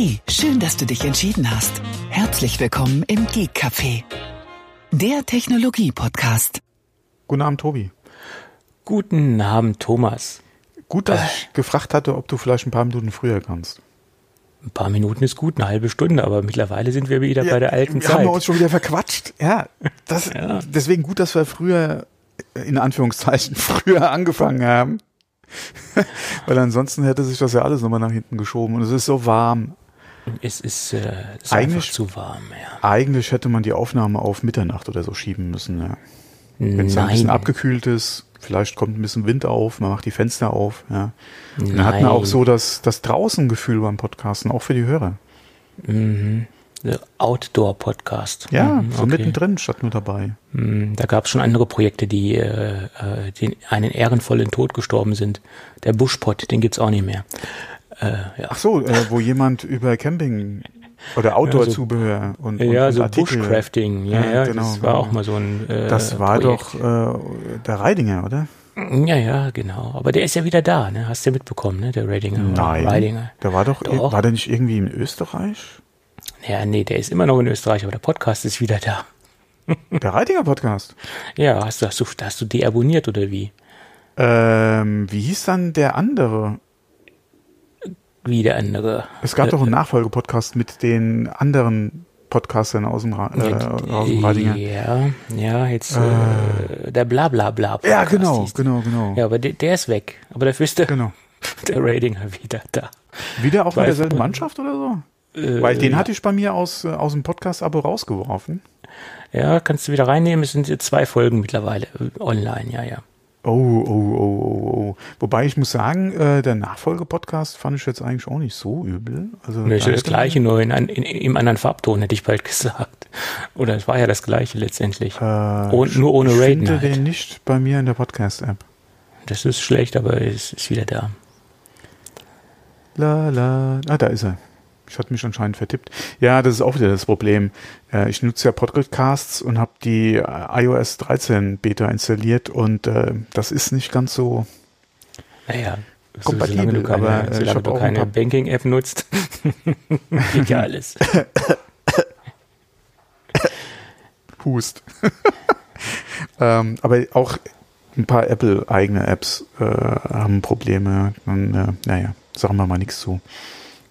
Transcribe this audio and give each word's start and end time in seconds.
Hey, 0.00 0.20
schön, 0.28 0.60
dass 0.60 0.76
du 0.76 0.86
dich 0.86 1.04
entschieden 1.04 1.50
hast. 1.50 1.82
Herzlich 2.08 2.60
willkommen 2.60 3.02
im 3.08 3.26
Geek 3.26 3.50
Café, 3.56 4.04
der 4.92 5.26
Technologie-Podcast. 5.26 6.60
Guten 7.26 7.42
Abend, 7.42 7.60
Tobi. 7.60 7.90
Guten 8.84 9.40
Abend, 9.40 9.80
Thomas. 9.80 10.40
Gut, 10.88 11.08
dass 11.08 11.20
ich 11.24 11.52
gefragt 11.52 11.94
hatte, 11.94 12.16
ob 12.16 12.28
du 12.28 12.36
vielleicht 12.36 12.64
ein 12.64 12.70
paar 12.70 12.84
Minuten 12.84 13.10
früher 13.10 13.40
kannst. 13.40 13.82
Ein 14.62 14.70
paar 14.70 14.88
Minuten 14.88 15.24
ist 15.24 15.34
gut, 15.34 15.58
eine 15.58 15.66
halbe 15.66 15.88
Stunde, 15.88 16.22
aber 16.22 16.44
mittlerweile 16.44 16.92
sind 16.92 17.08
wir 17.08 17.20
wieder 17.20 17.42
bei 17.42 17.58
der 17.58 17.72
alten 17.72 18.00
Zeit. 18.00 18.18
Haben 18.18 18.24
wir 18.26 18.30
uns 18.30 18.44
schon 18.44 18.54
wieder 18.54 18.68
verquatscht. 18.68 19.34
Ja, 19.40 19.68
das, 20.06 20.26
Ja. 20.32 20.60
deswegen 20.64 21.02
gut, 21.02 21.18
dass 21.18 21.34
wir 21.34 21.44
früher, 21.44 22.06
in 22.54 22.78
Anführungszeichen, 22.78 23.56
früher 23.56 24.12
angefangen 24.12 24.64
haben. 24.64 24.98
Weil 26.46 26.58
ansonsten 26.58 27.02
hätte 27.02 27.24
sich 27.24 27.38
das 27.38 27.52
ja 27.52 27.62
alles 27.62 27.82
nochmal 27.82 27.98
nach 27.98 28.12
hinten 28.12 28.38
geschoben. 28.38 28.76
Und 28.76 28.82
es 28.82 28.92
ist 28.92 29.06
so 29.06 29.26
warm. 29.26 29.74
Es 30.42 30.60
ist, 30.60 30.92
äh, 30.92 30.98
es 31.38 31.44
ist 31.44 31.52
Eigentlich- 31.52 31.92
zu 31.92 32.14
warm, 32.16 32.42
ja. 32.50 32.78
Eigentlich 32.88 33.32
hätte 33.32 33.48
man 33.48 33.62
die 33.62 33.72
Aufnahme 33.72 34.18
auf 34.20 34.42
Mitternacht 34.42 34.88
oder 34.88 35.02
so 35.02 35.14
schieben 35.14 35.50
müssen. 35.50 35.80
Ja. 35.80 35.96
Wenn 36.58 36.86
es 36.86 36.96
ein 36.96 37.08
bisschen 37.08 37.30
abgekühlt 37.30 37.86
ist, 37.86 38.24
vielleicht 38.40 38.74
kommt 38.76 38.98
ein 38.98 39.02
bisschen 39.02 39.26
Wind 39.26 39.44
auf, 39.44 39.80
man 39.80 39.90
macht 39.90 40.04
die 40.04 40.10
Fenster 40.10 40.52
auf. 40.52 40.84
Ja. 40.90 41.12
Und 41.58 41.76
dann 41.76 41.84
hat 41.84 41.94
man 42.02 42.06
auch 42.10 42.24
so 42.24 42.44
das, 42.44 42.82
das 42.82 43.00
Draußengefühl 43.02 43.80
beim 43.80 43.96
Podcasten, 43.96 44.50
auch 44.50 44.62
für 44.62 44.74
die 44.74 44.84
Hörer. 44.84 45.14
Der 45.86 47.00
Outdoor-Podcast. 47.18 48.48
Ja, 48.50 48.64
Mhm, 48.82 48.92
so 48.92 49.02
okay. 49.02 49.10
mittendrin 49.10 49.58
statt 49.58 49.82
nur 49.82 49.90
dabei. 49.90 50.32
Mhm, 50.52 50.94
Da 50.96 51.06
gab 51.06 51.24
es 51.24 51.30
schon 51.30 51.40
andere 51.40 51.66
Projekte, 51.66 52.06
die 52.06 52.36
äh, 52.36 52.84
äh, 52.84 53.32
den, 53.40 53.56
einen 53.68 53.90
ehrenvollen 53.90 54.50
Tod 54.50 54.74
gestorben 54.74 55.14
sind. 55.14 55.40
Der 55.84 55.92
Bushpot, 55.92 56.50
den 56.50 56.60
gibt's 56.60 56.78
auch 56.78 56.90
nicht 56.90 57.04
mehr. 57.04 57.24
Äh, 58.00 58.12
ja. 58.40 58.48
Ach 58.50 58.56
so, 58.56 58.80
äh, 58.80 59.10
wo 59.10 59.20
jemand 59.20 59.64
über 59.64 59.96
Camping 59.96 60.62
oder 61.16 61.36
Outdoor-Zubehör 61.36 62.34
und, 62.38 62.60
und, 62.60 62.72
ja, 62.72 62.86
und 62.86 62.92
so 62.92 63.02
Artikel. 63.02 63.38
Bushcrafting, 63.38 64.04
ja, 64.04 64.20
Ja, 64.20 64.30
ja, 64.34 64.44
genau, 64.44 64.62
das 64.62 64.82
war 64.82 64.92
genau. 64.92 65.02
auch 65.02 65.12
mal 65.12 65.24
so 65.24 65.34
ein 65.36 65.68
äh, 65.68 65.88
Das 65.88 66.18
war 66.18 66.38
Projekt. 66.40 66.74
doch 66.74 66.74
äh, 66.74 67.58
der 67.66 67.74
Reidinger, 67.80 68.24
oder? 68.24 68.46
Ja, 68.76 69.16
ja, 69.16 69.50
genau. 69.50 69.92
Aber 69.96 70.12
der 70.12 70.22
ist 70.22 70.34
ja 70.36 70.44
wieder 70.44 70.62
da, 70.62 70.90
ne? 70.90 71.08
Hast 71.08 71.26
du 71.26 71.30
ja 71.30 71.34
mitbekommen, 71.34 71.80
ne? 71.80 71.90
Der 71.90 72.08
Radinger. 72.08 72.92
Ridinger. 72.92 73.32
Der 73.42 73.52
war 73.52 73.64
doch, 73.64 73.82
Doch. 73.82 74.12
war 74.12 74.22
der 74.22 74.30
nicht 74.30 74.48
irgendwie 74.48 74.78
in 74.78 74.88
Österreich? 74.88 75.58
Ja, 76.46 76.64
nee, 76.64 76.84
der 76.84 76.98
ist 76.98 77.10
immer 77.10 77.26
noch 77.26 77.40
in 77.40 77.48
Österreich, 77.48 77.82
aber 77.82 77.90
der 77.90 77.98
Podcast 77.98 78.44
ist 78.44 78.60
wieder 78.60 78.78
da. 78.78 79.04
Der 79.90 80.14
Reidinger 80.14 80.44
Podcast. 80.44 80.94
Ja, 81.36 81.64
hast 81.64 81.82
du, 81.82 81.86
hast 81.86 82.00
du, 82.00 82.04
hast 82.22 82.40
du 82.40 82.44
deabonniert 82.46 83.06
oder 83.08 83.30
wie? 83.30 83.52
Ähm, 84.16 85.06
wie 85.10 85.20
hieß 85.20 85.44
dann 85.44 85.72
der 85.72 85.94
andere? 85.94 86.58
Wie 88.28 88.42
der 88.42 88.56
andere. 88.56 89.04
Es 89.22 89.34
gab 89.34 89.50
doch 89.50 89.62
einen 89.62 89.70
Nachfolgepodcast 89.70 90.56
mit 90.56 90.82
den 90.82 91.28
anderen 91.28 92.04
Podcastern 92.30 92.84
aus 92.84 93.02
dem, 93.02 93.14
Ra 93.14 93.30
äh, 93.36 93.54
aus 93.92 94.08
dem 94.08 94.24
Reidinger. 94.24 94.56
Ja, 94.56 95.08
ja, 95.34 95.66
jetzt 95.66 95.96
äh, 95.96 96.92
der 96.92 97.04
Blablabla. 97.06 97.80
Ja, 97.84 98.00
Podcast 98.04 98.10
genau, 98.10 98.46
genau, 98.54 98.80
genau. 98.82 99.14
Ja, 99.16 99.24
aber 99.24 99.38
der, 99.38 99.52
der 99.54 99.74
ist 99.74 99.88
weg. 99.88 100.16
Aber 100.34 100.44
dafür 100.46 100.64
ist 100.64 100.78
der, 100.78 100.86
Genau. 100.86 101.12
der 101.68 101.82
Radinger 101.82 102.20
wieder 102.42 102.60
da. 102.72 102.90
Wieder 103.40 103.64
auch 103.66 103.76
Weil- 103.76 103.86
derselben 103.86 104.18
Mannschaft 104.18 104.58
oder 104.58 104.72
so? 104.74 105.40
Äh, 105.40 105.62
Weil 105.62 105.78
den 105.78 105.92
ja. 105.92 105.98
hatte 105.98 106.12
ich 106.12 106.20
bei 106.22 106.32
mir 106.32 106.52
aus, 106.54 106.84
äh, 106.84 106.88
aus 106.88 107.12
dem 107.12 107.22
Podcast-Abo 107.22 107.78
rausgeworfen. 107.80 108.60
Ja, 109.32 109.60
kannst 109.60 109.86
du 109.88 109.92
wieder 109.92 110.06
reinnehmen. 110.08 110.42
Es 110.42 110.52
sind 110.52 110.68
jetzt 110.68 110.86
zwei 110.86 111.06
Folgen 111.06 111.40
mittlerweile 111.40 111.86
äh, 112.00 112.20
online, 112.20 112.70
ja, 112.70 112.82
ja. 112.82 112.98
Oh, 113.48 113.84
oh, 113.86 113.90
oh, 113.90 114.18
oh, 114.18 114.78
oh. 114.90 114.96
Wobei 115.20 115.46
ich 115.46 115.56
muss 115.56 115.70
sagen, 115.70 116.12
äh, 116.12 116.42
der 116.42 116.54
Nachfolge-Podcast 116.54 117.56
fand 117.56 117.76
ich 117.76 117.86
jetzt 117.86 118.02
eigentlich 118.02 118.26
auch 118.28 118.38
nicht 118.38 118.54
so 118.54 118.84
übel. 118.84 119.28
Also 119.46 119.60
Und 119.62 119.70
das 119.70 120.02
Gleiche, 120.04 120.40
nur 120.40 120.60
in, 120.60 120.70
ein- 120.72 120.88
in, 120.88 121.02
im 121.02 121.36
anderen 121.36 121.56
Farbton, 121.56 122.00
hätte 122.02 122.14
ich 122.14 122.22
bald 122.24 122.44
gesagt. 122.44 123.08
Oder 123.54 123.74
es 123.76 123.88
war 123.88 123.98
ja 123.98 124.06
das 124.06 124.22
Gleiche 124.22 124.58
letztendlich. 124.58 125.20
Äh, 125.20 125.24
Und 125.24 125.96
nur 125.96 126.12
ohne 126.14 126.30
ich 126.32 126.40
Raiden 126.40 126.66
finde 126.66 126.80
halt. 126.80 126.96
den 126.96 127.02
nicht 127.04 127.44
bei 127.44 127.58
mir 127.58 127.80
in 127.80 127.86
der 127.86 127.94
Podcast-App. 127.94 128.58
Das 129.26 129.44
ist 129.44 129.60
schlecht, 129.60 129.96
aber 129.96 130.20
es 130.20 130.52
ist 130.52 130.70
wieder 130.70 130.84
da. 130.84 131.10
La, 132.96 133.28
la. 133.30 133.80
Ah, 133.88 133.96
da 133.98 134.08
ist 134.08 134.24
er. 134.24 134.36
Ich 134.88 134.98
hatte 134.98 135.12
mich 135.12 135.24
anscheinend 135.24 135.56
vertippt. 135.56 135.90
Ja, 136.20 136.42
das 136.42 136.54
ist 136.54 136.60
auch 136.62 136.76
wieder 136.76 136.88
das 136.88 137.06
Problem. 137.06 137.50
Äh, 137.92 138.08
ich 138.10 138.22
nutze 138.22 138.48
ja 138.48 138.52
Podcasts 138.52 139.42
und 139.42 139.58
habe 139.58 139.72
die 139.84 140.16
äh, 140.16 140.62
iOS 140.64 140.96
13 140.98 141.58
Beta 141.58 141.86
installiert 141.88 142.48
und 142.48 142.86
äh, 142.86 143.14
das 143.32 143.52
ist 143.52 143.72
nicht 143.72 143.92
ganz 143.92 144.14
so. 144.14 144.46
Naja, 145.46 145.78
Kompatibel, 146.24 146.58
solange 146.58 146.72
du 146.72 146.82
keine, 146.82 147.08
aber, 147.08 147.30
ich 147.30 147.36
solange 147.38 147.62
du 147.62 147.74
keine 147.74 148.06
Banking-App 148.06 148.64
nutzt, 148.64 149.06
geht 150.34 150.48
ja 150.48 150.60
alles. 150.60 150.96
Hust. 154.44 154.82
ähm, 156.40 156.76
aber 156.82 157.04
auch 157.12 157.38
ein 157.96 158.06
paar 158.06 158.28
Apple-eigene 158.28 159.06
Apps 159.06 159.44
äh, 159.58 159.64
haben 159.64 160.40
Probleme. 160.40 161.14
Und, 161.26 161.54
äh, 161.54 161.72
naja, 161.86 162.14
sagen 162.36 162.56
wir 162.56 162.66
mal 162.66 162.78
nichts 162.78 163.00
zu. 163.00 163.20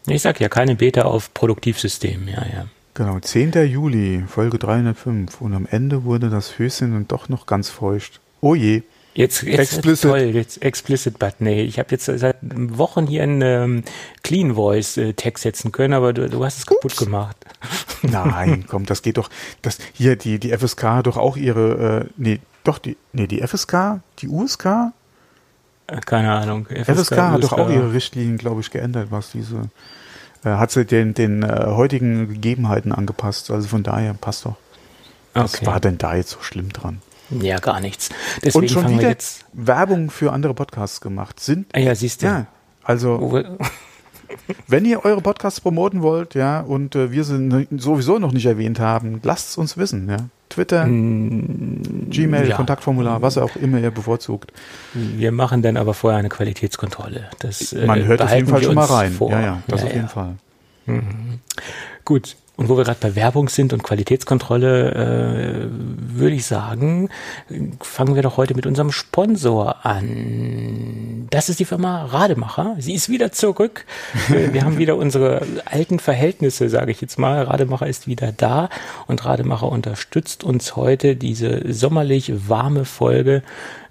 Ich 0.07 0.21
sag 0.21 0.39
ja, 0.39 0.49
keine 0.49 0.75
Beta 0.75 1.03
auf 1.03 1.33
Produktivsystem, 1.33 2.27
ja, 2.27 2.45
ja. 2.45 2.65
Genau, 2.93 3.19
10. 3.19 3.51
Juli, 3.67 4.23
Folge 4.27 4.57
305. 4.57 5.41
Und 5.41 5.53
am 5.53 5.67
Ende 5.69 6.03
wurde 6.03 6.29
das 6.29 6.57
Höschen 6.57 6.93
dann 6.93 7.07
doch 7.07 7.29
noch 7.29 7.45
ganz 7.45 7.69
feucht. 7.69 8.21
Oh 8.41 8.55
je. 8.55 8.83
Jetzt, 9.13 9.43
jetzt 9.43 9.73
Explicit. 9.73 10.09
toll, 10.09 10.19
jetzt 10.19 10.61
explicit, 10.61 11.17
but 11.17 11.35
nee, 11.39 11.63
ich 11.63 11.79
habe 11.79 11.89
jetzt 11.89 12.05
seit 12.05 12.37
Wochen 12.41 13.07
hier 13.07 13.23
einen 13.23 13.41
ähm, 13.41 13.83
Clean 14.21 14.53
Voice 14.53 14.97
äh, 14.97 15.13
Text 15.13 15.41
setzen 15.41 15.71
können, 15.71 15.95
aber 15.95 16.13
du, 16.13 16.29
du 16.29 16.45
hast 16.45 16.59
es 16.59 16.65
kaputt 16.67 16.95
gemacht. 16.97 17.35
Nein, 18.03 18.65
komm, 18.67 18.85
das 18.85 19.01
geht 19.01 19.17
doch. 19.17 19.31
Das, 19.63 19.79
hier, 19.93 20.17
die, 20.17 20.39
die 20.39 20.55
FSK 20.55 20.83
hat 20.83 21.07
doch 21.07 21.17
auch 21.17 21.35
ihre, 21.35 22.05
äh, 22.05 22.09
nee, 22.15 22.39
doch, 22.63 22.77
die, 22.77 22.95
nee, 23.11 23.25
die 23.25 23.41
FSK, 23.41 24.01
die 24.19 24.27
USK, 24.27 24.93
Keine 26.05 26.31
Ahnung. 26.33 26.67
FSK, 26.67 27.17
hat 27.17 27.43
doch 27.43 27.53
auch 27.53 27.69
ihre 27.69 27.93
Richtlinien, 27.93 28.37
glaube 28.37 28.61
ich, 28.61 28.71
geändert, 28.71 29.07
was 29.09 29.31
diese, 29.31 29.61
äh, 30.43 30.49
hat 30.49 30.71
sie 30.71 30.85
den, 30.85 31.13
den 31.13 31.43
äh, 31.43 31.65
heutigen 31.67 32.27
Gegebenheiten 32.27 32.91
angepasst. 32.91 33.49
Also 33.51 33.67
von 33.67 33.83
daher 33.83 34.13
passt 34.13 34.45
doch. 34.45 34.55
Was 35.33 35.55
Okay. 35.55 35.65
war 35.65 35.79
denn 35.79 35.97
da 35.97 36.15
jetzt 36.15 36.31
so 36.31 36.41
schlimm 36.41 36.73
dran? 36.73 37.01
Ja, 37.29 37.57
gar 37.59 37.79
nichts. 37.79 38.09
Deswegen 38.43 38.63
Und 38.65 38.71
schon 38.71 38.89
wieder 38.89 39.09
jetzt. 39.09 39.45
Werbung 39.53 40.09
für 40.09 40.31
andere 40.33 40.53
Podcasts 40.53 41.01
gemacht. 41.01 41.39
Sind, 41.39 41.67
Ah, 41.73 41.79
ja, 41.79 41.93
siehst 41.95 42.21
du. 42.21 42.25
ja, 42.27 42.47
also 42.83 43.31
wir, 43.33 43.57
Wenn 44.67 44.83
ihr 44.85 45.05
eure 45.05 45.21
Podcasts 45.21 45.61
promoten 45.61 46.01
wollt, 46.01 46.35
ja, 46.35 46.59
und 46.59 46.95
äh, 46.95 47.11
wir 47.11 47.23
sie 47.23 47.67
sowieso 47.77 48.19
noch 48.19 48.33
nicht 48.33 48.45
erwähnt 48.45 48.79
haben, 48.79 49.19
lasst 49.23 49.49
es 49.51 49.57
uns 49.57 49.77
wissen, 49.77 50.09
ja. 50.09 50.17
Twitter, 50.49 50.85
Gmail, 50.85 52.45
Mm, 52.45 52.49
ja. 52.49 52.55
Kontaktformular, 52.55 53.21
was 53.21 53.37
auch 53.37 53.55
immer 53.57 53.79
ihr 53.79 53.91
bevorzugt. 53.91 54.51
wir 54.93 55.31
machen 55.31 55.61
dann 55.61 55.77
aber 55.77 55.93
vorher 55.93 56.19
eine 56.19 56.29
Qualitätskontrolle. 56.29 57.25
Das, 57.39 57.73
äh, 57.73 57.85
Man 57.85 58.05
hört 58.05 58.21
auf 58.21 58.33
jeden 58.33 58.47
Fall 58.47 58.63
schon 58.63 58.75
mal 58.75 58.85
rein. 58.85 59.11
Vor. 59.11 59.31
Ja, 59.31 59.41
ja, 59.41 59.63
das 59.67 59.81
Ja, 59.81 59.87
auf 59.87 59.91
ja. 59.93 59.95
jeden 59.97 60.09
Fall. 60.09 60.35
Gut. 62.05 62.35
Und 62.57 62.69
wo 62.69 62.77
wir 62.77 62.83
gerade 62.83 62.97
bei 62.99 63.15
Werbung 63.15 63.49
sind 63.49 63.71
und 63.71 63.83
Qualitätskontrolle, 63.83 64.91
äh, 64.91 65.67
würde 65.69 66.35
ich 66.35 66.45
sagen, 66.45 67.09
fangen 67.79 68.15
wir 68.15 68.23
doch 68.23 68.37
heute 68.37 68.55
mit 68.55 68.65
unserem 68.65 68.91
Sponsor 68.91 69.85
an. 69.85 71.27
Das 71.29 71.49
ist 71.49 71.59
die 71.59 71.65
Firma 71.65 72.05
Rademacher. 72.05 72.75
Sie 72.79 72.95
ist 72.95 73.09
wieder 73.09 73.31
zurück. 73.31 73.85
Wir 74.29 74.63
haben 74.63 74.79
wieder 74.79 74.95
unsere 74.95 75.45
alten 75.65 75.99
Verhältnisse, 75.99 76.69
sage 76.69 76.91
ich 76.91 76.99
jetzt 76.99 77.19
mal. 77.19 77.43
Rademacher 77.43 77.85
ist 77.85 78.07
wieder 78.07 78.31
da 78.31 78.69
und 79.05 79.23
Rademacher 79.23 79.69
unterstützt 79.69 80.43
uns 80.43 80.75
heute. 80.75 81.15
Diese 81.15 81.61
sommerlich 81.71 82.49
warme 82.49 82.85
Folge 82.85 83.43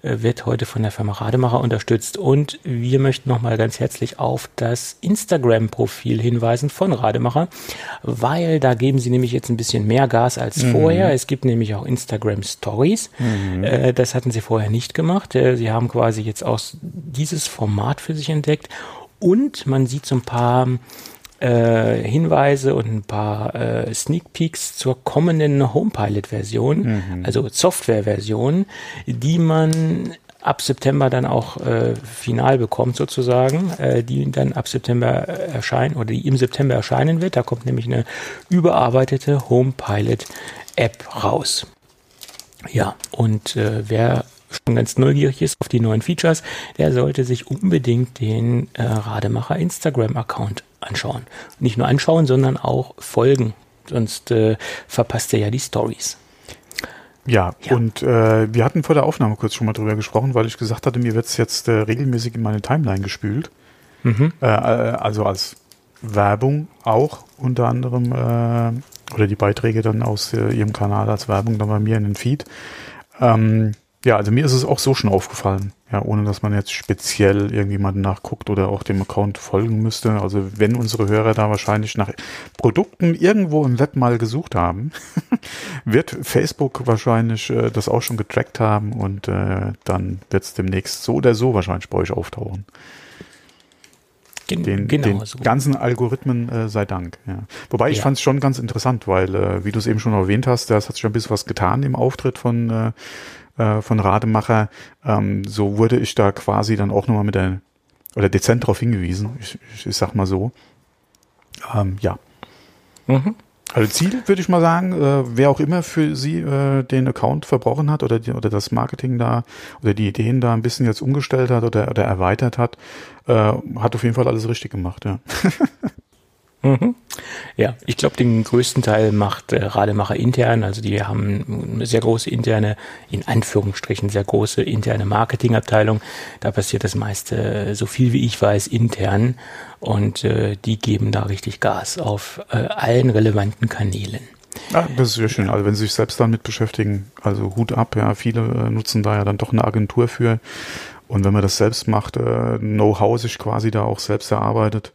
wird 0.09 0.45
heute 0.45 0.65
von 0.65 0.81
der 0.81 0.91
Firma 0.91 1.13
Rademacher 1.13 1.59
unterstützt. 1.59 2.17
Und 2.17 2.59
wir 2.63 2.99
möchten 2.99 3.29
nochmal 3.29 3.57
ganz 3.57 3.79
herzlich 3.79 4.19
auf 4.19 4.49
das 4.55 4.97
Instagram-Profil 5.01 6.21
hinweisen 6.21 6.69
von 6.69 6.93
Rademacher, 6.93 7.47
weil 8.03 8.59
da 8.59 8.73
geben 8.73 8.99
sie 8.99 9.09
nämlich 9.09 9.31
jetzt 9.31 9.49
ein 9.49 9.57
bisschen 9.57 9.87
mehr 9.87 10.07
Gas 10.07 10.37
als 10.37 10.63
vorher. 10.63 11.13
Es 11.13 11.27
gibt 11.27 11.45
nämlich 11.45 11.75
auch 11.75 11.85
Instagram 11.85 12.43
Stories. 12.43 13.09
Äh, 13.63 13.93
das 13.93 14.15
hatten 14.15 14.31
sie 14.31 14.41
vorher 14.41 14.69
nicht 14.69 14.93
gemacht. 14.93 15.35
Äh, 15.35 15.55
sie 15.57 15.71
haben 15.71 15.87
quasi 15.87 16.21
jetzt 16.21 16.43
auch 16.43 16.59
dieses 16.81 17.47
Format 17.47 18.01
für 18.01 18.15
sich 18.15 18.29
entdeckt. 18.29 18.69
Und 19.19 19.65
man 19.65 19.87
sieht 19.87 20.05
so 20.05 20.15
ein 20.15 20.21
paar 20.21 20.67
äh, 21.39 22.01
Hinweise 22.01 22.75
und 22.75 22.87
ein 22.87 23.03
paar 23.03 23.55
äh, 23.55 23.93
Sneak 23.93 24.33
Peeks 24.33 24.77
zur 24.77 25.03
kommenden 25.03 25.73
Homepilot-Version, 25.73 27.23
also 27.23 27.47
Software-Version, 27.49 28.65
die 29.05 29.39
man 29.39 30.15
ab 30.41 30.61
September 30.61 31.09
dann 31.09 31.25
auch 31.25 31.57
äh, 31.57 31.95
final 31.95 32.57
bekommt 32.57 32.95
sozusagen, 32.95 33.71
äh, 33.79 34.03
die 34.03 34.31
dann 34.31 34.53
ab 34.53 34.67
September 34.67 35.27
äh, 35.27 35.51
erscheinen 35.51 35.95
oder 35.95 36.05
die 36.05 36.25
im 36.27 36.37
September 36.37 36.75
erscheinen 36.75 37.21
wird. 37.21 37.35
Da 37.35 37.43
kommt 37.43 37.65
nämlich 37.65 37.85
eine 37.85 38.05
überarbeitete 38.49 39.49
Homepilot-App 39.49 41.23
raus. 41.23 41.67
Ja, 42.71 42.95
und 43.11 43.55
äh, 43.55 43.89
wer 43.89 44.25
schon 44.65 44.75
ganz 44.75 44.97
neugierig 44.97 45.41
ist 45.41 45.57
auf 45.59 45.67
die 45.67 45.79
neuen 45.79 46.01
Features, 46.01 46.43
der 46.77 46.93
sollte 46.93 47.23
sich 47.23 47.47
unbedingt 47.47 48.19
den 48.19 48.69
äh, 48.73 48.83
Rademacher 48.83 49.57
Instagram-Account 49.57 50.63
anschauen. 50.87 51.23
Nicht 51.59 51.77
nur 51.77 51.87
anschauen, 51.87 52.25
sondern 52.25 52.57
auch 52.57 52.95
folgen. 52.97 53.53
Sonst 53.89 54.31
äh, 54.31 54.57
verpasst 54.87 55.33
ihr 55.33 55.39
ja 55.39 55.49
die 55.49 55.59
Stories. 55.59 56.17
Ja, 57.25 57.53
ja, 57.61 57.75
und 57.75 58.01
äh, 58.03 58.53
wir 58.53 58.63
hatten 58.63 58.83
vor 58.83 58.95
der 58.95 59.05
Aufnahme 59.05 59.35
kurz 59.35 59.53
schon 59.53 59.67
mal 59.67 59.73
drüber 59.73 59.95
gesprochen, 59.95 60.33
weil 60.33 60.45
ich 60.45 60.57
gesagt 60.57 60.85
hatte, 60.85 60.99
mir 60.99 61.13
wird 61.13 61.25
es 61.25 61.35
jetzt 61.35 61.67
äh, 61.67 61.71
regelmäßig 61.71 62.35
in 62.35 62.41
meine 62.41 62.61
Timeline 62.61 63.01
gespült. 63.01 63.51
Mhm. 64.03 64.31
Äh, 64.41 64.45
äh 64.45 64.49
also 64.91 65.25
als 65.25 65.57
Werbung 66.01 66.67
auch 66.83 67.25
unter 67.37 67.67
anderem 67.67 68.11
äh, 68.11 69.13
oder 69.13 69.27
die 69.27 69.35
Beiträge 69.35 69.81
dann 69.81 70.03
aus 70.03 70.33
äh, 70.33 70.51
ihrem 70.51 70.73
Kanal 70.73 71.09
als 71.09 71.27
Werbung 71.27 71.57
dann 71.57 71.67
bei 71.67 71.79
mir 71.79 71.97
in 71.97 72.03
den 72.03 72.15
Feed. 72.15 72.45
Ähm, 73.19 73.73
ja, 74.05 74.15
also 74.15 74.31
mir 74.31 74.45
ist 74.45 74.53
es 74.53 74.63
auch 74.63 74.79
so 74.79 74.93
schon 74.93 75.09
aufgefallen, 75.09 75.73
ja, 75.91 76.01
ohne 76.01 76.25
dass 76.25 76.41
man 76.41 76.53
jetzt 76.53 76.73
speziell 76.73 77.53
irgendjemanden 77.53 78.01
nachguckt 78.01 78.49
oder 78.49 78.67
auch 78.67 78.83
dem 78.83 79.01
Account 79.01 79.37
folgen 79.37 79.81
müsste. 79.81 80.21
Also 80.21 80.57
wenn 80.57 80.75
unsere 80.75 81.07
Hörer 81.07 81.33
da 81.33 81.49
wahrscheinlich 81.49 81.95
nach 81.97 82.11
Produkten 82.57 83.15
irgendwo 83.15 83.65
im 83.65 83.79
Web 83.79 83.95
mal 83.95 84.17
gesucht 84.17 84.53
haben, 84.55 84.91
wird 85.85 86.17
Facebook 86.21 86.85
wahrscheinlich 86.85 87.49
äh, 87.49 87.71
das 87.71 87.87
auch 87.87 88.01
schon 88.01 88.17
getrackt 88.17 88.59
haben 88.59 88.91
und 88.91 89.29
äh, 89.29 89.73
dann 89.85 90.19
wird 90.29 90.43
es 90.43 90.53
demnächst 90.53 91.03
so 91.03 91.15
oder 91.15 91.33
so 91.35 91.53
wahrscheinlich 91.53 91.89
bei 91.89 91.99
euch 91.99 92.11
auftauchen. 92.11 92.65
Den, 94.49 94.87
genau 94.87 95.03
den 95.03 95.25
so. 95.25 95.39
ganzen 95.39 95.75
Algorithmen 95.75 96.49
äh, 96.49 96.69
sei 96.69 96.85
Dank. 96.85 97.17
Ja. 97.27 97.39
Wobei 97.69 97.89
ich 97.91 97.97
ja. 97.97 98.03
fand 98.03 98.17
es 98.17 98.21
schon 98.21 98.39
ganz 98.39 98.59
interessant, 98.59 99.07
weil, 99.07 99.35
äh, 99.35 99.65
wie 99.65 99.71
du 99.71 99.79
es 99.79 99.87
eben 99.87 99.99
schon 99.99 100.13
erwähnt 100.13 100.47
hast, 100.47 100.69
das 100.69 100.87
hat 100.87 100.95
sich 100.95 101.05
ein 101.05 101.11
bisschen 101.11 101.31
was 101.31 101.45
getan 101.45 101.83
im 101.83 101.95
Auftritt 101.95 102.37
von 102.37 102.69
äh, 102.69 102.91
äh, 103.57 103.81
von 103.81 103.99
Rademacher. 103.99 104.69
Ähm, 105.03 105.43
so 105.45 105.77
wurde 105.77 105.97
ich 105.97 106.15
da 106.15 106.31
quasi 106.31 106.75
dann 106.75 106.91
auch 106.91 107.07
nochmal 107.07 107.23
mit 107.23 107.35
der, 107.35 107.61
oder 108.15 108.29
dezent 108.29 108.63
darauf 108.63 108.79
hingewiesen, 108.79 109.31
ich, 109.39 109.57
ich, 109.75 109.87
ich 109.87 109.97
sag 109.97 110.15
mal 110.15 110.25
so. 110.25 110.51
Ähm, 111.73 111.97
ja. 112.01 112.17
Mhm. 113.07 113.35
Also 113.73 113.91
Ziel 113.91 114.23
würde 114.25 114.41
ich 114.41 114.49
mal 114.49 114.61
sagen, 114.61 114.93
äh, 114.93 115.23
wer 115.37 115.49
auch 115.49 115.59
immer 115.59 115.83
für 115.83 116.15
Sie 116.15 116.39
äh, 116.39 116.83
den 116.83 117.07
Account 117.07 117.45
verbrochen 117.45 117.91
hat 117.91 118.01
oder, 118.01 118.19
die, 118.19 118.31
oder 118.31 118.49
das 118.49 118.71
Marketing 118.71 119.17
da 119.17 119.43
oder 119.83 119.93
die 119.93 120.07
Ideen 120.07 120.39
da 120.39 120.53
ein 120.53 120.61
bisschen 120.61 120.85
jetzt 120.85 121.01
umgestellt 121.01 121.51
hat 121.51 121.63
oder, 121.63 121.89
oder 121.89 122.03
erweitert 122.03 122.57
hat, 122.57 122.77
äh, 123.27 123.33
hat 123.33 123.95
auf 123.95 124.03
jeden 124.03 124.15
Fall 124.15 124.27
alles 124.27 124.47
richtig 124.47 124.71
gemacht. 124.71 125.03
Ja. 125.05 125.19
Mhm. 126.63 126.95
Ja, 127.55 127.75
ich 127.85 127.97
glaube, 127.97 128.15
den 128.15 128.43
größten 128.43 128.83
Teil 128.83 129.11
macht 129.11 129.53
äh, 129.53 129.63
Rademacher 129.63 130.15
intern. 130.15 130.63
Also 130.63 130.81
die 130.81 131.01
haben 131.03 131.71
eine 131.75 131.85
sehr 131.85 132.01
große 132.01 132.29
interne, 132.29 132.75
in 133.09 133.27
Anführungsstrichen 133.27 134.09
sehr 134.09 134.23
große 134.23 134.63
interne 134.63 135.05
Marketingabteilung. 135.05 136.01
Da 136.39 136.51
passiert 136.51 136.83
das 136.83 136.95
meiste, 136.95 137.75
so 137.75 137.85
viel 137.85 138.13
wie 138.13 138.25
ich 138.25 138.41
weiß, 138.41 138.67
intern. 138.67 139.35
Und 139.79 140.23
äh, 140.23 140.57
die 140.65 140.79
geben 140.79 141.11
da 141.11 141.23
richtig 141.23 141.59
Gas 141.59 141.97
auf 141.97 142.41
äh, 142.51 142.57
allen 142.57 143.09
relevanten 143.09 143.69
Kanälen. 143.69 144.21
Ah, 144.73 144.87
das 144.95 145.09
ist 145.09 145.15
sehr 145.15 145.29
schön. 145.29 145.49
Also 145.49 145.65
wenn 145.65 145.75
sie 145.75 145.83
sich 145.83 145.93
selbst 145.93 146.19
damit 146.19 146.43
beschäftigen, 146.43 147.11
also 147.21 147.55
Hut 147.55 147.71
ab, 147.71 147.95
ja, 147.95 148.15
viele 148.15 148.41
äh, 148.41 148.69
nutzen 148.69 149.03
da 149.03 149.15
ja 149.15 149.23
dann 149.23 149.37
doch 149.37 149.51
eine 149.51 149.63
Agentur 149.63 150.07
für. 150.07 150.39
Und 151.07 151.23
wenn 151.23 151.33
man 151.33 151.41
das 151.41 151.57
selbst 151.57 151.87
macht, 151.87 152.17
äh, 152.17 152.57
Know-how 152.57 153.19
sich 153.19 153.37
quasi 153.37 153.71
da 153.71 153.83
auch 153.83 153.99
selbst 153.99 154.31
erarbeitet, 154.31 154.91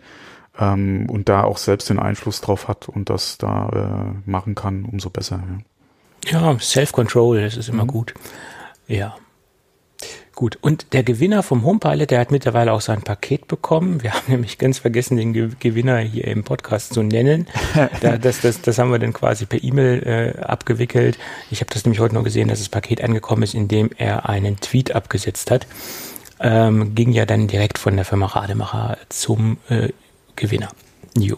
ähm, 0.58 1.08
und 1.08 1.28
da 1.28 1.44
auch 1.44 1.58
selbst 1.58 1.88
den 1.90 1.98
Einfluss 1.98 2.40
drauf 2.40 2.68
hat 2.68 2.88
und 2.88 3.10
das 3.10 3.38
da 3.38 4.14
äh, 4.26 4.30
machen 4.30 4.54
kann, 4.54 4.84
umso 4.84 5.10
besser. 5.10 5.42
Ja, 6.26 6.52
ja 6.52 6.58
Self-Control, 6.58 7.42
das 7.42 7.56
ist 7.56 7.68
immer 7.68 7.84
mhm. 7.84 7.88
gut. 7.88 8.14
Ja. 8.86 9.16
Gut, 10.34 10.58
und 10.62 10.94
der 10.94 11.02
Gewinner 11.02 11.42
vom 11.42 11.62
Homepilot, 11.64 12.10
der 12.10 12.18
hat 12.18 12.30
mittlerweile 12.30 12.72
auch 12.72 12.80
sein 12.80 13.02
Paket 13.02 13.48
bekommen. 13.48 14.02
Wir 14.02 14.12
haben 14.14 14.24
nämlich 14.28 14.58
ganz 14.58 14.78
vergessen, 14.78 15.16
den 15.16 15.32
Ge 15.32 15.50
Gewinner 15.58 15.98
hier 15.98 16.26
im 16.26 16.42
Podcast 16.42 16.94
zu 16.94 17.02
nennen. 17.02 17.46
da, 18.00 18.16
das, 18.18 18.40
das, 18.40 18.60
das 18.62 18.78
haben 18.78 18.90
wir 18.90 18.98
dann 18.98 19.12
quasi 19.12 19.46
per 19.46 19.62
E-Mail 19.62 20.02
äh, 20.38 20.40
abgewickelt. 20.40 21.18
Ich 21.50 21.60
habe 21.60 21.72
das 21.72 21.84
nämlich 21.84 22.00
heute 22.00 22.14
noch 22.14 22.24
gesehen, 22.24 22.48
dass 22.48 22.58
das 22.58 22.70
Paket 22.70 23.04
angekommen 23.04 23.42
ist, 23.42 23.54
indem 23.54 23.90
er 23.96 24.28
einen 24.28 24.58
Tweet 24.58 24.94
abgesetzt 24.94 25.50
hat. 25.50 25.66
Ähm, 26.40 26.94
ging 26.94 27.12
ja 27.12 27.24
dann 27.24 27.46
direkt 27.46 27.78
von 27.78 27.94
der 27.94 28.04
Firma 28.04 28.26
Rademacher 28.26 28.98
zum 29.10 29.58
äh, 29.68 29.90
Gewinner. 30.36 30.68
Jo. 31.16 31.36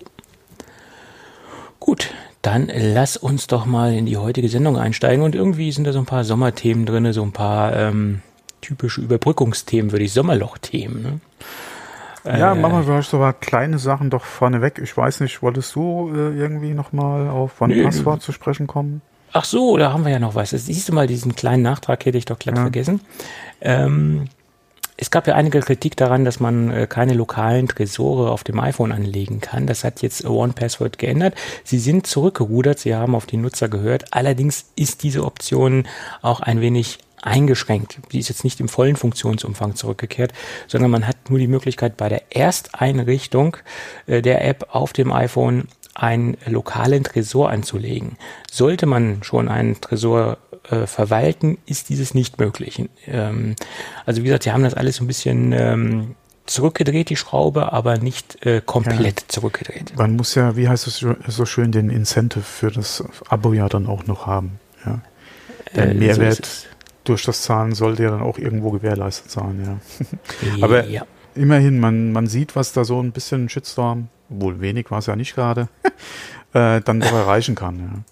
Gut, 1.81 2.11
dann 2.43 2.71
lass 2.75 3.17
uns 3.17 3.47
doch 3.47 3.67
mal 3.67 3.93
in 3.93 4.07
die 4.07 4.17
heutige 4.17 4.49
Sendung 4.49 4.79
einsteigen 4.79 5.25
und 5.25 5.35
irgendwie 5.35 5.73
sind 5.73 5.85
da 5.85 5.93
so 5.93 5.99
ein 5.99 6.07
paar 6.07 6.25
Sommerthemen 6.25 6.87
drin, 6.87 7.13
so 7.13 7.23
ein 7.23 7.33
paar 7.33 7.75
ähm, 7.77 8.23
typische 8.61 9.01
Überbrückungsthemen, 9.01 9.93
würde 9.93 10.05
ich 10.05 10.13
Sommerlochthemen. 10.13 11.03
Ne? 11.03 11.21
Ja, 12.25 12.53
äh, 12.53 12.55
machen 12.55 12.79
wir 12.79 12.83
vielleicht 12.85 13.11
so 13.11 13.19
mal 13.19 13.33
kleine 13.33 13.79
Sachen 13.79 14.09
doch 14.11 14.25
vorneweg. 14.25 14.79
Ich 14.83 14.97
weiß 14.97 15.21
nicht, 15.21 15.43
wolltest 15.43 15.75
du 15.75 16.11
äh, 16.15 16.37
irgendwie 16.37 16.73
nochmal 16.73 17.29
auf 17.29 17.61
One-Passwort 17.61 18.23
zu 18.23 18.33
sprechen 18.33 18.67
kommen? 18.67 19.03
Ach 19.33 19.45
so, 19.45 19.77
da 19.77 19.93
haben 19.93 20.05
wir 20.05 20.13
ja 20.13 20.21
noch 20.21 20.35
was. 20.35 20.51
siehst 20.51 20.89
du 20.89 20.93
mal, 20.93 21.07
diesen 21.07 21.35
kleinen 21.35 21.63
Nachtrag 21.63 22.07
hätte 22.07 22.17
ich 22.17 22.25
doch 22.25 22.39
glatt 22.39 22.57
ja. 22.57 22.63
vergessen. 22.63 23.01
Ähm, 23.61 24.27
es 25.05 25.11
gab 25.11 25.27
ja 25.27 25.35
einige 25.35 25.61
Kritik 25.61 25.99
daran, 25.99 26.25
dass 26.25 26.41
man 26.41 26.71
äh, 26.71 26.87
keine 26.89 27.13
lokalen 27.13 27.69
Tresore 27.69 28.31
auf 28.31 28.43
dem 28.43 28.59
iPhone 28.59 28.91
anlegen 28.91 29.43
kann. 29.43 29.67
Das 29.67 29.85
hat 29.85 30.01
jetzt 30.01 30.25
OnePassword 30.25 30.99
geändert. 30.99 31.35
Sie 31.63 31.79
sind 31.79 32.07
zurückgerudert, 32.07 32.79
sie 32.79 32.95
haben 32.95 33.15
auf 33.15 33.27
die 33.27 33.37
Nutzer 33.37 33.69
gehört. 33.69 34.15
Allerdings 34.15 34.65
ist 34.77 35.03
diese 35.03 35.25
Option 35.25 35.87
auch 36.23 36.41
ein 36.41 36.63
wenig 36.63 37.01
eingeschränkt. 37.21 37.99
Die 38.13 38.19
ist 38.19 38.31
jetzt 38.31 38.45
nicht 38.45 38.61
im 38.61 38.71
vollen 38.71 38.97
Funktionsumfang 38.97 39.75
zurückgekehrt, 39.75 40.33
sondern 40.69 40.91
man 40.91 41.07
hat 41.07 41.29
nur 41.29 41.39
die 41.39 41.49
Möglichkeit 41.49 41.99
bei 41.99 42.09
der 42.09 42.35
Ersteinrichtung 42.35 43.59
äh, 44.07 44.23
der 44.23 44.43
App 44.49 44.69
auf 44.71 44.95
dem 44.95 45.13
iPhone 45.13 45.69
einen 45.95 46.39
lokalen 46.47 47.05
Tresor 47.05 47.51
anzulegen. 47.51 48.17
Sollte 48.51 48.87
man 48.87 49.23
schon 49.23 49.51
einen 49.51 49.83
Tresor 49.83 50.39
äh, 50.71 50.87
verwalten, 50.87 51.59
ist 51.67 51.89
dieses 51.89 52.15
nicht 52.15 52.39
möglich. 52.39 52.89
Ähm, 53.07 53.57
also 54.07 54.23
wie 54.23 54.27
gesagt, 54.27 54.45
sie 54.45 54.53
haben 54.53 54.63
das 54.63 54.75
alles 54.75 54.97
so 54.97 55.05
ein 55.05 55.07
bisschen 55.07 55.53
ähm, 55.53 56.15
zurückgedreht, 56.47 57.11
die 57.11 57.17
Schraube, 57.17 57.73
aber 57.73 57.99
nicht 57.99 58.45
äh, 58.45 58.61
komplett 58.65 59.23
ja. 59.23 59.29
zurückgedreht. 59.29 59.97
Man 59.97 60.17
muss 60.17 60.35
ja, 60.35 60.57
wie 60.57 60.69
heißt 60.69 60.87
es 60.87 61.05
so 61.27 61.45
schön, 61.47 61.73
den 61.73 61.91
Incentive 61.91 62.43
für 62.43 62.71
das 62.71 63.05
Abo 63.29 63.53
ja 63.53 63.69
dann 63.69 63.87
auch 63.87 64.07
noch 64.07 64.27
haben. 64.27 64.59
Ja. 64.85 65.01
Der 65.75 65.91
äh, 65.91 65.95
Mehrwert 65.95 66.45
so 66.45 66.69
durch 67.05 67.25
das 67.25 67.43
Zahlen 67.43 67.75
sollte 67.75 68.03
ja 68.03 68.11
dann 68.11 68.23
auch 68.23 68.39
irgendwo 68.39 68.71
gewährleistet 68.71 69.31
sein, 69.31 69.63
ja. 69.65 70.63
aber 70.65 70.87
ja. 70.87 71.03
immerhin, 71.35 71.79
man, 71.79 72.13
man 72.13 72.27
sieht, 72.27 72.57
was 72.57 72.73
da 72.73 72.85
so 72.85 73.01
ein 73.01 73.13
bisschen 73.13 73.49
Shitstorm, 73.49 74.09
wohl 74.29 74.61
wenig 74.61 74.91
war 74.91 74.99
es 74.99 75.07
ja 75.07 75.17
nicht 75.17 75.35
gerade, 75.35 75.69
äh, 76.55 76.81
dann 76.81 77.01
doch 77.01 77.13
erreichen 77.13 77.55
kann. 77.55 78.05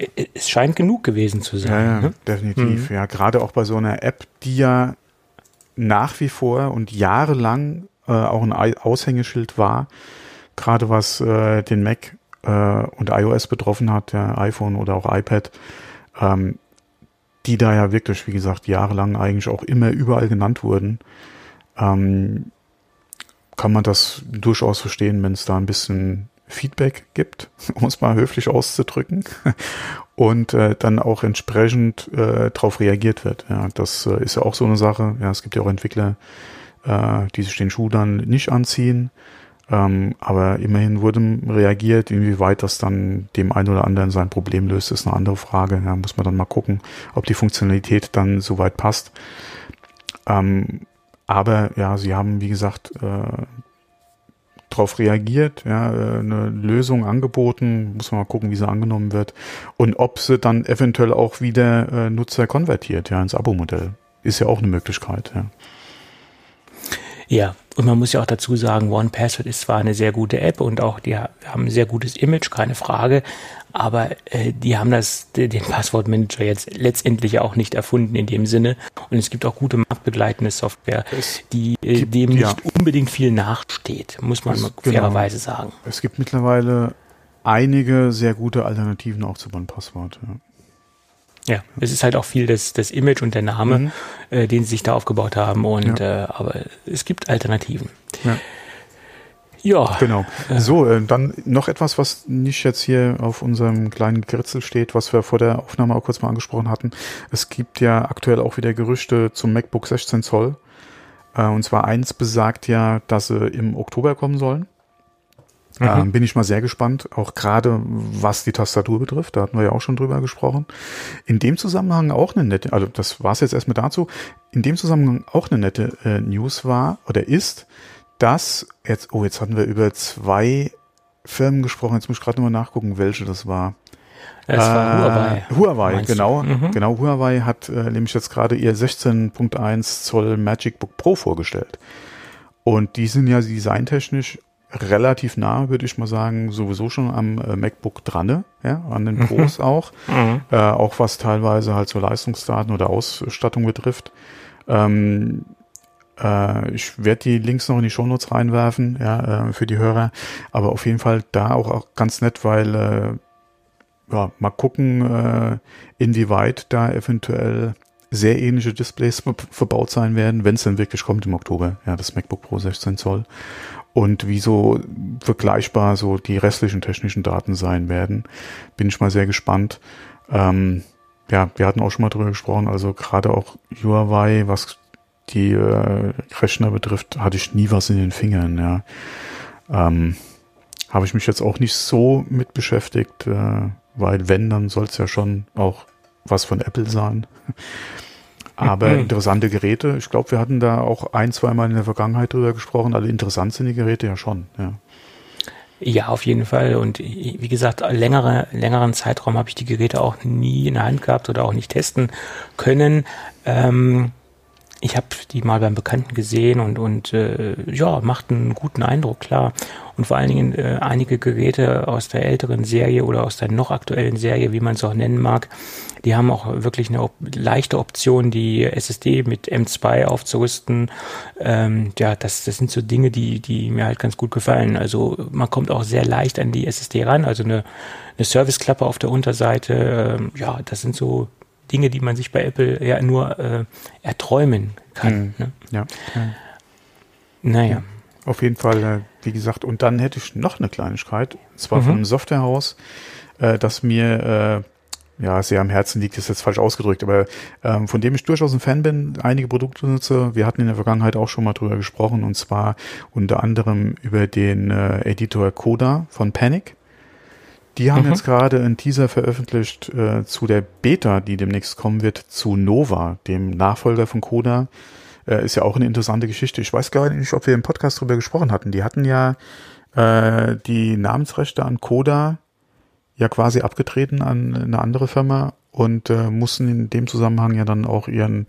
Ja 0.00 0.06
es 0.32 0.48
scheint 0.48 0.76
genug 0.76 1.04
gewesen 1.04 1.42
zu 1.42 1.58
sein. 1.58 1.72
Ja, 1.72 1.82
ja 1.82 2.00
ne? 2.00 2.14
definitiv. 2.26 2.88
Mhm. 2.88 2.96
Ja, 2.96 3.06
gerade 3.06 3.42
auch 3.42 3.52
bei 3.52 3.64
so 3.64 3.76
einer 3.76 4.02
App, 4.02 4.26
die 4.42 4.56
ja 4.56 4.94
nach 5.76 6.18
wie 6.20 6.28
vor 6.28 6.72
und 6.72 6.90
jahrelang 6.90 7.88
äh, 8.06 8.12
auch 8.12 8.42
ein 8.42 8.52
Aushängeschild 8.52 9.58
war, 9.58 9.88
gerade 10.56 10.88
was 10.88 11.20
äh, 11.20 11.62
den 11.62 11.82
Mac 11.82 12.16
äh, 12.42 12.50
und 12.50 13.10
iOS 13.10 13.46
betroffen 13.46 13.92
hat, 13.92 14.12
ja, 14.12 14.36
iPhone 14.38 14.76
oder 14.76 14.94
auch 14.94 15.10
iPad, 15.10 15.50
ähm, 16.20 16.58
die 17.46 17.58
da 17.58 17.74
ja 17.74 17.92
wirklich, 17.92 18.26
wie 18.26 18.32
gesagt, 18.32 18.66
jahrelang 18.66 19.16
eigentlich 19.16 19.48
auch 19.48 19.62
immer 19.62 19.90
überall 19.90 20.28
genannt 20.28 20.62
wurden, 20.62 20.98
ähm, 21.76 22.52
kann 23.56 23.72
man 23.72 23.82
das 23.82 24.22
durchaus 24.30 24.80
verstehen, 24.80 25.22
wenn 25.22 25.32
es 25.32 25.44
da 25.44 25.56
ein 25.56 25.66
bisschen 25.66 26.29
Feedback 26.50 27.04
gibt, 27.14 27.50
um 27.74 27.86
es 27.86 28.00
mal 28.00 28.14
höflich 28.14 28.48
auszudrücken, 28.48 29.24
und 30.16 30.54
äh, 30.54 30.74
dann 30.78 30.98
auch 30.98 31.22
entsprechend 31.22 32.08
äh, 32.12 32.50
darauf 32.50 32.80
reagiert 32.80 33.24
wird. 33.24 33.46
Ja, 33.48 33.68
das 33.74 34.06
äh, 34.06 34.22
ist 34.22 34.36
ja 34.36 34.42
auch 34.42 34.54
so 34.54 34.64
eine 34.66 34.76
Sache. 34.76 35.16
Ja, 35.20 35.30
es 35.30 35.42
gibt 35.42 35.56
ja 35.56 35.62
auch 35.62 35.70
Entwickler, 35.70 36.16
äh, 36.84 37.26
die 37.34 37.42
sich 37.42 37.56
den 37.56 37.70
Schuh 37.70 37.88
dann 37.88 38.18
nicht 38.18 38.50
anziehen. 38.52 39.10
Ähm, 39.70 40.16
aber 40.18 40.58
immerhin 40.58 41.00
wurde 41.00 41.38
reagiert, 41.46 42.10
inwieweit 42.10 42.62
das 42.62 42.78
dann 42.78 43.28
dem 43.36 43.52
einen 43.52 43.68
oder 43.68 43.84
anderen 43.84 44.10
sein 44.10 44.28
Problem 44.28 44.66
löst, 44.66 44.90
ist 44.90 45.06
eine 45.06 45.16
andere 45.16 45.36
Frage. 45.36 45.80
Ja, 45.84 45.94
muss 45.94 46.16
man 46.16 46.24
dann 46.24 46.36
mal 46.36 46.44
gucken, 46.44 46.80
ob 47.14 47.24
die 47.26 47.34
Funktionalität 47.34 48.10
dann 48.12 48.40
soweit 48.40 48.76
passt. 48.76 49.12
Ähm, 50.26 50.80
aber 51.26 51.70
ja, 51.76 51.96
sie 51.96 52.14
haben, 52.14 52.40
wie 52.40 52.48
gesagt, 52.48 52.90
äh, 53.00 53.44
darauf 54.70 54.98
reagiert, 54.98 55.64
ja, 55.66 55.92
äh, 55.92 56.18
eine 56.20 56.48
Lösung 56.48 57.04
angeboten, 57.04 57.94
muss 57.96 58.12
man 58.12 58.20
mal 58.20 58.24
gucken, 58.24 58.50
wie 58.50 58.56
sie 58.56 58.66
angenommen 58.66 59.12
wird 59.12 59.34
und 59.76 59.96
ob 59.96 60.18
sie 60.18 60.38
dann 60.38 60.64
eventuell 60.64 61.12
auch 61.12 61.40
wieder 61.40 62.06
äh, 62.06 62.10
Nutzer 62.10 62.46
konvertiert, 62.46 63.10
ja, 63.10 63.20
ins 63.20 63.34
Abo-Modell. 63.34 63.90
Ist 64.22 64.38
ja 64.38 64.46
auch 64.46 64.58
eine 64.58 64.68
Möglichkeit, 64.68 65.32
ja. 65.34 65.46
Ja, 67.28 67.54
Und 67.76 67.86
man 67.86 67.96
muss 67.96 68.12
ja 68.12 68.20
auch 68.20 68.26
dazu 68.26 68.56
sagen, 68.56 68.90
One 68.90 69.10
Password 69.10 69.46
ist 69.46 69.60
zwar 69.60 69.78
eine 69.78 69.94
sehr 69.94 70.10
gute 70.10 70.40
App 70.40 70.60
und 70.60 70.80
auch 70.80 70.98
die 70.98 71.16
haben 71.16 71.66
ein 71.66 71.70
sehr 71.70 71.86
gutes 71.86 72.16
Image, 72.16 72.50
keine 72.50 72.74
Frage, 72.74 73.22
aber 73.72 74.10
äh, 74.26 74.52
die 74.52 74.76
haben 74.76 74.90
das, 74.90 75.32
den 75.32 75.62
Passwortmanager 75.62 76.44
jetzt 76.44 76.76
letztendlich 76.76 77.38
auch 77.38 77.56
nicht 77.56 77.74
erfunden 77.74 78.14
in 78.14 78.26
dem 78.26 78.46
Sinne. 78.46 78.76
Und 79.10 79.18
es 79.18 79.30
gibt 79.30 79.44
auch 79.44 79.56
gute 79.56 79.76
marktbegleitende 79.76 80.50
Software, 80.50 81.04
die 81.52 81.76
äh, 81.82 82.04
dem 82.06 82.30
nicht 82.30 82.42
ja. 82.42 82.54
unbedingt 82.78 83.10
viel 83.10 83.30
nachsteht, 83.30 84.18
muss 84.20 84.44
man 84.44 84.54
es, 84.54 84.72
fairerweise 84.82 85.38
genau. 85.38 85.56
sagen. 85.56 85.72
Es 85.84 86.00
gibt 86.00 86.18
mittlerweile 86.18 86.94
einige 87.44 88.12
sehr 88.12 88.34
gute 88.34 88.64
Alternativen 88.64 89.24
auch 89.24 89.38
zu 89.38 89.48
OnePassword. 89.52 90.18
Ja. 90.22 90.36
Ja, 91.46 91.64
es 91.80 91.90
ist 91.90 92.04
halt 92.04 92.16
auch 92.16 92.26
viel 92.26 92.46
das, 92.46 92.74
das 92.74 92.90
Image 92.90 93.22
und 93.22 93.34
der 93.34 93.42
Name, 93.42 93.78
mhm. 93.78 93.92
äh, 94.28 94.46
den 94.46 94.62
sie 94.62 94.70
sich 94.70 94.82
da 94.82 94.92
aufgebaut 94.92 95.36
haben. 95.36 95.64
Und 95.64 95.98
ja. 95.98 96.24
äh, 96.24 96.26
aber 96.28 96.54
es 96.86 97.04
gibt 97.04 97.28
Alternativen. 97.28 97.88
Ja. 98.24 98.36
Ja. 99.62 99.96
Genau. 100.00 100.24
So, 100.56 100.86
äh, 100.86 101.02
dann 101.02 101.34
noch 101.44 101.68
etwas, 101.68 101.98
was 101.98 102.24
nicht 102.26 102.64
jetzt 102.64 102.80
hier 102.80 103.16
auf 103.20 103.42
unserem 103.42 103.90
kleinen 103.90 104.26
Kritzel 104.26 104.62
steht, 104.62 104.94
was 104.94 105.12
wir 105.12 105.22
vor 105.22 105.38
der 105.38 105.58
Aufnahme 105.58 105.94
auch 105.94 106.04
kurz 106.04 106.22
mal 106.22 106.28
angesprochen 106.28 106.68
hatten. 106.68 106.90
Es 107.30 107.48
gibt 107.48 107.80
ja 107.80 108.04
aktuell 108.10 108.40
auch 108.40 108.56
wieder 108.56 108.74
Gerüchte 108.74 109.32
zum 109.32 109.52
MacBook 109.52 109.86
16 109.86 110.22
Zoll. 110.22 110.56
Äh, 111.34 111.46
und 111.46 111.62
zwar 111.62 111.84
eins 111.84 112.14
besagt 112.14 112.68
ja, 112.68 113.00
dass 113.06 113.28
sie 113.28 113.46
im 113.48 113.76
Oktober 113.76 114.14
kommen 114.14 114.38
sollen. 114.38 114.66
Mhm. 115.78 115.86
Ähm, 115.86 116.12
bin 116.12 116.22
ich 116.22 116.36
mal 116.36 116.44
sehr 116.44 116.60
gespannt, 116.60 117.08
auch 117.16 117.34
gerade 117.34 117.80
was 117.84 118.44
die 118.44 118.52
Tastatur 118.52 118.98
betrifft. 118.98 119.36
Da 119.36 119.42
hatten 119.42 119.56
wir 119.56 119.64
ja 119.64 119.72
auch 119.72 119.80
schon 119.80 119.96
drüber 119.96 120.20
gesprochen. 120.20 120.66
In 121.24 121.38
dem 121.38 121.56
Zusammenhang 121.56 122.10
auch 122.10 122.34
eine 122.34 122.44
nette, 122.44 122.72
also 122.72 122.86
das 122.86 123.22
war 123.22 123.32
es 123.32 123.40
jetzt 123.40 123.54
erstmal 123.54 123.74
dazu. 123.74 124.06
In 124.52 124.62
dem 124.62 124.76
Zusammenhang 124.76 125.24
auch 125.32 125.50
eine 125.50 125.58
nette 125.58 125.96
äh, 126.04 126.20
News 126.20 126.64
war 126.64 126.98
oder 127.08 127.26
ist, 127.26 127.66
dass 128.20 128.68
jetzt, 128.86 129.12
oh, 129.12 129.24
jetzt 129.24 129.40
hatten 129.40 129.56
wir 129.56 129.64
über 129.64 129.92
zwei 129.92 130.70
Firmen 131.24 131.62
gesprochen. 131.62 131.94
Jetzt 131.94 132.08
muss 132.08 132.18
ich 132.18 132.24
gerade 132.24 132.40
nochmal 132.40 132.52
nachgucken, 132.52 132.98
welche 132.98 133.24
das 133.24 133.46
war. 133.46 133.74
Es 134.46 134.58
war 134.58 134.94
äh, 134.94 135.02
Huawei. 135.02 135.46
Huawei, 135.56 136.02
genau. 136.02 136.42
Mhm. 136.42 136.70
Genau, 136.72 136.98
Huawei 136.98 137.40
hat 137.40 137.68
äh, 137.68 137.90
nämlich 137.90 138.14
jetzt 138.14 138.30
gerade 138.30 138.56
ihr 138.56 138.74
16.1 138.74 140.04
Zoll 140.04 140.36
Magic 140.36 140.78
Book 140.78 140.96
Pro 140.96 141.14
vorgestellt. 141.14 141.78
Und 142.64 142.96
die 142.96 143.06
sind 143.06 143.26
ja 143.26 143.40
designtechnisch 143.40 144.38
relativ 144.72 145.36
nah, 145.36 145.68
würde 145.68 145.84
ich 145.84 145.98
mal 145.98 146.06
sagen, 146.06 146.52
sowieso 146.52 146.90
schon 146.90 147.10
am 147.10 147.38
äh, 147.38 147.56
MacBook 147.56 148.04
dran, 148.04 148.44
ja, 148.62 148.82
an 148.90 149.04
den 149.04 149.16
mhm. 149.16 149.26
Pros 149.26 149.58
mhm. 149.58 149.64
auch. 149.64 149.92
Mhm. 150.06 150.42
Äh, 150.50 150.56
auch 150.56 150.98
was 150.98 151.18
teilweise 151.18 151.74
halt 151.74 151.88
so 151.88 151.98
Leistungsdaten 151.98 152.72
oder 152.72 152.90
Ausstattung 152.90 153.64
betrifft. 153.66 154.12
Ähm, 154.68 155.44
äh, 156.20 156.70
ich 156.72 157.02
werde 157.02 157.22
die 157.22 157.38
Links 157.38 157.68
noch 157.68 157.76
in 157.76 157.82
die 157.82 157.90
Shownotes 157.90 158.30
reinwerfen, 158.32 158.98
ja, 159.00 159.48
äh, 159.48 159.52
für 159.52 159.66
die 159.66 159.78
Hörer. 159.78 160.12
Aber 160.52 160.72
auf 160.72 160.86
jeden 160.86 160.98
Fall 160.98 161.24
da 161.32 161.52
auch, 161.52 161.70
auch 161.70 161.88
ganz 161.94 162.20
nett, 162.20 162.44
weil 162.44 162.74
äh, 162.74 164.12
ja, 164.12 164.32
mal 164.38 164.50
gucken, 164.50 165.02
äh, 165.02 165.58
inwieweit 165.98 166.66
da 166.70 166.90
eventuell 166.90 167.74
sehr 168.10 168.40
ähnliche 168.40 168.74
Displays 168.74 169.22
verbaut 169.50 169.90
sein 169.90 170.16
werden, 170.16 170.44
wenn 170.44 170.56
es 170.56 170.64
dann 170.64 170.78
wirklich 170.78 171.04
kommt 171.04 171.26
im 171.26 171.34
Oktober, 171.34 171.76
ja, 171.86 171.96
das 171.96 172.16
MacBook 172.16 172.42
Pro 172.42 172.58
16 172.58 172.96
Zoll. 172.96 173.24
Und 173.92 174.26
wie 174.26 174.38
so 174.38 174.80
vergleichbar 175.22 175.96
so 175.96 176.18
die 176.18 176.36
restlichen 176.36 176.80
technischen 176.80 177.22
Daten 177.22 177.54
sein 177.54 177.88
werden, 177.88 178.24
bin 178.76 178.88
ich 178.88 179.00
mal 179.00 179.10
sehr 179.10 179.26
gespannt. 179.26 179.80
Ähm, 180.30 180.82
ja, 181.30 181.50
wir 181.56 181.66
hatten 181.66 181.80
auch 181.80 181.90
schon 181.90 182.02
mal 182.02 182.08
drüber 182.08 182.26
gesprochen, 182.26 182.68
also 182.68 182.92
gerade 182.92 183.30
auch 183.30 183.56
Huawei, 183.82 184.44
was 184.46 184.79
die 185.32 185.52
äh, 185.52 186.12
Rechner 186.40 186.70
betrifft, 186.70 187.18
hatte 187.18 187.36
ich 187.36 187.54
nie 187.54 187.70
was 187.70 187.90
in 187.90 187.96
den 187.96 188.10
Fingern, 188.10 188.58
ja. 188.58 188.82
Ähm, 189.70 190.16
Habe 190.90 191.06
ich 191.06 191.14
mich 191.14 191.26
jetzt 191.26 191.40
auch 191.40 191.58
nicht 191.60 191.74
so 191.74 192.24
mit 192.28 192.54
beschäftigt, 192.54 193.26
äh, 193.26 193.70
weil 193.94 194.28
wenn, 194.28 194.50
dann 194.50 194.68
soll 194.68 194.84
es 194.84 194.98
ja 194.98 195.06
schon 195.06 195.44
auch 195.54 195.86
was 196.24 196.44
von 196.44 196.60
Apple 196.60 196.86
sein. 196.86 197.26
Aber 198.56 198.92
interessante 198.92 199.48
Geräte. 199.48 199.96
Ich 199.98 200.10
glaube, 200.10 200.32
wir 200.32 200.38
hatten 200.38 200.60
da 200.60 200.82
auch 200.82 201.14
ein, 201.14 201.32
zwei 201.32 201.54
Mal 201.54 201.70
in 201.70 201.76
der 201.76 201.84
Vergangenheit 201.84 202.34
drüber 202.34 202.52
gesprochen. 202.52 202.94
Alle 202.94 203.08
interessant 203.08 203.54
sind 203.54 203.66
die 203.66 203.74
Geräte 203.74 204.06
ja 204.06 204.18
schon, 204.18 204.48
ja. 204.58 204.74
Ja, 205.82 206.08
auf 206.08 206.26
jeden 206.26 206.44
Fall. 206.44 206.74
Und 206.76 206.98
wie 206.98 207.48
gesagt, 207.48 207.80
längere, 207.80 208.48
längeren 208.52 208.92
Zeitraum 208.92 209.38
habe 209.38 209.48
ich 209.48 209.54
die 209.54 209.64
Geräte 209.64 210.02
auch 210.02 210.22
nie 210.24 210.68
in 210.68 210.74
der 210.74 210.84
Hand 210.84 211.00
gehabt 211.00 211.30
oder 211.30 211.42
auch 211.42 211.54
nicht 211.54 211.70
testen 211.70 212.10
können. 212.58 213.06
Ähm, 213.46 214.12
ich 214.80 214.96
habe 214.96 215.06
die 215.30 215.42
mal 215.42 215.60
beim 215.60 215.74
Bekannten 215.74 216.14
gesehen 216.14 216.58
und, 216.60 216.78
und 216.78 217.12
äh, 217.12 217.54
ja, 217.70 218.00
macht 218.00 218.30
einen 218.30 218.54
guten 218.54 218.82
Eindruck, 218.82 219.20
klar. 219.20 219.52
Und 219.96 220.06
vor 220.06 220.16
allen 220.16 220.28
Dingen 220.28 220.54
äh, 220.54 220.78
einige 220.80 221.18
Geräte 221.18 221.86
aus 221.86 222.08
der 222.08 222.24
älteren 222.24 222.64
Serie 222.64 223.04
oder 223.04 223.24
aus 223.24 223.36
der 223.36 223.50
noch 223.50 223.70
aktuellen 223.70 224.16
Serie, 224.16 224.52
wie 224.52 224.60
man 224.60 224.74
es 224.74 224.84
auch 224.84 224.94
nennen 224.94 225.18
mag, 225.18 225.50
die 226.06 226.16
haben 226.16 226.30
auch 226.30 226.46
wirklich 226.62 226.88
eine 226.88 227.02
op 227.02 227.12
leichte 227.34 227.78
Option, 227.78 228.30
die 228.30 228.64
SSD 228.64 229.24
mit 229.24 229.52
M2 229.52 230.06
aufzurüsten. 230.06 230.90
Ähm, 231.38 231.92
ja, 231.98 232.16
das, 232.16 232.44
das 232.44 232.56
sind 232.56 232.70
so 232.70 232.80
Dinge, 232.80 233.10
die, 233.10 233.40
die 233.40 233.70
mir 233.70 233.84
halt 233.84 233.98
ganz 233.98 234.16
gut 234.16 234.30
gefallen. 234.30 234.78
Also 234.78 235.18
man 235.30 235.50
kommt 235.50 235.70
auch 235.70 235.82
sehr 235.82 236.06
leicht 236.06 236.38
an 236.38 236.52
die 236.52 236.66
SSD 236.66 237.04
ran, 237.04 237.26
also 237.26 237.42
eine, 237.42 237.64
eine 238.16 238.24
Serviceklappe 238.24 238.86
auf 238.86 238.98
der 238.98 239.10
Unterseite. 239.10 240.16
Ähm, 240.18 240.32
ja, 240.36 240.60
das 240.64 240.80
sind 240.80 240.96
so 240.96 241.28
Dinge, 241.72 241.90
die 241.90 242.00
man 242.00 242.16
sich 242.16 242.32
bei 242.32 242.44
Apple 242.44 242.84
ja 242.84 243.00
nur 243.00 243.38
äh, 243.38 243.64
erträumen 244.02 244.72
kann. 244.94 245.20
Mhm. 245.20 245.34
Ne? 245.38 245.52
Ja. 245.70 245.86
ja. 246.14 246.34
Naja. 247.42 247.82
Auf 248.26 248.42
jeden 248.42 248.56
Fall, 248.56 248.82
äh, 248.82 248.98
wie 249.22 249.32
gesagt, 249.32 249.64
und 249.64 249.82
dann 249.82 249.98
hätte 249.98 250.18
ich 250.18 250.34
noch 250.36 250.58
eine 250.58 250.68
Kleinigkeit, 250.68 251.38
zwar 251.56 251.80
mhm. 251.80 251.84
vom 251.84 252.04
Softwarehaus, 252.04 252.76
äh, 253.38 253.58
das 253.58 253.82
mir 253.82 254.64
äh, 255.18 255.24
ja 255.24 255.42
sehr 255.42 255.60
am 255.60 255.70
Herzen 255.70 256.00
liegt, 256.00 256.18
ist 256.18 256.28
jetzt 256.28 256.42
falsch 256.42 256.58
ausgedrückt, 256.58 257.02
aber 257.02 257.26
ähm, 257.62 257.88
von 257.88 258.00
dem 258.00 258.14
ich 258.14 258.24
durchaus 258.24 258.52
ein 258.52 258.60
Fan 258.60 258.82
bin, 258.82 259.14
einige 259.22 259.48
Produkte 259.48 259.86
nutze. 259.86 260.34
Wir 260.34 260.46
hatten 260.46 260.60
in 260.60 260.66
der 260.66 260.76
Vergangenheit 260.76 261.16
auch 261.16 261.28
schon 261.28 261.44
mal 261.44 261.52
drüber 261.52 261.76
gesprochen, 261.76 262.24
und 262.24 262.36
zwar 262.36 262.76
unter 263.10 263.42
anderem 263.42 263.94
über 264.02 264.26
den 264.26 264.70
äh, 264.70 265.00
Editor 265.08 265.50
Coda 265.50 266.06
von 266.10 266.32
Panic. 266.32 266.76
Die 267.80 267.92
haben 267.92 268.04
mhm. 268.04 268.10
jetzt 268.10 268.24
gerade 268.24 268.58
einen 268.58 268.76
Teaser 268.76 269.08
veröffentlicht 269.08 269.88
äh, 269.94 270.26
zu 270.26 270.46
der 270.46 270.60
Beta, 270.60 271.20
die 271.20 271.38
demnächst 271.38 271.78
kommen 271.78 272.02
wird, 272.02 272.18
zu 272.18 272.54
Nova, 272.54 273.16
dem 273.26 273.48
Nachfolger 273.48 274.06
von 274.06 274.20
Coda. 274.20 274.68
Äh, 275.26 275.46
ist 275.46 275.54
ja 275.54 275.62
auch 275.62 275.76
eine 275.76 275.86
interessante 275.86 276.26
Geschichte. 276.26 276.60
Ich 276.60 276.70
weiß 276.70 276.90
gar 276.90 277.08
nicht, 277.08 277.32
ob 277.32 277.46
wir 277.46 277.54
im 277.54 277.62
Podcast 277.62 277.98
drüber 277.98 278.16
gesprochen 278.16 278.52
hatten. 278.52 278.70
Die 278.70 278.84
hatten 278.84 279.06
ja 279.06 279.34
äh, 279.94 280.58
die 280.66 280.98
Namensrechte 280.98 281.64
an 281.64 281.80
Coda 281.80 282.36
ja 283.16 283.30
quasi 283.30 283.62
abgetreten 283.62 284.20
an 284.20 284.54
eine 284.54 284.78
andere 284.78 285.08
Firma 285.08 285.54
und 285.70 286.10
äh, 286.10 286.28
mussten 286.28 286.68
in 286.68 286.90
dem 286.90 287.06
Zusammenhang 287.06 287.54
ja 287.54 287.64
dann 287.64 287.86
auch 287.86 288.08
ihren 288.08 288.44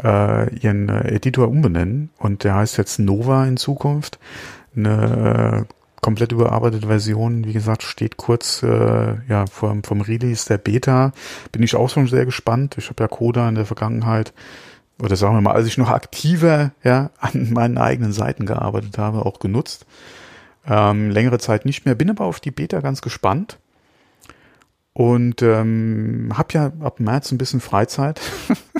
äh, 0.00 0.54
ihren 0.54 0.88
äh, 0.88 1.12
Editor 1.12 1.48
umbenennen 1.48 2.10
und 2.18 2.44
der 2.44 2.54
heißt 2.54 2.78
jetzt 2.78 3.00
Nova 3.00 3.46
in 3.46 3.56
Zukunft. 3.56 4.20
Eine 4.76 5.66
äh, 5.66 5.74
komplett 6.00 6.32
überarbeitete 6.32 6.86
Version, 6.86 7.44
wie 7.44 7.52
gesagt, 7.52 7.82
steht 7.82 8.16
kurz 8.16 8.62
äh, 8.62 9.16
ja 9.28 9.46
vom, 9.50 9.82
vom 9.82 10.00
Release 10.00 10.46
der 10.46 10.58
Beta. 10.58 11.12
Bin 11.52 11.62
ich 11.62 11.74
auch 11.74 11.90
schon 11.90 12.06
sehr 12.06 12.24
gespannt. 12.24 12.76
Ich 12.78 12.88
habe 12.88 13.02
ja 13.02 13.08
Coda 13.08 13.48
in 13.48 13.54
der 13.54 13.66
Vergangenheit, 13.66 14.32
oder 15.00 15.16
sagen 15.16 15.34
wir 15.34 15.40
mal, 15.40 15.54
als 15.54 15.66
ich 15.66 15.78
noch 15.78 15.90
aktiver 15.90 16.72
ja, 16.82 17.10
an 17.18 17.52
meinen 17.52 17.78
eigenen 17.78 18.12
Seiten 18.12 18.46
gearbeitet 18.46 18.98
habe, 18.98 19.26
auch 19.26 19.38
genutzt. 19.38 19.86
Ähm, 20.66 21.10
längere 21.10 21.38
Zeit 21.38 21.64
nicht 21.64 21.86
mehr, 21.86 21.94
bin 21.94 22.10
aber 22.10 22.24
auf 22.24 22.40
die 22.40 22.50
Beta 22.50 22.80
ganz 22.80 23.00
gespannt. 23.00 23.58
Und 24.92 25.42
ähm, 25.42 26.32
habe 26.34 26.48
ja 26.52 26.72
ab 26.80 26.98
März 26.98 27.30
ein 27.30 27.38
bisschen 27.38 27.60
Freizeit. 27.60 28.20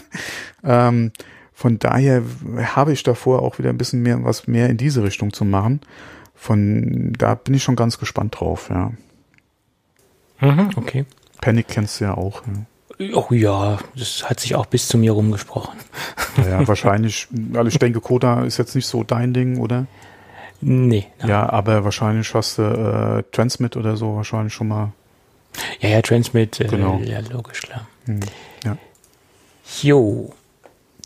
ähm, 0.64 1.12
von 1.52 1.78
daher 1.78 2.22
habe 2.74 2.92
ich 2.92 3.02
davor 3.02 3.42
auch 3.42 3.58
wieder 3.58 3.70
ein 3.70 3.78
bisschen 3.78 4.02
mehr 4.02 4.22
was 4.24 4.46
mehr 4.46 4.68
in 4.68 4.76
diese 4.76 5.02
Richtung 5.02 5.32
zu 5.32 5.44
machen. 5.44 5.80
Von 6.38 7.12
da 7.18 7.34
bin 7.34 7.54
ich 7.54 7.62
schon 7.62 7.76
ganz 7.76 7.98
gespannt 7.98 8.38
drauf, 8.38 8.70
ja. 8.70 8.92
Mhm, 10.40 10.70
okay. 10.76 11.04
Panic 11.40 11.66
kennst 11.68 12.00
du 12.00 12.04
ja 12.04 12.14
auch. 12.14 12.42
Ja. 12.46 13.12
Oh 13.14 13.32
ja, 13.32 13.78
das 13.96 14.28
hat 14.28 14.40
sich 14.40 14.54
auch 14.54 14.66
bis 14.66 14.88
zu 14.88 14.98
mir 14.98 15.12
rumgesprochen. 15.12 15.78
Ja, 16.36 16.66
wahrscheinlich, 16.66 17.28
also 17.54 17.68
ich 17.68 17.78
denke, 17.78 18.00
Koda 18.00 18.44
ist 18.44 18.58
jetzt 18.58 18.74
nicht 18.74 18.86
so 18.86 19.04
dein 19.04 19.34
Ding, 19.34 19.58
oder? 19.58 19.86
Nee. 20.60 21.06
Nein. 21.18 21.28
Ja, 21.28 21.48
aber 21.50 21.84
wahrscheinlich 21.84 22.32
hast 22.34 22.58
du 22.58 22.62
äh, 22.62 23.22
Transmit 23.32 23.76
oder 23.76 23.96
so 23.96 24.16
wahrscheinlich 24.16 24.52
schon 24.52 24.68
mal. 24.68 24.92
Ja, 25.80 25.88
ja, 25.88 26.02
Transmit, 26.02 26.60
äh, 26.60 26.64
genau. 26.64 27.00
ja, 27.04 27.20
logisch, 27.30 27.62
klar. 27.62 27.86
Hm, 28.06 28.20
ja. 28.64 28.76
Jo, 29.82 30.32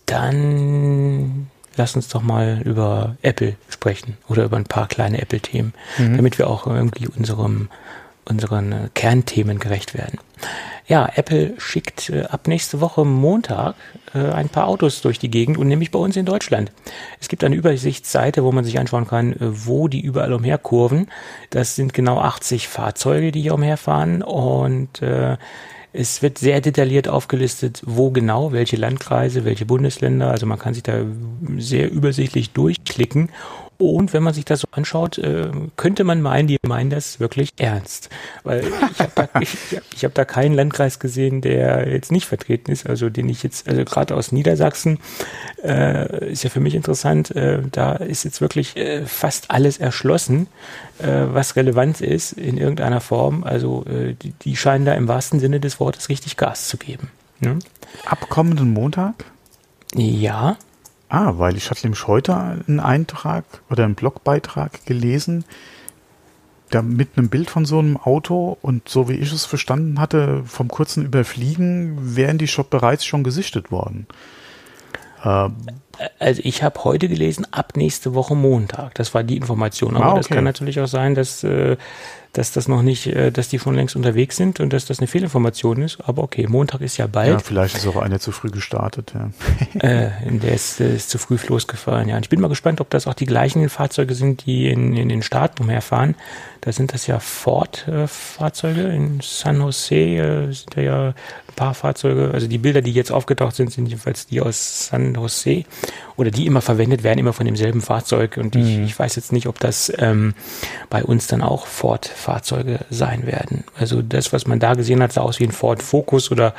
dann 0.06 1.50
lass 1.76 1.96
uns 1.96 2.08
doch 2.08 2.22
mal 2.22 2.60
über 2.64 3.16
Apple 3.22 3.56
sprechen 3.68 4.16
oder 4.28 4.44
über 4.44 4.56
ein 4.56 4.64
paar 4.64 4.88
kleine 4.88 5.20
Apple-Themen, 5.20 5.74
mhm. 5.98 6.16
damit 6.16 6.38
wir 6.38 6.48
auch 6.48 6.66
irgendwie 6.66 7.08
unserem 7.08 7.68
unseren 8.24 8.90
Kernthemen 8.94 9.58
gerecht 9.58 9.94
werden. 9.94 10.18
Ja, 10.86 11.08
Apple 11.14 11.54
schickt 11.58 12.10
äh, 12.10 12.24
ab 12.24 12.48
nächste 12.48 12.80
Woche 12.80 13.04
Montag 13.04 13.74
äh, 14.14 14.18
ein 14.18 14.48
paar 14.48 14.66
Autos 14.66 15.00
durch 15.00 15.18
die 15.18 15.30
Gegend 15.30 15.58
und 15.58 15.68
nämlich 15.68 15.90
bei 15.90 15.98
uns 15.98 16.16
in 16.16 16.26
Deutschland. 16.26 16.72
Es 17.20 17.28
gibt 17.28 17.44
eine 17.44 17.54
Übersichtsseite, 17.54 18.42
wo 18.44 18.52
man 18.52 18.64
sich 18.64 18.78
anschauen 18.78 19.06
kann, 19.06 19.32
äh, 19.32 19.36
wo 19.40 19.88
die 19.88 20.00
überall 20.00 20.32
umherkurven. 20.32 21.08
Das 21.50 21.76
sind 21.76 21.94
genau 21.94 22.18
80 22.18 22.68
Fahrzeuge, 22.68 23.32
die 23.32 23.42
hier 23.42 23.54
umherfahren 23.54 24.22
und 24.22 25.02
äh, 25.02 25.36
es 25.92 26.22
wird 26.22 26.38
sehr 26.38 26.60
detailliert 26.60 27.08
aufgelistet, 27.08 27.82
wo 27.84 28.10
genau, 28.10 28.52
welche 28.52 28.76
Landkreise, 28.76 29.44
welche 29.44 29.66
Bundesländer. 29.66 30.30
Also 30.30 30.46
man 30.46 30.58
kann 30.58 30.74
sich 30.74 30.82
da 30.82 31.04
sehr 31.58 31.90
übersichtlich 31.90 32.50
durchklicken 32.50 33.28
und 33.90 34.12
wenn 34.12 34.22
man 34.22 34.34
sich 34.34 34.44
das 34.44 34.60
so 34.60 34.68
anschaut, 34.70 35.18
äh, 35.18 35.50
könnte 35.76 36.04
man 36.04 36.22
meinen, 36.22 36.48
die 36.48 36.58
meinen 36.66 36.90
das 36.90 37.20
wirklich 37.20 37.50
ernst. 37.58 38.08
Weil 38.44 38.64
ich 38.92 38.98
habe 39.00 39.12
da, 39.14 39.28
ich, 39.40 39.56
ich 39.94 40.04
hab 40.04 40.14
da 40.14 40.24
keinen 40.24 40.54
Landkreis 40.54 40.98
gesehen, 40.98 41.40
der 41.40 41.88
jetzt 41.88 42.12
nicht 42.12 42.26
vertreten 42.26 42.70
ist, 42.70 42.86
also 42.86 43.10
den 43.10 43.28
ich 43.28 43.42
jetzt, 43.42 43.68
also 43.68 43.84
gerade 43.84 44.14
aus 44.14 44.32
Niedersachsen, 44.32 44.98
äh, 45.62 46.30
ist 46.30 46.44
ja 46.44 46.50
für 46.50 46.60
mich 46.60 46.74
interessant, 46.74 47.30
äh, 47.34 47.60
da 47.70 47.94
ist 47.94 48.24
jetzt 48.24 48.40
wirklich 48.40 48.76
äh, 48.76 49.06
fast 49.06 49.50
alles 49.50 49.78
erschlossen, 49.78 50.48
äh, 50.98 51.06
was 51.06 51.56
relevant 51.56 52.00
ist 52.00 52.32
in 52.32 52.58
irgendeiner 52.58 53.00
Form. 53.00 53.44
Also 53.44 53.84
äh, 53.86 54.14
die, 54.14 54.30
die 54.30 54.56
scheinen 54.56 54.84
da 54.84 54.94
im 54.94 55.08
wahrsten 55.08 55.40
Sinne 55.40 55.60
des 55.60 55.80
Wortes 55.80 56.08
richtig 56.08 56.36
Gas 56.36 56.68
zu 56.68 56.76
geben. 56.76 57.10
Ne? 57.40 57.58
Ab 58.06 58.28
kommenden 58.28 58.72
Montag? 58.72 59.24
Ja. 59.94 60.56
Ah, 61.12 61.34
weil 61.36 61.58
ich 61.58 61.68
hatte 61.68 61.82
nämlich 61.82 62.06
heute 62.06 62.34
einen 62.34 62.80
Eintrag 62.80 63.44
oder 63.68 63.84
einen 63.84 63.94
Blogbeitrag 63.94 64.86
gelesen, 64.86 65.44
da 66.70 66.80
mit 66.80 67.18
einem 67.18 67.28
Bild 67.28 67.50
von 67.50 67.66
so 67.66 67.80
einem 67.80 67.98
Auto 67.98 68.56
und 68.62 68.88
so 68.88 69.10
wie 69.10 69.16
ich 69.16 69.30
es 69.30 69.44
verstanden 69.44 70.00
hatte, 70.00 70.42
vom 70.46 70.68
kurzen 70.68 71.04
Überfliegen 71.04 72.16
wären 72.16 72.38
die 72.38 72.48
schon 72.48 72.64
bereits 72.70 73.04
schon 73.04 73.24
gesichtet 73.24 73.70
worden. 73.70 74.06
Ähm, 75.22 75.54
also 76.18 76.40
ich 76.44 76.62
habe 76.62 76.82
heute 76.82 77.08
gelesen, 77.08 77.46
ab 77.50 77.76
nächste 77.76 78.14
Woche 78.14 78.34
Montag. 78.34 78.94
Das 78.94 79.12
war 79.12 79.22
die 79.22 79.36
Information. 79.36 79.96
Aber 79.96 80.06
ah, 80.06 80.10
okay. 80.12 80.20
das 80.20 80.28
kann 80.28 80.44
natürlich 80.44 80.80
auch 80.80 80.88
sein, 80.88 81.14
dass 81.14 81.44
äh, 81.44 81.76
dass 82.32 82.50
das 82.50 82.66
noch 82.66 82.82
nicht, 82.82 83.06
äh, 83.06 83.30
dass 83.30 83.48
die 83.48 83.58
schon 83.58 83.74
längst 83.74 83.94
unterwegs 83.94 84.36
sind 84.36 84.58
und 84.60 84.72
dass 84.72 84.86
das 84.86 84.98
eine 84.98 85.06
Fehlinformation 85.06 85.82
ist. 85.82 85.98
Aber 86.02 86.22
okay, 86.22 86.46
Montag 86.48 86.80
ist 86.80 86.96
ja 86.96 87.06
bald. 87.06 87.28
Ja, 87.28 87.38
vielleicht 87.38 87.76
ist 87.76 87.86
auch 87.86 87.96
einer 87.96 88.20
zu 88.20 88.32
früh 88.32 88.50
gestartet. 88.50 89.12
Ja. 89.14 89.30
äh, 89.80 90.10
der 90.24 90.54
ist, 90.54 90.80
der 90.80 90.94
ist 90.94 91.10
zu 91.10 91.18
früh 91.18 91.36
losgefahren. 91.46 92.08
Ja, 92.08 92.16
und 92.16 92.24
ich 92.24 92.30
bin 92.30 92.40
mal 92.40 92.48
gespannt, 92.48 92.80
ob 92.80 92.88
das 92.88 93.06
auch 93.06 93.14
die 93.14 93.26
gleichen 93.26 93.68
Fahrzeuge 93.68 94.14
sind, 94.14 94.46
die 94.46 94.68
in, 94.68 94.96
in 94.96 95.10
den 95.10 95.22
Staaten 95.22 95.62
umherfahren. 95.62 96.14
Da 96.62 96.72
sind 96.72 96.94
das 96.94 97.06
ja 97.06 97.18
Ford-Fahrzeuge. 97.18 98.82
in 98.82 99.20
San 99.20 99.60
Jose 99.60 99.94
äh, 99.94 100.52
sind 100.52 100.76
da 100.76 100.80
ja 100.80 101.14
paar 101.62 101.74
Fahrzeuge. 101.74 102.32
Also 102.34 102.48
die 102.48 102.58
Bilder, 102.58 102.82
die 102.82 102.92
jetzt 102.92 103.12
aufgetaucht 103.12 103.54
sind, 103.54 103.70
sind 103.72 103.86
jedenfalls 103.86 104.26
die 104.26 104.40
aus 104.40 104.88
San 104.88 105.14
Jose 105.14 105.62
oder 106.16 106.32
die 106.32 106.46
immer 106.46 106.60
verwendet 106.60 107.04
werden, 107.04 107.20
immer 107.20 107.32
von 107.32 107.46
demselben 107.46 107.80
Fahrzeug. 107.80 108.36
Und 108.36 108.56
ich, 108.56 108.78
mhm. 108.78 108.84
ich 108.84 108.98
weiß 108.98 109.14
jetzt 109.14 109.30
nicht, 109.30 109.46
ob 109.46 109.60
das 109.60 109.92
ähm, 109.98 110.34
bei 110.90 111.04
uns 111.04 111.28
dann 111.28 111.40
auch 111.40 111.66
Ford-Fahrzeuge 111.66 112.80
sein 112.90 113.26
werden. 113.26 113.62
Also 113.76 114.02
das, 114.02 114.32
was 114.32 114.48
man 114.48 114.58
da 114.58 114.74
gesehen 114.74 115.00
hat, 115.00 115.12
sah 115.12 115.20
aus 115.20 115.38
wie 115.38 115.44
ein 115.44 115.52
Ford 115.52 115.84
Focus 115.84 116.32
oder 116.32 116.52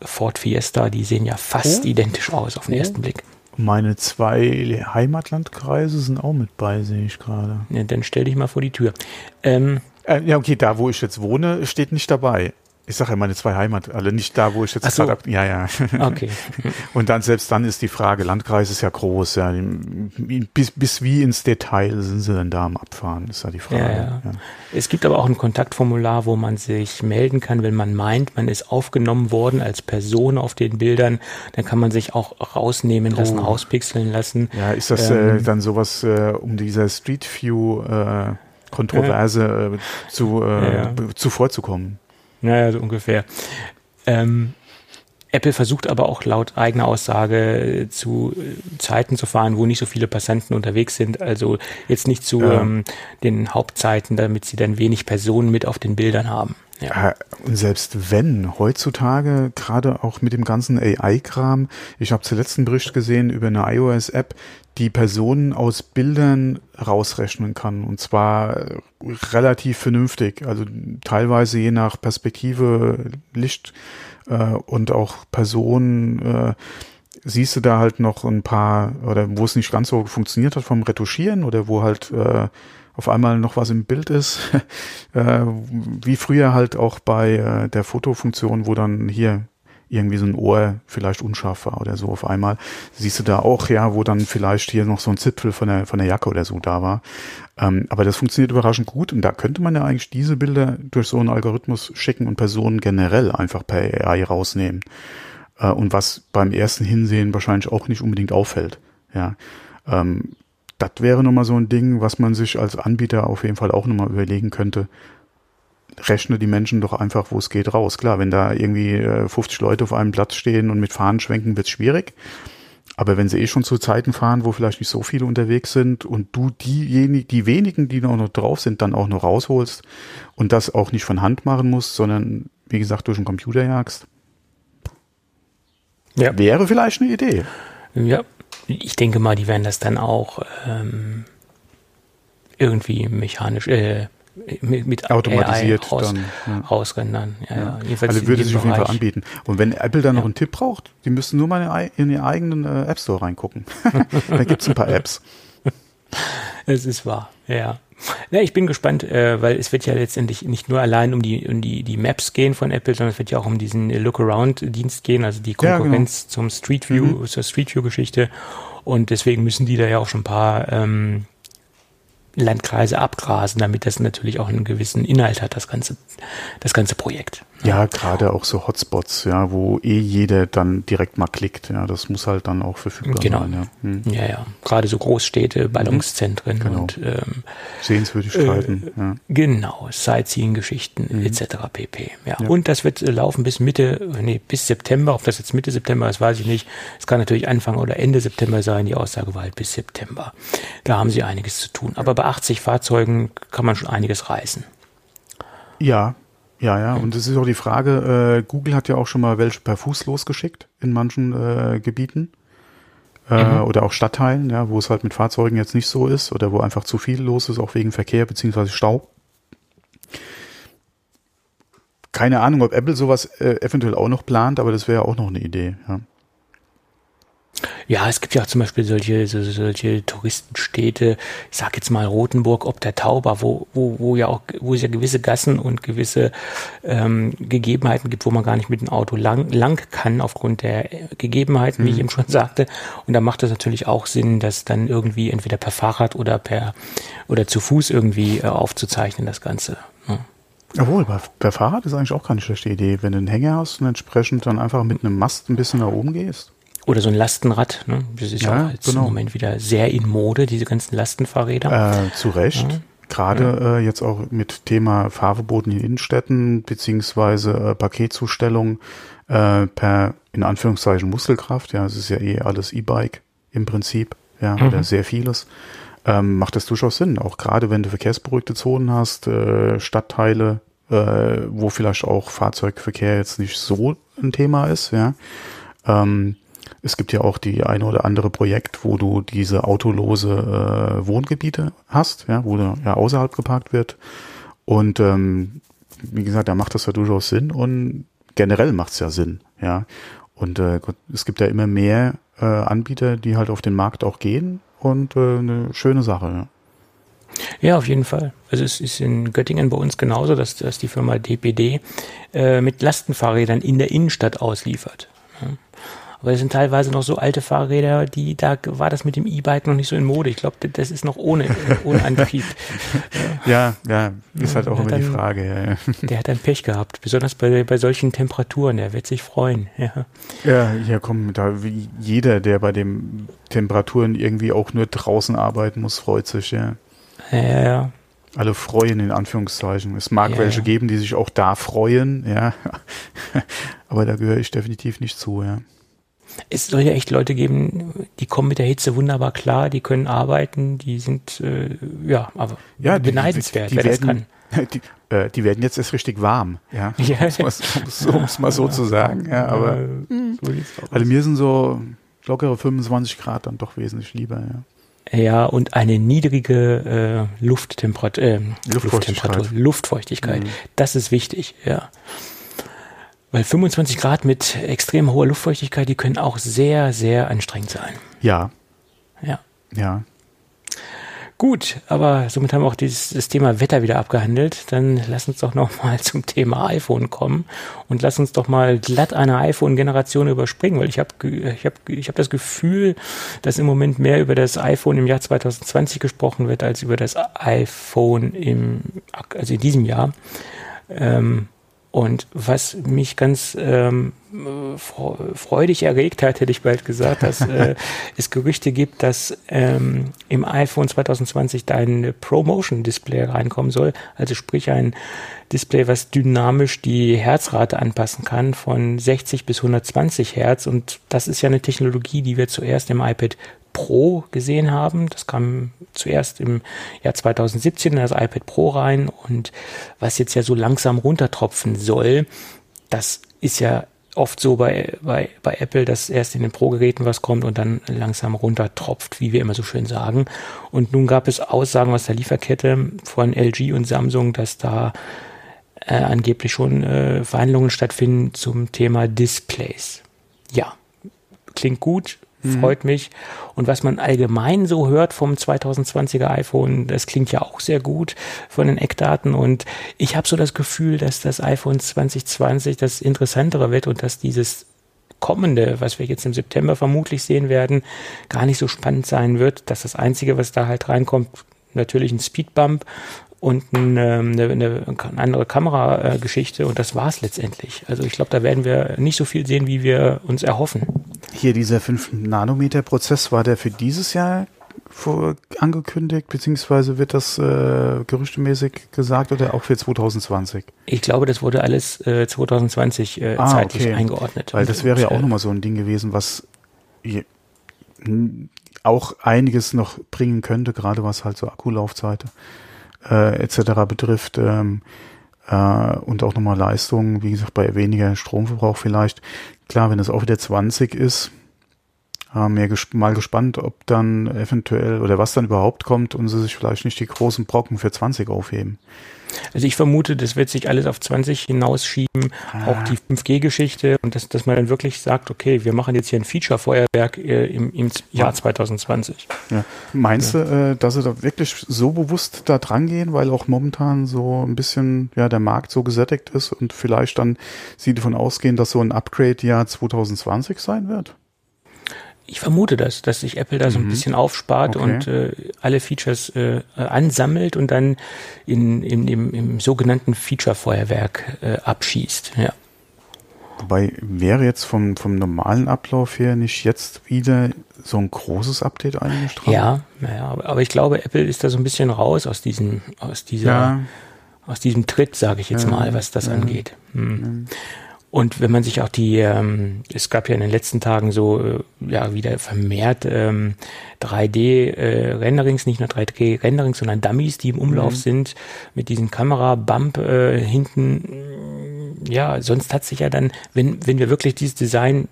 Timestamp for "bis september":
194.46-195.14, 199.56-200.32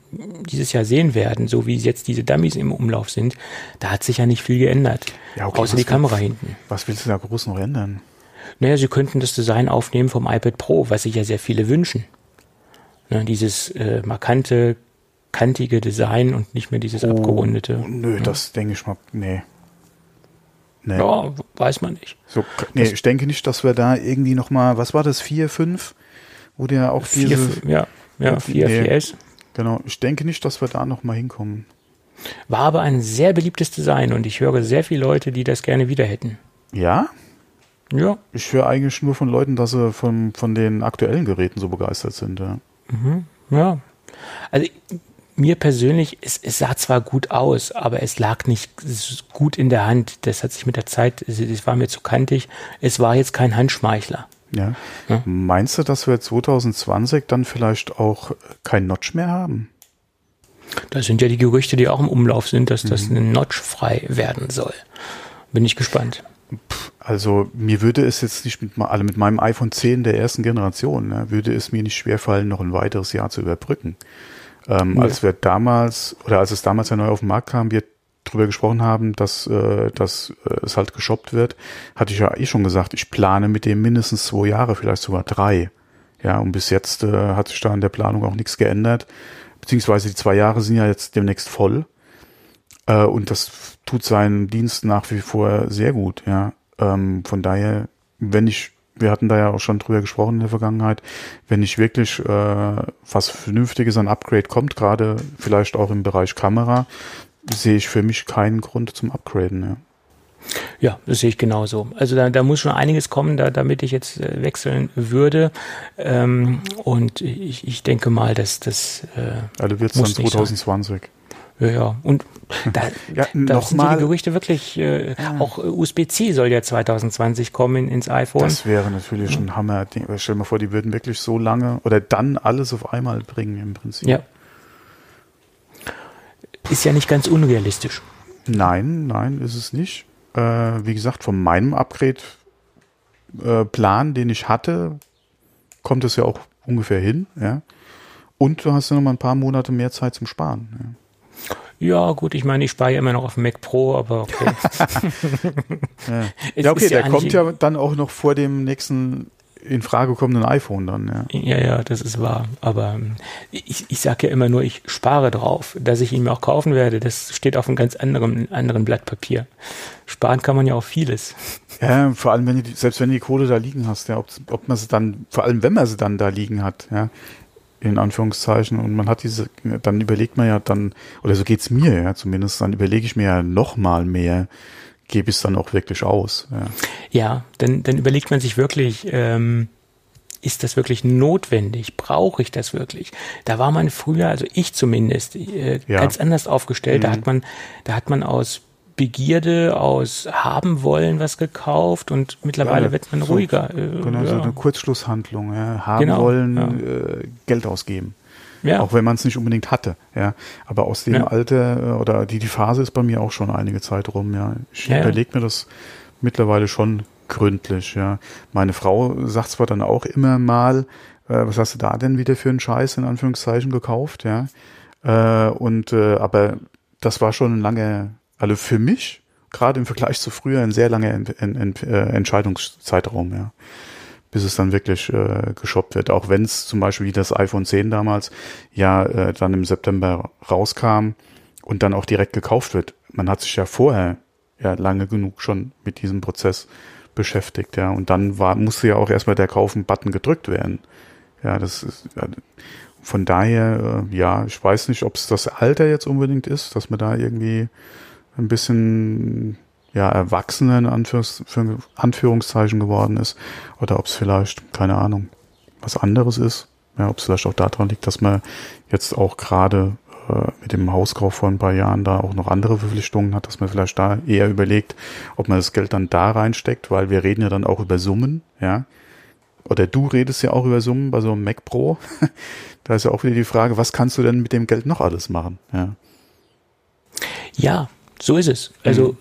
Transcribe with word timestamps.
dieses 0.49 0.73
Jahr 0.73 0.87
sehen 0.87 1.15
werden, 1.15 1.49
so 1.49 1.67
wie 1.67 1.77
jetzt 1.77 2.09
diese 2.09 2.25
Dummies 2.25 2.57
im 2.57 2.73
Umlauf 2.73 3.11
sind, 3.11 3.37
da 3.79 3.91
hat 3.91 4.05
sich 4.05 4.19
ja 4.19 4.27
nicht 4.27 4.41
viel 4.41 4.59
geändert. 4.59 5.05
Ja, 5.37 5.49
okay, 5.49 5.61
außer 5.61 5.77
die 5.77 5.85
Kamera 5.85 6.17
hinten. 6.17 6.57
Was 6.69 6.89
willst 6.89 7.05
du 7.05 7.11
da 7.11 7.19
groß 7.19 7.49
noch 7.49 7.59
ändern? 7.59 8.01
Naja, 8.59 8.79
sie 8.79 8.89
könnten 8.89 9.21
das 9.21 9.35
Design 9.35 9.69
aufnehmen 9.69 10.09
vom 10.09 10.27
iPad 10.27 10.57
Pro, 10.57 10.89
was 10.89 11.03
sich 11.03 11.17
ja 11.17 11.25
sehr 11.25 11.39
viele 11.39 11.69
wünschen. 11.69 12.05
Ne, 13.09 13.25
dieses 13.25 13.71
äh, 13.71 14.03
markante, 14.05 14.77
kantige 15.33 15.81
Design 15.81 16.35
und 16.35 16.55
nicht 16.55 16.71
mehr 16.71 16.81
dieses 16.81 17.05
oh, 17.05 17.11
abgerundete. 17.11 17.85
Nö, 17.87 18.17
ja. 18.17 18.23
das 18.23 18.53
denke 18.53 18.73
ich 18.73 18.87
mal, 18.87 18.97
nee. 19.13 19.43
nee. 20.83 20.99
Ja, 20.99 21.33
weiß 21.57 21.83
man 21.83 21.95
nicht. 21.95 22.17
So, 22.27 22.45
nee, 22.75 22.83
das, 22.83 22.93
ich 22.93 23.03
denke 23.03 23.27
nicht, 23.27 23.47
dass 23.47 23.63
wir 23.63 23.75
da 23.75 23.97
irgendwie 23.97 24.35
nochmal, 24.35 24.77
was 24.77 24.95
war 24.95 25.03
das, 25.03 25.21
4, 25.21 25.49
5? 25.49 25.95
Wo 26.57 26.67
der 26.67 26.93
auch 26.93 27.05
vier, 27.05 27.29
diese... 27.29 27.69
Ja, 27.69 27.87
ja 28.19 28.41
4, 28.41 28.67
nee, 28.67 28.81
4S. 28.83 29.15
Genau, 29.55 29.81
ich 29.85 30.01
denke 30.01 30.25
nicht, 30.25 30.45
dass 30.45 30.61
wir 30.61 30.69
da 30.69 30.87
nochmal 30.87 31.17
hinkommen. 31.17 31.67
War 32.49 32.61
aber 32.61 32.81
ein 32.81 33.03
sehr 33.03 33.33
beliebtes 33.33 33.71
Design 33.71 34.13
und 34.13 34.27
ich 34.27 34.41
höre 34.41 34.63
sehr 34.63 34.85
viele 34.85 35.05
Leute, 35.05 35.33
die 35.33 35.45
das 35.45 35.63
gerne 35.63 35.89
wieder 35.89 36.05
hätten. 36.05 36.39
Ja? 36.73 37.09
Ja. 37.93 38.19
Ich 38.33 38.53
höre 38.53 38.67
eigentlich 38.67 39.03
nur 39.03 39.15
von 39.15 39.29
Leuten, 39.29 39.55
dass 39.55 39.71
sie 39.71 39.93
von, 39.93 40.33
von 40.35 40.55
den 40.55 40.83
aktuellen 40.83 41.25
Geräten 41.25 41.61
so 41.61 41.69
begeistert 41.69 42.15
sind, 42.15 42.41
ja. 42.41 42.59
Mhm. 42.89 43.25
Ja. 43.51 43.79
Also 44.51 44.69
mir 45.37 45.55
persönlich, 45.57 46.19
es, 46.23 46.39
es 46.43 46.59
sah 46.59 46.77
zwar 46.77 47.01
gut 47.01 47.31
aus, 47.31 47.73
aber 47.73 48.03
es 48.03 48.19
lag 48.19 48.47
nicht 48.47 48.71
gut 49.33 49.59
in 49.59 49.69
der 49.69 49.87
Hand. 49.87 50.27
Das 50.27 50.43
hat 50.43 50.53
sich 50.53 50.67
mit 50.67 50.77
der 50.77 50.87
Zeit, 50.87 51.23
es 51.23 51.67
war 51.67 51.77
mir 51.77 51.89
zu 51.89 52.01
kantig. 52.01 52.49
Es 52.81 52.99
war 52.99 53.15
jetzt 53.15 53.33
kein 53.33 53.55
Handschmeichler. 53.55 54.27
Ja. 54.53 54.75
ja. 55.09 55.23
Meinst 55.25 55.77
du, 55.77 55.83
dass 55.83 56.07
wir 56.07 56.21
2020 56.21 57.25
dann 57.27 57.45
vielleicht 57.45 57.99
auch 57.99 58.33
kein 58.65 58.87
Notch 58.87 59.15
mehr 59.15 59.29
haben? 59.29 59.69
Das 60.91 61.07
sind 61.07 61.23
ja 61.23 61.29
die 61.29 61.37
Gerüchte, 61.37 61.77
die 61.77 61.89
auch 61.89 62.01
im 62.01 62.09
Umlauf 62.09 62.49
sind, 62.49 62.71
dass 62.71 62.83
das 62.83 63.09
mhm. 63.09 63.33
Notch 63.33 63.61
frei 63.61 64.05
werden 64.09 64.51
soll. 64.51 64.75
Bin 65.53 65.65
ich 65.65 65.77
gespannt. 65.77 66.25
Also 66.99 67.51
mir 67.55 67.83
würde 67.83 68.05
es 68.05 68.21
jetzt 68.21 68.45
nicht 68.45 68.63
mit, 68.63 68.73
also 68.79 69.05
mit 69.05 69.17
meinem 69.17 69.39
iPhone 69.39 69.71
10 69.71 70.03
der 70.03 70.19
ersten 70.19 70.43
Generation, 70.43 71.09
ne, 71.09 71.27
würde 71.29 71.55
es 71.55 71.71
mir 71.71 71.83
nicht 71.83 71.97
schwerfallen, 71.97 72.49
noch 72.49 72.61
ein 72.61 72.73
weiteres 72.73 73.13
Jahr 73.13 73.31
zu 73.31 73.41
überbrücken. 73.41 73.97
Ähm, 74.69 74.97
ja. 74.97 75.03
Als 75.03 75.23
wir 75.23 75.33
damals, 75.33 76.17
oder 76.25 76.41
als 76.41 76.51
es 76.51 76.63
damals 76.63 76.91
ja 76.91 76.97
neu 76.97 77.09
auf 77.09 77.21
den 77.21 77.29
Markt 77.29 77.51
kam, 77.51 77.71
wir 77.71 77.85
drüber 78.25 78.47
gesprochen 78.47 78.83
haben, 78.83 79.13
dass, 79.13 79.47
äh, 79.47 79.91
dass 79.93 80.33
äh, 80.45 80.57
es 80.65 80.77
halt 80.77 80.95
geshoppt 80.95 81.33
wird, 81.33 81.57
hatte 81.95 82.13
ich 82.13 82.19
ja 82.19 82.37
eh 82.37 82.47
schon 82.47 82.65
gesagt, 82.65 82.93
ich 82.95 83.11
plane 83.11 83.49
mit 83.49 83.65
dem 83.65 83.83
mindestens 83.83 84.25
zwei 84.25 84.49
Jahre, 84.49 84.75
vielleicht 84.75 85.03
sogar 85.03 85.23
drei. 85.23 85.71
Ja, 86.23 86.39
und 86.39 86.53
bis 86.53 86.71
jetzt 86.71 87.05
äh, 87.05 87.13
hat 87.13 87.49
sich 87.49 87.61
da 87.61 87.73
in 87.73 87.81
der 87.81 87.89
Planung 87.89 88.25
auch 88.25 88.35
nichts 88.35 88.57
geändert. 88.57 89.07
Beziehungsweise 89.61 90.09
die 90.09 90.15
zwei 90.15 90.35
Jahre 90.35 90.61
sind 90.61 90.77
ja 90.77 90.87
jetzt 90.87 91.15
demnächst 91.15 91.49
voll. 91.49 91.87
Äh, 92.87 93.05
und 93.05 93.31
das 93.31 93.79
tut 93.85 94.03
seinen 94.03 94.49
Dienst 94.49 94.85
nach 94.85 95.11
wie 95.11 95.21
vor 95.21 95.71
sehr 95.71 95.93
gut, 95.93 96.23
ja. 96.27 96.53
Ähm, 96.79 97.25
von 97.25 97.43
daher, 97.43 97.89
wenn 98.19 98.47
ich, 98.47 98.73
wir 98.95 99.11
hatten 99.11 99.29
da 99.29 99.39
ja 99.39 99.51
auch 99.51 99.61
schon 99.61 99.79
drüber 99.79 100.01
gesprochen 100.01 100.35
in 100.35 100.41
der 100.41 100.49
Vergangenheit, 100.49 101.03
wenn 101.49 101.61
nicht 101.61 101.79
wirklich 101.79 102.19
äh, 102.21 102.77
was 103.11 103.29
Vernünftiges 103.29 103.97
an 103.97 104.09
Upgrade 104.09 104.45
kommt, 104.45 104.77
gerade 104.77 105.17
vielleicht 105.39 105.77
auch 105.77 105.91
im 105.91 106.03
Bereich 106.03 106.35
Kamera, 106.35 106.87
sehe 107.53 107.77
ich 107.77 107.89
für 107.89 108.03
mich 108.03 108.27
keinen 108.27 108.61
Grund 108.61 108.95
zum 108.95 109.11
Upgraden, 109.11 109.63
ja. 109.63 109.77
Ja, 110.79 111.01
das 111.07 111.21
sehe 111.21 111.31
ich 111.31 111.39
genauso. 111.39 111.89
Also 111.97 112.15
da, 112.15 112.31
da 112.31 112.43
muss 112.43 112.61
schon 112.61 112.73
einiges 112.73 113.11
kommen, 113.11 113.37
da, 113.37 113.51
damit 113.51 113.83
ich 113.83 113.91
jetzt 113.91 114.21
äh, 114.21 114.43
wechseln 114.43 114.91
würde. 114.95 115.51
Ähm, 115.99 116.61
und 116.85 117.21
ich, 117.21 117.67
ich 117.67 117.83
denke 117.83 118.11
mal, 118.11 118.35
dass 118.35 118.61
das. 118.61 119.05
Äh, 119.17 119.61
also 119.61 119.81
wird 119.81 119.97
es 119.97 120.01
dann 120.01 120.07
2020. 120.07 121.01
Sein. 121.01 121.11
Ja, 121.59 121.69
ja. 121.69 121.97
Und 122.03 122.27
da, 122.73 122.83
ja, 123.15 123.27
da 123.33 123.63
sind 123.63 123.81
die 123.81 123.97
Gerüchte 123.97 124.35
wirklich, 124.35 124.79
äh, 124.79 125.15
ja. 125.15 125.37
auch 125.39 125.57
USB-C 125.59 126.33
soll 126.33 126.49
ja 126.49 126.61
2020 126.61 127.53
kommen 127.53 127.89
ins 127.89 128.11
iPhone. 128.11 128.43
Das 128.43 128.67
wäre 128.67 128.91
natürlich 128.91 129.39
ein 129.39 129.57
Hammer. 129.57 129.87
Stell 130.17 130.35
dir 130.35 130.39
mal 130.39 130.45
vor, 130.45 130.59
die 130.59 130.73
würden 130.73 130.93
wirklich 130.93 131.19
so 131.19 131.39
lange 131.39 131.81
oder 131.85 132.01
dann 132.01 132.37
alles 132.37 132.75
auf 132.75 132.93
einmal 132.93 133.21
bringen 133.21 133.59
im 133.59 133.73
Prinzip. 133.75 134.09
Ja. 134.09 134.21
Ist 136.69 136.85
ja 136.85 136.93
nicht 136.93 137.09
ganz 137.09 137.27
unrealistisch. 137.27 138.03
Nein, 138.47 139.07
nein, 139.07 139.41
ist 139.41 139.55
es 139.55 139.73
nicht. 139.73 140.05
Äh, 140.35 140.41
wie 140.41 140.93
gesagt, 140.95 141.25
von 141.25 141.43
meinem 141.43 141.73
Upgrade-Plan, 141.75 144.11
äh, 144.11 144.13
den 144.13 144.29
ich 144.29 144.49
hatte, 144.49 144.99
kommt 145.83 146.05
es 146.05 146.17
ja 146.17 146.25
auch 146.25 146.41
ungefähr 146.67 147.01
hin. 147.01 147.27
Ja? 147.41 147.63
Und 148.39 148.63
du 148.65 148.73
hast 148.73 148.91
ja 148.91 148.97
noch 148.97 149.03
mal 149.03 149.13
ein 149.13 149.19
paar 149.19 149.37
Monate 149.37 149.73
mehr 149.73 149.91
Zeit 149.91 150.15
zum 150.15 150.27
Sparen. 150.27 150.69
Ja. 150.79 150.85
Ja, 151.79 152.13
gut, 152.13 152.35
ich 152.35 152.45
meine, 152.45 152.65
ich 152.65 152.71
spare 152.71 152.93
ja 152.93 152.99
immer 152.99 153.13
noch 153.13 153.25
auf 153.25 153.35
dem 153.35 153.43
Mac 153.43 153.61
Pro, 153.61 153.97
aber 153.97 154.23
okay. 154.23 154.47
ja. 156.09 156.25
ja, 156.55 156.71
okay, 156.71 156.89
der 156.89 157.09
kommt 157.09 157.33
ja 157.33 157.53
dann 157.53 157.77
auch 157.77 157.95
noch 157.97 158.11
vor 158.11 158.35
dem 158.35 158.65
nächsten 158.65 159.31
in 159.69 159.83
Frage 159.83 160.15
kommenden 160.15 160.45
iPhone 160.45 160.87
dann, 160.87 161.27
ja. 161.33 161.41
Ja, 161.41 161.59
ja, 161.59 161.83
das 161.83 162.01
ist 162.01 162.21
wahr. 162.21 162.47
Aber 162.61 162.95
ähm, 162.95 163.17
ich, 163.51 163.85
ich 163.89 164.01
sage 164.01 164.27
ja 164.27 164.33
immer 164.33 164.49
nur, 164.49 164.63
ich 164.63 164.83
spare 164.87 165.31
drauf. 165.31 165.77
Dass 165.81 166.01
ich 166.01 166.13
ihn 166.13 166.23
mir 166.23 166.33
auch 166.33 166.41
kaufen 166.41 166.75
werde, 166.75 167.01
das 167.01 167.35
steht 167.35 167.57
auf 167.57 167.67
einem 167.69 167.77
ganz 167.77 167.97
anderen, 167.97 168.51
anderen 168.53 168.85
Blatt 168.85 169.05
Papier. 169.05 169.47
Sparen 170.07 170.43
kann 170.43 170.57
man 170.57 170.67
ja 170.67 170.75
auch 170.75 170.85
vieles. 170.85 171.35
Ja, 171.81 172.13
vor 172.13 172.33
allem, 172.33 172.47
wenn 172.47 172.63
du, 172.63 172.71
selbst 172.75 173.01
wenn 173.01 173.09
du 173.09 173.15
die 173.15 173.21
Kohle 173.21 173.47
da 173.47 173.57
liegen 173.57 173.87
hast, 173.87 174.09
ja, 174.09 174.19
ob, 174.19 174.29
ob 174.51 174.69
man 174.69 174.77
sie 174.77 174.89
dann, 174.89 175.27
vor 175.31 175.45
allem 175.45 175.63
wenn 175.63 175.73
man 175.73 175.87
sie 175.87 175.97
dann 175.97 176.17
da 176.17 176.29
liegen 176.29 176.63
hat, 176.63 176.87
ja, 176.91 177.11
in 177.89 177.99
Anführungszeichen. 177.99 178.79
Und 178.79 178.95
man 178.95 179.09
hat 179.09 179.23
diese, 179.23 179.49
dann 179.83 180.01
überlegt 180.01 180.37
man 180.37 180.47
ja 180.47 180.59
dann, 180.59 180.95
oder 181.23 181.35
so 181.35 181.45
geht's 181.45 181.71
mir 181.71 182.03
ja 182.03 182.15
zumindest, 182.15 182.61
dann 182.61 182.73
überlege 182.73 183.07
ich 183.07 183.17
mir 183.17 183.25
ja 183.25 183.43
noch 183.43 183.77
mal 183.77 184.05
mehr, 184.05 184.49
gebe 185.09 185.31
ich 185.31 185.37
es 185.37 185.43
dann 185.43 185.57
auch 185.57 185.73
wirklich 185.73 186.03
aus. 186.03 186.49
Ja. 186.51 186.67
Ja, 187.11 187.45
dann, 187.59 187.83
dann 187.83 187.99
überlegt 187.99 188.31
man 188.31 188.41
sich 188.41 188.57
wirklich, 188.57 189.07
ähm, 189.11 189.69
ist 190.43 190.63
das 190.63 190.77
wirklich 190.77 191.05
notwendig? 191.05 191.97
Brauche 191.97 192.43
ich 192.43 192.51
das 192.51 192.73
wirklich? 192.73 193.13
Da 193.45 193.59
war 193.59 193.71
man 193.73 193.91
früher, 193.91 194.29
also 194.29 194.47
ich 194.53 194.73
zumindest, 194.75 195.37
äh, 195.37 195.81
ja. 195.87 196.01
ganz 196.01 196.19
anders 196.19 196.47
aufgestellt. 196.47 196.99
Mhm. 196.99 197.03
Da 197.03 197.11
hat 197.13 197.27
man, 197.27 197.45
da 197.85 197.95
hat 197.95 198.11
man 198.11 198.23
aus 198.23 198.61
Begierde, 198.97 199.79
aus 199.79 200.27
haben 200.33 200.83
wollen 200.83 201.21
was 201.21 201.37
gekauft 201.37 202.11
und 202.11 202.39
mittlerweile 202.43 202.87
ja, 202.87 202.93
wird 202.93 203.13
man 203.13 203.23
so, 203.23 203.35
ruhiger. 203.35 203.71
Äh, 203.71 204.03
genau, 204.03 204.21
ja. 204.21 204.27
so 204.27 204.41
eine 204.41 204.53
Kurzschlusshandlung. 204.53 205.55
Ja. 205.55 205.87
Haben 205.87 206.01
genau, 206.01 206.23
wollen, 206.23 206.57
äh, 206.57 207.29
Geld 207.47 207.67
ausgeben. 207.67 208.15
Auch 208.75 208.93
wenn 208.93 209.05
man 209.05 209.15
es 209.15 209.25
nicht 209.25 209.37
unbedingt 209.37 209.71
hatte, 209.71 209.97
ja. 210.15 210.35
Aber 210.65 210.87
aus 210.87 211.05
dem 211.05 211.27
Alter 211.27 211.77
äh, 211.77 211.91
oder 211.93 212.27
die, 212.27 212.39
die 212.39 212.47
Phase 212.47 212.83
ist 212.83 212.91
bei 212.91 213.03
mir 213.03 213.21
auch 213.21 213.31
schon 213.31 213.51
einige 213.51 213.81
Zeit 213.81 214.13
rum, 214.13 214.35
ja. 214.35 214.55
Ich 214.73 214.89
überlege 214.89 215.31
mir 215.35 215.41
das 215.41 215.67
mittlerweile 216.21 216.69
schon 216.69 217.03
gründlich, 217.29 217.95
ja. 217.95 218.19
Meine 218.53 218.73
Frau 218.73 219.27
sagt 219.27 219.51
zwar 219.51 219.67
dann 219.67 219.83
auch 219.83 220.05
immer 220.05 220.39
mal, 220.39 220.87
äh, 221.29 221.47
was 221.47 221.59
hast 221.59 221.75
du 221.75 221.79
da 221.79 221.97
denn 221.97 222.19
wieder 222.19 222.37
für 222.37 222.49
einen 222.49 222.61
Scheiß 222.61 222.97
in 222.97 223.05
Anführungszeichen 223.05 223.71
gekauft, 223.71 224.25
ja. 224.25 224.47
Äh, 225.05 225.51
und 225.51 225.93
äh, 225.93 226.17
aber 226.17 226.57
das 227.01 227.21
war 227.21 227.33
schon 227.33 227.59
ein 227.59 227.61
langer, 227.61 228.11
also 228.39 228.57
für 228.57 228.79
mich, 228.79 229.23
gerade 229.51 229.81
im 229.81 229.87
Vergleich 229.87 230.21
zu 230.21 230.31
früher, 230.31 230.63
ein 230.63 230.73
sehr 230.73 230.89
langer 230.89 231.11
Ent 231.13 231.41
Ent 231.41 231.57
Ent 231.57 231.83
äh, 231.83 232.07
Entscheidungszeitraum, 232.09 233.33
ja. 233.33 233.53
Bis 234.31 234.43
es 234.43 234.57
dann 234.57 234.73
wirklich 234.73 235.11
äh, 235.13 235.55
geshoppt 235.59 235.95
wird. 235.95 236.11
Auch 236.11 236.29
wenn 236.29 236.45
es 236.45 236.67
zum 236.67 236.81
Beispiel 236.81 237.07
wie 237.07 237.13
das 237.13 237.35
iPhone 237.35 237.65
10 237.65 237.91
damals 237.91 238.31
ja 238.73 239.05
äh, 239.05 239.33
dann 239.33 239.55
im 239.55 239.65
September 239.65 240.31
rauskam 240.51 241.11
und 241.63 241.83
dann 241.83 241.95
auch 241.95 242.05
direkt 242.05 242.33
gekauft 242.33 242.75
wird. 242.75 242.95
Man 243.13 243.31
hat 243.31 243.41
sich 243.41 243.57
ja 243.57 243.65
vorher 243.65 244.19
ja 244.59 244.75
lange 244.75 245.07
genug 245.07 245.41
schon 245.41 245.73
mit 245.85 246.03
diesem 246.03 246.21
Prozess 246.21 246.69
beschäftigt, 247.15 247.77
ja. 247.77 247.91
Und 247.91 248.11
dann 248.11 248.39
war, 248.39 248.57
musste 248.57 248.89
ja 248.89 248.97
auch 248.97 249.11
erstmal 249.11 249.37
der 249.37 249.49
Kaufen-Button 249.49 250.13
gedrückt 250.13 250.49
werden. 250.49 250.81
Ja, 251.43 251.59
das 251.59 251.83
ist, 251.83 252.09
ja, 252.17 252.29
von 253.03 253.25
daher, 253.25 254.05
äh, 254.11 254.17
ja, 254.17 254.45
ich 254.47 254.63
weiß 254.63 254.89
nicht, 254.89 255.05
ob 255.05 255.15
es 255.15 255.29
das 255.29 255.47
Alter 255.49 255.87
jetzt 255.87 256.07
unbedingt 256.07 256.47
ist, 256.47 256.75
dass 256.75 256.91
man 256.91 256.99
da 256.99 257.15
irgendwie 257.15 257.69
ein 258.39 258.49
bisschen, 258.49 259.59
ja, 259.93 260.09
erwachsener 260.11 260.79
in 260.79 260.87
Anführungs 260.87 261.45
Anführungszeichen 261.95 262.81
geworden 262.81 263.17
ist. 263.17 263.37
Oder 263.81 263.99
ob 263.99 264.07
es 264.07 264.15
vielleicht, 264.15 264.73
keine 264.73 264.97
Ahnung, 264.97 265.29
was 265.81 265.97
anderes 265.97 266.39
ist. 266.39 266.69
Ja, 266.99 267.09
ob 267.09 267.19
es 267.19 267.25
vielleicht 267.25 267.47
auch 267.47 267.53
daran 267.53 267.89
liegt, 267.89 268.07
dass 268.07 268.21
man 268.21 268.43
jetzt 268.91 269.17
auch 269.17 269.37
gerade 269.37 269.97
äh, 270.29 270.51
mit 270.61 270.73
dem 270.73 270.93
Hauskauf 270.93 271.35
vor 271.35 271.49
ein 271.49 271.59
paar 271.59 271.73
Jahren 271.73 272.05
da 272.05 272.19
auch 272.19 272.35
noch 272.35 272.49
andere 272.49 272.79
Verpflichtungen 272.79 273.35
hat, 273.35 273.47
dass 273.47 273.61
man 273.61 273.69
vielleicht 273.69 273.99
da 273.99 274.19
eher 274.27 274.49
überlegt, 274.49 274.97
ob 275.37 275.49
man 275.49 275.59
das 275.59 275.73
Geld 275.73 275.93
dann 275.93 276.09
da 276.09 276.31
reinsteckt, 276.31 276.91
weil 276.91 277.11
wir 277.11 277.23
reden 277.23 277.43
ja 277.43 277.49
dann 277.49 277.65
auch 277.65 277.81
über 277.81 277.99
Summen, 277.99 278.43
ja. 278.61 278.85
Oder 279.65 279.87
du 279.87 280.07
redest 280.07 280.43
ja 280.43 280.53
auch 280.53 280.65
über 280.65 280.81
Summen 280.81 281.11
bei 281.11 281.21
so 281.21 281.33
einem 281.33 281.43
Mac 281.43 281.65
Pro. 281.65 281.99
da 282.85 282.95
ist 282.95 283.05
ja 283.05 283.11
auch 283.11 283.25
wieder 283.25 283.35
die 283.35 283.45
Frage, 283.45 283.77
was 283.77 283.93
kannst 283.93 284.17
du 284.17 284.23
denn 284.23 284.41
mit 284.41 284.53
dem 284.53 284.67
Geld 284.67 284.87
noch 284.87 285.01
alles 285.01 285.29
machen, 285.29 285.59
ja. 285.73 285.95
Ja, 287.55 287.89
so 288.21 288.37
ist 288.37 288.49
es. 288.49 288.73
Also 288.85 289.13
mhm. 289.13 289.17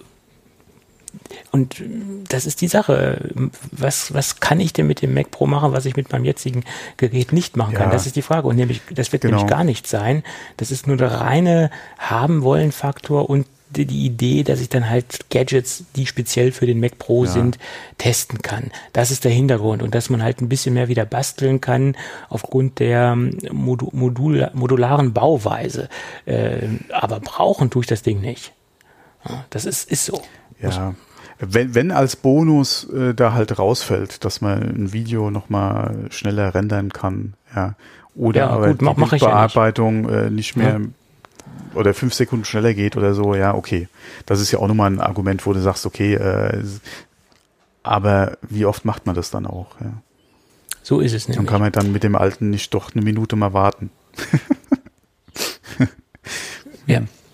Und 1.51 1.81
das 2.27 2.45
ist 2.45 2.61
die 2.61 2.67
Sache. 2.67 3.29
Was, 3.71 4.13
was 4.13 4.39
kann 4.39 4.59
ich 4.59 4.73
denn 4.73 4.87
mit 4.87 5.01
dem 5.01 5.13
Mac 5.13 5.31
Pro 5.31 5.47
machen, 5.47 5.71
was 5.71 5.85
ich 5.85 5.95
mit 5.95 6.11
meinem 6.11 6.25
jetzigen 6.25 6.63
Gerät 6.97 7.31
nicht 7.31 7.55
machen 7.55 7.73
kann? 7.73 7.87
Ja. 7.87 7.93
Das 7.93 8.05
ist 8.05 8.15
die 8.15 8.21
Frage. 8.21 8.47
Und 8.47 8.57
nämlich, 8.57 8.81
das 8.91 9.11
wird 9.11 9.21
genau. 9.21 9.37
nämlich 9.37 9.49
gar 9.49 9.63
nicht 9.63 9.87
sein. 9.87 10.23
Das 10.57 10.71
ist 10.71 10.87
nur 10.87 10.97
der 10.97 11.11
reine 11.11 11.71
Haben-Wollen-Faktor 11.97 13.29
und 13.29 13.47
die, 13.69 13.85
die 13.85 14.05
Idee, 14.05 14.43
dass 14.43 14.61
ich 14.61 14.69
dann 14.69 14.89
halt 14.89 15.29
Gadgets, 15.29 15.85
die 15.95 16.05
speziell 16.05 16.51
für 16.51 16.65
den 16.65 16.79
Mac 16.79 16.97
Pro 16.97 17.25
ja. 17.25 17.31
sind, 17.31 17.57
testen 17.97 18.41
kann. 18.41 18.71
Das 18.93 19.11
ist 19.11 19.23
der 19.23 19.31
Hintergrund 19.31 19.81
und 19.81 19.95
dass 19.95 20.09
man 20.09 20.21
halt 20.23 20.41
ein 20.41 20.49
bisschen 20.49 20.73
mehr 20.73 20.87
wieder 20.87 21.05
basteln 21.05 21.61
kann 21.61 21.95
aufgrund 22.29 22.79
der 22.79 23.15
Modul, 23.15 23.89
Modul 23.91 24.49
modularen 24.53 25.13
Bauweise. 25.13 25.89
Äh, 26.25 26.67
aber 26.91 27.19
brauchen 27.19 27.69
tue 27.69 27.81
ich 27.81 27.87
das 27.87 28.01
Ding 28.01 28.21
nicht. 28.21 28.53
Das 29.49 29.65
ist, 29.65 29.89
ist 29.91 30.05
so. 30.05 30.21
Ja. 30.59 30.93
Wenn, 31.39 31.75
wenn 31.75 31.91
als 31.91 32.15
Bonus 32.15 32.87
äh, 32.89 33.13
da 33.13 33.33
halt 33.33 33.59
rausfällt, 33.59 34.23
dass 34.23 34.41
man 34.41 34.61
ein 34.61 34.93
Video 34.93 35.31
nochmal 35.31 36.07
schneller 36.09 36.53
rendern 36.55 36.93
kann, 36.93 37.33
ja. 37.55 37.75
Oder 38.15 38.39
ja, 38.39 38.49
aber 38.49 38.69
gut, 38.69 38.81
die 38.81 38.85
mach, 38.85 39.19
Bearbeitung 39.19 40.09
ja 40.09 40.21
nicht. 40.21 40.25
Äh, 40.25 40.29
nicht. 40.29 40.55
mehr 40.55 40.79
ja. 40.79 41.77
oder 41.77 41.93
fünf 41.93 42.13
Sekunden 42.13 42.45
schneller 42.45 42.73
geht 42.73 42.95
oder 42.95 43.13
so, 43.13 43.35
ja, 43.35 43.53
okay. 43.53 43.89
Das 44.25 44.39
ist 44.39 44.51
ja 44.51 44.59
auch 44.59 44.67
nochmal 44.67 44.89
ein 44.91 45.01
Argument, 45.01 45.45
wo 45.45 45.51
du 45.51 45.59
sagst, 45.59 45.85
okay, 45.85 46.13
äh, 46.13 46.63
aber 47.83 48.37
wie 48.41 48.65
oft 48.65 48.85
macht 48.85 49.05
man 49.05 49.15
das 49.15 49.31
dann 49.31 49.45
auch, 49.45 49.67
ja. 49.81 49.91
So 50.81 50.99
ist 51.01 51.13
es 51.13 51.27
nämlich. 51.27 51.37
Dann 51.37 51.45
kann 51.47 51.61
man 51.61 51.71
dann 51.71 51.91
mit 51.91 52.03
dem 52.03 52.15
alten 52.15 52.51
nicht 52.51 52.73
doch 52.73 52.93
eine 52.93 53.03
Minute 53.03 53.35
mal 53.35 53.53
warten. 53.53 53.89
ja. 56.85 57.01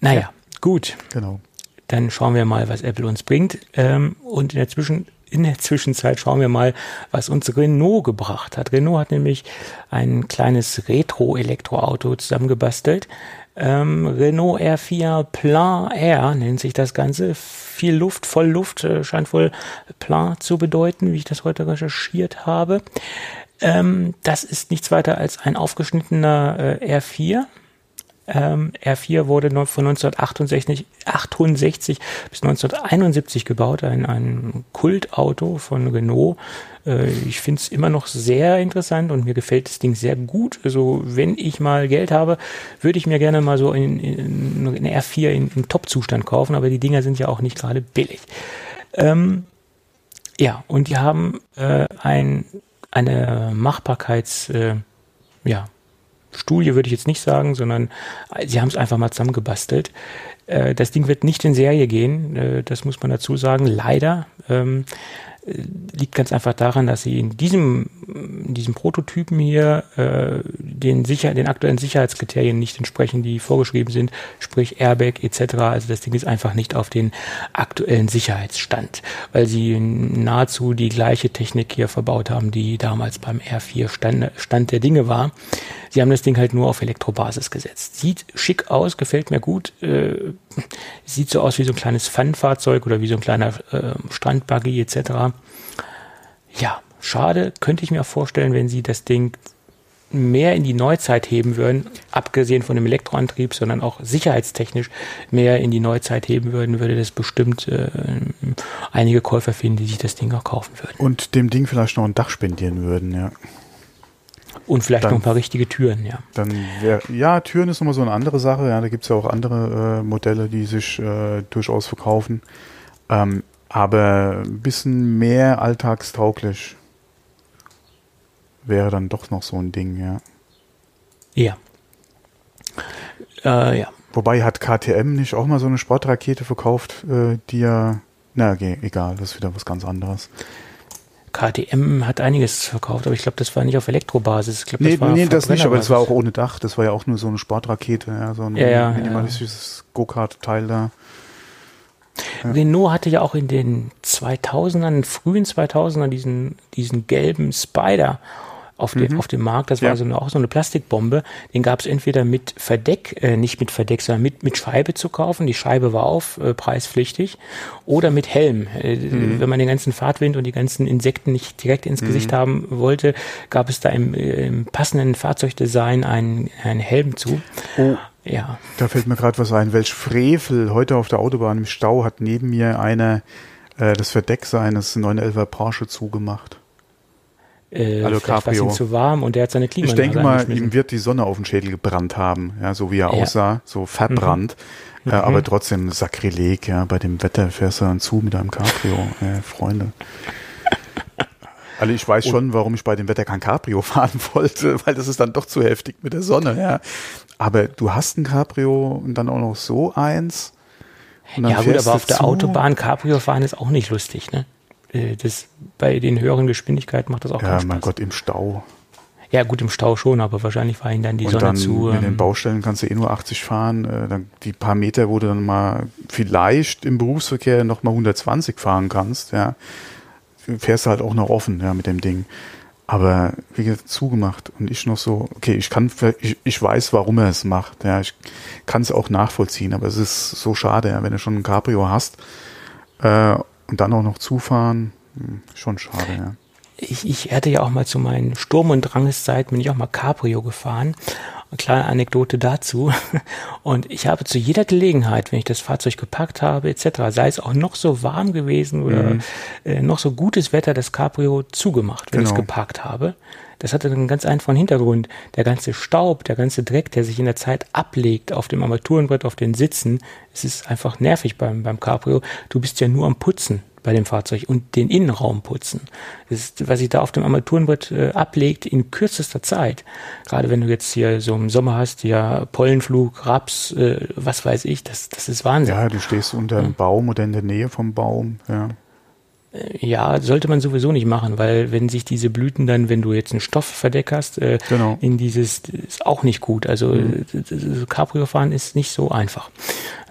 Naja, 0.00 0.30
gut. 0.60 0.96
Genau. 1.12 1.40
Dann 1.88 2.10
schauen 2.10 2.34
wir 2.34 2.44
mal, 2.44 2.68
was 2.68 2.82
Apple 2.82 3.06
uns 3.06 3.22
bringt. 3.22 3.58
Ähm, 3.74 4.16
und 4.22 4.52
in 4.52 4.58
der, 4.58 4.68
Zwischen, 4.68 5.06
in 5.30 5.42
der 5.42 5.58
Zwischenzeit 5.58 6.20
schauen 6.20 6.40
wir 6.40 6.48
mal, 6.48 6.74
was 7.10 7.28
uns 7.28 7.56
Renault 7.56 8.04
gebracht 8.04 8.56
hat. 8.56 8.72
Renault 8.72 8.98
hat 8.98 9.10
nämlich 9.10 9.44
ein 9.90 10.28
kleines 10.28 10.88
Retro-Elektroauto 10.88 12.16
zusammengebastelt. 12.16 13.08
Ähm, 13.56 14.06
Renault 14.06 14.60
R4 14.60 15.24
Plein 15.24 15.90
Air 15.90 16.34
nennt 16.34 16.60
sich 16.60 16.74
das 16.74 16.94
Ganze. 16.94 17.34
Viel 17.34 17.94
Luft, 17.94 18.26
voll 18.26 18.46
Luft, 18.46 18.84
äh, 18.84 19.02
scheint 19.02 19.32
wohl 19.32 19.50
Plein 19.98 20.36
zu 20.38 20.58
bedeuten, 20.58 21.12
wie 21.12 21.16
ich 21.16 21.24
das 21.24 21.42
heute 21.42 21.66
recherchiert 21.66 22.46
habe. 22.46 22.82
Ähm, 23.60 24.14
das 24.22 24.44
ist 24.44 24.70
nichts 24.70 24.92
weiter 24.92 25.18
als 25.18 25.38
ein 25.38 25.56
aufgeschnittener 25.56 26.78
äh, 26.80 26.98
R4 26.98 27.46
ähm, 28.28 28.72
R4 28.84 29.26
wurde 29.26 29.48
von 29.66 29.86
1968 29.86 30.86
68 31.06 31.98
bis 32.30 32.42
1971 32.42 33.44
gebaut, 33.44 33.82
ein, 33.84 34.04
ein 34.06 34.64
Kultauto 34.72 35.58
von 35.58 35.88
Renault. 35.88 36.36
Äh, 36.86 37.10
ich 37.26 37.40
finde 37.40 37.60
es 37.60 37.68
immer 37.68 37.88
noch 37.88 38.06
sehr 38.06 38.58
interessant 38.58 39.10
und 39.10 39.24
mir 39.24 39.34
gefällt 39.34 39.68
das 39.68 39.78
Ding 39.78 39.94
sehr 39.94 40.16
gut. 40.16 40.60
Also 40.64 41.02
wenn 41.04 41.36
ich 41.38 41.60
mal 41.60 41.88
Geld 41.88 42.10
habe, 42.10 42.38
würde 42.80 42.98
ich 42.98 43.06
mir 43.06 43.18
gerne 43.18 43.40
mal 43.40 43.58
so 43.58 43.72
in, 43.72 43.98
in, 43.98 44.74
in 44.74 44.86
R4 44.86 45.30
in, 45.30 45.50
in 45.54 45.68
Top-Zustand 45.68 46.26
kaufen, 46.26 46.54
aber 46.54 46.68
die 46.68 46.78
Dinger 46.78 47.02
sind 47.02 47.18
ja 47.18 47.28
auch 47.28 47.40
nicht 47.40 47.58
gerade 47.58 47.80
billig. 47.80 48.20
Ähm, 48.94 49.44
ja, 50.38 50.64
und 50.68 50.88
die 50.88 50.98
haben 50.98 51.40
äh, 51.56 51.86
ein, 52.00 52.44
eine 52.90 53.52
Machbarkeits, 53.54 54.50
äh, 54.50 54.76
ja, 55.44 55.66
Studie 56.32 56.74
würde 56.74 56.88
ich 56.88 56.92
jetzt 56.92 57.06
nicht 57.06 57.20
sagen, 57.20 57.54
sondern 57.54 57.90
sie 58.46 58.60
haben 58.60 58.68
es 58.68 58.76
einfach 58.76 58.98
mal 58.98 59.10
zusammengebastelt. 59.10 59.92
Äh, 60.46 60.74
das 60.74 60.90
Ding 60.90 61.08
wird 61.08 61.24
nicht 61.24 61.44
in 61.44 61.54
Serie 61.54 61.86
gehen, 61.86 62.36
äh, 62.36 62.62
das 62.62 62.84
muss 62.84 63.00
man 63.00 63.10
dazu 63.10 63.36
sagen, 63.36 63.66
leider. 63.66 64.26
Liegt 65.92 66.14
ganz 66.14 66.32
einfach 66.32 66.54
daran, 66.54 66.86
dass 66.86 67.02
sie 67.02 67.18
in 67.18 67.36
diesem, 67.36 67.86
in 68.06 68.54
diesem 68.54 68.74
Prototypen 68.74 69.38
hier 69.38 69.84
äh, 69.96 70.40
den, 70.58 71.04
Sicher 71.04 71.34
den 71.34 71.48
aktuellen 71.48 71.78
Sicherheitskriterien 71.78 72.58
nicht 72.58 72.78
entsprechen, 72.78 73.22
die 73.22 73.38
vorgeschrieben 73.38 73.92
sind, 73.92 74.10
sprich 74.38 74.80
Airbag 74.80 75.22
etc. 75.22 75.54
Also 75.54 75.88
das 75.88 76.00
Ding 76.00 76.14
ist 76.14 76.26
einfach 76.26 76.54
nicht 76.54 76.74
auf 76.74 76.90
den 76.90 77.12
aktuellen 77.52 78.08
Sicherheitsstand, 78.08 79.02
weil 79.32 79.46
sie 79.46 79.78
nahezu 79.80 80.74
die 80.74 80.88
gleiche 80.88 81.30
Technik 81.30 81.72
hier 81.72 81.88
verbaut 81.88 82.30
haben, 82.30 82.50
die 82.50 82.78
damals 82.78 83.18
beim 83.18 83.38
R4 83.38 83.88
Stand, 83.88 84.30
Stand 84.36 84.72
der 84.72 84.80
Dinge 84.80 85.08
war. 85.08 85.32
Sie 85.90 86.02
haben 86.02 86.10
das 86.10 86.22
Ding 86.22 86.36
halt 86.36 86.54
nur 86.54 86.68
auf 86.68 86.82
Elektrobasis 86.82 87.50
gesetzt. 87.50 87.96
Sieht 87.96 88.26
schick 88.34 88.70
aus, 88.70 88.96
gefällt 88.96 89.30
mir 89.30 89.40
gut. 89.40 89.72
Äh, 89.82 90.34
sieht 91.04 91.30
so 91.30 91.40
aus 91.40 91.58
wie 91.58 91.64
so 91.64 91.72
ein 91.72 91.76
kleines 91.76 92.08
Fun-Fahrzeug 92.08 92.86
oder 92.86 93.00
wie 93.00 93.06
so 93.06 93.14
ein 93.14 93.20
kleiner 93.20 93.54
äh, 93.72 93.94
Strandbuggy 94.10 94.80
etc. 94.80 95.10
Ja, 96.58 96.80
schade. 97.00 97.52
Könnte 97.60 97.84
ich 97.84 97.90
mir 97.90 98.00
auch 98.00 98.06
vorstellen, 98.06 98.52
wenn 98.52 98.68
sie 98.68 98.82
das 98.82 99.04
Ding 99.04 99.36
mehr 100.10 100.54
in 100.54 100.64
die 100.64 100.72
Neuzeit 100.72 101.30
heben 101.30 101.56
würden, 101.56 101.86
abgesehen 102.10 102.62
von 102.62 102.76
dem 102.76 102.86
Elektroantrieb, 102.86 103.52
sondern 103.54 103.82
auch 103.82 104.00
sicherheitstechnisch 104.02 104.90
mehr 105.30 105.60
in 105.60 105.70
die 105.70 105.80
Neuzeit 105.80 106.28
heben 106.28 106.52
würden, 106.52 106.80
würde 106.80 106.96
das 106.96 107.10
bestimmt 107.10 107.68
äh, 107.68 107.88
einige 108.90 109.20
Käufer 109.20 109.52
finden, 109.52 109.78
die 109.78 109.86
sich 109.86 109.98
das 109.98 110.14
Ding 110.14 110.32
auch 110.32 110.44
kaufen 110.44 110.72
würden. 110.80 110.96
Und 110.98 111.34
dem 111.34 111.50
Ding 111.50 111.66
vielleicht 111.66 111.98
noch 111.98 112.04
ein 112.04 112.14
Dach 112.14 112.30
spendieren 112.30 112.82
würden, 112.82 113.12
ja. 113.12 113.30
Und 114.68 114.84
vielleicht 114.84 115.04
dann, 115.04 115.12
noch 115.12 115.18
ein 115.20 115.22
paar 115.22 115.34
richtige 115.34 115.68
Türen, 115.68 116.04
ja. 116.04 116.18
Dann 116.34 116.52
wär, 116.80 117.00
ja, 117.08 117.40
Türen 117.40 117.70
ist 117.70 117.80
nochmal 117.80 117.94
so 117.94 118.02
eine 118.02 118.12
andere 118.12 118.38
Sache. 118.38 118.68
Ja, 118.68 118.80
da 118.80 118.88
gibt 118.88 119.02
es 119.02 119.08
ja 119.08 119.16
auch 119.16 119.24
andere 119.24 120.00
äh, 120.00 120.02
Modelle, 120.02 120.48
die 120.48 120.66
sich 120.66 120.98
äh, 120.98 121.42
durchaus 121.48 121.86
verkaufen. 121.86 122.42
Ähm, 123.08 123.42
aber 123.70 124.42
ein 124.44 124.60
bisschen 124.60 125.18
mehr 125.18 125.62
alltagstauglich 125.62 126.76
wäre 128.64 128.90
dann 128.90 129.08
doch 129.08 129.30
noch 129.30 129.42
so 129.42 129.56
ein 129.56 129.72
Ding, 129.72 129.98
ja. 129.98 130.18
Ja. 131.34 131.56
Äh, 133.44 133.80
ja. 133.80 133.88
Wobei 134.12 134.42
hat 134.42 134.60
KTM 134.60 135.14
nicht 135.14 135.34
auch 135.34 135.46
mal 135.46 135.58
so 135.58 135.66
eine 135.66 135.78
Sportrakete 135.78 136.44
verkauft, 136.44 137.04
äh, 137.08 137.38
die 137.50 137.60
ja 137.60 138.00
Na, 138.34 138.52
okay, 138.52 138.78
egal, 138.82 139.16
das 139.16 139.30
ist 139.30 139.36
wieder 139.36 139.54
was 139.54 139.64
ganz 139.64 139.84
anderes. 139.84 140.30
KTM 141.32 142.06
hat 142.06 142.20
einiges 142.20 142.66
verkauft, 142.66 143.06
aber 143.06 143.14
ich 143.14 143.22
glaube, 143.22 143.36
das 143.36 143.54
war 143.56 143.64
nicht 143.64 143.76
auf 143.76 143.88
Elektrobasis. 143.88 144.60
Ich 144.60 144.66
glaub, 144.66 144.80
Nee, 144.80 144.92
das 144.92 145.00
war 145.00 145.10
nee, 145.10 145.26
das 145.26 145.48
nicht, 145.48 145.64
aber 145.64 145.76
das 145.76 145.90
war 145.90 145.98
auch 145.98 146.10
ohne 146.10 146.32
Dach. 146.32 146.58
Das 146.58 146.78
war 146.78 146.86
ja 146.86 146.90
auch 146.90 147.06
nur 147.06 147.18
so 147.18 147.28
eine 147.28 147.38
Sportrakete, 147.38 148.10
ja, 148.10 148.34
so 148.34 148.44
ein 148.44 148.56
Ja, 148.56 148.68
ja, 148.68 148.90
minimalistisches 148.90 149.84
Go-Kart-Teil 149.94 150.66
da. 150.66 150.90
Renault 152.44 152.90
hatte 152.90 153.10
ja 153.10 153.20
auch 153.20 153.34
in 153.34 153.48
den 153.48 153.90
2000ern, 154.04 155.04
frühen 155.04 155.44
2000ern 155.44 156.08
diesen, 156.08 156.56
diesen 156.74 157.06
gelben 157.06 157.52
Spider 157.52 158.18
auf, 158.78 158.94
dem 158.94 159.18
auf 159.18 159.28
dem 159.28 159.42
Markt. 159.42 159.70
Das 159.70 159.82
war 159.82 159.88
Mhm. 159.90 159.92
Ja. 159.92 159.96
so 159.96 160.04
eine, 160.04 160.22
auch 160.22 160.30
so 160.30 160.38
eine 160.38 160.48
Plastikbombe. 160.48 161.22
Den 161.52 161.62
gab 161.62 161.80
es 161.80 161.86
entweder 161.86 162.24
mit 162.24 162.54
Verdeck, 162.56 163.16
äh, 163.22 163.36
nicht 163.36 163.60
mit 163.60 163.70
Verdeck, 163.70 164.00
sondern 164.00 164.22
mit, 164.22 164.42
mit 164.44 164.56
Scheibe 164.56 164.94
zu 164.94 165.08
kaufen. 165.10 165.46
Die 165.46 165.54
Scheibe 165.54 165.92
war 165.92 166.04
auf, 166.04 166.38
äh, 166.38 166.54
preispflichtig. 166.54 167.36
Oder 167.84 168.10
mit 168.10 168.28
Helm. 168.28 168.66
Äh, 168.80 168.96
Mhm. 168.96 169.40
Wenn 169.40 169.48
man 169.48 169.58
den 169.58 169.68
ganzen 169.68 169.92
Fahrtwind 169.92 170.36
und 170.36 170.44
die 170.44 170.52
ganzen 170.52 170.86
Insekten 170.86 171.32
nicht 171.32 171.62
direkt 171.62 171.84
ins 171.86 172.00
Gesicht 172.00 172.32
haben 172.32 172.66
wollte, 172.70 173.14
gab 173.50 173.68
es 173.68 173.80
da 173.80 173.88
im, 173.90 174.14
äh, 174.14 174.46
im 174.46 174.64
passenden 174.64 175.14
Fahrzeugdesign 175.14 176.04
einen, 176.04 176.50
einen 176.62 176.80
Helm 176.80 177.16
zu. 177.16 177.40
Oh, 177.76 177.96
Ja. 178.24 178.58
da 178.78 178.88
fällt 178.88 179.06
mir 179.06 179.16
gerade 179.16 179.38
was 179.38 179.52
ein. 179.52 179.72
Welch 179.72 179.92
Frevel 179.92 180.72
heute 180.72 180.96
auf 180.96 181.08
der 181.08 181.18
Autobahn 181.18 181.58
im 181.58 181.66
Stau 181.66 182.04
hat 182.04 182.20
neben 182.20 182.50
mir 182.50 182.78
einer 182.80 183.22
äh, 183.78 183.92
das 183.94 184.10
Verdeck 184.10 184.44
seines 184.46 184.96
911er 184.96 185.46
Porsche 185.46 185.86
zugemacht. 185.86 186.58
Äh, 187.70 188.02
vielleicht 188.02 188.28
war 188.28 188.52
ihm 188.54 188.70
zu 188.70 188.90
warm 188.92 189.22
und 189.22 189.36
der 189.36 189.42
hat 189.42 189.50
seine 189.50 189.66
Ich 189.66 189.70
Klimaanlage 189.72 190.02
denke 190.02 190.20
mal, 190.20 190.50
ihm 190.50 190.72
wird 190.72 190.90
die 190.90 190.98
Sonne 190.98 191.24
auf 191.24 191.36
den 191.36 191.44
Schädel 191.44 191.70
gebrannt 191.70 192.16
haben, 192.16 192.54
ja, 192.62 192.72
so 192.74 192.90
wie 192.90 192.98
er 193.00 193.12
Ja. 193.12 193.22
aussah, 193.22 193.60
so 193.64 193.84
verbrannt. 193.84 194.56
Äh, 195.06 195.10
aber 195.10 195.42
trotzdem 195.42 195.90
Sakrileg, 195.90 196.66
ja, 196.68 196.84
bei 196.84 196.98
dem 196.98 197.22
Wetter 197.22 197.50
fährst 197.50 197.80
du 197.80 197.84
dann 197.84 198.00
zu 198.00 198.16
mit 198.16 198.34
einem 198.34 198.50
Cabrio, 198.50 198.96
äh, 199.20 199.42
Freunde. 199.42 199.92
Also 201.80 201.94
ich 201.94 202.06
weiß 202.08 202.26
schon, 202.26 202.52
warum 202.52 202.74
ich 202.74 202.82
bei 202.82 202.96
dem 202.96 203.06
Wetter 203.06 203.24
kein 203.24 203.38
Cabrio 203.40 203.82
fahren 203.82 204.18
wollte, 204.34 204.84
weil 204.84 204.94
das 204.94 205.06
ist 205.06 205.20
dann 205.20 205.32
doch 205.32 205.46
zu 205.46 205.62
heftig 205.62 205.96
mit 206.02 206.12
der 206.12 206.22
Sonne, 206.22 206.58
ja. 206.60 206.80
Aber 207.38 207.68
du 207.68 207.94
hast 207.94 208.18
ein 208.18 208.24
Cabrio 208.24 209.00
und 209.04 209.14
dann 209.14 209.28
auch 209.28 209.38
noch 209.38 209.54
so 209.56 209.94
eins. 209.94 210.52
Ja 211.36 211.60
gut, 211.60 211.76
aber 211.76 211.94
auf 211.94 212.06
der. 212.06 212.24
Autobahn 212.24 212.74
Cabrio 212.74 213.18
fahren 213.20 213.42
ist 213.42 213.56
auch 213.56 213.68
nicht 213.70 213.90
lustig, 213.90 214.32
ne? 214.32 214.46
Äh, 214.92 215.16
Das, 215.16 215.48
bei 215.78 215.98
den 215.98 216.20
höheren 216.20 216.46
Geschwindigkeiten 216.46 217.12
macht 217.12 217.24
das 217.24 217.32
auch 217.32 217.42
Ja, 217.42 217.56
keinen 217.56 217.66
mein 217.68 217.78
Spaß. 217.78 217.84
Gott, 217.84 218.00
im 218.00 218.10
Stau. 218.12 218.62
Ja 219.30 219.42
gut, 219.42 219.60
im 219.60 219.68
Stau 219.68 219.94
schon, 219.96 220.22
aber 220.22 220.42
wahrscheinlich 220.42 220.82
war 220.82 220.90
ihnen 220.90 221.02
dann 221.02 221.18
die 221.18 221.26
und 221.26 221.32
Sonne 221.32 221.44
dann 221.44 221.56
zu. 221.56 221.88
in 221.90 221.96
den 222.00 222.04
ähm, 222.12 222.16
Baustellen 222.16 222.62
kannst 222.62 222.82
du 222.82 222.86
eh 222.86 222.94
nur 222.94 223.10
80 223.10 223.44
fahren. 223.44 223.84
Äh, 223.84 224.08
dann 224.08 224.30
die 224.42 224.54
paar 224.54 224.74
Meter, 224.74 225.08
wo 225.10 225.18
du 225.18 225.26
dann 225.26 225.44
mal 225.44 225.88
vielleicht 226.08 226.86
im 226.86 226.96
Berufsverkehr 226.96 227.64
noch 227.64 227.82
mal 227.82 227.90
120 227.90 228.58
fahren 228.58 228.88
kannst, 228.88 229.32
ja, 229.32 229.54
fährst 230.58 230.86
du 230.86 230.90
halt 230.90 231.02
auch 231.02 231.12
noch 231.12 231.28
offen, 231.28 231.60
ja, 231.60 231.74
mit 231.74 231.86
dem 231.86 232.00
Ding. 232.00 232.24
Aber 232.86 233.34
wie 233.54 233.64
gesagt, 233.64 233.90
zugemacht 233.90 234.50
und 234.58 234.70
ich 234.70 234.86
noch 234.86 234.96
so, 234.96 235.28
okay, 235.36 235.52
ich 235.52 235.68
kann, 235.68 235.90
ich, 236.20 236.38
ich 236.42 236.62
weiß, 236.62 236.94
warum 236.94 237.18
er 237.18 237.28
es 237.28 237.44
macht, 237.44 237.84
ja, 237.84 238.00
ich 238.00 238.14
kann 238.64 238.80
es 238.80 238.90
auch 238.90 239.10
nachvollziehen, 239.10 239.74
aber 239.74 239.88
es 239.88 239.98
ist 239.98 240.30
so 240.30 240.54
schade, 240.54 240.88
ja, 240.88 241.02
wenn 241.02 241.12
du 241.12 241.18
schon 241.18 241.36
ein 241.36 241.42
Cabrio 241.42 241.86
hast 241.86 242.16
äh, 243.02 243.34
und 243.68 243.80
dann 243.80 243.92
auch 243.92 244.02
noch 244.02 244.18
zufahren, 244.18 244.92
hm, 245.16 245.42
schon 245.54 245.78
schade, 245.78 246.06
ja. 246.16 246.34
ich, 246.76 247.08
ich 247.08 247.32
hatte 247.32 247.50
ja 247.50 247.60
auch 247.62 247.70
mal 247.70 247.86
zu 247.86 247.98
meinen 247.98 248.34
Sturm- 248.34 248.70
und 248.70 248.82
Drangeszeit 248.82 249.48
bin 249.48 249.60
ich 249.60 249.70
auch 249.70 249.76
mal 249.76 249.86
Cabrio 249.86 250.42
gefahren. 250.42 250.94
Eine 251.50 251.56
kleine 251.56 251.84
Anekdote 251.86 252.36
dazu. 252.36 252.92
Und 253.62 253.90
ich 253.90 254.06
habe 254.06 254.24
zu 254.24 254.36
jeder 254.36 254.66
Gelegenheit, 254.66 255.32
wenn 255.32 255.38
ich 255.38 255.46
das 255.46 255.60
Fahrzeug 255.60 255.96
gepackt 255.96 256.42
habe, 256.42 256.68
etc., 256.68 256.90
sei 257.08 257.26
es 257.26 257.40
auch 257.40 257.54
noch 257.54 257.74
so 257.74 258.02
warm 258.02 258.34
gewesen 258.34 258.82
oder 258.82 259.16
äh, 259.64 259.80
noch 259.80 259.98
so 259.98 260.10
gutes 260.12 260.52
Wetter, 260.52 260.74
das 260.74 260.92
Cabrio 260.92 261.44
zugemacht, 261.44 262.12
wenn 262.12 262.20
ich 262.20 262.26
es 262.26 262.34
Genau. 262.34 262.42
geparkt 262.42 262.84
habe. 262.84 263.14
Das 263.58 263.72
hatte 263.72 263.90
einen 263.90 264.08
ganz 264.08 264.24
einfachen 264.24 264.56
Hintergrund. 264.56 265.08
Der 265.36 265.44
ganze 265.44 265.72
Staub, 265.72 266.24
der 266.24 266.36
ganze 266.36 266.62
Dreck, 266.62 266.90
der 266.92 267.04
sich 267.04 267.18
in 267.18 267.24
der 267.24 267.36
Zeit 267.36 267.66
ablegt 267.72 268.32
auf 268.32 268.48
dem 268.48 268.62
Armaturenbrett, 268.62 269.24
auf 269.24 269.36
den 269.36 269.54
Sitzen, 269.54 270.00
es 270.32 270.44
ist 270.44 270.70
einfach 270.70 271.00
nervig 271.00 271.38
beim, 271.38 271.62
beim 271.62 271.80
Cabrio. 271.80 272.20
Du 272.48 272.60
bist 272.60 272.80
ja 272.80 272.88
nur 272.88 273.06
am 273.06 273.16
Putzen 273.16 273.62
bei 273.82 273.92
dem 273.92 274.04
Fahrzeug 274.04 274.44
und 274.48 274.76
den 274.76 274.90
Innenraum 274.90 275.42
putzen. 275.42 275.80
Das 276.28 276.40
ist, 276.40 276.68
was 276.68 276.78
sich 276.78 276.88
da 276.88 277.00
auf 277.00 277.12
dem 277.12 277.22
Armaturenbrett 277.22 277.90
äh, 277.90 278.10
ablegt 278.10 278.66
in 278.66 278.90
kürzester 278.90 279.42
Zeit. 279.42 279.84
Gerade 280.26 280.50
wenn 280.50 280.60
du 280.60 280.66
jetzt 280.66 280.92
hier 280.92 281.20
so 281.20 281.34
im 281.34 281.48
Sommer 281.48 281.76
hast, 281.76 282.04
ja 282.04 282.44
Pollenflug, 282.46 283.26
Raps, 283.26 283.72
äh, 283.72 284.06
was 284.14 284.44
weiß 284.44 284.64
ich, 284.66 284.84
das, 284.84 285.08
das 285.08 285.28
ist 285.28 285.44
Wahnsinn. 285.44 285.74
Ja, 285.74 285.88
du 285.88 286.00
stehst 286.00 286.34
unter 286.34 286.58
einem 286.58 286.74
Baum 286.74 287.08
oder 287.08 287.24
in 287.24 287.32
der 287.32 287.42
Nähe 287.42 287.68
vom 287.68 287.94
Baum, 287.94 288.40
ja. 288.48 288.68
Ja, 289.80 290.20
sollte 290.20 290.48
man 290.48 290.60
sowieso 290.60 290.92
nicht 290.92 291.06
machen, 291.06 291.38
weil 291.38 291.72
wenn 291.72 291.88
sich 291.88 292.04
diese 292.04 292.30
Blüten 292.30 292.66
dann, 292.66 292.88
wenn 292.88 293.02
du 293.02 293.12
jetzt 293.12 293.32
einen 293.32 293.40
Stoffverdeck 293.40 294.12
hast, 294.12 294.38
äh, 294.38 294.58
Genau. 294.68 294.98
in 295.00 295.18
dieses, 295.18 295.60
ist 295.60 296.04
auch 296.06 296.22
nicht 296.22 296.40
gut. 296.40 296.66
Also 296.66 296.88
Mhm. 296.88 297.24
äh, 297.32 297.86
Cabrio 297.88 298.26
fahren 298.26 298.52
ist 298.52 298.76
nicht 298.76 298.90
so 298.90 299.10
einfach. 299.10 299.50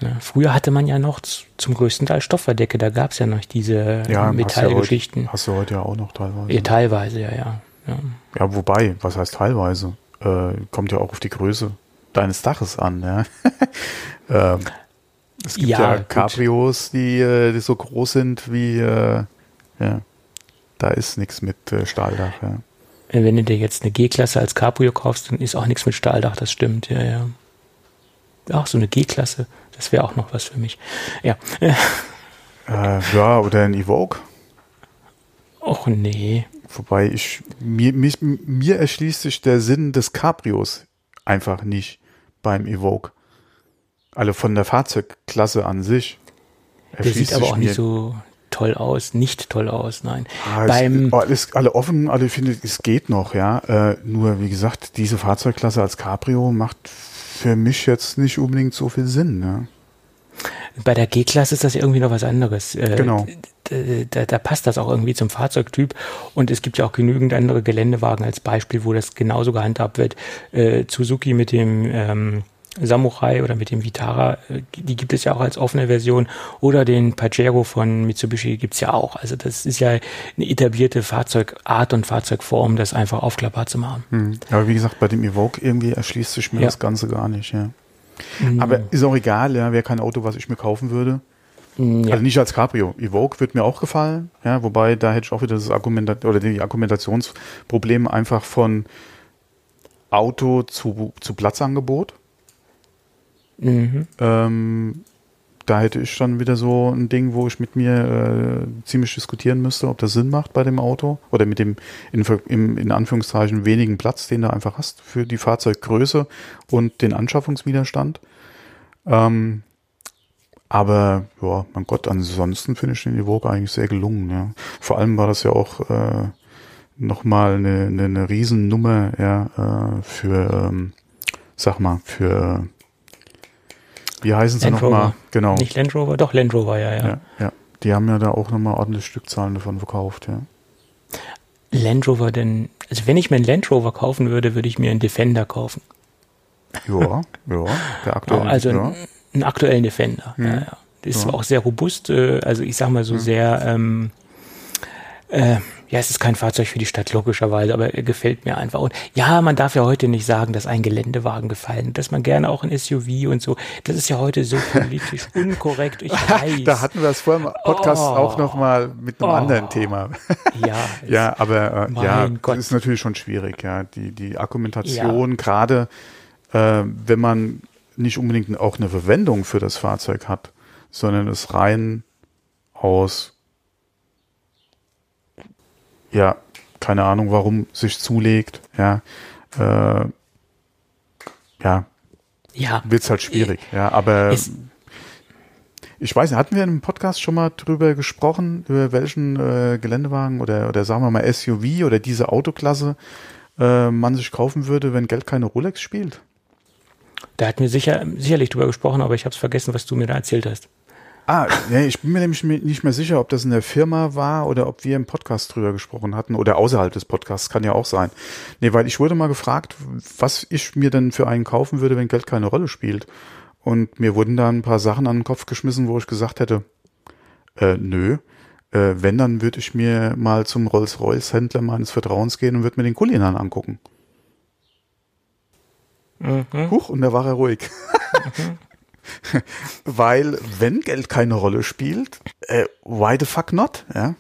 Äh, 0.01 0.07
Früher 0.19 0.53
hatte 0.53 0.71
man 0.71 0.87
ja 0.87 0.99
noch 0.99 1.19
zum 1.57 1.73
größten 1.73 2.07
Teil 2.07 2.21
Stoffverdecke, 2.21 2.77
da 2.77 2.89
gab 2.89 3.11
es 3.11 3.19
ja 3.19 3.25
noch 3.25 3.41
diese 3.45 4.03
Ja, 4.09 4.31
Metallgeschichten. 4.31 5.29
Hast 5.31 5.47
du, 5.47 5.53
heute, 5.53 5.61
hast 5.61 5.71
du 5.71 5.73
heute 5.73 5.73
ja 5.75 5.81
auch 5.81 5.95
noch 5.95 6.11
teilweise. 6.11 6.51
Ja, 6.53 6.61
teilweise, 6.61 7.19
ja, 7.21 7.31
ja. 7.31 7.61
ja. 7.87 7.95
Ja, 8.39 8.53
wobei, 8.55 8.95
was 9.01 9.17
heißt 9.17 9.33
teilweise? 9.35 9.93
Äh, 10.19 10.53
kommt 10.71 10.91
ja 10.91 10.97
auch 10.99 11.11
auf 11.11 11.19
die 11.19 11.29
Größe 11.29 11.71
deines 12.13 12.41
Daches 12.41 12.77
an, 12.79 13.01
ja. 13.01 13.23
ähm, 14.55 14.59
es 15.45 15.55
gibt 15.55 15.67
Ja, 15.69 15.95
ja. 15.95 15.99
Cabrios, 15.99 16.89
die, 16.91 17.19
äh, 17.19 17.53
die 17.53 17.59
so 17.59 17.75
groß 17.75 18.11
sind 18.13 18.51
wie, 18.51 18.79
äh, 18.79 19.23
ja, 19.79 20.01
da 20.77 20.89
ist 20.89 21.17
nichts 21.17 21.41
mit 21.41 21.71
äh, 21.71 21.85
Stahldach, 21.85 22.33
ja. 22.41 22.59
Äh, 23.09 23.23
Wenn 23.23 23.35
du 23.37 23.43
dir 23.43 23.57
jetzt 23.57 23.83
eine 23.83 23.91
G-Klasse 23.91 24.39
als 24.39 24.55
Cabrio 24.55 24.91
kaufst, 24.91 25.31
dann 25.31 25.39
ist 25.39 25.55
auch 25.55 25.65
nichts 25.65 25.85
mit 25.85 25.95
Stahldach, 25.95 26.35
das 26.35 26.51
stimmt, 26.51 26.89
ja, 26.89 27.03
ja. 27.03 27.29
Ach, 28.51 28.67
so 28.67 28.77
eine 28.77 28.87
G-Klasse, 28.87 29.47
das 29.75 29.91
wäre 29.91 30.03
auch 30.03 30.15
noch 30.15 30.33
was 30.33 30.45
für 30.45 30.59
mich. 30.59 30.77
Ja. 31.23 31.37
Äh, 32.69 32.99
ja, 33.15 33.39
oder 33.39 33.63
ein 33.63 33.73
Evoque. 33.73 34.19
Och 35.61 35.87
nee. 35.87 36.45
Wobei 36.67 37.07
ich, 37.07 37.41
mir, 37.61 37.93
mich, 37.93 38.17
mir 38.21 38.77
erschließt 38.77 39.21
sich 39.21 39.41
der 39.41 39.61
Sinn 39.61 39.93
des 39.93 40.11
Cabrios 40.11 40.85
einfach 41.23 41.63
nicht 41.63 41.99
beim 42.41 42.65
Evoque. 42.65 43.13
Alle 44.11 44.33
von 44.33 44.53
der 44.53 44.65
Fahrzeugklasse 44.65 45.65
an 45.65 45.81
sich. 45.81 46.19
Der 46.97 47.13
sieht 47.13 47.33
aber 47.33 47.45
auch 47.45 47.57
nicht 47.57 47.73
so 47.73 48.15
toll 48.57 48.73
aus, 48.73 49.13
nicht 49.13 49.49
toll 49.49 49.69
aus, 49.69 50.03
nein. 50.03 50.25
Ah, 50.45 50.65
Beim, 50.65 51.09
oh, 51.11 51.17
alles, 51.17 51.53
alle 51.53 51.75
offen, 51.75 52.09
alle 52.09 52.27
finden, 52.29 52.59
es 52.63 52.79
geht 52.79 53.09
noch, 53.09 53.35
ja. 53.35 53.59
Äh, 53.59 53.97
nur, 54.03 54.41
wie 54.41 54.49
gesagt, 54.49 54.97
diese 54.97 55.17
Fahrzeugklasse 55.17 55.81
als 55.81 55.97
Cabrio 55.97 56.51
macht 56.51 56.77
für 56.87 57.55
mich 57.55 57.85
jetzt 57.85 58.17
nicht 58.17 58.39
unbedingt 58.39 58.73
so 58.73 58.89
viel 58.89 59.05
Sinn, 59.05 59.39
ne? 59.39 59.67
bei 60.83 60.93
der 60.93 61.07
G-Klasse 61.07 61.55
ist 61.55 61.63
das 61.63 61.73
irgendwie 61.75 61.99
noch 61.99 62.11
was 62.11 62.23
anderes. 62.23 62.75
Äh, 62.75 62.95
Genau. 62.95 63.25
Da, 64.11 64.25
da 64.25 64.39
passt 64.39 64.65
das 64.65 64.77
auch 64.77 64.89
irgendwie 64.89 65.13
zum 65.13 65.29
Fahrzeugtyp. 65.29 65.93
Und 66.35 66.51
es 66.51 66.61
gibt 66.61 66.77
ja 66.77 66.85
auch 66.85 66.93
genügend 66.93 67.33
andere 67.33 67.61
Geländewagen 67.61 68.23
als 68.23 68.39
Beispiel, 68.39 68.85
wo 68.85 68.93
das 68.93 69.13
genauso 69.13 69.51
gehandhabt 69.51 69.97
wird. 69.97 70.15
Äh, 70.53 70.85
Suzuki 70.87 71.33
mit 71.33 71.51
dem 71.51 71.89
ähm, 71.91 72.43
Samurai 72.81 73.43
oder 73.43 73.55
mit 73.55 73.71
dem 73.71 73.83
Vitara, 73.83 74.37
äh, 74.49 74.61
die 74.75 74.95
gibt 74.95 75.13
es 75.13 75.23
ja 75.23 75.33
auch 75.35 75.41
als 75.41 75.57
offene 75.57 75.87
Version. 75.87 76.27
Oder 76.59 76.85
den 76.85 77.13
Pajero 77.13 77.63
von 77.63 78.05
Mitsubishi 78.05 78.57
gibt's 78.57 78.79
ja 78.79 78.93
auch. 78.93 79.15
Also 79.15 79.35
das 79.35 79.65
ist 79.65 79.79
ja 79.79 79.89
eine 79.89 80.01
etablierte 80.49 81.03
Fahrzeugart 81.03 81.93
und 81.93 82.05
Fahrzeugform, 82.05 82.75
das 82.75 82.93
einfach 82.93 83.23
aufklappbar 83.23 83.65
zu 83.65 83.77
machen. 83.77 84.03
Hm. 84.09 84.39
Aber 84.51 84.67
wie 84.67 84.73
gesagt, 84.73 84.99
bei 84.99 85.07
dem 85.07 85.23
Evoque 85.23 85.59
irgendwie 85.61 85.91
erschließt 85.91 86.33
sich 86.33 86.53
mir 86.53 86.61
Ja. 86.61 86.67
das 86.67 86.79
Ganze 86.79 87.07
gar 87.07 87.27
nicht, 87.27 87.53
ja. 87.53 87.69
Mhm. 88.39 88.59
Aber 88.59 88.79
ist 88.91 89.03
auch 89.03 89.15
egal, 89.15 89.55
ja, 89.55 89.71
wäre 89.71 89.83
kein 89.83 89.99
Auto, 89.99 90.23
was 90.23 90.35
ich 90.35 90.49
mir 90.49 90.55
kaufen 90.55 90.89
würde. 90.89 91.21
Ja. 91.77 92.13
Also 92.13 92.23
nicht 92.23 92.37
als 92.39 92.53
Cabrio. 92.53 92.95
Evoque 92.97 93.39
wird 93.39 93.53
mir 93.53 93.63
auch 93.63 93.79
gefallen, 93.79 94.31
ja, 94.43 94.63
wobei 94.63 94.95
da 94.95 95.13
hätte 95.13 95.25
ich 95.25 95.31
auch 95.31 95.43
wieder 95.43 95.53
das 95.55 95.69
Argument 95.69 96.25
oder 96.25 96.39
die 96.39 96.59
Argumentationsproblem 96.59 98.07
einfach 98.07 98.43
von 98.43 98.85
Auto 100.09 100.63
zu, 100.63 101.13
zu 101.19 101.33
Platzangebot. 101.35 102.13
Mhm. 103.57 104.07
Ähm, 104.19 105.03
da 105.67 105.81
hätte 105.81 105.99
ich 105.99 106.17
dann 106.17 106.39
wieder 106.39 106.55
so 106.55 106.91
ein 106.91 107.09
Ding, 107.09 107.33
wo 107.33 107.45
ich 107.45 107.59
mit 107.59 107.75
mir 107.75 108.63
äh, 108.63 108.85
ziemlich 108.85 109.13
diskutieren 109.15 109.61
müsste, 109.61 109.89
ob 109.89 109.97
das 109.97 110.13
Sinn 110.13 110.29
macht 110.29 110.53
bei 110.53 110.63
dem 110.63 110.79
Auto 110.79 111.19
oder 111.29 111.45
mit 111.45 111.59
dem 111.59 111.75
in, 112.13 112.23
im, 112.47 112.77
in 112.77 112.91
Anführungszeichen 112.91 113.65
wenigen 113.65 113.97
Platz, 113.97 114.27
den 114.27 114.43
du 114.43 114.53
einfach 114.53 114.77
hast 114.77 115.01
für 115.01 115.25
die 115.25 115.37
Fahrzeuggröße 115.37 116.25
und 116.71 117.01
den 117.01 117.11
Anschaffungswiderstand. 117.11 118.21
Ähm, 119.05 119.63
aber 120.69 121.25
ja, 121.41 121.65
mein 121.73 121.85
Gott, 121.85 122.07
ansonsten 122.07 122.77
finde 122.77 122.93
ich 122.93 123.03
den 123.03 123.19
Evoque 123.19 123.49
eigentlich 123.49 123.71
sehr 123.71 123.87
gelungen. 123.89 124.29
Ja. 124.29 124.51
Vor 124.79 124.97
allem 124.97 125.17
war 125.17 125.27
das 125.27 125.43
ja 125.43 125.51
auch 125.51 125.89
äh, 125.89 126.29
nochmal 126.97 127.55
eine, 127.55 127.87
eine, 127.87 128.03
eine 128.05 128.29
Riesennummer 128.29 129.11
ja, 129.17 129.97
äh, 129.97 130.01
für, 130.01 130.69
ähm, 130.69 130.93
sag 131.57 131.79
mal, 131.79 131.99
für 132.05 132.67
wie 134.21 134.33
heißen 134.33 134.59
sie 134.59 134.69
Land 134.69 134.81
nochmal? 134.81 135.01
Rover. 135.01 135.15
Genau. 135.31 135.55
Nicht 135.55 135.75
Land 135.75 135.93
Rover, 135.95 136.17
doch 136.17 136.33
Land 136.33 136.53
Rover, 136.53 136.79
ja, 136.79 136.93
ja. 136.95 137.07
Ja, 137.07 137.19
ja. 137.39 137.51
die 137.83 137.93
haben 137.93 138.07
ja 138.07 138.19
da 138.19 138.31
auch 138.31 138.51
nochmal 138.51 138.75
ordentlich 138.75 139.05
Stückzahlen 139.05 139.53
davon 139.53 139.77
verkauft, 139.77 140.27
ja. 140.27 140.41
Land 141.71 142.07
Rover 142.07 142.31
denn, 142.31 142.69
also 142.89 143.03
wenn 143.05 143.17
ich 143.17 143.29
mir 143.29 143.35
einen 143.35 143.45
Land 143.45 143.69
Rover 143.71 143.91
kaufen 143.91 144.29
würde, 144.29 144.55
würde 144.55 144.67
ich 144.67 144.79
mir 144.79 144.91
einen 144.91 144.99
Defender 144.99 145.45
kaufen. 145.45 145.81
Ja, 146.87 147.21
ja, 147.47 147.65
der 148.05 148.15
aktuelle. 148.15 148.49
Also 148.49 148.69
ja. 148.69 148.93
einen, 149.33 149.43
aktuellen 149.43 149.83
Defender. 149.83 150.33
Mhm. 150.37 150.45
Ja, 150.45 150.53
ja. 150.53 150.77
Ist 151.03 151.25
Ja. 151.25 151.33
auch 151.33 151.43
sehr 151.43 151.59
robust, 151.59 152.09
äh, 152.09 152.39
also 152.41 152.63
ich 152.63 152.75
sag 152.75 152.89
mal 152.89 153.03
so 153.03 153.17
sehr, 153.17 153.61
ähm, 153.65 154.11
äh, 155.29 155.57
ja, 155.89 155.99
es 155.99 156.09
ist 156.09 156.19
kein 156.19 156.35
Fahrzeug 156.35 156.67
für 156.67 156.79
die 156.79 156.85
Stadt, 156.85 157.13
logischerweise, 157.13 157.73
aber 157.73 157.93
er 157.93 158.03
gefällt 158.03 158.45
mir 158.45 158.57
einfach. 158.57 158.79
Und 158.81 158.93
ja, 159.15 159.41
man 159.41 159.55
darf 159.55 159.75
ja 159.75 159.83
heute 159.83 160.07
nicht 160.07 160.25
sagen, 160.25 160.53
dass 160.53 160.67
ein 160.67 160.81
Geländewagen 160.81 161.49
gefallen, 161.49 161.93
dass 161.93 162.11
man 162.11 162.23
gerne 162.23 162.49
auch 162.49 162.63
ein 162.63 162.77
SUV 162.77 163.27
und 163.29 163.41
so, 163.41 163.55
das 163.85 163.95
ist 163.95 164.09
ja 164.09 164.17
heute 164.17 164.43
so 164.43 164.57
politisch 164.73 165.27
unkorrekt, 165.35 166.01
ich 166.01 166.11
weiß. 166.29 166.63
Da 166.65 166.81
hatten 166.81 167.01
wir 167.01 167.09
es 167.09 167.21
vor 167.21 167.37
dem 167.39 167.49
Podcast 167.63 168.01
Oh. 168.01 168.15
auch 168.15 168.37
nochmal 168.37 168.89
mit 168.99 169.21
einem 169.21 169.29
Oh. 169.31 169.33
anderen 169.33 169.69
Thema. 169.69 170.09
ja, 170.65 170.75
Ja, 171.07 171.35
aber 171.39 171.89
äh, 171.89 172.03
ja, 172.03 172.27
Gott. 172.41 172.57
das 172.57 172.65
ist 172.65 172.71
natürlich 172.71 172.99
schon 172.99 173.15
schwierig, 173.15 173.63
ja. 173.63 173.83
Die, 173.83 174.11
die 174.11 174.37
Argumentation, 174.37 175.37
gerade 175.37 175.87
äh, 176.53 176.83
wenn 176.83 177.19
man 177.19 177.61
nicht 177.95 178.17
unbedingt 178.17 178.59
auch 178.59 178.77
eine 178.77 178.89
Verwendung 178.89 179.43
für 179.45 179.59
das 179.59 179.77
Fahrzeug 179.77 180.27
hat, 180.27 180.51
sondern 180.91 181.27
es 181.27 181.53
rein 181.53 182.03
aus, 182.73 183.36
ja, 186.11 186.35
keine 186.79 187.03
Ahnung, 187.03 187.31
warum 187.31 187.67
sich 187.73 187.99
zulegt, 187.99 188.61
ja, 188.77 189.01
äh, 189.57 190.05
ja, 191.63 191.85
ja, 192.53 192.83
wird's 192.85 193.09
halt 193.09 193.21
schwierig, 193.21 193.59
ja, 193.71 193.91
aber 193.91 194.29
Es- 194.31 194.51
ich 195.99 196.15
weiß 196.15 196.29
nicht, 196.29 196.37
hatten 196.37 196.55
wir 196.55 196.61
einem 196.63 196.81
Podcast 196.81 197.21
schon 197.21 197.33
mal 197.35 197.51
drüber 197.55 197.95
gesprochen, 197.95 198.65
über 198.67 198.91
welchen 198.91 199.35
äh, 199.35 199.79
Geländewagen 199.81 200.41
oder, 200.41 200.69
oder 200.69 200.85
sagen 200.85 201.03
wir 201.03 201.09
mal 201.11 201.31
SUV 201.33 201.83
oder 201.85 201.97
diese 201.99 202.29
Autoklasse 202.29 202.95
äh, 203.59 203.89
man 203.89 204.13
sich 204.15 204.31
kaufen 204.31 204.67
würde, 204.67 204.93
wenn 204.93 205.07
Geld 205.07 205.25
keine 205.25 205.45
Rolex 205.47 205.81
spielt? 205.81 206.21
da 207.37 207.47
hatten 207.47 207.61
wir 207.61 207.69
sicher, 207.69 208.05
sicherlich 208.17 208.49
drüber 208.49 208.67
gesprochen, 208.67 209.01
aber 209.01 209.15
ich 209.15 209.25
habe 209.25 209.33
es 209.33 209.37
vergessen, 209.39 209.73
was 209.73 209.87
du 209.87 209.95
mir 209.95 210.05
da 210.05 210.13
erzählt 210.13 210.45
hast. 210.45 210.69
Ah, 211.29 211.47
ja, 211.69 211.81
ich 211.81 211.99
bin 211.99 212.13
mir 212.13 212.21
nämlich 212.21 212.41
nicht 212.45 212.85
mehr 212.85 212.93
sicher, 212.93 213.19
ob 213.19 213.27
das 213.27 213.43
in 213.43 213.51
der 213.51 213.61
Firma 213.61 214.15
war 214.15 214.47
oder 214.47 214.65
ob 214.65 214.85
wir 214.85 214.95
im 214.95 215.05
Podcast 215.05 215.53
drüber 215.53 215.73
gesprochen 215.73 216.15
hatten 216.15 216.35
oder 216.35 216.55
außerhalb 216.55 216.93
des 216.93 217.03
Podcasts, 217.03 217.49
kann 217.49 217.65
ja 217.65 217.73
auch 217.73 217.83
sein. 217.83 218.09
Nee, 218.61 218.71
weil 218.71 218.87
ich 218.87 219.01
wurde 219.01 219.13
mal 219.13 219.27
gefragt, 219.27 219.75
was 220.19 220.47
ich 220.49 220.77
mir 220.77 220.89
denn 220.89 221.11
für 221.11 221.27
einen 221.27 221.43
kaufen 221.43 221.81
würde, 221.81 221.97
wenn 221.97 222.07
Geld 222.07 222.27
keine 222.27 222.45
Rolle 222.45 222.69
spielt. 222.69 223.07
Und 223.59 223.99
mir 223.99 224.15
wurden 224.15 224.37
da 224.37 224.47
ein 224.47 224.61
paar 224.61 224.79
Sachen 224.79 225.05
an 225.05 225.17
den 225.17 225.23
Kopf 225.25 225.45
geschmissen, 225.45 225.89
wo 225.89 225.97
ich 225.97 226.07
gesagt 226.07 226.39
hätte, 226.39 226.63
äh, 227.57 227.75
nö, 227.75 228.19
äh, 228.71 228.93
wenn, 228.95 229.17
dann 229.17 229.41
würde 229.41 229.59
ich 229.59 229.75
mir 229.75 230.15
mal 230.15 230.45
zum 230.45 230.67
Rolls-Royce-Händler 230.67 231.61
meines 231.61 231.91
Vertrauens 231.91 232.37
gehen 232.37 232.55
und 232.55 232.63
würde 232.63 232.79
mir 232.79 232.85
den 232.85 232.95
Kulinan 232.95 233.35
angucken. 233.35 233.79
Huch, 236.71 236.87
und 236.87 237.01
da 237.01 237.11
war 237.11 237.25
er 237.25 237.33
ruhig. 237.33 237.69
Weil, 239.85 240.37
wenn 240.59 240.81
Geld 240.81 241.09
keine 241.09 241.35
Rolle 241.35 241.63
spielt, 241.63 242.19
äh, 242.41 242.65
why 242.83 243.17
the 243.19 243.25
fuck 243.25 243.53
not? 243.53 243.85
Ja? 243.93 244.15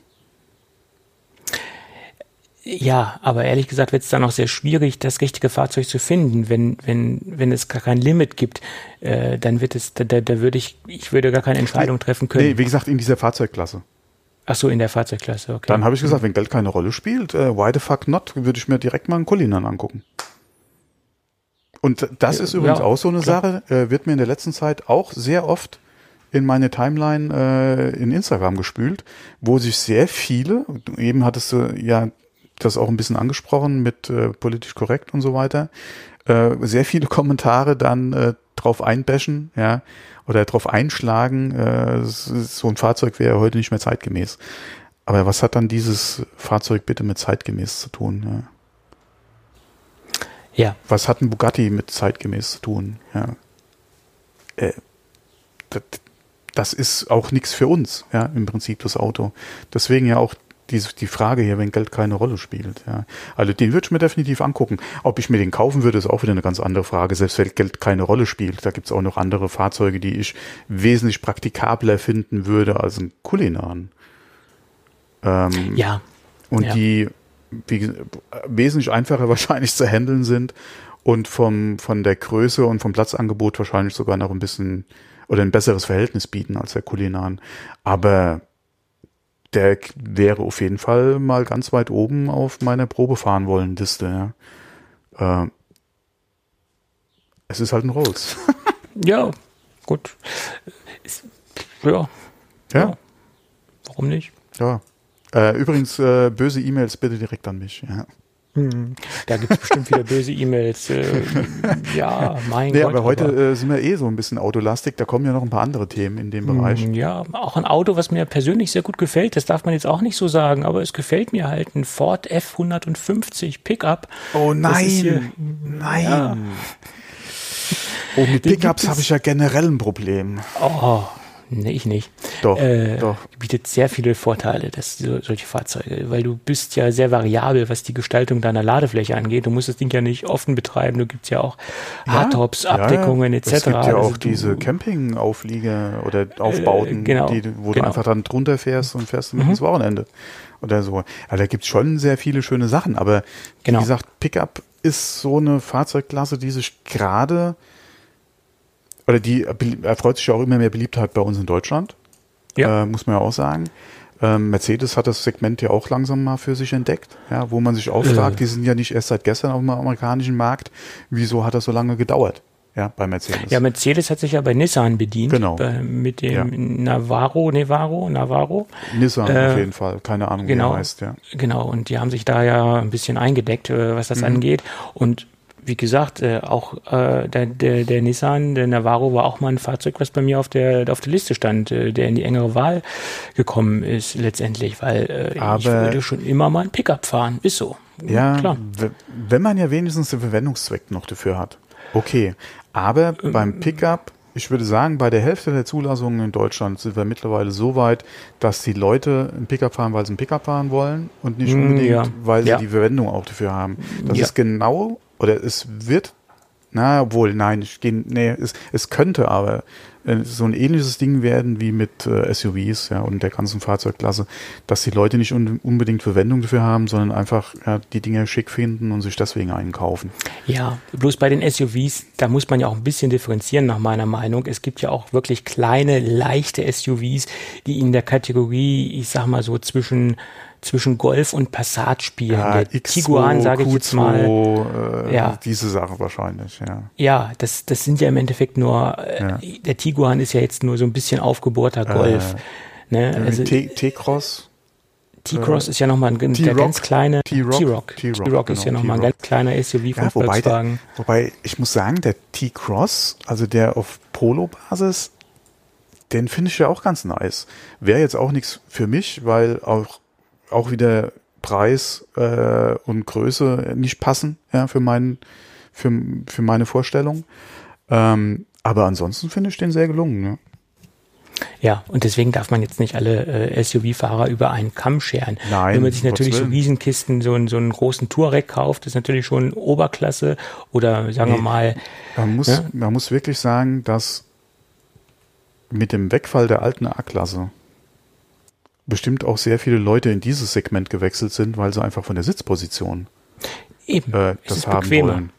Ja, 2.69 3.19
aber 3.21 3.45
ehrlich 3.45 3.69
gesagt 3.69 3.93
wird 3.93 4.03
es 4.03 4.09
dann 4.09 4.25
auch 4.25 4.31
sehr 4.31 4.47
schwierig, 4.47 4.99
das 4.99 5.21
richtige 5.21 5.47
Fahrzeug 5.47 5.87
zu 5.87 5.99
finden, 5.99 6.49
wenn 6.49 6.77
wenn 6.83 7.21
wenn 7.23 7.53
es 7.53 7.69
gar 7.69 7.81
kein 7.81 7.97
Limit 7.97 8.35
gibt, 8.35 8.59
äh, 8.99 9.39
dann 9.39 9.61
wird 9.61 9.73
es 9.73 9.93
da, 9.93 10.03
da, 10.03 10.19
da 10.19 10.39
würde 10.41 10.57
ich 10.57 10.77
ich 10.85 11.13
würde 11.13 11.31
gar 11.31 11.41
keine 11.41 11.59
Entscheidung 11.59 11.97
treffen 11.97 12.27
können. 12.27 12.45
Nee, 12.45 12.57
wie 12.57 12.65
gesagt, 12.65 12.89
in 12.89 12.97
dieser 12.97 13.15
Fahrzeugklasse. 13.15 13.83
Ach 14.45 14.55
so, 14.55 14.67
in 14.69 14.79
der 14.79 14.89
Fahrzeugklasse, 14.89 15.53
okay. 15.55 15.67
Dann 15.67 15.83
habe 15.83 15.95
ich 15.95 16.01
gesagt, 16.01 16.23
wenn 16.23 16.33
Geld 16.33 16.49
keine 16.49 16.69
Rolle 16.69 16.91
spielt, 16.91 17.33
äh, 17.33 17.55
why 17.55 17.71
the 17.73 17.79
fuck 17.79 18.07
not, 18.07 18.33
würde 18.35 18.57
ich 18.57 18.67
mir 18.67 18.79
direkt 18.79 19.07
mal 19.07 19.15
einen 19.15 19.25
Kulinan 19.25 19.65
angucken. 19.65 20.03
Und 21.81 22.07
das 22.19 22.39
ist 22.39 22.53
übrigens 22.53 22.79
ja, 22.79 22.85
auch 22.85 22.97
so 22.97 23.09
eine 23.09 23.19
klar. 23.19 23.41
Sache, 23.41 23.63
äh, 23.73 23.89
wird 23.89 24.07
mir 24.07 24.13
in 24.13 24.17
der 24.17 24.27
letzten 24.27 24.53
Zeit 24.53 24.89
auch 24.89 25.13
sehr 25.13 25.47
oft 25.47 25.79
in 26.31 26.45
meine 26.45 26.69
Timeline 26.69 27.33
äh, 27.33 27.89
in 28.01 28.11
Instagram 28.11 28.57
gespült, 28.57 29.03
wo 29.41 29.59
sich 29.59 29.77
sehr 29.77 30.07
viele, 30.07 30.65
eben 30.97 31.23
hattest 31.23 31.51
du 31.51 31.73
ja 31.75 32.09
das 32.59 32.77
auch 32.77 32.89
ein 32.89 32.97
bisschen 32.97 33.15
angesprochen 33.15 33.81
mit 33.81 34.09
äh, 34.09 34.29
politisch 34.29 34.75
korrekt 34.75 35.13
und 35.13 35.21
so 35.21 35.33
weiter, 35.33 35.69
äh, 36.25 36.55
sehr 36.61 36.85
viele 36.85 37.07
Kommentare 37.07 37.75
dann 37.75 38.13
äh, 38.13 38.33
drauf 38.55 38.81
einbashen, 38.81 39.51
ja, 39.55 39.81
oder 40.27 40.43
drauf 40.45 40.67
einschlagen, 40.67 41.51
äh, 41.51 42.03
so 42.03 42.67
ein 42.67 42.77
Fahrzeug 42.77 43.19
wäre 43.19 43.39
heute 43.39 43.57
nicht 43.57 43.71
mehr 43.71 43.79
zeitgemäß. 43.79 44.37
Aber 45.05 45.25
was 45.25 45.41
hat 45.41 45.55
dann 45.55 45.69
dieses 45.69 46.25
Fahrzeug 46.35 46.85
bitte 46.85 47.03
mit 47.03 47.17
zeitgemäß 47.17 47.79
zu 47.79 47.89
tun? 47.89 48.25
Ja? 48.25 48.56
Ja, 50.57 50.75
Was 50.87 51.07
hat 51.07 51.21
ein 51.21 51.29
Bugatti 51.29 51.69
mit 51.69 51.89
zeitgemäß 51.89 52.51
zu 52.51 52.59
tun? 52.59 52.99
Ja. 53.13 53.35
Äh, 54.57 54.73
das, 55.69 55.83
das 56.53 56.73
ist 56.73 57.09
auch 57.11 57.31
nichts 57.31 57.53
für 57.53 57.67
uns, 57.67 58.05
ja, 58.11 58.29
im 58.35 58.45
Prinzip 58.45 58.79
das 58.79 58.97
Auto. 58.97 59.31
Deswegen 59.73 60.07
ja 60.07 60.17
auch 60.17 60.33
die, 60.69 60.83
die 60.99 61.07
Frage 61.07 61.43
hier, 61.43 61.57
wenn 61.57 61.71
Geld 61.71 61.91
keine 61.91 62.15
Rolle 62.15 62.37
spielt. 62.37 62.83
Ja. 62.87 63.05
Also 63.35 63.53
den 63.53 63.71
würde 63.71 63.85
ich 63.85 63.91
mir 63.91 63.99
definitiv 63.99 64.41
angucken. 64.41 64.77
Ob 65.03 65.19
ich 65.19 65.29
mir 65.29 65.37
den 65.37 65.51
kaufen 65.51 65.83
würde, 65.83 65.97
ist 65.97 66.07
auch 66.07 66.23
wieder 66.23 66.31
eine 66.33 66.41
ganz 66.41 66.59
andere 66.59 66.83
Frage. 66.83 67.15
Selbst 67.15 67.37
wenn 67.37 67.49
Geld 67.55 67.79
keine 67.79 68.03
Rolle 68.03 68.25
spielt, 68.25 68.65
da 68.65 68.71
gibt's 68.71 68.91
auch 68.91 69.01
noch 69.01 69.17
andere 69.17 69.47
Fahrzeuge, 69.49 69.99
die 69.99 70.15
ich 70.17 70.35
wesentlich 70.67 71.21
praktikabler 71.21 71.97
finden 71.99 72.45
würde 72.47 72.81
als 72.81 72.97
ein 72.97 73.13
Kulinan. 73.23 73.91
Ähm, 75.23 75.75
ja, 75.75 76.01
und 76.49 76.63
Ja. 76.63 76.73
die 76.73 77.07
wie, 77.67 77.91
wesentlich 78.47 78.91
einfacher 78.91 79.29
wahrscheinlich 79.29 79.73
zu 79.73 79.87
handeln 79.87 80.23
sind 80.23 80.53
und 81.03 81.27
vom, 81.27 81.79
von 81.79 82.03
der 82.03 82.15
Größe 82.15 82.65
und 82.65 82.79
vom 82.79 82.93
Platzangebot 82.93 83.59
wahrscheinlich 83.59 83.93
sogar 83.93 84.17
noch 84.17 84.31
ein 84.31 84.39
bisschen 84.39 84.85
oder 85.27 85.41
ein 85.41 85.51
besseres 85.51 85.85
Verhältnis 85.85 86.27
bieten 86.27 86.57
als 86.57 86.73
der 86.73 86.81
Kulinan. 86.81 87.41
Aber 87.83 88.41
der 89.53 89.77
wäre 89.95 90.41
auf 90.43 90.61
jeden 90.61 90.77
Fall 90.77 91.19
mal 91.19 91.45
ganz 91.45 91.73
weit 91.73 91.89
oben 91.89 92.29
auf 92.29 92.61
meiner 92.61 92.85
Probefahren 92.85 93.47
wollen 93.47 93.75
Liste. 93.75 94.33
Ja. 95.17 95.43
Äh, 95.43 95.49
es 97.47 97.59
ist 97.59 97.71
halt 97.71 97.85
ein 97.85 97.89
Rolls. 97.89 98.37
ja, 98.95 99.31
gut. 99.85 100.15
Ist, 101.03 101.23
ja, 101.83 102.09
ja, 102.73 102.97
warum 103.85 104.09
nicht? 104.09 104.31
ja. 104.59 104.81
Äh, 105.37 105.55
übrigens, 105.57 105.99
äh, 105.99 106.29
böse 106.31 106.59
E-Mails 106.61 106.97
bitte 106.97 107.17
direkt 107.17 107.47
an 107.47 107.59
mich. 107.59 107.83
Ja. 107.87 108.05
Da 109.27 109.37
gibt 109.37 109.51
es 109.51 109.57
bestimmt 109.59 109.87
wieder 109.91 110.03
böse 110.03 110.31
E-Mails. 110.31 110.89
Äh, 110.89 111.03
ja, 111.95 112.39
mein 112.49 112.71
Nee, 112.71 112.81
Gott. 112.81 112.89
aber 112.95 113.03
heute 113.03 113.25
äh, 113.25 113.55
sind 113.55 113.69
wir 113.69 113.79
eh 113.83 113.95
so 113.97 114.07
ein 114.07 114.15
bisschen 114.15 114.39
autolastig. 114.39 114.95
Da 114.97 115.05
kommen 115.05 115.25
ja 115.27 115.31
noch 115.31 115.43
ein 115.43 115.51
paar 115.51 115.61
andere 115.61 115.87
Themen 115.87 116.17
in 116.17 116.31
dem 116.31 116.47
Bereich. 116.47 116.83
Ja, 116.91 117.23
auch 117.33 117.55
ein 117.55 117.65
Auto, 117.65 117.95
was 117.97 118.09
mir 118.09 118.25
persönlich 118.25 118.71
sehr 118.71 118.81
gut 118.81 118.97
gefällt, 118.97 119.35
das 119.35 119.45
darf 119.45 119.63
man 119.63 119.75
jetzt 119.75 119.85
auch 119.85 120.01
nicht 120.01 120.17
so 120.17 120.27
sagen, 120.27 120.65
aber 120.65 120.81
es 120.81 120.91
gefällt 120.93 121.33
mir 121.33 121.47
halt 121.47 121.75
ein 121.75 121.85
Ford 121.85 122.31
F150 122.31 123.57
Pickup. 123.63 124.07
Oh 124.33 124.53
ist 124.53 124.87
hier- 124.87 125.21
nein. 125.63 126.03
Ja. 126.03 126.37
Oh, 128.15 128.25
mit 128.25 128.41
Pickups 128.41 128.87
habe 128.87 129.01
ich 129.01 129.09
ja 129.09 129.19
generell 129.19 129.67
ein 129.67 129.77
Problem. 129.77 130.39
Oh, 130.59 131.03
nee, 131.49 131.71
ich 131.71 131.85
nicht. 131.85 132.09
Doch, 132.41 132.59
Äh, 132.59 132.97
doch. 132.97 133.17
Bietet 133.39 133.67
sehr 133.67 133.89
viele 133.89 134.15
Vorteile, 134.15 134.69
das, 134.69 134.97
so, 134.97 135.21
solche 135.21 135.45
Fahrzeuge, 135.45 136.09
weil 136.09 136.23
du 136.23 136.35
bist 136.37 136.75
ja 136.75 136.91
sehr 136.91 137.11
variabel, 137.11 137.69
was 137.69 137.83
die 137.83 137.93
Gestaltung 137.93 138.41
deiner 138.41 138.63
Ladefläche 138.63 139.15
angeht. 139.15 139.45
Du 139.45 139.49
musst 139.49 139.69
das 139.69 139.77
Ding 139.77 139.89
ja 139.91 140.01
nicht 140.01 140.25
offen 140.25 140.55
betreiben, 140.55 140.97
du 140.97 141.05
gibt's 141.05 141.29
ja 141.29 141.39
auch 141.41 141.57
Hardtops, 142.07 142.63
Ja, 142.63 142.71
Abdeckungen 142.71 143.33
ja. 143.33 143.37
etc. 143.39 143.53
Es 143.53 143.63
gibt 143.63 143.75
ja 143.75 143.81
Also 143.81 143.97
auch 143.97 144.17
du- 144.17 144.29
diese 144.29 144.55
Campingauflieger 144.57 146.03
oder 146.05 146.27
Aufbauten, 146.39 147.03
genau, 147.03 147.27
die, 147.29 147.43
wo 147.57 147.69
du 147.69 147.73
genau. 147.75 147.87
einfach 147.87 148.03
dann 148.03 148.23
drunter 148.23 148.57
fährst 148.57 148.95
und 148.95 149.07
fährst 149.09 149.33
mit 149.33 149.47
ins 149.47 149.61
Wochenende 149.61 150.05
oder 150.61 150.83
so. 150.83 151.03
Ja, 151.31 151.37
da 151.37 151.45
gibt's 151.47 151.67
schon 151.67 151.99
sehr 151.99 152.17
viele 152.17 152.41
schöne 152.41 152.67
Sachen, 152.67 152.95
aber 152.97 153.23
Genau. 153.63 153.79
wie 153.79 153.83
gesagt, 153.83 154.19
Pickup 154.19 154.61
ist 154.83 155.21
so 155.21 155.37
eine 155.37 155.59
Fahrzeugklasse, 155.59 156.37
die 156.37 156.51
sich 156.51 156.83
gerade 156.83 157.55
oder 159.07 159.19
die 159.19 159.45
erfreut 159.83 160.17
sich 160.17 160.27
ja 160.27 160.33
auch 160.33 160.41
immer 160.41 160.57
mehr 160.57 160.69
Beliebtheit 160.69 161.13
bei 161.13 161.21
uns 161.21 161.37
in 161.37 161.45
Deutschland. 161.45 161.95
Ja. 162.57 162.83
äh, 162.83 162.85
muss 162.85 163.05
man 163.07 163.15
ja 163.17 163.21
auch 163.21 163.31
sagen. 163.33 163.65
Ähm, 164.19 164.49
Mercedes 164.49 164.97
hat 164.97 165.05
das 165.05 165.23
Segment 165.23 165.61
ja 165.61 165.69
auch 165.69 165.89
langsam 165.91 166.23
mal 166.23 166.37
für 166.37 166.55
sich 166.55 166.73
entdeckt, 166.73 167.15
ja, 167.29 167.51
wo 167.51 167.59
man 167.59 167.75
sich 167.75 167.89
auch 167.91 168.03
Äh. 168.03 168.09
fragt, 168.15 168.39
die 168.39 168.45
sind 168.47 168.63
ja 168.63 168.73
nicht 168.73 168.91
erst 168.95 169.09
seit 169.09 169.23
gestern 169.23 169.51
auf 169.51 169.59
dem 169.59 169.69
amerikanischen 169.69 170.35
Markt, 170.35 170.71
wieso 171.11 171.45
hat 171.45 171.53
das 171.53 171.65
so 171.65 171.71
lange 171.71 171.97
gedauert, 171.97 172.41
ja, 172.75 172.91
bei 172.95 173.05
Mercedes? 173.05 173.51
Ja, 173.51 173.59
Mercedes 173.59 174.09
hat 174.09 174.17
sich 174.17 174.31
ja 174.31 174.41
bei 174.41 174.55
Nissan 174.55 174.97
bedient. 174.97 175.31
Genau. 175.33 175.55
Bei, 175.57 175.83
mit 175.83 176.23
dem 176.23 176.31
Ja. 176.33 176.45
Navaro, 176.45 177.51
Nevaro, 177.51 178.09
Navaro. 178.09 178.65
Nissan 178.97 179.27
äh, 179.29 179.49
auf 179.51 179.57
jeden 179.57 179.71
Fall, 179.73 179.99
keine 180.01 180.31
Ahnung, 180.31 180.47
genau. 180.47 180.71
wie 180.71 180.73
er 180.73 180.77
heißt, 180.79 181.01
ja. 181.01 181.15
Genau, 181.33 181.69
und 181.69 181.89
die 181.89 181.99
haben 181.99 182.09
sich 182.09 182.25
da 182.25 182.41
ja 182.41 182.77
ein 182.77 182.89
bisschen 182.89 183.17
eingedeckt, 183.19 183.69
äh, 183.69 183.95
was 183.95 184.07
das 184.07 184.23
angeht. 184.23 184.63
Und 184.95 185.27
wie 185.67 185.75
gesagt, 185.77 186.21
äh, 186.21 186.39
auch 186.41 186.75
äh, 186.91 187.27
der, 187.27 187.45
der, 187.45 187.83
der 187.83 188.01
Nissan, 188.01 188.55
der 188.55 188.67
Navaro 188.67 189.13
war 189.13 189.25
auch 189.25 189.39
mal 189.41 189.49
ein 189.49 189.57
Fahrzeug, 189.57 189.95
was 189.99 190.09
bei 190.09 190.21
mir 190.21 190.39
auf 190.39 190.47
der, 190.49 190.89
auf 190.91 191.01
der 191.01 191.11
Liste 191.11 191.35
stand, 191.35 191.71
äh, 191.71 191.91
der 191.91 192.07
in 192.07 192.15
die 192.15 192.23
engere 192.23 192.55
Wahl 192.55 192.81
gekommen 193.35 193.83
ist 193.83 194.15
letztendlich, 194.15 194.81
weil 194.81 195.33
äh, 195.37 195.57
ich 195.57 195.65
würde 195.65 196.01
schon 196.01 196.25
immer 196.25 196.49
mal 196.49 196.61
ein 196.63 196.69
Pickup 196.71 197.05
fahren. 197.05 197.39
Ist 197.43 197.57
so. 197.57 197.75
Ja, 198.07 198.37
klar. 198.37 198.57
wenn 199.29 199.41
man 199.41 199.57
ja 199.57 199.69
wenigstens 199.71 200.09
den 200.11 200.19
Verwendungszweck 200.21 200.89
noch 200.91 201.05
dafür 201.05 201.37
hat. 201.37 201.57
Okay. 201.93 202.33
Aber 202.73 203.15
Ähm, 203.23 203.31
beim 203.31 203.59
Pickup, 203.59 204.11
ich 204.35 204.51
würde 204.51 204.63
sagen, 204.65 204.97
bei 204.99 205.09
der 205.09 205.19
Hälfte 205.21 205.51
der 205.51 205.65
Zulassungen 205.65 206.19
in 206.23 206.31
Deutschland 206.31 206.79
sind 206.79 206.95
wir 206.95 207.05
mittlerweile 207.05 207.49
so 207.51 207.75
weit, 207.75 208.05
dass 208.39 208.61
die 208.61 208.73
Leute 208.73 209.31
einen 209.35 209.47
Pickup 209.47 209.73
fahren, 209.73 209.93
weil 209.93 210.05
sie 210.05 210.11
einen 210.11 210.17
Pickup 210.17 210.45
fahren 210.45 210.69
wollen 210.69 211.09
und 211.23 211.39
nicht 211.39 211.55
Mm, 211.55 211.61
unbedingt, 211.61 211.89
ja. 211.89 212.03
weil 212.23 212.43
sie 212.43 212.49
Ja. 212.49 212.57
die 212.57 212.67
Verwendung 212.67 213.07
auch 213.09 213.25
dafür 213.25 213.51
haben. 213.51 213.77
Das 214.05 214.17
Ja. 214.17 214.25
ist 214.25 214.35
genau, 214.35 214.99
oder 215.19 215.43
es 215.43 215.67
wird, 215.69 216.13
na, 216.71 217.01
obwohl, 217.01 217.33
nein, 217.33 217.61
ich 217.61 217.79
gehe, 217.79 217.93
nee, 217.93 218.29
es, 218.29 218.53
es 218.71 218.89
könnte 218.89 219.29
aber 219.29 219.63
äh, 220.07 220.23
so 220.23 220.45
ein 220.45 220.53
ähnliches 220.53 220.97
Ding 220.97 221.21
werden 221.21 221.59
wie 221.59 221.71
mit 221.71 222.07
äh, 222.07 222.33
SUVs, 222.33 222.89
ja, 222.89 223.01
und 223.01 223.21
der 223.21 223.29
ganzen 223.29 223.59
Fahrzeugklasse, 223.59 224.25
dass 224.65 224.83
die 224.83 224.91
Leute 224.91 225.17
nicht 225.17 225.33
un 225.33 225.59
unbedingt 225.61 226.01
Verwendung 226.01 226.41
dafür 226.41 226.61
haben, 226.61 226.87
sondern 226.87 227.11
einfach 227.11 227.53
ja, 227.65 227.79
die 227.93 228.01
Dinge 228.01 228.25
schick 228.25 228.49
finden 228.49 228.91
und 228.91 229.01
sich 229.01 229.15
deswegen 229.15 229.51
einkaufen. 229.51 230.11
Ja, 230.45 230.77
bloß 230.93 231.17
bei 231.17 231.29
den 231.29 231.47
SUVs, 231.47 232.05
da 232.17 232.27
muss 232.27 232.49
man 232.49 232.59
ja 232.59 232.67
auch 232.67 232.75
ein 232.75 232.83
bisschen 232.83 233.09
differenzieren 233.09 233.65
nach 233.65 233.79
meiner 233.79 234.05
Meinung. 234.05 234.45
Es 234.45 234.61
gibt 234.61 234.81
ja 234.81 234.89
auch 234.89 235.13
wirklich 235.13 235.45
kleine, 235.45 235.99
leichte 235.99 236.71
SUVs, 236.71 237.27
die 237.65 237.79
in 237.79 237.91
der 237.91 238.01
Kategorie, 238.01 238.99
ich 238.99 239.09
sag 239.09 239.27
mal 239.27 239.43
so 239.43 239.57
zwischen 239.57 240.15
zwischen 240.61 240.97
Golf 240.97 241.33
und 241.33 241.51
Passat 241.51 242.03
spielen. 242.03 242.39
der 242.39 242.83
Tiguan, 242.83 243.41
sage 243.41 243.63
ich 243.63 243.71
jetzt 243.73 243.93
mal. 243.93 244.25
Q2, 244.25 245.07
äh, 245.09 245.15
Ja. 245.15 245.39
diese 245.43 245.69
Sache 245.69 245.99
wahrscheinlich, 245.99 246.59
ja. 246.59 246.83
Ja, 246.95 247.31
das, 247.37 247.65
das 247.65 247.83
sind 247.83 248.01
ja 248.01 248.07
im 248.09 248.17
Endeffekt 248.17 248.57
nur, 248.57 248.97
äh, 248.99 249.21
Ja. 249.21 249.39
der 249.65 249.77
Tiguan 249.77 250.19
ist 250.19 250.33
ja 250.33 250.41
jetzt 250.41 250.63
nur 250.63 250.77
so 250.77 250.85
ein 250.85 250.93
bisschen 250.93 251.19
aufgebohrter 251.19 251.85
Golf. 251.85 252.35
ne? 252.89 253.21
Also 253.25 253.43
T-Cross, 253.43 254.49
T-Cross 255.23 255.67
ist 255.67 255.79
ja 255.79 255.87
nochmal 255.87 256.11
ein, 256.13 256.33
der 256.33 256.53
ganz 256.55 256.81
kleine 256.81 257.21
T-Rock. 257.25 257.95
T-Rock. 257.97 258.49
Ist 258.49 258.63
ja 258.63 258.65
genau, 258.71 258.79
nochmal 258.79 258.97
ein 258.97 259.01
ganz 259.03 259.17
kleiner 259.21 259.51
SUV 259.61 259.93
von 259.93 260.03
Ja, 260.05 260.09
Volkswagen. 260.09 260.79
wobei 260.95 261.33
ich 261.43 261.59
muss 261.59 261.73
sagen, 261.73 261.99
der 262.01 262.15
T-Cross, 262.31 263.17
also 263.25 263.45
der 263.45 263.75
auf 263.77 263.99
Polo-Basis, 264.13 265.11
den 266.13 266.29
finde 266.29 266.49
ich 266.49 266.57
ja 266.59 266.69
auch 266.69 266.81
ganz 266.81 267.03
nice. 267.03 267.47
Wäre 267.81 267.99
jetzt 267.99 268.15
auch 268.15 268.31
nichts 268.31 268.61
für 268.69 268.87
mich, 268.87 269.25
weil 269.25 269.59
auch, 269.61 269.99
auch 270.49 270.71
wieder 270.71 271.11
Preis 271.41 272.05
äh, 272.15 272.73
und 272.85 273.05
Größe 273.05 273.73
nicht 273.75 273.99
passen 273.99 274.37
ja, 274.51 274.67
für, 274.67 274.79
meinen, 274.79 275.17
für, 275.71 275.91
für 276.27 276.41
meine 276.41 276.65
Vorstellung. 276.65 277.23
Ähm, 277.89 278.45
aber 278.63 278.85
ansonsten 278.85 279.29
finde 279.29 279.49
ich 279.49 279.57
den 279.57 279.71
sehr 279.71 279.87
gelungen. 279.87 280.21
Ne? 280.21 280.37
Ja, 281.61 281.83
und 281.87 282.03
deswegen 282.03 282.31
darf 282.31 282.49
man 282.51 282.61
jetzt 282.63 282.79
nicht 282.79 282.95
alle 282.95 283.25
äh, 283.51 283.63
SUV-Fahrer 283.63 284.27
über 284.27 284.49
einen 284.51 284.73
Kamm 284.73 284.99
scheren. 284.99 285.37
Nein, 285.51 285.75
Wenn 285.75 285.83
man 285.83 285.91
sich 285.91 286.03
natürlich 286.03 286.33
so 286.35 286.41
Willen. 286.41 286.51
Riesenkisten, 286.51 287.21
so, 287.21 287.33
einen- 287.35 287.47
so 287.47 287.57
einen 287.57 287.69
großen 287.69 288.09
Touareg 288.09 288.47
kauft, 288.47 288.87
ist 288.87 288.95
natürlich 288.95 289.25
schon 289.25 289.53
Oberklasse 289.53 290.35
oder 290.71 291.13
sagen 291.13 291.31
wir 291.31 291.37
Nee. 291.37 291.43
mal, 291.43 291.75
Man 292.17 292.35
muss, 292.35 292.47
Ja. 292.47 292.65
man 292.73 292.91
muss 292.91 293.11
wirklich 293.11 293.37
sagen, 293.39 293.83
dass 293.83 294.25
mit 295.69 295.91
dem 295.91 296.11
Wegfall 296.11 296.47
der 296.47 296.61
alten 296.63 296.87
A-Klasse 296.87 297.51
bestimmt 298.87 299.23
auch 299.23 299.37
sehr 299.37 299.59
viele 299.59 299.77
Leute 299.77 300.09
in 300.09 300.19
dieses 300.19 300.53
Segment 300.53 300.89
gewechselt 300.89 301.33
sind, 301.33 301.57
weil 301.57 301.73
sie 301.73 301.83
einfach 301.83 302.03
von 302.03 302.15
der 302.15 302.23
Sitzposition 302.23 303.07
eben, 303.85 304.13
äh, 304.13 304.35
das 304.47 304.65
haben 304.65 304.81
bequemer. 304.81 305.13
wollen. 305.13 305.31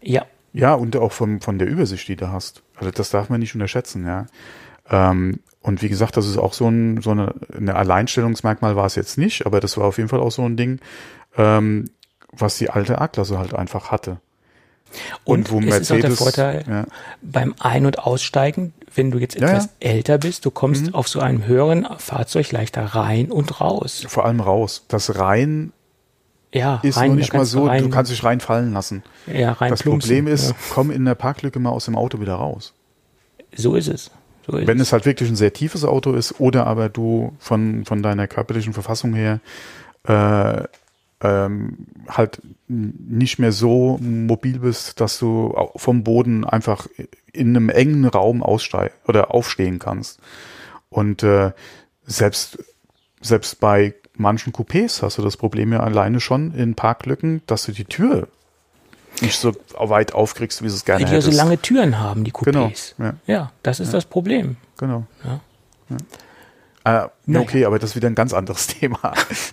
Ja, 0.00 0.26
Ja, 0.52 0.74
und 0.74 0.96
auch 0.96 1.12
vom, 1.12 1.40
von 1.40 1.58
der 1.58 1.68
Übersicht, 1.68 2.06
die 2.08 2.16
du 2.16 2.30
hast. 2.30 2.62
Also 2.76 2.90
das 2.90 3.10
darf 3.10 3.28
man 3.28 3.40
nicht 3.40 3.54
unterschätzen, 3.54 4.06
ja. 4.06 4.26
Ähm, 4.88 5.40
und 5.60 5.82
wie 5.82 5.88
gesagt, 5.88 6.16
das 6.16 6.26
ist 6.26 6.38
auch 6.38 6.52
so 6.52 6.68
ein, 6.68 7.02
so 7.02 7.10
eine, 7.10 7.34
eine 7.54 7.74
Alleinstellungsmerkmal 7.74 8.76
war 8.76 8.86
es 8.86 8.94
jetzt 8.94 9.18
nicht, 9.18 9.46
aber 9.46 9.60
das 9.60 9.76
war 9.76 9.84
auf 9.84 9.98
jeden 9.98 10.08
Fall 10.08 10.20
auch 10.20 10.30
so 10.30 10.44
ein 10.44 10.56
Ding, 10.56 10.78
ähm, 11.36 11.90
was 12.30 12.56
die 12.56 12.70
alte 12.70 13.00
A-Klasse 13.00 13.38
halt 13.38 13.52
einfach 13.52 13.90
hatte. 13.90 14.20
Und, 15.24 15.50
es 15.66 15.78
ist 15.80 15.92
auch 15.92 16.00
der 16.00 16.10
Vorteil, 16.12 16.64
ja, 16.68 16.86
beim 17.22 17.54
Ein- 17.58 17.86
und 17.86 17.98
Aussteigen, 17.98 18.72
wenn 18.94 19.10
du 19.10 19.18
jetzt 19.18 19.34
Ja, 19.38 19.48
etwas 19.48 19.64
ja. 19.82 19.90
älter 19.90 20.18
bist, 20.18 20.44
du 20.44 20.50
kommst 20.50 20.94
auf 20.94 21.08
so 21.08 21.20
einem 21.20 21.46
höheren 21.46 21.86
Fahrzeug 21.98 22.50
leichter 22.52 22.82
rein 22.84 23.30
und 23.30 23.60
raus. 23.60 24.04
vor 24.08 24.24
allem 24.24 24.40
raus. 24.40 24.84
Das 24.88 25.18
rein 25.18 25.72
Ja, 26.52 26.80
ist 26.82 26.96
rein, 26.96 27.10
noch 27.10 27.16
nicht 27.16 27.34
mal 27.34 27.44
so, 27.44 27.66
rein, 27.66 27.82
du 27.82 27.90
kannst 27.90 28.10
dich 28.10 28.24
reinfallen 28.24 28.72
lassen. 28.72 29.02
ja, 29.26 29.52
rein 29.52 29.70
das 29.70 29.82
plumpsen. 29.82 30.08
Problem 30.08 30.26
ist, 30.32 30.50
Ja, 30.50 30.56
komm 30.70 30.90
in 30.90 31.04
der 31.04 31.14
Parklücke 31.14 31.58
mal 31.58 31.70
aus 31.70 31.84
dem 31.86 31.96
Auto 31.96 32.20
wieder 32.20 32.34
raus. 32.34 32.72
so 33.54 33.74
ist 33.74 33.88
es. 33.88 34.10
So 34.46 34.56
ist 34.56 34.66
Wenn 34.68 34.78
es. 34.78 34.88
es 34.88 34.92
halt 34.92 35.04
wirklich 35.06 35.28
ein 35.28 35.36
sehr 35.36 35.52
tiefes 35.52 35.84
Auto 35.84 36.12
ist 36.12 36.40
oder 36.40 36.66
aber 36.68 36.88
du 36.88 37.34
von, 37.40 37.84
von 37.84 38.02
deiner 38.02 38.28
körperlichen 38.28 38.72
Verfassung 38.72 39.12
her 39.14 39.40
äh, 40.06 40.62
ähm, 41.20 41.86
halt 42.08 42.40
nicht 42.68 43.38
mehr 43.38 43.52
so 43.52 43.98
mobil 44.00 44.58
bist, 44.58 45.00
dass 45.00 45.18
du 45.18 45.54
vom 45.76 46.04
Boden 46.04 46.44
einfach 46.44 46.86
in 47.32 47.56
einem 47.56 47.68
engen 47.68 48.04
Raum 48.04 48.42
aussteigen 48.42 48.94
oder 49.06 49.32
aufstehen 49.34 49.78
kannst. 49.78 50.20
Und 50.88 51.22
äh, 51.22 51.52
selbst, 52.04 52.58
selbst 53.20 53.60
bei 53.60 53.94
manchen 54.14 54.52
Coupés 54.52 55.02
hast 55.02 55.18
du 55.18 55.22
das 55.22 55.36
Problem 55.36 55.72
ja 55.72 55.80
alleine 55.80 56.20
schon 56.20 56.54
in 56.54 56.74
Parklücken, 56.74 57.42
dass 57.46 57.64
du 57.64 57.72
die 57.72 57.84
Tür 57.84 58.28
nicht 59.22 59.38
so 59.38 59.52
weit 59.78 60.12
aufkriegst, 60.14 60.62
wie 60.62 60.68
du 60.68 60.74
es 60.74 60.84
gerne 60.84 61.04
die 61.04 61.10
ja 61.10 61.20
so 61.20 61.28
hättest. 61.28 61.42
lange 61.42 61.58
Türen 61.58 61.98
haben, 61.98 62.24
die 62.24 62.32
Genau, 62.32 62.66
Coupés. 62.66 62.94
ja. 62.98 63.14
Ja, 63.26 63.52
das 63.62 63.80
ist 63.80 63.94
das 63.94 64.04
Problem. 64.04 64.56
Genau. 64.76 65.06
Ja. 65.24 65.40
Äh, 66.86 67.08
Naja. 67.26 67.40
Okay, 67.42 67.64
aber 67.64 67.78
das 67.78 67.90
ist 67.90 67.96
wieder 67.96 68.08
ein 68.08 68.14
ganz 68.14 68.32
anderes 68.32 68.66
Thema. 68.78 68.98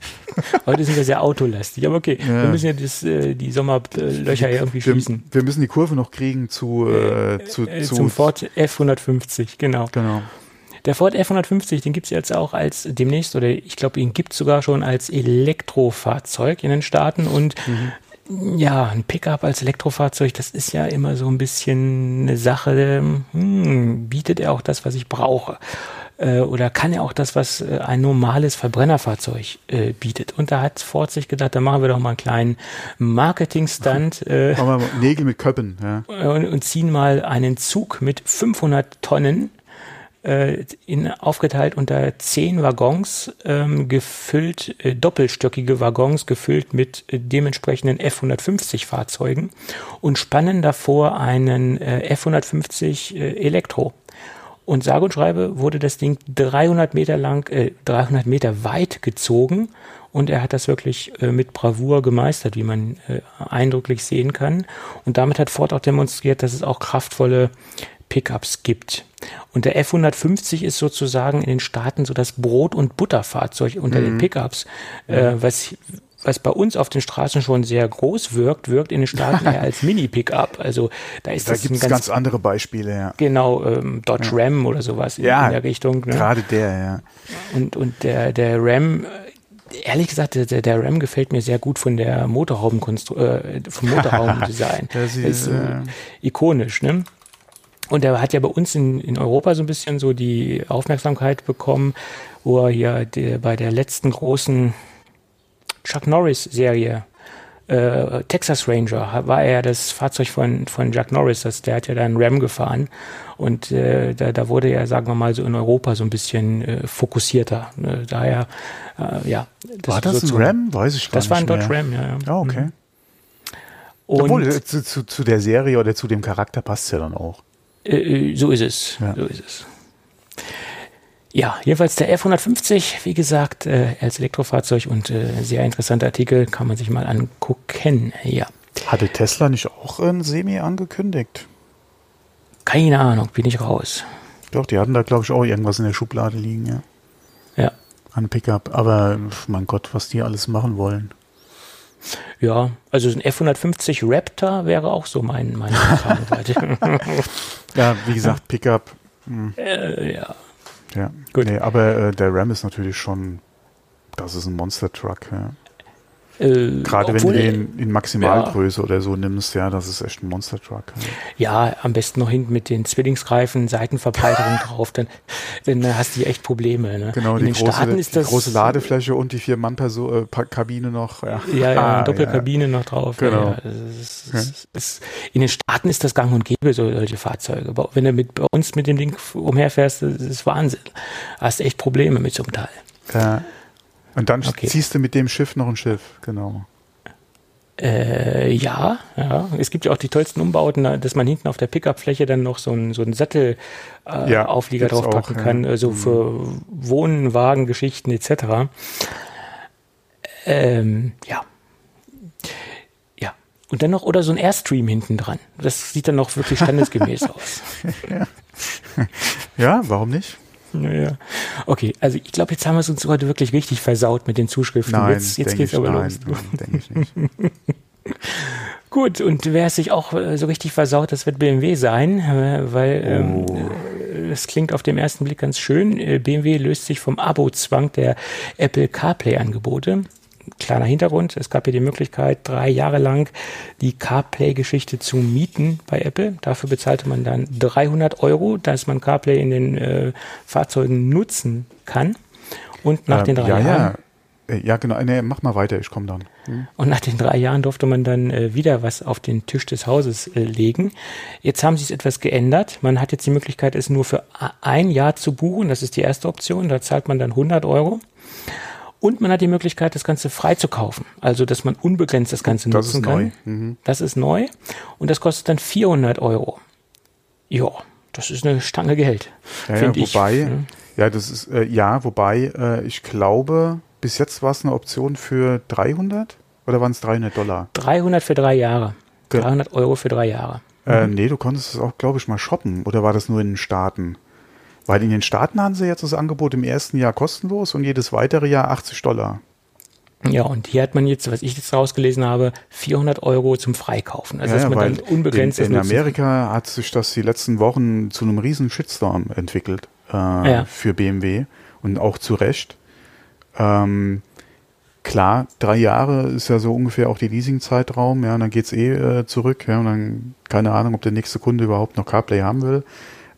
Heute 0.65 0.83
sind 0.83 0.95
wir 0.95 1.03
sehr 1.03 1.21
autolastig, 1.21 1.85
aber 1.85 1.95
okay, 1.95 2.17
Ja. 2.19 2.43
wir 2.43 2.49
müssen 2.49 2.67
ja 2.67 2.73
das, 2.73 3.03
äh, 3.03 3.33
die 3.35 3.51
Sommerlöcher 3.51 4.49
ja 4.49 4.59
irgendwie 4.59 4.85
Wir, 4.85 4.93
schließen. 4.93 5.23
wir 5.31 5.43
müssen 5.43 5.61
die 5.61 5.67
Kurve 5.67 5.95
noch 5.95 6.11
kriegen 6.11 6.49
zu, 6.49 6.87
äh, 6.89 7.43
zu, 7.45 7.67
Äh, 7.67 7.81
zu 7.83 7.95
zum 7.95 8.09
Ford 8.09 8.45
F150, 8.55 9.57
genau. 9.57 9.87
Genau. 9.91 10.21
Der 10.85 10.95
Ford 10.95 11.15
F150, 11.15 11.81
den 11.81 11.93
gibt's 11.93 12.09
jetzt 12.09 12.35
auch 12.35 12.53
als 12.53 12.87
demnächst, 12.91 13.35
oder 13.35 13.47
ich 13.47 13.75
glaube, 13.77 13.99
ihn 14.01 14.13
gibt's 14.13 14.37
sogar 14.37 14.61
schon 14.61 14.83
als 14.83 15.09
Elektrofahrzeug 15.09 16.63
in 16.63 16.69
den 16.71 16.81
Staaten. 16.81 17.25
Und 17.25 17.55
ja, 18.57 18.89
ein 18.89 19.03
Pickup 19.03 19.43
als 19.45 19.61
Elektrofahrzeug, 19.61 20.33
das 20.33 20.49
ist 20.49 20.73
ja 20.73 20.85
immer 20.85 21.15
so 21.15 21.27
ein 21.29 21.37
bisschen 21.37 22.23
eine 22.23 22.37
Sache, 22.37 23.01
hm, 23.31 24.09
bietet 24.09 24.39
er 24.41 24.51
auch 24.51 24.61
das, 24.61 24.85
was 24.85 24.95
ich 24.95 25.07
brauche? 25.07 25.57
Äh, 26.17 26.39
Oder 26.39 26.69
kann 26.69 26.93
er 26.93 27.01
auch 27.01 27.13
das, 27.13 27.35
was 27.35 27.61
äh, 27.61 27.79
ein 27.79 28.01
normales 28.01 28.55
Verbrennerfahrzeug 28.55 29.59
äh, 29.67 29.93
bietet? 29.93 30.33
Und 30.37 30.51
da 30.51 30.61
hat 30.61 30.79
Ford 30.79 31.11
sich 31.11 31.27
gedacht, 31.27 31.55
da 31.55 31.61
machen 31.61 31.81
wir 31.81 31.89
doch 31.89 31.99
mal 31.99 32.09
einen 32.09 32.17
kleinen 32.17 32.57
Marketing-Stunt. 32.99 34.27
Äh, 34.27 34.55
Aber 34.57 34.79
Nägel 34.99 35.25
mit 35.25 35.37
Köppen, 35.37 35.77
ja. 35.81 36.03
und, 36.31 36.45
und 36.45 36.63
ziehen 36.63 36.91
mal 36.91 37.23
einen 37.23 37.57
Zug 37.57 38.01
mit 38.01 38.21
500 38.25 39.01
Tonnen 39.01 39.49
äh, 40.23 40.65
in, 40.85 41.11
aufgeteilt 41.11 41.75
unter 41.75 42.17
zehn 42.17 42.63
Waggons, 42.63 43.33
ähm, 43.45 43.89
gefüllt, 43.89 44.75
äh, 44.79 44.95
doppelstöckige 44.95 45.79
Waggons, 45.79 46.25
gefüllt 46.25 46.73
mit 46.73 47.03
äh, 47.07 47.19
dementsprechenden 47.19 47.99
F-150 47.99 48.85
Fahrzeugen 48.85 49.49
und 50.01 50.17
spannen 50.17 50.61
davor 50.61 51.19
einen 51.19 51.77
äh, 51.79 52.01
F-150 52.09 53.15
äh, 53.15 53.45
Elektro. 53.45 53.93
Und 54.65 54.83
sage 54.83 55.05
und 55.05 55.13
schreibe 55.13 55.59
wurde 55.59 55.79
das 55.79 55.97
Ding 55.97 56.17
300 56.33 56.93
Meter 56.93 57.17
lang, 57.17 57.49
äh, 57.49 57.71
300 57.85 58.25
Meter 58.25 58.63
weit 58.63 59.01
gezogen 59.01 59.69
und 60.13 60.29
er 60.29 60.41
hat 60.41 60.53
das 60.53 60.67
wirklich 60.67 61.11
äh, 61.21 61.31
mit 61.31 61.53
Bravour 61.53 62.01
gemeistert, 62.03 62.55
wie 62.55 62.63
man 62.63 62.97
äh, 63.07 63.21
eindrücklich 63.39 64.03
sehen 64.05 64.31
kann. 64.31 64.65
Und 65.05 65.17
damit 65.17 65.39
hat 65.39 65.49
Ford 65.49 65.73
auch 65.73 65.79
demonstriert, 65.79 66.43
dass 66.43 66.53
es 66.53 66.63
auch 66.63 66.79
kraftvolle 66.79 67.49
Pickups 68.09 68.61
gibt. 68.61 69.05
Und 69.53 69.65
der 69.65 69.83
F150 69.83 70.63
ist 70.63 70.77
sozusagen 70.77 71.41
in 71.41 71.49
den 71.49 71.59
Staaten 71.59 72.05
so 72.05 72.13
das 72.13 72.33
Brot- 72.33 72.75
und 72.75 72.95
Butterfahrzeug 72.95 73.77
unter 73.81 74.01
den 74.01 74.19
Pickups, 74.19 74.65
äh, 75.07 75.33
was 75.35 75.75
was 76.23 76.39
bei 76.39 76.51
uns 76.51 76.77
auf 76.77 76.89
den 76.89 77.01
Straßen 77.01 77.41
schon 77.41 77.63
sehr 77.63 77.87
groß 77.87 78.33
wirkt, 78.33 78.69
wirkt 78.69 78.91
in 78.91 79.01
den 79.01 79.07
Staaten 79.07 79.45
eher 79.45 79.61
als 79.61 79.83
Mini-Pickup. 79.83 80.59
Also 80.59 80.89
da 81.23 81.31
ist 81.31 81.47
Da 81.47 81.53
das 81.53 81.61
gibt 81.61 81.71
ein 81.71 81.75
es 81.75 81.81
ganz, 81.81 81.91
ganz 81.91 82.09
andere 82.09 82.39
Beispiele, 82.39 82.91
ja. 82.91 83.13
genau 83.17 83.63
ähm, 83.65 84.01
Dodge 84.05 84.29
Ram 84.31 84.65
oder 84.65 84.81
sowas 84.81 85.17
in, 85.17 85.25
Ja, 85.25 85.45
in 85.45 85.51
der 85.51 85.63
Richtung. 85.63 86.05
Ne? 86.05 86.13
Gerade 86.13 86.43
der, 86.43 86.77
ja. 86.77 86.99
Und, 87.53 87.75
und 87.75 88.03
der, 88.03 88.31
der 88.31 88.57
Ram, 88.59 89.05
ehrlich 89.83 90.07
gesagt, 90.07 90.35
der, 90.35 90.45
der 90.45 90.83
Ram 90.83 90.99
gefällt 90.99 91.31
mir 91.31 91.41
sehr 91.41 91.59
gut 91.59 91.79
von 91.79 91.97
der 91.97 92.27
Motorhaubenkonstru 92.27 93.15
äh, 93.15 93.61
vom 93.69 93.89
Motorhaubendesign. 93.89 94.89
Das 94.93 95.15
ist, 95.15 95.25
ist 95.25 95.43
so 95.45 95.51
äh, 95.51 95.81
ikonisch, 96.21 96.81
ne? 96.81 97.03
Und 97.89 98.05
er 98.05 98.21
hat 98.21 98.33
ja 98.33 98.39
bei 98.39 98.47
uns 98.47 98.75
in, 98.75 99.01
in 99.01 99.17
Europa 99.17 99.55
so 99.55 99.61
ein 99.61 99.65
bisschen 99.65 99.99
so 99.99 100.13
die 100.13 100.63
Aufmerksamkeit 100.69 101.45
bekommen, 101.45 101.93
wo 102.43 102.65
er 102.65 102.71
hier 102.71 103.05
der, 103.05 103.39
bei 103.39 103.55
der 103.55 103.71
letzten 103.71 104.09
großen 104.09 104.73
Chuck 105.83 106.07
Norris-Serie 106.07 107.03
äh, 107.67 108.23
Texas 108.27 108.67
Ranger 108.67 109.25
war 109.25 109.43
ja 109.43 109.61
das 109.61 109.91
Fahrzeug 109.91 110.27
von, 110.27 110.67
von 110.67 110.91
Jack 110.91 111.11
Norris, 111.11 111.41
das, 111.41 111.61
der 111.61 111.75
hat 111.75 111.87
ja 111.87 111.95
dann 111.95 112.17
Ram 112.17 112.39
gefahren 112.39 112.89
und 113.37 113.71
äh, 113.71 114.13
da, 114.13 114.33
da 114.33 114.49
wurde 114.49 114.69
er, 114.69 114.85
sagen 114.85 115.07
wir 115.07 115.15
mal, 115.15 115.33
so 115.33 115.43
in 115.43 115.55
Europa 115.55 115.95
so 115.95 116.03
ein 116.03 116.09
bisschen 116.09 116.61
äh, 116.61 116.87
fokussierter. 116.87 117.71
Ne? 117.77 118.03
Daher, 118.07 118.47
äh, 118.99 119.29
ja. 119.29 119.47
Das 119.81 119.95
war 119.95 120.01
das 120.01 120.21
so 120.21 120.35
ein 120.35 120.43
Ram? 120.43 120.73
Weiß 120.73 120.95
ich 120.95 121.09
gar 121.09 121.21
das 121.21 121.29
nicht 121.29 121.31
Das 121.47 121.49
war 121.49 121.55
ein 121.55 121.67
Dodge 121.67 121.73
Ram, 121.73 121.93
ja. 121.93 122.01
ja. 122.01 122.17
Oh, 122.27 122.41
okay. 122.41 122.61
Mhm. 122.61 122.71
Obwohl, 124.07 124.47
äh, 124.47 124.61
zu, 124.61 124.83
zu, 124.83 125.03
zu, 125.03 125.23
der 125.23 125.39
Serie 125.39 125.79
oder 125.79 125.95
zu 125.95 126.07
dem 126.07 126.21
Charakter 126.21 126.61
passt 126.61 126.91
ja 126.91 126.99
dann 126.99 127.13
auch. 127.13 127.43
So 127.85 128.51
ist 128.51 128.61
es. 128.61 128.97
Ja. 128.99 129.15
So 129.15 129.25
ist 129.25 129.43
es. 129.45 129.65
Ja, 131.35 131.59
jedenfalls 131.65 131.95
der 131.95 132.15
F150, 132.15 133.05
wie 133.05 133.15
gesagt, 133.15 133.65
äh, 133.65 133.95
als 133.99 134.19
Elektrofahrzeug 134.19 134.85
und 134.85 135.09
äh, 135.09 135.41
sehr 135.41 135.65
interessanter 135.65 136.05
Artikel, 136.05 136.45
kann 136.45 136.67
man 136.67 136.77
sich 136.77 136.91
mal 136.91 137.07
angucken. 137.07 138.13
Ja. 138.23 138.45
Hatte 138.85 139.09
Tesla 139.09 139.49
nicht 139.49 139.65
auch 139.65 139.99
ein 139.99 140.23
Semi 140.23 140.59
angekündigt? 140.59 141.47
Keine 142.65 142.99
Ahnung, 142.99 143.29
bin 143.33 143.45
ich 143.45 143.59
raus. 143.59 144.03
Doch, 144.51 144.67
die 144.67 144.77
hatten 144.77 144.93
da, 144.93 145.01
glaube 145.01 145.23
ich, 145.23 145.31
auch 145.31 145.43
irgendwas 145.43 145.79
in 145.79 145.85
der 145.85 145.93
Schublade 145.93 146.37
liegen, 146.37 146.67
ja. 146.67 146.83
Ja. 147.55 147.71
An 148.13 148.29
Pickup. 148.29 148.69
Aber, 148.71 149.17
mein 149.47 149.65
Gott, 149.65 149.89
was 149.93 150.09
die 150.09 150.21
alles 150.21 150.47
machen 150.47 150.77
wollen. 150.77 151.11
Ja, 152.39 152.69
also 152.91 153.09
ein 153.09 153.21
F150 153.23 154.01
Raptor 154.03 154.65
wäre 154.67 154.91
auch 154.91 155.07
so 155.07 155.23
mein, 155.23 155.55
meine 155.57 155.75
ja, 157.75 157.95
wie 158.05 158.13
gesagt, 158.13 158.47
Pickup. 158.47 158.91
Hm. 159.25 159.53
Äh, 159.57 160.13
ja. 160.13 160.35
Ja, 160.95 161.11
gut. 161.33 161.45
Nee, 161.45 161.59
aber 161.59 161.97
äh, 161.97 162.11
der 162.11 162.33
Ram 162.33 162.51
ist 162.51 162.63
natürlich 162.63 162.97
schon, 162.97 163.39
das 164.15 164.35
ist 164.35 164.45
ein 164.45 164.55
Monster 164.55 164.91
Truck. 164.91 165.31
Ja. 165.31 165.51
Äh, 166.39 166.81
Gerade 166.83 167.13
wenn 167.13 167.21
du 167.21 167.31
den 167.31 167.77
in 167.77 167.91
Maximalgröße 167.91 168.81
ja. 168.81 168.83
oder 168.83 169.01
so 169.01 169.15
nimmst, 169.15 169.53
ja, 169.53 169.69
das 169.69 169.87
ist 169.87 170.01
echt 170.01 170.23
ein 170.23 170.29
Monster 170.29 170.59
Truck. 170.59 170.85
Ja. 171.37 171.67
ja, 171.67 171.75
am 171.83 171.93
besten 171.93 172.19
noch 172.19 172.29
hinten 172.29 172.51
mit 172.51 172.69
den 172.69 172.85
Zwillingsreifen, 172.85 173.67
Seitenverbreiterung 173.67 174.57
drauf, 174.63 174.91
dann, 174.91 175.07
dann 175.65 175.97
hast 175.97 176.17
du 176.17 176.23
echt 176.23 176.41
Probleme. 176.41 176.97
Ne? 176.97 177.11
Genau, 177.13 177.37
in 177.37 177.45
die, 177.45 177.51
große, 177.51 177.71
Staaten 177.71 177.99
ist 177.99 178.15
das, 178.15 178.27
große 178.27 178.51
Ladefläche 178.51 179.13
und 179.13 179.31
die 179.31 179.39
vier 179.39 179.57
Mann 179.57 179.75
äh, 179.77 180.45
Kabine 180.49 180.89
noch. 180.89 181.23
Ja, 181.23 181.41
ja, 181.53 181.73
ja 181.73 181.99
ah, 181.99 182.03
Doppelkabine 182.03 182.67
noch 182.67 182.85
drauf. 182.85 183.17
Genau. 183.17 183.55
Ist, 184.01 184.33
ist, 184.33 184.67
ist, 184.73 185.03
in 185.33 185.41
den 185.41 185.49
Staaten 185.49 185.89
ist 185.89 186.03
das 186.03 186.15
gang 186.15 186.33
und 186.33 186.45
gäbe, 186.45 186.73
so, 186.73 186.91
solche 186.91 187.17
Fahrzeuge. 187.17 187.69
Aber 187.69 187.89
wenn 187.93 188.05
du 188.05 188.11
mit, 188.11 188.33
bei 188.33 188.45
uns 188.51 188.75
mit 188.75 188.87
dem 188.87 188.97
Ding 188.97 189.15
umherfährst, 189.33 190.01
das 190.01 190.21
ist 190.21 190.45
Wahnsinn. 190.45 190.79
Hast 191.39 191.61
echt 191.61 191.77
Probleme 191.77 192.19
mit 192.19 192.39
einem 192.39 192.51
Teil. 192.51 192.69
Ja. 193.13 193.43
Und 194.15 194.29
dann 194.29 194.45
okay. 194.45 194.67
ziehst 194.67 194.93
du 194.93 194.99
mit 194.99 195.15
dem 195.15 195.27
Schiff 195.27 195.55
noch 195.55 195.67
ein 195.67 195.75
Schiff, 195.75 196.01
genau. 196.21 196.65
Äh, 197.81 198.51
ja, 198.53 198.99
ja. 199.17 199.49
Es 199.57 199.71
gibt 199.71 199.85
ja 199.85 199.91
auch 199.91 199.97
die 199.97 200.09
tollsten 200.09 200.41
Umbauten, 200.41 201.01
dass 201.01 201.15
man 201.15 201.25
hinten 201.25 201.47
auf 201.47 201.57
der 201.57 201.65
Pickup-Fläche 201.65 202.27
dann 202.27 202.43
noch 202.43 202.59
so 202.59 202.71
einen, 202.71 202.93
so 202.93 203.01
einen 203.01 203.13
Sattelauflieger 203.13 204.85
äh, 204.85 204.89
ja, 204.89 204.93
draufpacken 204.93 205.37
auch, 205.37 205.43
kann, 205.43 205.63
ja. 205.63 205.71
also 205.71 205.91
für 205.91 206.61
Wohnen, 206.67 207.33
Wagen, 207.33 207.65
Geschichten 207.65 208.11
etc. 208.11 208.69
Ähm, 210.45 211.13
ja. 211.25 211.41
Ja. 213.19 213.33
Und 213.71 213.81
dann 213.81 213.89
noch, 213.89 214.03
oder 214.03 214.21
so 214.21 214.31
ein 214.31 214.37
Airstream 214.37 214.87
hinten 214.87 215.17
dran. 215.17 215.39
Das 215.57 215.93
sieht 215.93 216.07
dann 216.07 216.15
noch 216.15 216.35
wirklich 216.35 216.59
standesgemäß 216.59 217.23
aus. 217.29 217.63
ja. 218.07 218.27
ja, 219.57 219.81
warum 219.85 220.09
nicht? 220.11 220.37
Naja. 220.73 221.17
Okay, 221.65 221.93
also 221.99 222.17
ich 222.17 222.31
glaube, 222.31 222.51
jetzt 222.51 222.65
haben 222.65 222.75
wir 222.75 222.79
es 222.81 222.89
uns 222.89 223.05
heute 223.05 223.27
wirklich 223.27 223.53
richtig 223.53 223.81
versaut 223.81 224.27
mit 224.27 224.37
den 224.37 224.47
Zuschriften. 224.47 224.93
Nein, 224.93 225.13
jetzt 225.13 225.37
jetzt 225.37 225.55
geht's 225.55 225.73
ich, 225.73 225.77
aber 225.77 225.91
nein, 225.91 226.13
los. 226.25 226.37
denke 226.59 226.77
ich 226.77 226.89
nicht. 226.91 227.13
Gut, 228.89 229.21
und 229.21 229.51
wer 229.51 229.67
es 229.67 229.75
sich 229.75 229.91
auch 229.91 230.13
äh, 230.13 230.37
so 230.37 230.45
richtig 230.45 230.71
versaut, 230.71 231.11
das 231.11 231.25
wird 231.25 231.39
BMW 231.39 231.73
sein, 231.73 232.19
äh, 232.19 232.61
weil 232.71 233.01
ähm, 233.03 233.45
oh. 233.49 233.55
ähm, 233.55 234.31
es 234.31 234.45
klingt 234.45 234.71
auf 234.71 234.83
den 234.83 234.99
ersten 234.99 235.25
Blick 235.25 235.39
ganz 235.39 235.57
schön. 235.57 235.99
Äh, 235.99 236.19
BMW 236.19 236.57
löst 236.57 236.85
sich 236.85 236.99
vom 236.99 237.17
Abo-Zwang 237.17 237.91
der 237.93 238.15
Apple 238.57 238.87
CarPlay-Angebote 238.87 240.03
kleiner 240.59 240.85
Hintergrund, 240.85 241.37
es 241.37 241.49
gab 241.49 241.67
ja 241.67 241.73
die 241.73 241.79
Möglichkeit, 241.79 242.39
drei 242.43 242.69
Jahre 242.69 242.97
lang 242.97 243.29
die 243.81 243.93
CarPlay-Geschichte 243.93 244.99
zu 244.99 245.17
mieten 245.17 245.79
bei 245.87 245.99
Apple. 245.99 246.35
Dafür 246.41 246.69
bezahlte 246.69 247.07
man 247.07 247.23
dann 247.23 247.47
300 247.57 248.21
Euro, 248.21 248.57
dass 248.57 248.87
man 248.87 249.01
CarPlay 249.01 249.39
in 249.39 249.49
den 249.49 249.77
äh, 249.77 250.13
Fahrzeugen 250.45 251.09
nutzen 251.09 251.65
kann. 251.85 252.15
Und 252.83 253.07
nach 253.07 253.21
äh, 253.21 253.25
den 253.25 253.35
drei 253.35 253.49
ja, 253.49 253.59
Jahren. 253.59 253.81
Ja. 253.81 253.95
Äh, 254.47 254.59
ja, 254.65 254.77
genau. 254.77 255.01
Nee, 255.01 255.21
mach 255.21 255.41
mal 255.41 255.55
weiter, 255.55 255.79
ich 255.79 255.89
komme 255.89 256.05
dann. 256.05 256.25
Hm. 256.45 256.67
Und 256.75 256.89
nach 256.89 256.99
den 256.99 257.17
drei 257.17 257.37
Jahren 257.37 257.61
durfte 257.61 257.85
man 257.85 258.03
dann 258.03 258.29
äh, 258.29 258.53
wieder 258.53 258.83
was 258.83 259.01
auf 259.01 259.19
den 259.19 259.45
Tisch 259.45 259.65
des 259.65 259.87
Hauses 259.87 260.27
äh, 260.27 260.39
legen. 260.41 260.91
Jetzt 261.41 261.63
haben 261.63 261.77
sie 261.77 261.83
es 261.83 261.91
etwas 261.91 262.19
geändert. 262.19 262.79
Man 262.81 262.99
hat 262.99 263.11
jetzt 263.11 263.25
die 263.25 263.31
Möglichkeit, 263.31 263.75
es 263.75 263.89
nur 263.89 264.05
für 264.05 264.23
ein 264.61 264.91
Jahr 264.91 265.15
zu 265.15 265.33
buchen. 265.33 265.69
Das 265.69 265.81
ist 265.81 265.95
die 265.95 266.01
erste 266.01 266.27
Option. 266.27 266.69
Da 266.69 266.81
zahlt 266.81 267.07
man 267.07 267.19
dann 267.19 267.31
100 267.31 267.65
Euro. 267.65 267.99
Und 269.03 269.19
man 269.19 269.31
hat 269.31 269.41
die 269.41 269.49
Möglichkeit, 269.49 269.95
das 269.95 270.05
Ganze 270.05 270.29
frei 270.29 270.55
zu 270.55 270.69
kaufen. 270.69 271.03
Also, 271.19 271.43
dass 271.43 271.65
man 271.65 271.75
unbegrenzt 271.75 272.31
das 272.31 272.41
Ganze 272.41 272.69
das 272.69 272.85
nutzen 272.85 273.01
kann. 273.01 273.33
Mhm. 273.43 273.77
Das 273.83 273.99
ist 273.99 274.15
neu. 274.15 274.45
Und 274.97 275.11
das 275.11 275.19
kostet 275.19 275.49
dann 275.49 275.59
400 275.59 276.19
Euro. 276.19 276.57
Ja, 277.49 277.69
das 278.13 278.31
ist 278.31 278.47
eine 278.47 278.61
Stange 278.61 278.95
Geld. 278.95 279.29
Ja, 279.67 279.75
ja 279.75 279.87
wobei, 279.93 280.33
ich. 280.39 280.45
Mhm. 280.45 280.67
ja, 280.95 281.09
das 281.09 281.29
ist, 281.29 281.47
äh, 281.47 281.65
ja, 281.65 282.05
wobei, 282.05 282.53
äh, 282.57 282.85
ich 282.85 283.03
glaube, 283.03 283.81
bis 283.99 284.19
jetzt 284.19 284.41
war 284.41 284.51
es 284.51 284.63
eine 284.63 284.73
Option 284.73 285.17
für 285.17 285.59
300 285.67 286.37
oder 286.65 286.79
waren 286.79 286.93
es 286.93 287.01
300 287.01 287.35
Dollar? 287.35 287.67
300 287.73 288.23
für 288.23 288.35
drei 288.35 288.53
Jahre. 288.53 288.95
300 289.31 289.73
Euro 289.73 289.95
für 289.95 290.07
drei 290.07 290.27
Jahre. 290.27 290.61
Äh, 290.85 291.07
mhm. 291.07 291.15
nee, 291.15 291.27
du 291.27 291.35
konntest 291.35 291.73
es 291.73 291.81
auch, 291.81 291.97
glaube 291.97 292.19
ich, 292.19 292.29
mal 292.29 292.37
shoppen. 292.37 292.83
Oder 292.83 293.03
war 293.03 293.11
das 293.11 293.27
nur 293.27 293.41
in 293.41 293.47
den 293.47 293.57
Staaten? 293.57 294.17
Weil 294.85 295.01
in 295.03 295.09
den 295.09 295.21
Staaten 295.21 295.61
haben 295.61 295.75
sie 295.75 295.85
jetzt 295.85 296.03
das 296.03 296.13
Angebot 296.13 296.53
im 296.53 296.63
ersten 296.63 296.97
Jahr 296.97 297.13
kostenlos 297.13 297.73
und 297.75 297.83
jedes 297.83 298.11
weitere 298.11 298.47
Jahr 298.47 298.69
80 298.69 299.01
Dollar. 299.01 299.39
Ja, 300.29 300.43
und 300.43 300.67
hier 300.67 300.83
hat 300.83 300.95
man 300.95 301.05
jetzt, 301.05 301.29
was 301.31 301.41
ich 301.41 301.55
jetzt 301.55 301.73
rausgelesen 301.73 302.23
habe, 302.23 302.53
400 302.69 303.23
Euro 303.23 303.57
zum 303.57 303.73
Freikaufen. 303.73 304.39
Also 304.39 304.55
ja, 304.55 304.61
dass 304.61 304.69
man 304.69 304.95
dann 304.95 304.99
unbegrenzt 304.99 305.59
In, 305.59 305.73
in 305.73 305.77
Amerika 305.77 306.49
hat 306.51 306.67
sich 306.67 306.91
das 306.91 307.13
die 307.13 307.21
letzten 307.21 307.59
Wochen 307.59 308.09
zu 308.11 308.25
einem 308.25 308.39
riesen 308.39 308.69
Shitstorm 308.69 309.25
entwickelt 309.35 309.89
äh, 310.11 310.15
ja. 310.15 310.65
für 310.65 310.93
BMW 310.93 311.45
und 311.81 311.99
auch 311.99 312.17
zu 312.17 312.35
Recht. 312.35 312.77
Ähm, 313.57 314.21
klar, 315.03 315.47
drei 315.59 315.75
Jahre 315.75 316.29
ist 316.29 316.47
ja 316.47 316.59
so 316.59 316.73
ungefähr 316.73 317.09
auch 317.09 317.17
die 317.17 317.27
Leasing-Zeitraum, 317.27 318.23
ja, 318.23 318.35
und 318.35 318.39
dann 318.39 318.49
geht's 318.49 318.71
eh 318.71 318.93
äh, 318.93 319.25
zurück, 319.25 319.67
ja, 319.67 319.79
und 319.79 319.85
dann 319.85 320.35
keine 320.47 320.71
Ahnung, 320.71 320.95
ob 320.95 321.01
der 321.01 321.11
nächste 321.11 321.39
Kunde 321.39 321.65
überhaupt 321.65 321.97
noch 321.97 322.05
CarPlay 322.05 322.41
haben 322.41 322.61
will 322.61 322.83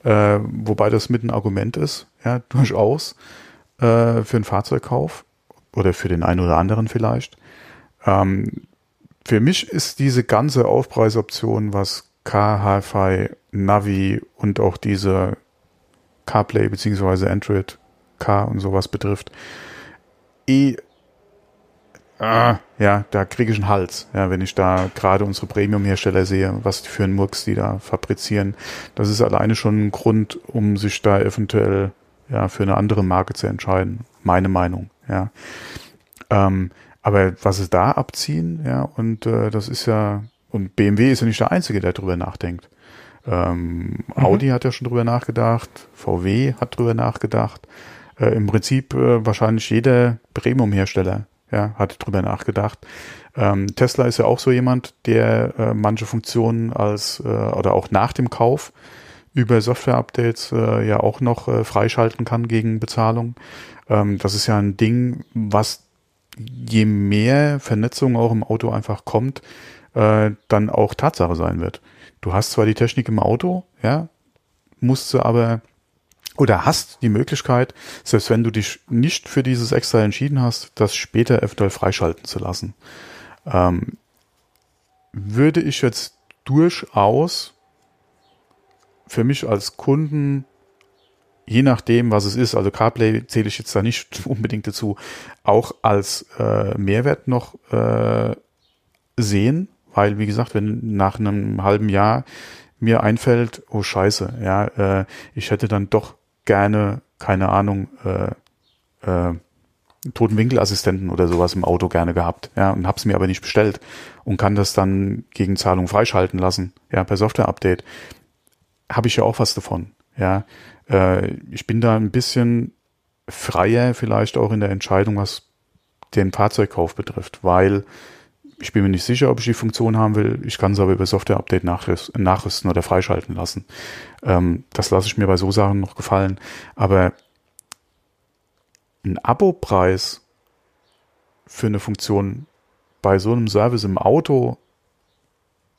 äh, 0.05 0.39
wobei 0.41 0.89
das 0.89 1.09
mit 1.09 1.23
ein 1.23 1.31
Argument 1.31 1.75
ist, 1.75 2.07
ja, 2.23 2.39
durchaus, 2.49 3.15
äh, 3.79 4.23
für 4.23 4.37
einen 4.37 4.43
Fahrzeugkauf 4.43 5.25
oder 5.73 5.93
für 5.93 6.07
den 6.07 6.23
einen 6.23 6.39
oder 6.39 6.57
anderen 6.57 6.87
vielleicht. 6.87 7.35
Ähm, 8.05 8.67
für 9.27 9.39
mich 9.39 9.69
ist 9.69 9.99
diese 9.99 10.23
ganze 10.23 10.65
Aufpreisoption, 10.65 11.73
was 11.73 12.11
Car, 12.23 12.63
Hi-Fi, 12.63 13.29
Navi 13.51 14.21
und 14.37 14.59
auch 14.59 14.77
diese 14.77 15.37
CarPlay 16.25 16.69
beziehungsweise 16.69 17.29
Android 17.29 17.77
Car 18.19 18.47
und 18.47 18.59
sowas 18.59 18.87
betrifft, 18.87 19.31
eh 20.47 20.75
ah, 22.19 22.59
ja, 22.77 23.05
da 23.11 23.23
kriege 23.25 23.51
ich 23.51 23.57
einen 23.57 23.69
Hals, 23.69 24.07
ja, 24.13 24.29
wenn 24.29 24.41
ich 24.41 24.53
da 24.53 24.89
gerade 24.95 25.23
unsere 25.23 25.47
Premium-Hersteller 25.47 26.25
sehe, 26.25 26.59
was 26.63 26.81
die 26.81 26.89
für 26.89 27.05
einen 27.05 27.15
Murks 27.15 27.45
die 27.45 27.55
da 27.55 27.79
fabrizieren. 27.79 28.55
Das 28.95 29.09
ist 29.09 29.21
alleine 29.21 29.55
schon 29.55 29.87
ein 29.87 29.91
Grund, 29.91 30.39
um 30.47 30.75
sich 30.75 31.01
da 31.01 31.19
eventuell 31.19 31.91
ja 32.29 32.47
für 32.47 32.63
eine 32.63 32.75
andere 32.75 33.03
Marke 33.03 33.33
zu 33.33 33.47
entscheiden. 33.47 33.99
Meine 34.23 34.49
Meinung, 34.49 34.89
ja. 35.07 35.31
Ähm, 36.29 36.71
aber 37.01 37.33
was 37.43 37.57
sie 37.57 37.69
da 37.69 37.91
abziehen, 37.91 38.61
ja, 38.65 38.81
und 38.81 39.25
äh, 39.25 39.51
das 39.51 39.69
ist 39.69 39.85
ja, 39.85 40.23
und 40.49 40.75
BMW 40.75 41.11
ist 41.11 41.21
ja 41.21 41.27
nicht 41.27 41.39
der 41.39 41.51
Einzige, 41.51 41.79
der 41.79 41.93
drüber 41.93 42.17
nachdenkt. 42.17 42.69
Ähm, 43.27 43.77
mhm. 43.77 44.03
Audi 44.15 44.47
hat 44.47 44.65
ja 44.65 44.71
schon 44.71 44.87
drüber 44.87 45.03
nachgedacht, 45.03 45.87
VW 45.93 46.53
hat 46.59 46.77
drüber 46.77 46.93
nachgedacht. 46.93 47.67
Äh, 48.19 48.35
Im 48.35 48.47
Prinzip 48.47 48.93
äh, 48.93 49.25
wahrscheinlich 49.25 49.69
jeder 49.69 50.17
Premium-Hersteller 50.33 51.27
ja, 51.51 51.73
hatte 51.75 51.97
drüber 51.97 52.21
nachgedacht. 52.21 52.79
Ähm, 53.35 53.75
Tesla 53.75 54.05
ist 54.05 54.17
ja 54.17 54.25
auch 54.25 54.39
so 54.39 54.51
jemand, 54.51 54.93
der 55.05 55.53
äh, 55.57 55.73
manche 55.73 56.05
Funktionen 56.05 56.73
als 56.73 57.21
äh, 57.23 57.27
oder 57.27 57.73
auch 57.73 57.91
nach 57.91 58.13
dem 58.13 58.29
Kauf 58.29 58.71
über 59.33 59.59
Software-Updates 59.59 60.53
äh, 60.53 60.87
ja 60.87 60.99
auch 61.01 61.21
noch 61.21 61.47
äh, 61.47 61.63
freischalten 61.63 62.25
kann 62.25 62.47
gegen 62.47 62.79
Bezahlung. 62.79 63.35
Ähm, 63.89 64.17
das 64.17 64.33
ist 64.33 64.47
ja 64.47 64.57
ein 64.57 64.77
Ding, 64.77 65.25
was 65.33 65.83
je 66.37 66.85
mehr 66.85 67.59
Vernetzung 67.59 68.15
auch 68.15 68.31
im 68.31 68.43
Auto 68.43 68.69
einfach 68.69 69.05
kommt, 69.05 69.41
äh, 69.93 70.31
dann 70.47 70.69
auch 70.69 70.93
Tatsache 70.93 71.35
sein 71.35 71.59
wird. 71.59 71.81
Du 72.21 72.33
hast 72.33 72.51
zwar 72.51 72.65
die 72.65 72.73
Technik 72.73 73.07
im 73.07 73.19
Auto, 73.19 73.63
ja, 73.83 74.07
musst 74.79 75.13
du 75.13 75.21
aber 75.21 75.61
oder 76.37 76.65
hast 76.65 77.01
die 77.01 77.09
Möglichkeit, 77.09 77.73
selbst 78.03 78.29
wenn 78.29 78.43
du 78.43 78.51
dich 78.51 78.79
nicht 78.89 79.29
für 79.29 79.43
dieses 79.43 79.71
extra 79.71 80.03
entschieden 80.03 80.41
hast, 80.41 80.71
das 80.75 80.95
später 80.95 81.41
eventuell 81.41 81.69
freischalten 81.69 82.25
zu 82.25 82.39
lassen. 82.39 82.73
Ähm, 83.45 83.97
würde 85.13 85.61
ich 85.61 85.81
jetzt 85.81 86.17
durchaus 86.43 87.53
für 89.07 89.23
mich 89.23 89.47
als 89.47 89.77
Kunden, 89.77 90.45
je 91.45 91.61
nachdem, 91.61 92.11
was 92.11 92.25
es 92.25 92.35
ist, 92.35 92.55
also 92.55 92.71
CarPlay 92.71 93.25
zähle 93.27 93.47
ich 93.47 93.57
jetzt 93.57 93.75
da 93.75 93.81
nicht 93.81 94.25
unbedingt 94.25 94.67
dazu, 94.67 94.97
auch 95.43 95.73
als 95.81 96.25
äh, 96.37 96.77
Mehrwert 96.77 97.27
noch 97.27 97.55
äh, 97.71 98.35
sehen, 99.17 99.69
weil, 99.93 100.17
wie 100.17 100.25
gesagt, 100.25 100.53
wenn 100.53 100.97
nach 100.97 101.19
einem 101.19 101.63
halben 101.63 101.87
Jahr 101.87 102.25
mir 102.79 103.03
einfällt, 103.03 103.63
oh 103.69 103.83
scheiße, 103.83 104.35
ja, 104.41 104.65
äh, 105.01 105.05
ich 105.33 105.51
hätte 105.51 105.67
dann 105.67 105.89
doch 105.89 106.15
gerne, 106.45 107.01
keine 107.19 107.49
Ahnung, 107.49 107.87
äh, 108.03 108.31
äh, 109.09 109.33
Totenwinkelassistenten 110.13 111.09
oder 111.09 111.27
sowas 111.27 111.55
im 111.55 111.63
Auto 111.65 111.89
gerne 111.89 112.13
gehabt, 112.13 112.51
ja, 112.55 112.71
und 112.71 112.85
hab's 112.85 113.05
mir 113.05 113.15
aber 113.15 113.27
nicht 113.27 113.41
bestellt 113.41 113.79
und 114.23 114.37
kann 114.37 114.55
das 114.55 114.73
dann 114.73 115.25
gegen 115.33 115.55
Zahlung 115.55 115.87
freischalten 115.87 116.39
lassen, 116.39 116.73
ja, 116.91 117.03
per 117.03 117.17
Software-Update, 117.17 117.83
habe 118.91 119.07
ich 119.07 119.15
ja 119.15 119.23
auch 119.23 119.39
was 119.39 119.53
davon, 119.53 119.91
ja. 120.17 120.45
Äh, 120.89 121.35
ich 121.51 121.65
bin 121.65 121.81
da 121.81 121.95
ein 121.95 122.11
bisschen 122.11 122.73
freier 123.27 123.95
vielleicht 123.95 124.37
auch 124.37 124.51
in 124.51 124.59
der 124.59 124.69
Entscheidung, 124.69 125.17
was 125.17 125.43
den 126.13 126.31
Fahrzeugkauf 126.31 126.95
betrifft, 126.95 127.39
weil 127.41 127.83
ich 128.59 128.73
bin 128.73 128.83
mir 128.83 128.89
nicht 128.89 129.03
sicher, 129.03 129.29
ob 129.29 129.39
ich 129.39 129.45
die 129.45 129.53
Funktion 129.53 129.97
haben 129.97 130.15
will. 130.15 130.41
Ich 130.45 130.57
kann 130.57 130.73
es 130.73 130.79
aber 130.79 130.93
über 130.93 131.05
Software-Update 131.05 131.63
nachrüsten 131.63 132.69
oder 132.69 132.81
freischalten 132.81 133.35
lassen. 133.35 133.65
Ähm, 134.23 134.63
das 134.71 134.91
lasse 134.91 135.07
ich 135.07 135.17
mir 135.17 135.27
bei 135.27 135.37
so 135.37 135.51
Sachen 135.51 135.79
noch 135.79 135.95
gefallen. 135.95 136.39
Aber 136.75 137.13
ein 139.03 139.17
Abo-Preis 139.23 140.21
für 141.45 141.67
eine 141.67 141.79
Funktion 141.79 142.47
bei 143.01 143.19
so 143.19 143.33
einem 143.33 143.47
Service 143.47 143.83
im 143.83 143.97
Auto, 143.97 144.57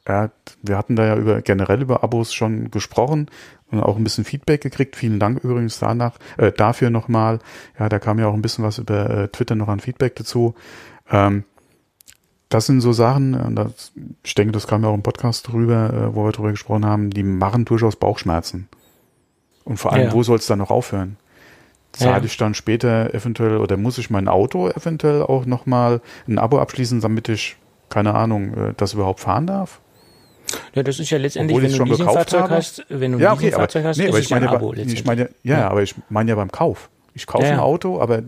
ja, 0.07 0.31
wir 0.62 0.79
hatten 0.79 0.95
da 0.95 1.05
ja 1.05 1.16
über, 1.16 1.43
generell 1.43 1.83
über 1.83 2.05
Abos 2.05 2.33
schon 2.33 2.70
gesprochen 2.70 3.29
und 3.70 3.81
auch 3.81 3.97
ein 3.97 4.05
bisschen 4.05 4.24
Feedback 4.24 4.61
gekriegt. 4.61 4.95
Vielen 4.95 5.18
Dank 5.18 5.43
übrigens 5.43 5.81
danach, 5.81 6.18
äh, 6.37 6.53
dafür 6.53 6.91
nochmal. 6.91 7.41
Ja, 7.79 7.89
da 7.89 7.99
kam 7.99 8.20
ja 8.20 8.29
auch 8.29 8.35
ein 8.35 8.43
bisschen 8.43 8.64
was 8.64 8.79
über 8.79 9.11
äh, 9.11 9.29
Twitter 9.29 9.57
noch 9.57 9.68
an 9.68 9.81
Feedback 9.81 10.14
dazu. 10.14 10.55
Ähm, 11.11 11.45
das 12.57 12.64
sind 12.64 12.80
so 12.80 12.94
Sachen, 12.94 13.34
und 13.34 13.54
das, 13.54 13.92
ich 14.24 14.34
denke, 14.34 14.52
das 14.52 14.66
kam 14.66 14.82
ja 14.82 14.88
auch 14.88 14.94
im 14.94 15.02
Podcast 15.02 15.46
drüber, 15.48 15.92
äh, 15.92 16.14
wo 16.14 16.24
wir 16.24 16.32
drüber 16.32 16.52
gesprochen 16.52 16.86
haben, 16.86 17.11
die 17.11 17.22
machen 17.22 17.66
durchaus 17.66 17.96
Bauchschmerzen. 17.96 18.66
Und 19.64 19.76
vor 19.76 19.92
allem, 19.92 20.07
ja. 20.07 20.12
wo 20.14 20.22
soll 20.22 20.38
es 20.38 20.46
dann 20.46 20.61
noch 20.61 20.70
aufhören? 20.70 21.18
Zahle 21.92 22.18
ja. 22.18 22.24
ich 22.24 22.34
dann 22.38 22.54
später 22.54 23.12
eventuell 23.12 23.59
oder 23.59 23.76
muss 23.76 23.98
ich 23.98 24.09
mein 24.09 24.26
Auto 24.26 24.70
eventuell 24.70 25.22
auch 25.22 25.44
nochmal 25.44 26.00
ein 26.26 26.38
Abo 26.38 26.59
abschließen, 26.59 27.02
damit 27.02 27.28
ich, 27.28 27.57
keine 27.90 28.14
Ahnung, 28.14 28.54
äh, 28.54 28.74
das 28.74 28.94
überhaupt 28.94 29.20
fahren 29.20 29.46
darf? 29.46 29.82
Ja, 30.74 30.82
das 30.82 30.98
ist 30.98 31.11
ja 31.11 31.18
letztendlich, 31.18 31.61
wenn 31.61 31.72
du 31.72 31.82
ein 31.82 31.88
Leasingfahrzeug 31.88 32.48
hast, 32.48 32.86
wenn 32.88 33.12
du 33.12 33.18
ein 33.18 33.20
ja, 33.20 33.32
okay, 33.34 33.44
Leasingfahrzeug 33.44 33.84
hast, 33.84 33.98
nee, 33.98 34.07
ist 34.07 34.14
es 34.14 34.28
ja 34.30 34.38
ein 34.38 34.48
Abo 34.48 34.72
Ich 34.72 35.04
meine, 35.04 35.28
ja, 35.42 35.59
ja, 35.59 35.68
aber 35.68 35.82
ich 35.82 35.94
meine 36.09 36.30
ja 36.30 36.36
beim 36.36 36.50
Kauf. 36.50 36.88
Ich 37.12 37.26
kaufe 37.26 37.44
ja, 37.44 37.52
ein 37.52 37.59
Auto, 37.59 38.00
aber 38.00 38.22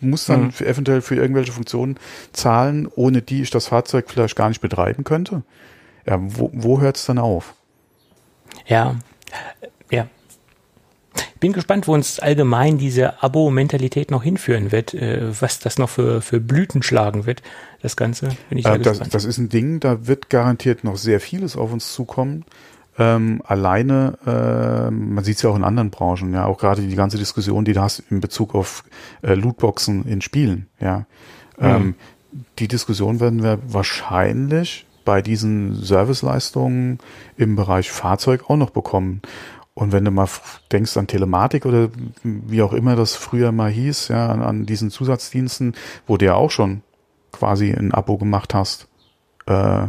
muss 0.00 0.26
dann 0.26 0.44
mhm. 0.44 0.52
für, 0.52 0.66
eventuell 0.66 1.00
für 1.00 1.14
irgendwelche 1.14 1.52
Funktionen 1.52 1.96
zahlen, 2.32 2.88
ohne 2.94 3.22
die 3.22 3.42
ich 3.42 3.50
das 3.50 3.68
Fahrzeug 3.68 4.06
vielleicht 4.08 4.36
gar 4.36 4.48
nicht 4.48 4.60
betreiben 4.60 5.04
könnte. 5.04 5.42
Ja, 6.06 6.18
wo, 6.20 6.50
wo 6.52 6.80
hört 6.80 6.96
es 6.96 7.06
dann 7.06 7.18
auf? 7.18 7.54
Ja, 8.66 8.96
ja. 9.90 10.06
Bin 11.40 11.52
gespannt, 11.52 11.88
wo 11.88 11.94
uns 11.94 12.20
allgemein 12.20 12.78
diese 12.78 13.22
Abo-Mentalität 13.22 14.10
noch 14.10 14.22
hinführen 14.22 14.72
wird, 14.72 14.94
äh, 14.94 15.40
was 15.40 15.58
das 15.58 15.78
noch 15.78 15.88
für, 15.88 16.20
für 16.20 16.40
Blüten 16.40 16.82
schlagen 16.82 17.26
wird, 17.26 17.42
das 17.82 17.96
Ganze. 17.96 18.30
Bin 18.48 18.58
ich 18.58 18.66
äh, 18.66 18.78
das, 18.78 18.98
das 18.98 19.24
ist 19.24 19.38
ein 19.38 19.48
Ding, 19.48 19.80
da 19.80 20.06
wird 20.06 20.30
garantiert 20.30 20.84
noch 20.84 20.96
sehr 20.96 21.20
vieles 21.20 21.56
auf 21.56 21.72
uns 21.72 21.92
zukommen 21.92 22.44
ähm, 22.98 23.42
alleine, 23.44 24.18
äh, 24.26 24.90
man 24.90 25.22
sieht 25.24 25.36
es 25.36 25.42
ja 25.42 25.50
auch 25.50 25.56
in 25.56 25.64
anderen 25.64 25.90
Branchen, 25.90 26.32
ja, 26.32 26.46
auch 26.46 26.58
gerade 26.58 26.82
die 26.82 26.94
ganze 26.94 27.18
Diskussion, 27.18 27.64
die 27.64 27.74
du 27.74 27.82
hast 27.82 28.00
in 28.10 28.20
Bezug 28.20 28.54
auf 28.54 28.84
äh, 29.22 29.34
Lootboxen 29.34 30.06
in 30.06 30.20
Spielen, 30.20 30.68
ja. 30.80 31.06
Mhm. 31.58 31.64
Ähm, 31.64 31.94
die 32.58 32.68
Diskussion 32.68 33.20
werden 33.20 33.42
wir 33.42 33.58
wahrscheinlich 33.66 34.86
bei 35.04 35.22
diesen 35.22 35.74
Serviceleistungen 35.74 36.98
im 37.36 37.56
Bereich 37.56 37.90
Fahrzeug 37.90 38.50
auch 38.50 38.56
noch 38.56 38.70
bekommen. 38.70 39.22
Und 39.72 39.92
wenn 39.92 40.04
du 40.04 40.10
mal 40.10 40.28
denkst 40.72 40.96
an 40.96 41.06
Telematik 41.06 41.66
oder 41.66 41.90
wie 42.22 42.62
auch 42.62 42.72
immer 42.72 42.96
das 42.96 43.14
früher 43.14 43.52
mal 43.52 43.70
hieß, 43.70 44.08
ja, 44.08 44.28
an, 44.28 44.42
an 44.42 44.66
diesen 44.66 44.90
Zusatzdiensten, 44.90 45.74
wo 46.06 46.16
du 46.16 46.24
ja 46.24 46.34
auch 46.34 46.50
schon 46.50 46.82
quasi 47.30 47.72
ein 47.72 47.92
Abo 47.92 48.16
gemacht 48.16 48.54
hast, 48.54 48.88
äh, 49.46 49.88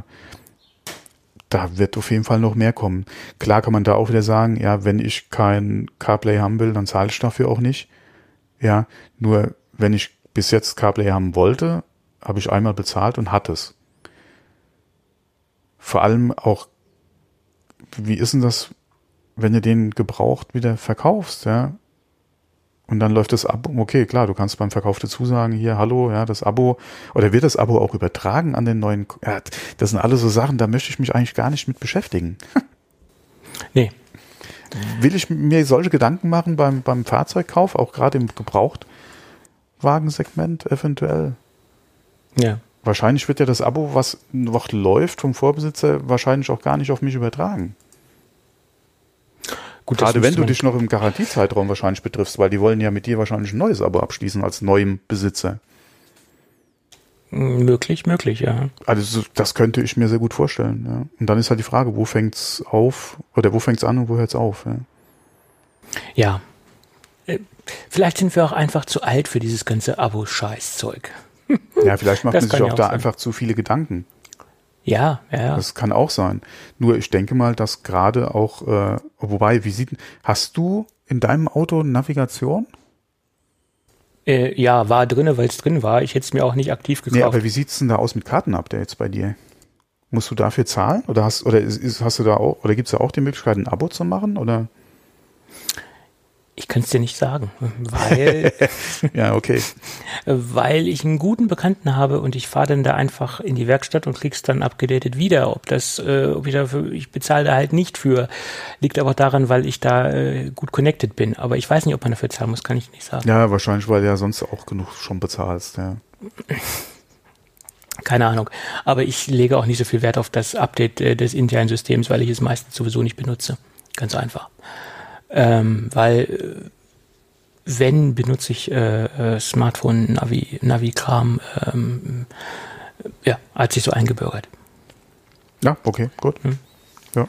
da 1.49 1.77
wird 1.77 1.97
auf 1.97 2.11
jeden 2.11 2.23
Fall 2.23 2.39
noch 2.39 2.55
mehr 2.55 2.73
kommen. 2.73 3.05
Klar 3.39 3.61
kann 3.61 3.73
man 3.73 3.83
da 3.83 3.93
auch 3.93 4.09
wieder 4.09 4.21
sagen, 4.21 4.57
ja, 4.57 4.83
wenn 4.83 4.99
ich 4.99 5.29
kein 5.29 5.89
CarPlay 5.99 6.39
haben 6.39 6.59
will, 6.59 6.73
dann 6.73 6.87
zahle 6.87 7.09
ich 7.09 7.19
dafür 7.19 7.47
auch 7.49 7.59
nicht. 7.59 7.89
Ja, 8.59 8.87
nur 9.19 9.55
wenn 9.73 9.93
ich 9.93 10.17
bis 10.33 10.51
jetzt 10.51 10.75
CarPlay 10.75 11.11
haben 11.11 11.35
wollte, 11.35 11.83
habe 12.21 12.39
ich 12.39 12.51
einmal 12.51 12.73
bezahlt 12.73 13.17
und 13.17 13.31
hatte 13.31 13.53
es. 13.53 13.75
Vor 15.77 16.01
allem 16.01 16.31
auch, 16.31 16.67
wie 17.95 18.15
ist 18.15 18.33
denn 18.33 18.41
das, 18.41 18.73
wenn 19.35 19.53
du 19.53 19.61
den 19.61 19.91
gebraucht 19.91 20.53
wieder 20.53 20.75
verkaufst, 20.75 21.45
ja? 21.45 21.73
Und 22.87 22.99
dann 22.99 23.11
läuft 23.11 23.33
das 23.33 23.45
Abo, 23.45 23.69
okay, 23.81 24.05
klar, 24.05 24.27
du 24.27 24.33
kannst 24.33 24.57
beim 24.57 24.71
Verkauf 24.71 24.99
dazu 24.99 25.25
sagen, 25.25 25.51
hier, 25.51 25.77
hallo, 25.77 26.09
ja, 26.09 26.25
das 26.25 26.41
Abo, 26.41 26.77
oder 27.13 27.33
wird 27.33 27.43
das 27.43 27.57
Abo 27.57 27.79
auch 27.79 27.93
übertragen 27.93 28.55
an 28.55 28.63
den 28.63 28.79
neuen, 28.79 29.07
ja, 29.25 29.41
das 29.77 29.89
sind 29.89 29.99
alles 29.99 30.21
so 30.21 30.29
Sachen, 30.29 30.57
da 30.57 30.67
möchte 30.67 30.89
ich 30.89 30.99
mich 30.99 31.13
eigentlich 31.13 31.33
gar 31.33 31.49
nicht 31.49 31.67
mit 31.67 31.81
beschäftigen. 31.81 32.37
nee. 33.73 33.91
Will 35.01 35.15
ich 35.15 35.29
mir 35.29 35.65
solche 35.65 35.89
Gedanken 35.89 36.29
machen 36.29 36.55
beim, 36.55 36.81
beim 36.81 37.03
Fahrzeugkauf, 37.03 37.75
auch 37.75 37.91
gerade 37.91 38.17
im 38.17 38.27
Gebrauchtwagensegment 38.27 40.71
eventuell? 40.71 41.33
Ja. 42.39 42.59
Wahrscheinlich 42.83 43.27
wird 43.27 43.41
ja 43.41 43.45
das 43.45 43.61
Abo, 43.61 43.95
was 43.95 44.19
noch 44.31 44.71
läuft 44.71 45.19
vom 45.21 45.33
Vorbesitzer, 45.33 46.07
wahrscheinlich 46.07 46.49
auch 46.49 46.61
gar 46.61 46.77
nicht 46.77 46.91
auf 46.91 47.01
mich 47.01 47.15
übertragen. 47.15 47.75
Gut, 49.87 49.99
Gerade 49.99 50.21
wenn 50.21 50.35
du 50.35 50.43
dich 50.43 50.63
noch 50.63 50.75
im 50.75 50.89
Garantiezeitraum 50.89 51.69
wahrscheinlich 51.69 52.03
betriffst, 52.03 52.37
weil 52.37 52.49
die 52.49 52.59
wollen 52.59 52.81
ja 52.81 52.91
mit 52.91 53.05
dir 53.05 53.17
wahrscheinlich 53.17 53.53
ein 53.53 53.57
neues 53.57 53.81
Abo 53.81 54.01
abschließen 54.01 54.43
als 54.43 54.61
neuem 54.61 54.99
Besitzer. 55.07 55.59
Möglich, 57.29 58.05
möglich, 58.05 58.41
ja. 58.41 58.67
Also 58.85 59.23
das 59.33 59.53
könnte 59.53 59.81
ich 59.81 59.95
mir 59.95 60.09
sehr 60.09 60.19
gut 60.19 60.33
vorstellen. 60.33 60.85
Ja. 60.85 61.05
Und 61.21 61.29
dann 61.29 61.37
ist 61.37 61.49
halt 61.49 61.61
die 61.61 61.63
Frage, 61.63 61.95
wo 61.95 62.03
fängt's 62.03 62.61
auf 62.69 63.15
oder 63.33 63.53
wo 63.53 63.59
fängt's 63.59 63.85
an 63.85 63.97
und 63.97 64.09
wo 64.09 64.17
hört's 64.17 64.35
auf? 64.35 64.65
Ja. 64.65 64.75
ja. 66.15 66.41
Äh, 67.25 67.39
vielleicht 67.89 68.17
sind 68.17 68.35
wir 68.35 68.43
auch 68.43 68.51
einfach 68.51 68.83
zu 68.83 69.03
alt 69.03 69.29
für 69.29 69.39
dieses 69.39 69.63
ganze 69.63 69.99
Abo-Scheißzeug. 69.99 71.11
Ja, 71.85 71.95
vielleicht 71.95 72.23
macht 72.25 72.33
man 72.33 72.49
sich 72.49 72.61
auch, 72.61 72.71
auch 72.71 72.75
da 72.75 72.87
sein. 72.87 72.93
einfach 72.93 73.15
zu 73.15 73.31
viele 73.31 73.53
Gedanken. 73.53 74.05
Ja, 74.87 75.19
ja. 75.31 75.57
Das 75.57 75.75
kann 75.75 75.91
auch 75.91 76.09
sein. 76.09 76.39
Nur 76.79 76.95
ich 76.95 77.09
denke 77.09 77.35
mal, 77.35 77.53
dass 77.55 77.83
gerade 77.83 78.33
auch, 78.33 78.65
äh, 78.65 78.97
wobei, 79.19 79.65
wie 79.65 79.71
sieht, 79.71 79.89
hast 80.23 80.55
du 80.55 80.87
in 81.05 81.19
deinem 81.19 81.49
Auto 81.49 81.83
Navigation? 81.83 82.65
Äh, 84.25 84.59
ja, 84.59 84.87
war 84.87 85.05
drinne, 85.05 85.37
weil 85.37 85.49
es 85.49 85.57
drin 85.57 85.83
war. 85.83 86.03
Ich 86.03 86.15
hätte 86.15 86.23
es 86.23 86.33
mir 86.33 86.45
auch 86.45 86.55
nicht 86.55 86.71
aktiv 86.71 87.01
gekauft. 87.01 87.19
Nee, 87.19 87.23
aber 87.23 87.43
wie 87.43 87.49
sieht's 87.49 87.79
denn 87.79 87.89
da 87.89 87.97
aus 87.97 88.15
mit 88.15 88.23
Kartenupdates 88.23 88.95
bei 88.95 89.09
dir? 89.09 89.35
Musst 90.09 90.31
du 90.31 90.35
dafür 90.35 90.65
zahlen? 90.65 91.03
Oder 91.07 91.25
hast, 91.25 91.45
oder 91.45 91.59
ist, 91.59 92.01
hast 92.01 92.19
du 92.19 92.23
da 92.23 92.37
auch, 92.37 92.63
oder 92.63 92.73
gibt's 92.73 92.91
da 92.91 92.99
auch 92.99 93.11
die 93.11 93.19
Möglichkeit, 93.19 93.57
ein 93.57 93.67
Abo 93.67 93.89
zu 93.89 94.05
machen? 94.05 94.37
Oder? 94.37 94.69
Ich 96.59 96.67
kann 96.67 96.81
es 96.81 96.89
dir 96.89 96.99
nicht 96.99 97.15
sagen, 97.15 97.51
weil 97.77 98.51
ja 99.13 99.35
okay, 99.35 99.61
weil 100.25 100.87
ich 100.87 101.05
einen 101.05 101.19
guten 101.19 101.47
Bekannten 101.47 101.95
habe 101.95 102.19
und 102.19 102.35
ich 102.35 102.47
fahre 102.47 102.65
dann 102.65 102.83
da 102.83 102.95
einfach 102.95 103.39
in 103.39 103.53
die 103.53 103.67
Werkstatt 103.67 104.07
und 104.07 104.15
krieg's 104.15 104.41
dann 104.41 104.63
abgedatet 104.63 105.19
wieder. 105.19 105.55
Ob 105.55 105.67
das, 105.67 105.99
äh, 105.99 106.25
ob 106.25 106.47
ich 106.47 106.53
dafür, 106.53 106.91
ich 106.91 107.11
bezahle 107.11 107.45
da 107.45 107.53
halt 107.53 107.73
nicht 107.73 107.99
für, 107.99 108.27
liegt 108.79 108.97
aber 108.97 109.13
daran, 109.13 109.49
weil 109.49 109.67
ich 109.67 109.79
da 109.79 110.11
äh, 110.11 110.49
gut 110.49 110.71
connected 110.71 111.15
bin. 111.15 111.37
Aber 111.37 111.57
ich 111.57 111.69
weiß 111.69 111.85
nicht, 111.85 111.93
ob 111.93 112.01
man 112.01 112.13
dafür 112.13 112.29
zahlen 112.29 112.49
muss, 112.49 112.63
kann 112.63 112.75
ich 112.75 112.91
nicht 112.91 113.03
sagen. 113.03 113.29
Ja, 113.29 113.51
wahrscheinlich, 113.51 113.87
weil 113.87 114.01
du 114.01 114.07
ja 114.07 114.17
sonst 114.17 114.41
auch 114.41 114.65
genug 114.65 114.87
schon 114.95 115.19
bezahlst. 115.19 115.77
Ja. 115.77 115.97
Keine 118.03 118.25
Ahnung. 118.25 118.49
Aber 118.83 119.03
ich 119.03 119.27
lege 119.27 119.57
auch 119.57 119.67
nicht 119.67 119.77
so 119.77 119.83
viel 119.83 120.01
Wert 120.01 120.17
auf 120.17 120.31
das 120.31 120.55
Update 120.55 121.01
äh, 121.01 121.15
des 121.15 121.35
internen 121.35 121.69
Systems, 121.69 122.09
weil 122.09 122.23
ich 122.23 122.31
es 122.31 122.41
meistens 122.41 122.73
sowieso 122.73 123.03
nicht 123.03 123.15
benutze. 123.15 123.59
Ganz 123.95 124.15
einfach. 124.15 124.49
Ähm, 125.29 125.89
weil 125.93 126.19
äh, 126.19 126.69
wenn 127.65 128.15
benutze 128.15 128.53
ich 128.53 128.71
äh, 128.71 129.35
äh, 129.35 129.39
Smartphone 129.39 130.13
Navi 130.13 130.59
Navi-Kram, 130.61 131.41
ähm, 131.73 132.25
ja, 133.23 133.37
hat 133.53 133.73
sich 133.73 133.83
so 133.83 133.91
eingebürgert. 133.91 134.47
Ja, 135.63 135.75
okay, 135.83 136.09
gut. 136.17 136.41
Hm. 136.43 136.57
Ja. 137.15 137.27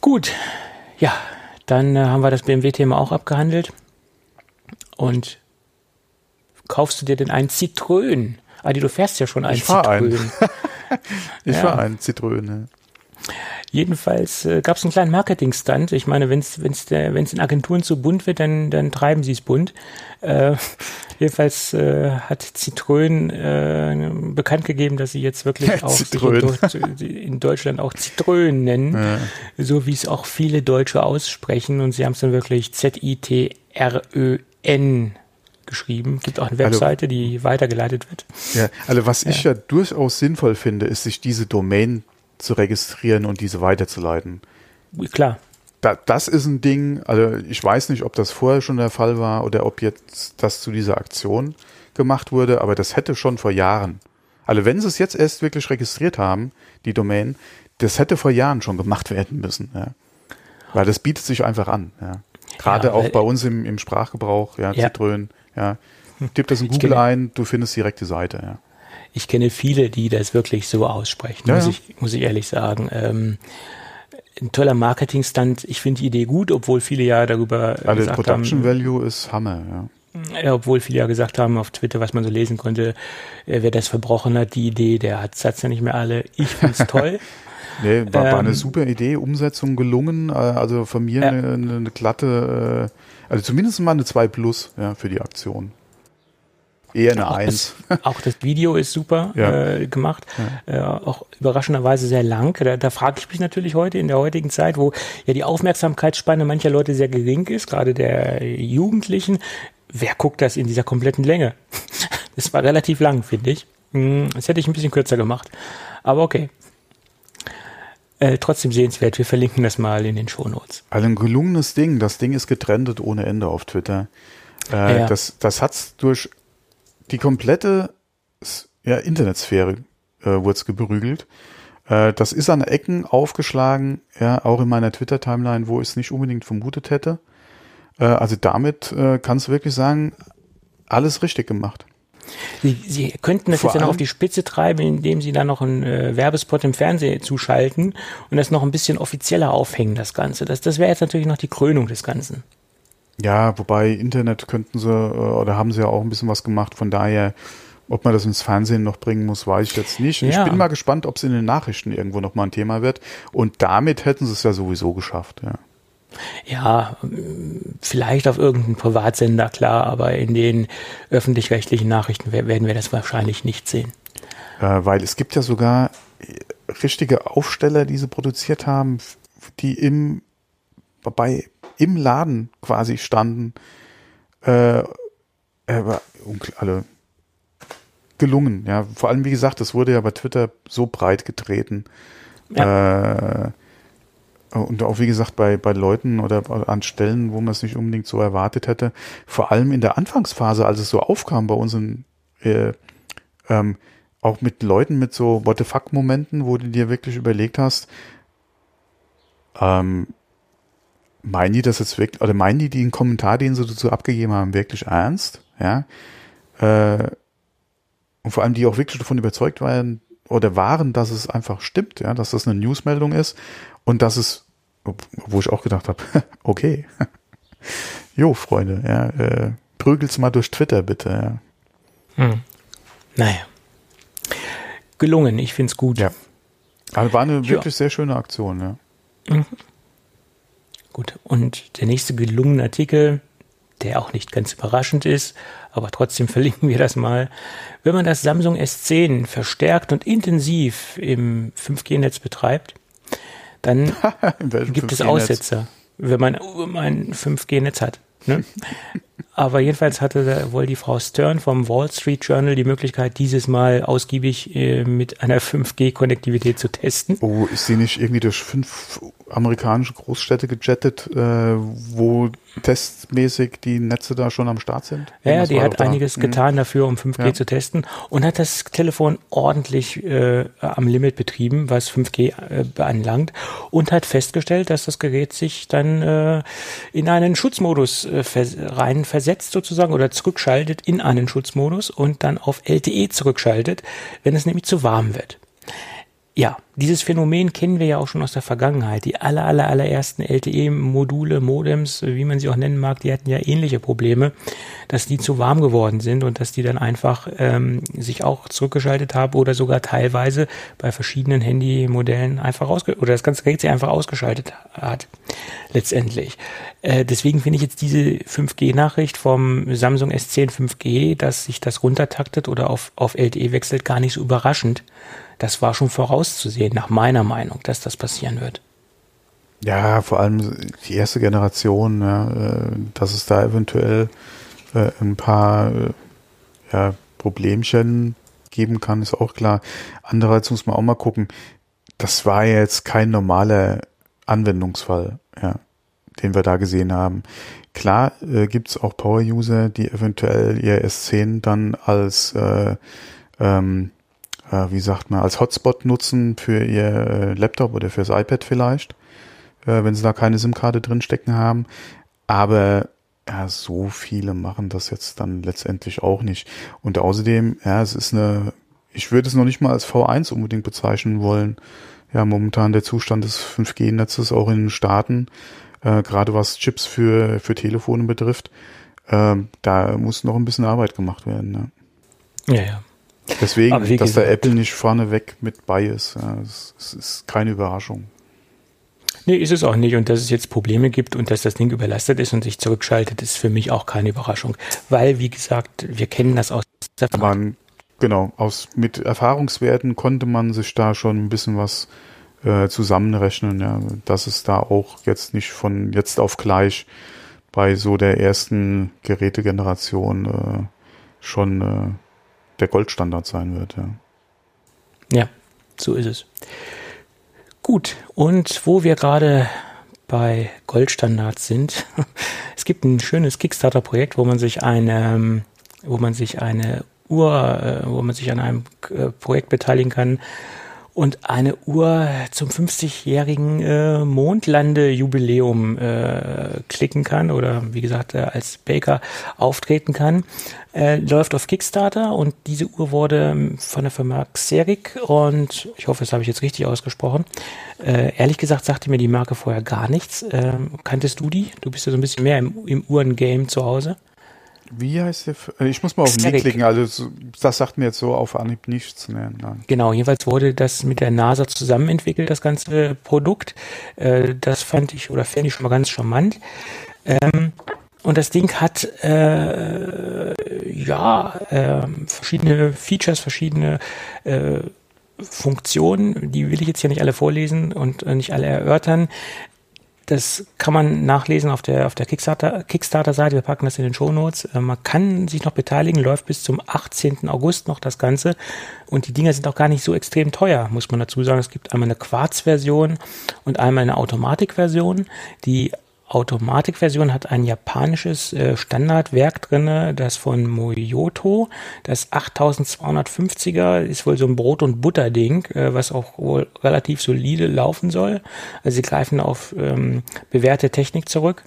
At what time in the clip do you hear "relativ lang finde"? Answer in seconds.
112.62-113.50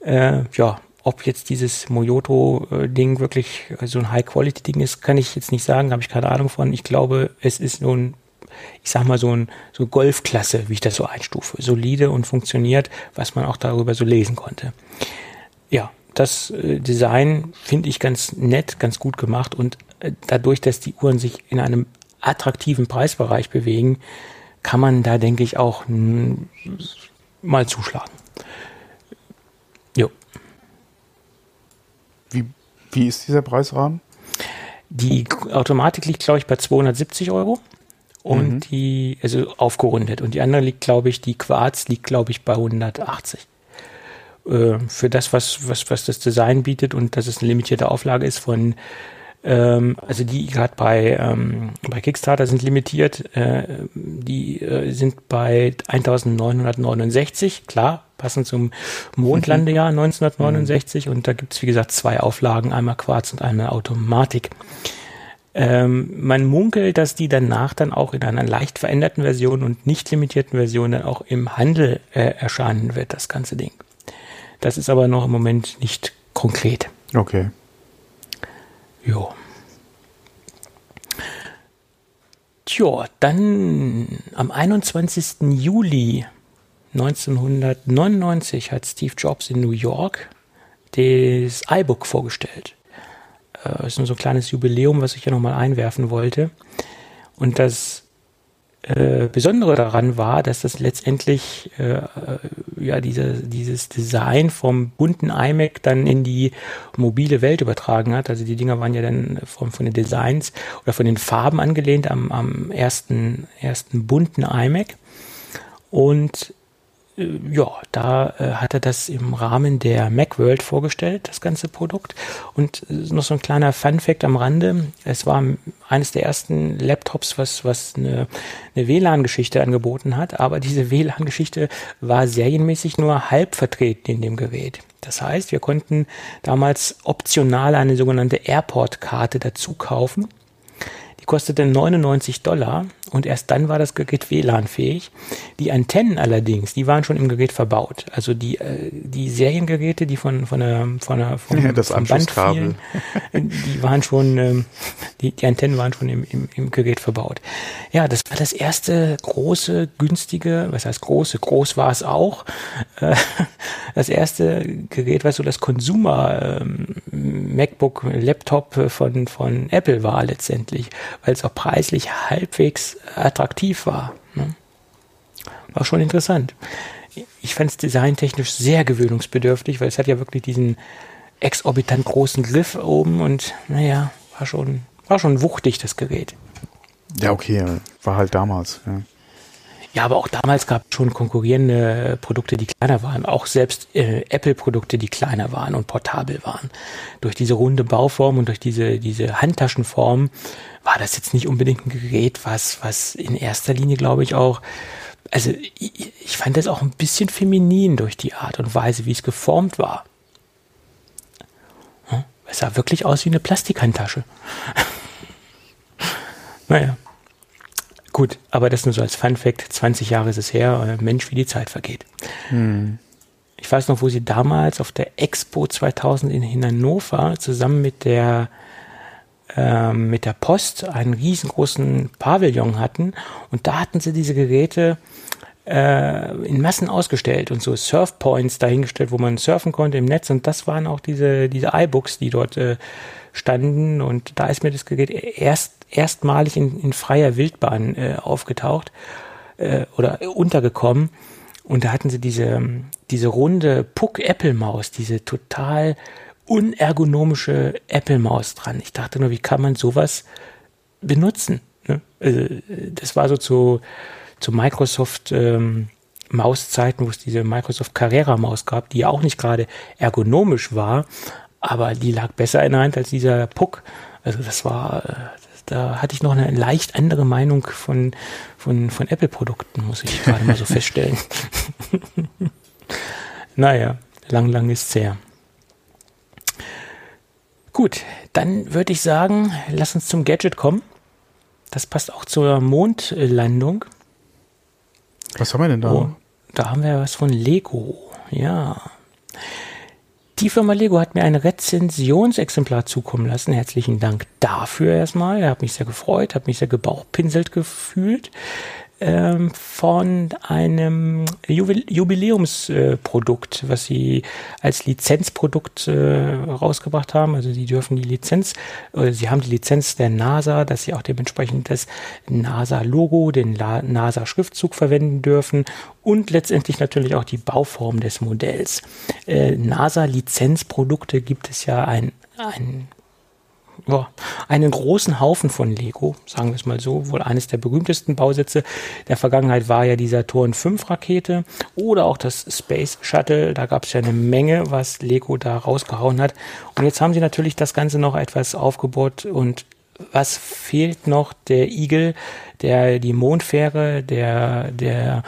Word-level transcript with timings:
Äh, 0.00 0.42
ja, 0.54 0.80
ob 1.04 1.24
jetzt 1.24 1.48
dieses 1.48 1.88
Moyoto-Ding 1.88 3.20
wirklich 3.20 3.72
so 3.84 4.00
ein 4.00 4.10
High-Quality-Ding 4.10 4.80
ist, 4.80 5.02
kann 5.02 5.18
ich 5.18 5.36
jetzt 5.36 5.52
nicht 5.52 5.62
sagen, 5.62 5.92
habe 5.92 6.02
ich 6.02 6.08
keine 6.08 6.30
Ahnung 6.32 6.48
von. 6.48 6.72
Ich 6.72 6.82
glaube, 6.82 7.30
es 7.40 7.60
ist 7.60 7.80
nun 7.80 8.14
ich 8.82 8.90
sag 8.90 9.04
mal, 9.06 9.18
so 9.18 9.34
ein 9.34 9.48
so 9.72 9.86
Golfklasse, 9.86 10.68
wie 10.68 10.74
ich 10.74 10.80
das 10.80 10.96
so 10.96 11.06
einstufe. 11.06 11.60
Solide 11.60 12.10
und 12.10 12.26
funktioniert, 12.26 12.90
was 13.14 13.34
man 13.34 13.44
auch 13.44 13.56
darüber 13.56 13.94
so 13.94 14.04
lesen 14.04 14.36
konnte. 14.36 14.72
Ja, 15.70 15.90
das 16.14 16.50
äh, 16.50 16.80
Design 16.80 17.52
finde 17.62 17.88
ich 17.88 17.98
ganz 17.98 18.32
nett, 18.32 18.78
ganz 18.78 18.98
gut 18.98 19.16
gemacht 19.16 19.54
und 19.54 19.78
äh, 20.00 20.12
dadurch, 20.26 20.60
dass 20.60 20.80
die 20.80 20.94
Uhren 20.94 21.18
sich 21.18 21.44
in 21.48 21.60
einem 21.60 21.86
attraktiven 22.20 22.86
Preisbereich 22.86 23.50
bewegen, 23.50 23.98
kann 24.62 24.80
man 24.80 25.02
da, 25.02 25.18
denke 25.18 25.42
ich, 25.42 25.56
auch 25.56 25.84
mal 27.42 27.66
zuschlagen. 27.66 28.10
Jo. 29.96 30.10
Wie, 32.30 32.44
wie 32.92 33.06
ist 33.06 33.26
dieser 33.26 33.42
Preisrahmen? 33.42 34.00
Die 34.90 35.24
Automatik 35.52 36.04
liegt, 36.06 36.24
glaube 36.24 36.38
ich, 36.38 36.46
bei 36.46 36.56
270 36.56 37.30
Euro 37.30 37.60
und 38.22 38.48
mhm. 38.48 38.60
die, 38.60 39.18
also 39.22 39.48
aufgerundet. 39.56 40.20
Und 40.20 40.34
die 40.34 40.40
andere 40.40 40.62
liegt, 40.62 40.80
glaube 40.80 41.08
ich, 41.08 41.20
die 41.20 41.34
Quarz 41.34 41.88
liegt, 41.88 42.04
glaube 42.04 42.30
ich, 42.30 42.42
bei 42.42 42.54
180. 42.54 43.46
Äh, 44.46 44.78
für 44.88 45.10
das, 45.10 45.32
was, 45.32 45.68
was, 45.68 45.90
was 45.90 46.04
das 46.04 46.18
Design 46.18 46.62
bietet 46.62 46.94
und 46.94 47.16
dass 47.16 47.26
es 47.26 47.38
eine 47.38 47.48
limitierte 47.48 47.90
Auflage 47.90 48.26
ist 48.26 48.38
von, 48.38 48.74
ähm, 49.42 49.96
also 50.06 50.24
die 50.24 50.46
gerade 50.46 50.74
bei, 50.76 51.16
ähm, 51.18 51.70
bei 51.88 52.00
Kickstarter 52.00 52.46
sind 52.46 52.62
limitiert, 52.62 53.34
äh, 53.36 53.64
die 53.94 54.60
äh, 54.60 54.92
sind 54.92 55.28
bei 55.28 55.74
1969, 55.88 57.66
klar, 57.66 58.04
passend 58.18 58.46
zum 58.46 58.70
Mondlandejahr 59.16 59.88
1969 59.88 61.06
mhm. 61.06 61.12
und 61.12 61.28
da 61.28 61.32
gibt's 61.32 61.62
wie 61.62 61.66
gesagt, 61.66 61.90
zwei 61.92 62.20
Auflagen, 62.20 62.72
einmal 62.72 62.96
Quarz 62.96 63.32
und 63.32 63.40
einmal 63.42 63.68
Automatik. 63.68 64.50
Ähm, 65.52 66.10
man 66.16 66.44
munkelt, 66.44 66.96
dass 66.96 67.16
die 67.16 67.28
danach 67.28 67.74
dann 67.74 67.92
auch 67.92 68.14
in 68.14 68.22
einer 68.22 68.44
leicht 68.44 68.78
veränderten 68.78 69.24
Version 69.24 69.62
und 69.62 69.86
nicht 69.86 70.10
limitierten 70.10 70.58
Version 70.58 70.92
dann 70.92 71.02
auch 71.02 71.22
im 71.22 71.56
Handel 71.56 72.00
äh, 72.12 72.34
erscheinen 72.38 72.94
wird, 72.94 73.12
das 73.12 73.28
ganze 73.28 73.56
Ding. 73.56 73.72
Das 74.60 74.78
ist 74.78 74.88
aber 74.88 75.08
noch 75.08 75.24
im 75.24 75.32
Moment 75.32 75.78
nicht 75.80 76.12
konkret. 76.34 76.88
Okay. 77.14 77.50
Jo. 79.04 79.32
Ja, 82.68 83.06
dann 83.18 84.20
am 84.34 84.50
21. 84.52 85.36
Juli 85.40 86.24
1999 86.94 88.70
hat 88.70 88.86
Steve 88.86 89.14
Jobs 89.16 89.50
in 89.50 89.60
New 89.60 89.72
York 89.72 90.28
das 90.92 91.62
iBook 91.68 92.06
vorgestellt. 92.06 92.74
Das 93.64 93.86
ist 93.86 93.98
nur 93.98 94.06
so 94.06 94.14
ein 94.14 94.18
kleines 94.18 94.50
Jubiläum, 94.50 95.00
was 95.00 95.16
ich 95.16 95.24
hier 95.24 95.32
nochmal 95.32 95.54
einwerfen 95.54 96.10
wollte. 96.10 96.50
Und 97.36 97.58
das 97.58 98.04
äh, 98.82 99.28
Besondere 99.28 99.74
daran 99.74 100.16
war, 100.16 100.42
dass 100.42 100.62
das 100.62 100.78
letztendlich 100.78 101.70
äh, 101.78 101.96
äh, 101.98 102.02
ja 102.78 103.00
diese, 103.02 103.34
dieses 103.34 103.90
Design 103.90 104.48
vom 104.48 104.90
bunten 104.90 105.28
iMac 105.28 105.82
dann 105.82 106.06
in 106.06 106.24
die 106.24 106.52
mobile 106.96 107.42
Welt 107.42 107.60
übertragen 107.60 108.14
hat. 108.14 108.30
Also 108.30 108.44
die 108.44 108.56
Dinger 108.56 108.80
waren 108.80 108.94
ja 108.94 109.02
dann 109.02 109.38
von, 109.44 109.70
von 109.70 109.84
den 109.84 109.92
Designs 109.92 110.52
oder 110.82 110.94
von 110.94 111.04
den 111.04 111.18
Farben 111.18 111.60
angelehnt 111.60 112.10
am, 112.10 112.32
am 112.32 112.70
ersten, 112.70 113.48
ersten 113.60 114.06
bunten 114.06 114.44
iMac. 114.44 114.96
Und 115.90 116.50
äh, 116.50 116.59
ja, 117.50 117.70
da 117.92 118.34
äh, 118.38 118.52
hat 118.52 118.74
er 118.74 118.80
das 118.80 119.08
im 119.08 119.34
Rahmen 119.34 119.78
der 119.78 120.10
Macworld 120.10 120.62
vorgestellt, 120.62 121.28
das 121.28 121.40
ganze 121.40 121.68
Produkt. 121.68 122.14
Und 122.54 122.82
äh, 122.88 122.94
noch 123.12 123.22
so 123.22 123.34
ein 123.34 123.40
kleiner 123.40 123.72
Fun-Fact 123.72 124.24
am 124.24 124.36
Rande. 124.36 124.86
Es 125.04 125.26
war 125.26 125.42
eines 125.88 126.12
der 126.12 126.24
ersten 126.24 126.78
Laptops, 126.78 127.38
was, 127.38 127.64
was 127.64 127.94
eine, 127.96 128.26
eine 128.74 128.88
WLAN-Geschichte 128.88 129.62
angeboten 129.62 130.16
hat. 130.16 130.40
Aber 130.40 130.60
diese 130.60 130.90
WLAN-Geschichte 130.90 131.68
war 132.00 132.26
serienmäßig 132.26 132.98
nur 132.98 133.30
halb 133.30 133.54
vertreten 133.54 134.10
in 134.10 134.22
dem 134.22 134.36
Gerät. 134.36 134.80
Das 135.00 135.22
heißt, 135.22 135.52
wir 135.52 135.60
konnten 135.60 136.06
damals 136.42 136.98
optional 137.04 137.74
eine 137.74 137.96
sogenannte 137.96 138.36
Airport-Karte 138.36 139.38
dazu 139.38 139.74
kaufen 139.74 140.28
kostete 141.30 141.64
99 141.64 142.42
Dollar 142.42 142.86
und 143.12 143.24
erst 143.24 143.52
dann 143.52 143.68
war 143.68 143.78
das 143.78 143.94
Gerät 143.94 144.32
WLAN-fähig. 144.32 145.12
Die 145.60 145.70
Antennen 145.70 146.18
allerdings, 146.18 146.74
die 146.74 146.88
waren 146.88 147.04
schon 147.04 147.16
im 147.16 147.28
Gerät 147.28 147.52
verbaut. 147.52 148.06
Also 148.10 148.34
die, 148.34 148.58
äh, 148.58 148.90
die 148.90 149.30
Seriengeräte, 149.30 150.08
die 150.08 150.16
von, 150.16 150.46
von 150.46 150.58
der, 150.58 150.88
von 150.98 151.18
der, 151.18 151.38
vom, 151.38 151.64
ja, 151.64 151.70
das 151.70 151.92
vom 151.92 152.04
Band 152.04 152.32
fielen, 152.32 152.74
die 153.32 153.80
waren 153.80 154.02
schon, 154.02 154.38
ähm, 154.38 154.64
die, 155.20 155.30
die 155.30 155.46
Antennen 155.46 155.78
waren 155.78 155.92
schon 155.92 156.08
im, 156.08 156.24
im, 156.28 156.48
im 156.56 156.72
Gerät 156.72 156.98
verbaut. 156.98 157.40
Ja, 157.92 158.08
das 158.08 158.22
war 158.28 158.36
das 158.36 158.52
erste 158.52 159.16
große, 159.22 159.88
günstige, 159.98 160.66
was 160.72 160.84
heißt 160.84 161.00
große, 161.00 161.38
groß 161.38 161.76
war 161.76 161.92
es 161.92 162.02
auch, 162.02 162.44
äh, 163.00 163.14
das 163.94 164.08
erste 164.08 164.64
Gerät, 164.90 165.22
was 165.22 165.36
so 165.36 165.44
das 165.44 165.60
Consumer 165.60 166.60
ähm, 166.60 166.86
MacBook, 167.12 168.04
Laptop 168.14 168.90
von, 168.90 169.28
von 169.28 169.70
Apple 169.70 170.02
war 170.02 170.24
letztendlich 170.24 170.90
weil 171.24 171.34
es 171.34 171.44
auch 171.44 171.54
preislich 171.54 172.10
halbwegs 172.30 172.96
attraktiv 173.14 173.86
war. 173.86 174.14
Ne? 174.34 174.54
War 175.72 175.84
schon 175.84 176.00
interessant. 176.00 176.54
Ich 177.42 177.54
fand 177.54 177.70
es 177.70 177.76
designtechnisch 177.76 178.52
sehr 178.52 178.84
gewöhnungsbedürftig, 178.84 179.80
weil 179.80 179.88
es 179.88 179.98
hat 179.98 180.06
ja 180.06 180.18
wirklich 180.18 180.42
diesen 180.42 180.76
exorbitant 181.40 182.04
großen 182.04 182.42
Griff 182.42 182.76
oben 182.76 183.20
und 183.20 183.54
naja, 183.68 184.10
war 184.38 184.46
schon, 184.46 184.82
war 185.08 185.18
schon 185.18 185.42
wuchtig, 185.42 185.78
das 185.78 185.96
Gerät. 185.96 186.34
Ja, 187.20 187.32
okay, 187.32 187.64
war 188.02 188.16
halt 188.16 188.34
damals. 188.34 188.80
Ja. 188.86 189.02
Ja, 189.92 190.04
aber 190.04 190.16
auch 190.16 190.28
damals 190.28 190.68
gab 190.68 190.84
es 190.88 190.94
schon 190.94 191.12
konkurrierende 191.12 192.16
Produkte, 192.20 192.56
die 192.56 192.66
kleiner 192.66 193.02
waren. 193.02 193.26
Auch 193.26 193.46
selbst 193.46 193.88
äh, 193.94 194.24
Apple-Produkte, 194.28 194.98
die 194.98 195.08
kleiner 195.08 195.50
waren 195.50 195.74
und 195.74 195.88
portabel 195.88 196.40
waren. 196.44 196.70
Durch 197.20 197.34
diese 197.34 197.54
runde 197.54 197.82
Bauform 197.82 198.38
und 198.38 198.46
durch 198.46 198.60
diese, 198.60 199.00
diese 199.00 199.42
Handtaschenform 199.42 200.30
war 200.84 200.96
das 200.98 201.16
jetzt 201.16 201.34
nicht 201.34 201.48
unbedingt 201.48 201.86
ein 201.86 201.90
Gerät, 201.90 202.40
was, 202.44 202.78
was 202.82 203.16
in 203.16 203.34
erster 203.34 203.74
Linie, 203.74 203.96
glaube 203.96 204.22
ich, 204.22 204.34
auch 204.34 204.62
also 205.32 205.50
ich, 205.78 206.12
ich 206.24 206.36
fand 206.36 206.56
das 206.56 206.66
auch 206.66 206.82
ein 206.82 206.90
bisschen 206.90 207.28
feminin 207.28 207.96
durch 207.96 208.16
die 208.16 208.34
Art 208.34 208.58
und 208.58 208.74
Weise, 208.74 209.06
wie 209.06 209.12
es 209.12 209.22
geformt 209.22 209.78
war. 209.78 210.04
Es 212.50 212.58
sah 212.58 212.74
wirklich 212.74 213.04
aus 213.04 213.24
wie 213.24 213.28
eine 213.28 213.38
Plastikhandtasche. 213.38 214.24
naja. 216.68 216.96
Gut, 218.12 218.38
aber 218.50 218.70
das 218.70 218.86
nur 218.86 218.92
so 218.92 219.02
als 219.02 219.14
Fun 219.14 219.36
Fact. 219.36 219.72
20 219.72 220.10
Jahre 220.10 220.30
ist 220.30 220.38
es 220.38 220.52
her. 220.52 220.98
Äh, 220.98 221.02
Mensch, 221.02 221.30
wie 221.30 221.36
die 221.36 221.46
Zeit 221.46 221.70
vergeht. 221.70 222.04
Hm. 222.48 222.98
Ich 223.56 223.70
weiß 223.70 223.88
noch, 223.88 224.02
wo 224.02 224.08
sie 224.08 224.24
damals 224.24 224.80
auf 224.80 224.90
der 224.90 225.12
Expo 225.16 225.66
2000 225.66 226.32
in, 226.32 226.42
in 226.42 226.64
Hannover 226.64 227.34
zusammen 227.38 227.82
mit 227.82 228.04
der 228.04 228.48
äh, 229.56 229.92
mit 229.92 230.24
der 230.24 230.32
Post 230.32 230.88
einen 230.88 231.14
riesengroßen 231.14 232.10
Pavillon 232.18 232.78
hatten 232.78 233.12
und 233.50 233.66
da 233.66 233.80
hatten 233.80 234.00
sie 234.00 234.12
diese 234.12 234.34
Geräte 234.34 234.96
äh, 235.66 236.34
in 236.46 236.62
Massen 236.62 236.88
ausgestellt 236.88 237.50
und 237.50 237.62
so 237.62 237.76
Surfpoints 237.76 238.58
dahingestellt, 238.58 239.10
wo 239.10 239.18
man 239.18 239.36
surfen 239.36 239.72
konnte 239.72 239.98
im 239.98 240.06
Netz 240.06 240.30
und 240.30 240.46
das 240.46 240.66
waren 240.66 240.86
auch 240.86 241.00
diese 241.00 241.48
diese 241.48 241.72
iBooks, 241.74 242.18
die 242.18 242.30
dort 242.30 242.56
äh, 242.56 242.76
standen 243.32 244.00
und 244.00 244.32
da 244.36 244.46
ist 244.46 244.62
mir 244.62 244.70
das 244.70 244.86
Gerät 244.86 245.10
erst 245.10 245.79
erstmalig 245.90 246.56
in, 246.56 246.80
in 246.80 246.92
freier 246.92 247.36
Wildbahn 247.36 247.94
äh, 247.96 248.16
aufgetaucht 248.20 248.92
äh, 249.56 249.86
oder 249.96 250.20
untergekommen. 250.34 251.10
Und 251.64 251.84
da 251.84 251.92
hatten 251.92 252.10
sie 252.10 252.18
diese, 252.18 252.62
diese 253.10 253.28
runde 253.28 253.84
Puck-Apple-Maus, 253.84 254.90
diese 254.90 255.24
total 255.24 255.96
unergonomische 256.46 257.74
Apple-Maus 257.86 258.56
dran. 258.56 258.80
Ich 258.82 258.92
dachte 258.92 259.20
nur, 259.20 259.30
wie 259.30 259.38
kann 259.38 259.62
man 259.62 259.76
sowas 259.76 260.24
benutzen? 261.00 261.60
Ne? 261.86 262.00
Also, 262.18 262.46
das 262.68 263.14
war 263.14 263.28
so 263.28 263.36
zu, 263.36 263.80
zu 264.40 264.50
Microsoft 264.50 265.30
ähm, 265.30 265.88
Mauszeiten, 266.30 267.06
wo 267.06 267.10
es 267.10 267.18
diese 267.18 267.44
Microsoft 267.44 267.94
Carrera 267.94 268.36
Maus 268.36 268.64
gab, 268.66 268.90
die 268.90 268.98
ja 268.98 269.08
auch 269.08 269.22
nicht 269.22 269.38
gerade 269.38 269.66
ergonomisch 269.98 270.74
war, 270.74 271.06
aber 271.60 271.94
die 271.94 272.12
lag 272.12 272.32
besser 272.32 272.64
in 272.64 272.72
der 272.72 272.80
Hand 272.80 272.96
als 272.96 273.10
dieser 273.10 273.46
Puck. 273.46 273.82
Also 274.22 274.42
das 274.42 274.64
war, 274.64 275.04
äh, 275.04 275.39
da 275.70 276.02
hatte 276.02 276.14
ich 276.14 276.22
noch 276.22 276.32
eine 276.32 276.50
leicht 276.50 276.96
andere 276.96 277.24
Meinung 277.24 277.64
von, 277.64 278.12
von, 278.58 278.90
von 278.90 279.08
Apple-Produkten, 279.08 279.86
muss 279.86 280.02
ich 280.02 280.24
gerade 280.24 280.44
mal 280.44 280.56
so 280.56 280.64
feststellen. 280.64 281.16
naja, 283.56 283.98
lang, 284.28 284.48
lang 284.48 284.68
ist's 284.68 284.94
her. 284.94 285.16
Gut, 287.72 288.02
dann 288.32 288.74
würde 288.74 288.92
ich 288.92 289.00
sagen, 289.00 289.52
lass 289.70 289.94
uns 289.94 290.08
zum 290.08 290.24
Gadget 290.24 290.56
kommen. 290.56 290.82
Das 291.70 291.86
passt 291.86 292.12
auch 292.12 292.24
zur 292.24 292.60
Mondlandung. 292.60 293.84
Was 295.38 295.54
haben 295.54 295.62
wir 295.62 295.68
denn 295.68 295.80
da? 295.80 295.92
Oh, 295.92 296.10
da 296.52 296.70
haben 296.70 296.82
wir 296.82 296.98
was 296.98 297.14
von 297.14 297.28
Lego. 297.28 298.10
Ja. 298.30 298.90
Die 300.40 300.48
Firma 300.48 300.72
Lego 300.72 300.98
hat 300.98 301.14
mir 301.14 301.22
ein 301.22 301.34
Rezensionsexemplar 301.34 302.86
zukommen 302.86 303.26
lassen. 303.26 303.52
Herzlichen 303.52 304.00
Dank 304.00 304.24
dafür 304.40 304.94
erstmal. 304.94 305.42
Er 305.42 305.50
hat 305.50 305.60
mich 305.60 305.74
sehr 305.74 305.84
gefreut, 305.84 306.34
hat 306.34 306.46
mich 306.46 306.56
sehr 306.56 306.66
gebauchpinselt 306.66 307.52
gefühlt 307.52 308.30
ähm, 309.00 309.50
von 309.52 310.28
einem 310.42 311.24
Jubiläumsprodukt, 311.46 313.62
äh, 313.62 313.68
was 313.68 313.86
sie 313.86 314.22
als 314.60 314.86
Lizenzprodukt 314.86 315.88
äh, 315.88 316.34
rausgebracht 316.34 317.14
haben. 317.14 317.34
Also 317.34 317.52
sie 317.52 317.66
dürfen 317.66 317.96
die 317.96 318.02
Lizenz, 318.02 318.54
äh, 318.92 319.12
sie 319.12 319.30
haben 319.30 319.40
die 319.40 319.50
Lizenz 319.50 319.96
der 319.96 320.10
NASA, 320.10 320.64
dass 320.64 320.84
sie 320.84 320.94
auch 320.94 321.02
dementsprechend 321.02 321.70
das 321.70 321.86
NASA-Logo, 322.28 323.32
den 323.32 323.54
NASA-Schriftzug 323.54 324.74
verwenden 324.74 325.22
dürfen 325.22 325.64
und 326.02 326.30
letztendlich 326.30 326.78
natürlich 326.78 327.14
auch 327.14 327.24
die 327.24 327.38
Bauform 327.38 328.00
des 328.00 328.20
Modells. 328.20 328.82
Äh, 329.26 329.56
NASA-Lizenzprodukte 329.56 331.22
gibt 331.22 331.50
es 331.50 331.66
ja 331.66 331.84
ein, 331.84 332.12
ein 332.36 332.88
ja, 333.86 334.08
einen 334.48 334.70
großen 334.70 335.20
Haufen 335.20 335.50
von 335.50 335.74
Lego, 335.74 336.14
sagen 336.26 336.48
wir 336.48 336.56
es 336.56 336.66
mal 336.66 336.80
so, 336.80 337.10
wohl 337.10 337.22
eines 337.22 337.46
der 337.46 337.58
berühmtesten 337.58 338.16
Bausätze 338.16 338.62
der 339.08 339.16
Vergangenheit 339.16 339.68
war 339.68 339.84
ja 339.84 339.96
die 339.96 340.08
Saturn 340.08 340.54
5 340.54 340.90
Rakete 340.90 341.44
oder 341.76 342.04
auch 342.04 342.16
das 342.16 342.46
Space 342.48 342.98
Shuttle, 343.00 343.54
da 343.54 343.66
gab 343.66 343.84
es 343.84 343.92
ja 343.92 344.00
eine 344.00 344.12
Menge, 344.12 344.64
was 344.70 345.00
Lego 345.02 345.36
da 345.36 345.56
rausgehauen 345.56 346.20
hat 346.20 346.34
und 346.76 346.84
jetzt 346.84 347.00
haben 347.00 347.14
sie 347.14 347.20
natürlich 347.20 347.56
das 347.56 347.74
Ganze 347.74 347.98
noch 347.98 348.16
etwas 348.16 348.54
aufgebaut 348.54 349.24
und 349.24 349.64
was 350.12 350.36
fehlt 350.36 351.06
noch? 351.06 351.32
Der 351.48 351.68
Eagle, 351.68 352.14
der 352.62 352.98
die 352.98 353.12
Mondfähre, 353.12 354.02
der 354.02 354.70
der 354.72 355.22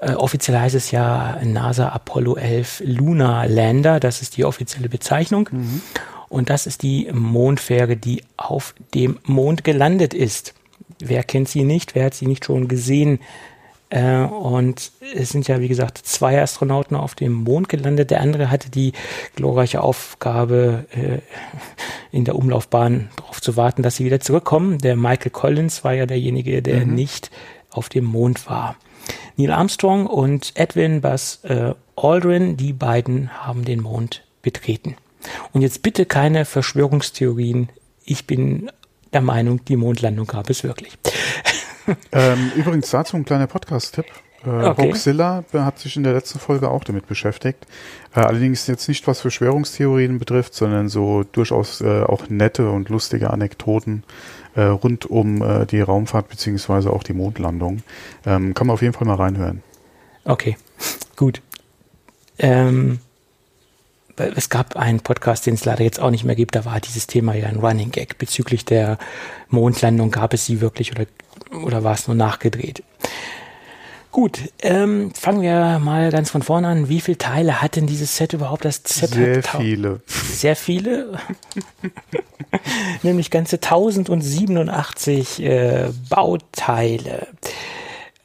äh, 0.00 0.12
offiziell 0.12 0.58
heißt 0.58 0.74
es 0.74 0.90
ja 0.90 1.38
NASA 1.42 1.88
Apollo 1.88 2.36
11 2.36 2.82
Lunar 2.84 3.48
Lander, 3.48 4.00
das 4.00 4.22
ist 4.22 4.36
die 4.36 4.44
offizielle 4.44 4.88
Bezeichnung. 4.88 5.48
Mhm. 5.52 5.82
Und 6.28 6.50
das 6.50 6.66
ist 6.66 6.82
die 6.82 7.08
Mondfähre, 7.12 7.96
die 7.96 8.22
auf 8.36 8.74
dem 8.94 9.18
Mond 9.24 9.64
gelandet 9.64 10.14
ist. 10.14 10.54
Wer 10.98 11.22
kennt 11.22 11.48
sie 11.48 11.64
nicht? 11.64 11.94
Wer 11.94 12.06
hat 12.06 12.14
sie 12.14 12.26
nicht 12.26 12.44
schon 12.44 12.68
gesehen 12.68 13.20
Äh, 13.88 14.24
und 14.24 14.90
es 15.14 15.30
sind 15.30 15.46
ja, 15.46 15.60
wie 15.60 15.68
gesagt, 15.68 15.98
zwei 15.98 16.42
Astronauten 16.42 16.96
auf 16.96 17.14
dem 17.14 17.32
Mond 17.32 17.68
gelandet. 17.68 18.10
Der 18.10 18.20
andere 18.20 18.50
hatte 18.50 18.68
die 18.70 18.92
glorreiche 19.36 19.80
Aufgabe, 19.82 20.86
äh, 20.90 21.20
in 22.10 22.24
der 22.24 22.34
Umlaufbahn 22.36 23.10
darauf 23.16 23.40
zu 23.40 23.56
warten, 23.56 23.82
dass 23.82 23.96
sie 23.96 24.04
wieder 24.04 24.20
zurückkommen. 24.20 24.78
Der 24.78 24.96
Michael 24.96 25.30
Collins 25.30 25.84
war 25.84 25.92
ja 25.92 26.06
derjenige, 26.06 26.62
der 26.62 26.84
mhm. 26.84 26.94
nicht 26.94 27.30
auf 27.70 27.88
dem 27.88 28.04
Mond 28.04 28.48
war. 28.48 28.76
Neil 29.36 29.52
Armstrong 29.52 30.06
und 30.06 30.52
Edwin 30.54 31.00
Buzz 31.00 31.40
äh, 31.44 31.74
Aldrin, 31.94 32.56
die 32.56 32.72
beiden 32.72 33.30
haben 33.46 33.64
den 33.64 33.82
Mond 33.82 34.24
betreten. 34.42 34.96
Und 35.52 35.62
jetzt 35.62 35.82
bitte 35.82 36.06
keine 36.06 36.44
Verschwörungstheorien. 36.44 37.68
Ich 38.04 38.26
bin 38.26 38.70
der 39.12 39.20
Meinung, 39.20 39.64
die 39.64 39.76
Mondlandung 39.76 40.26
gab 40.26 40.50
es 40.50 40.64
wirklich. 40.64 40.98
ähm, 42.12 42.52
übrigens 42.56 42.90
dazu 42.90 43.16
ein 43.16 43.24
kleiner 43.24 43.46
Podcast-Tipp. 43.46 44.06
Äh, 44.44 44.48
okay. 44.48 44.88
Hoaxilla 44.88 45.44
hat 45.52 45.78
sich 45.78 45.96
in 45.96 46.04
der 46.04 46.12
letzten 46.12 46.38
Folge 46.38 46.70
auch 46.70 46.84
damit 46.84 47.06
beschäftigt. 47.06 47.66
Äh, 48.14 48.20
allerdings 48.20 48.66
jetzt 48.66 48.88
nicht, 48.88 49.06
was 49.06 49.20
Verschwörungstheorien 49.20 50.18
betrifft, 50.18 50.54
sondern 50.54 50.88
so 50.88 51.24
durchaus 51.24 51.80
äh, 51.80 52.02
auch 52.02 52.28
nette 52.28 52.70
und 52.70 52.88
lustige 52.88 53.30
Anekdoten 53.30 54.04
äh, 54.54 54.62
rund 54.62 55.06
um 55.06 55.42
äh, 55.42 55.66
die 55.66 55.80
Raumfahrt 55.80 56.28
beziehungsweise 56.28 56.92
auch 56.92 57.02
die 57.02 57.12
Mondlandung. 57.12 57.82
Ähm, 58.24 58.54
kann 58.54 58.66
man 58.66 58.74
auf 58.74 58.82
jeden 58.82 58.94
Fall 58.94 59.06
mal 59.06 59.16
reinhören. 59.16 59.62
Okay, 60.24 60.56
gut. 61.16 61.40
Ähm, 62.38 63.00
es 64.16 64.48
gab 64.48 64.76
einen 64.76 65.00
Podcast, 65.00 65.46
den 65.46 65.54
es 65.54 65.64
leider 65.64 65.84
jetzt 65.84 66.00
auch 66.00 66.10
nicht 66.10 66.24
mehr 66.24 66.36
gibt, 66.36 66.54
da 66.54 66.64
war 66.64 66.80
dieses 66.80 67.06
Thema 67.06 67.34
ja 67.34 67.48
ein 67.48 67.56
Running 67.56 67.90
Gag. 67.90 68.18
Bezüglich 68.18 68.64
der 68.64 68.98
Mondlandung 69.48 70.10
gab 70.10 70.34
es 70.34 70.46
sie 70.46 70.60
wirklich 70.60 70.92
oder, 70.92 71.06
oder 71.62 71.84
war 71.84 71.94
es 71.94 72.06
nur 72.06 72.16
nachgedreht? 72.16 72.82
Gut, 74.16 74.40
ähm, 74.62 75.12
fangen 75.12 75.42
wir 75.42 75.78
mal 75.78 76.10
ganz 76.10 76.30
von 76.30 76.40
vorne 76.40 76.68
an. 76.68 76.88
Wie 76.88 77.02
viele 77.02 77.18
Teile 77.18 77.60
hat 77.60 77.76
denn 77.76 77.86
dieses 77.86 78.16
Set 78.16 78.32
überhaupt? 78.32 78.64
Das 78.64 78.80
Set 78.82 79.10
Sehr 79.10 79.42
viele. 79.42 80.00
Sehr 80.06 80.56
viele. 80.56 81.18
Nämlich 83.02 83.30
ganze 83.30 83.56
1087 83.56 85.42
äh, 85.42 85.90
Bauteile. 86.08 87.26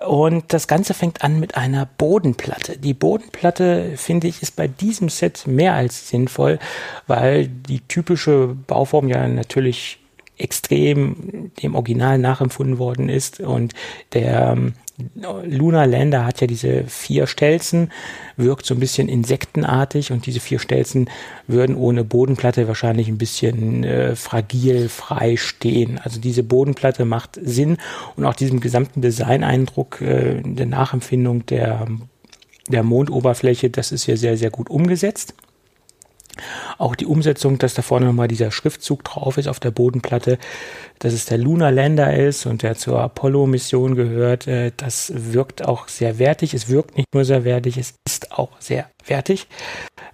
Und 0.06 0.52
das 0.52 0.68
Ganze 0.68 0.94
fängt 0.94 1.24
an 1.24 1.40
mit 1.40 1.56
einer 1.56 1.86
Bodenplatte. 1.86 2.78
Die 2.78 2.94
Bodenplatte, 2.94 3.94
finde 3.98 4.28
ich, 4.28 4.42
ist 4.42 4.56
bei 4.56 4.68
diesem 4.68 5.10
Set 5.10 5.46
mehr 5.46 5.76
als 5.76 6.10
sinnvoll, 6.10 6.58
weil 7.06 7.48
die 7.48 7.82
typische 7.82 8.56
Bauform 8.66 9.08
ja 9.08 9.28
natürlich 9.28 10.00
extrem 10.38 11.52
dem 11.62 11.76
Original 11.76 12.18
nachempfunden 12.18 12.80
worden 12.80 13.10
ist 13.10 13.40
und 13.42 13.74
der 14.14 14.54
ähm, 14.54 14.74
Lunar 15.16 15.88
Lander 15.88 16.26
hat 16.26 16.42
ja 16.42 16.48
diese 16.48 16.84
vier 16.84 17.28
Stelzen, 17.28 17.92
wirkt 18.38 18.66
so 18.66 18.74
ein 18.74 18.80
bisschen 18.80 19.08
insektenartig 19.08 20.12
und 20.12 20.26
diese 20.26 20.40
vier 20.40 20.60
Stelzen 20.60 21.10
würden 21.48 21.76
ohne 21.76 22.04
Bodenplatte 22.04 22.68
wahrscheinlich 22.68 23.08
ein 23.08 23.18
bisschen 23.18 23.84
äh, 23.84 24.16
fragil 24.16 24.90
frei 24.90 25.38
stehen. 25.38 26.00
Also 26.04 26.20
diese 26.20 26.44
Bodenplatte 26.44 27.06
macht 27.06 27.40
Sinn 27.42 27.78
und 28.16 28.26
auch 28.26 28.36
diesem 28.36 28.60
gesamten 28.60 29.02
Designeindruck 29.02 30.02
äh, 30.02 30.42
der 30.44 30.66
Nachempfindung 30.68 31.46
der, 31.46 31.88
der 32.68 32.84
Mondoberfläche, 32.84 33.70
das 33.70 33.92
ist 33.92 34.06
ja 34.08 34.18
sehr, 34.18 34.38
sehr 34.38 34.52
gut 34.52 34.70
umgesetzt. 34.70 35.34
Auch 36.78 36.96
die 36.96 37.06
Umsetzung, 37.06 37.58
dass 37.58 37.74
da 37.74 37.82
vorne 37.82 38.06
nochmal 38.06 38.28
dieser 38.28 38.52
Schriftzug 38.52 39.04
drauf 39.04 39.38
ist 39.38 39.48
auf 39.48 39.60
der 39.60 39.72
Bodenplatte, 39.72 40.38
dass 41.00 41.14
es 41.14 41.26
der 41.26 41.38
Lunar 41.38 41.72
Lander 41.72 42.16
ist 42.16 42.46
und 42.46 42.62
der 42.62 42.76
zur 42.76 43.00
Apollo-Mission 43.00 43.96
gehört, 43.96 44.48
äh, 44.48 44.72
das 44.78 45.12
wirkt 45.16 45.66
auch 45.66 45.88
sehr 45.88 46.20
wertig. 46.20 46.54
Es 46.54 46.70
wirkt 46.70 46.98
nicht 46.98 47.08
nur 47.14 47.26
sehr 47.26 47.44
wertig, 47.44 47.78
es 47.78 47.96
ist 48.06 48.32
auch 48.32 48.52
sehr 48.60 48.90
wertig. 49.08 49.48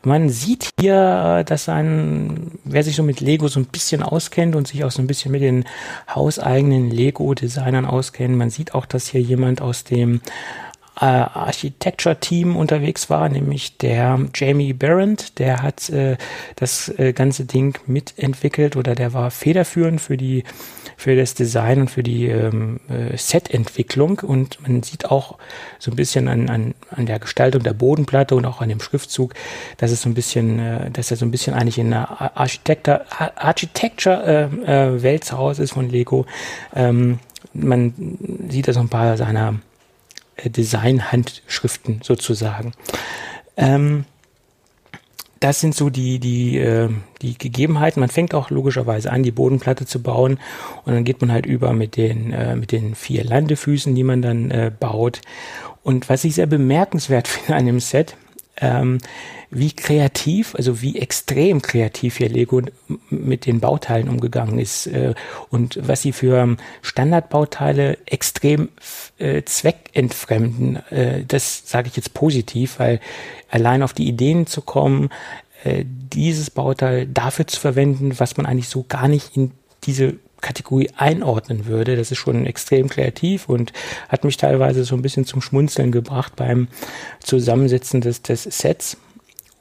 Man 0.04 0.30
sieht 0.30 0.70
hier, 0.80 1.44
dass 1.46 1.68
ein, 1.68 2.52
wer 2.64 2.84
sich 2.84 2.96
so 2.96 3.04
mit 3.04 3.20
Lego 3.20 3.48
so 3.48 3.60
ein 3.60 3.66
bisschen 3.66 4.04
auskennt 4.04 4.56
und 4.56 4.68
sich 4.68 4.84
auch 4.84 4.92
so 4.92 5.02
ein 5.02 5.08
bisschen 5.08 5.32
mit 5.32 5.42
den 5.42 5.66
hauseigenen 6.14 6.90
Lego-Designern 6.90 7.86
auskennt, 7.86 8.38
man 8.38 8.50
sieht 8.50 8.74
auch, 8.74 8.86
dass 8.86 9.08
hier 9.08 9.22
jemand 9.22 9.62
aus 9.62 9.84
dem 9.84 10.22
äh, 11.00 11.06
Architecture-Team 11.06 12.56
unterwegs 12.56 13.10
war, 13.10 13.30
nämlich 13.30 13.78
der 13.78 14.20
Jamie 14.34 14.74
Barrett, 14.74 15.38
der 15.40 15.62
hat 15.62 15.90
äh, 15.90 16.18
das 16.56 16.90
äh, 16.98 17.14
ganze 17.14 17.46
Ding 17.46 17.78
mitentwickelt 17.86 18.76
oder 18.76 18.96
der 18.96 19.14
war 19.14 19.32
federführend 19.32 20.02
für 20.02 20.18
die 20.18 20.44
für 21.00 21.16
das 21.16 21.36
Design 21.36 21.82
und 21.82 21.92
für 21.92 22.02
die 22.02 22.26
ähm, 22.26 22.80
äh, 22.90 23.16
Set-Entwicklung 23.16 24.20
und 24.20 24.60
man 24.68 24.82
sieht 24.82 25.06
auch 25.06 25.38
so 25.78 25.92
ein 25.92 25.96
bisschen 25.96 26.28
an, 26.28 26.50
an, 26.50 26.74
an 26.90 27.06
der 27.06 27.20
Gestaltung 27.20 27.62
der 27.62 27.74
Bodenplatte 27.74 28.36
und 28.36 28.46
auch 28.46 28.62
an 28.62 28.70
dem 28.70 28.82
Schriftzug, 28.82 29.36
dass 29.78 29.92
es 29.92 30.02
so 30.02 30.10
ein 30.10 30.16
bisschen, 30.16 30.58
äh, 30.58 30.90
dass 30.90 31.12
er 31.12 31.18
so 31.18 31.26
ein 31.26 31.30
bisschen 31.30 31.54
eigentlich 31.54 31.78
in 31.78 31.92
der 31.92 32.36
Architecture, 32.36 33.06
Architecture 33.36 34.50
äh, 34.66 34.96
äh, 34.96 35.04
Welt 35.04 35.24
zu 35.24 35.38
Hause 35.38 35.62
ist 35.62 35.74
von 35.74 35.88
Lego. 35.88 36.26
Ähm, 36.76 37.20
man 37.54 37.94
sieht 38.50 38.68
da 38.68 38.74
so 38.74 38.80
ein 38.80 38.90
paar 38.90 39.18
seiner 39.18 39.54
Design-Handschriften 40.46 42.02
sozusagen. 42.04 42.74
Ähm, 43.56 44.06
das 45.40 45.60
sind 45.60 45.76
so 45.76 45.90
die, 45.90 46.20
die, 46.20 46.58
äh, 46.58 46.90
die 47.22 47.38
Gegebenheiten. 47.38 48.00
Man 48.00 48.10
fängt 48.10 48.34
auch 48.34 48.50
logischerweise 48.50 49.12
an, 49.12 49.24
die 49.24 49.32
Bodenplatte 49.32 49.86
zu 49.86 50.02
bauen 50.02 50.40
und 50.86 50.94
dann 50.94 51.04
geht 51.04 51.22
man 51.22 51.32
halt 51.32 51.46
über 51.46 51.74
mit 51.74 51.96
den, 51.96 52.34
äh, 52.34 52.56
mit 52.56 52.72
den 52.72 52.96
vier 52.96 53.24
Landefüßen, 53.24 53.94
die 53.94 54.04
man 54.04 54.22
dann 54.22 54.52
äh, 54.52 54.72
baut. 54.78 55.22
Und 55.84 56.10
was 56.10 56.24
ich 56.24 56.36
sehr 56.36 56.48
bemerkenswert 56.48 57.28
finde 57.28 57.56
an 57.56 57.66
dem 57.66 57.80
Set, 57.80 58.16
ähm, 58.60 59.00
wie 59.50 59.72
kreativ, 59.72 60.56
also 60.56 60.82
wie 60.82 61.00
extrem 61.00 61.62
kreativ 61.62 62.18
hier 62.18 62.30
Lego 62.30 62.62
mit 63.10 63.46
den 63.46 63.60
Bauteilen 63.60 64.10
umgegangen 64.10 64.60
ist 64.60 64.88
äh, 64.88 65.14
und 65.50 65.80
was 65.82 66.02
sie 66.02 66.12
für 66.12 66.58
Standardbauteile 66.82 67.98
extrem 68.06 68.70
äh, 69.20 69.44
zweckentfremden. 69.44 70.78
Äh, 70.92 71.24
das 71.26 71.70
sage 71.70 71.88
ich 71.88 71.96
jetzt 71.96 72.14
positiv, 72.14 72.80
weil 72.80 73.00
allein 73.50 73.84
auf 73.84 73.94
die 73.94 74.08
Ideen 74.08 74.48
zu 74.48 74.62
kommen, 74.62 75.10
äh, 75.64 75.86
dieses 75.86 76.50
Bauteil 76.50 77.08
dafür 77.08 77.48
zu 77.48 77.60
verwenden, 77.60 78.20
was 78.20 78.38
man 78.38 78.46
eigentlich 78.46 78.70
so 78.70 78.86
gar 78.88 79.08
nicht 79.08 79.38
in 79.38 79.52
diese 79.84 80.16
Kategorie 80.42 80.90
einordnen 80.96 81.66
würde. 81.66 81.96
Das 81.96 82.12
ist 82.12 82.18
schon 82.18 82.46
extrem 82.46 82.90
kreativ 82.90 83.50
und 83.50 83.74
hat 84.10 84.24
mich 84.24 84.38
teilweise 84.38 84.84
so 84.84 84.96
ein 84.96 85.02
bisschen 85.02 85.26
zum 85.26 85.42
Schmunzeln 85.42 85.92
gebracht 85.92 86.36
beim 86.36 86.68
Zusammensetzen 87.20 88.02
des, 88.02 88.22
des 88.22 88.44
Sets. 88.44 88.98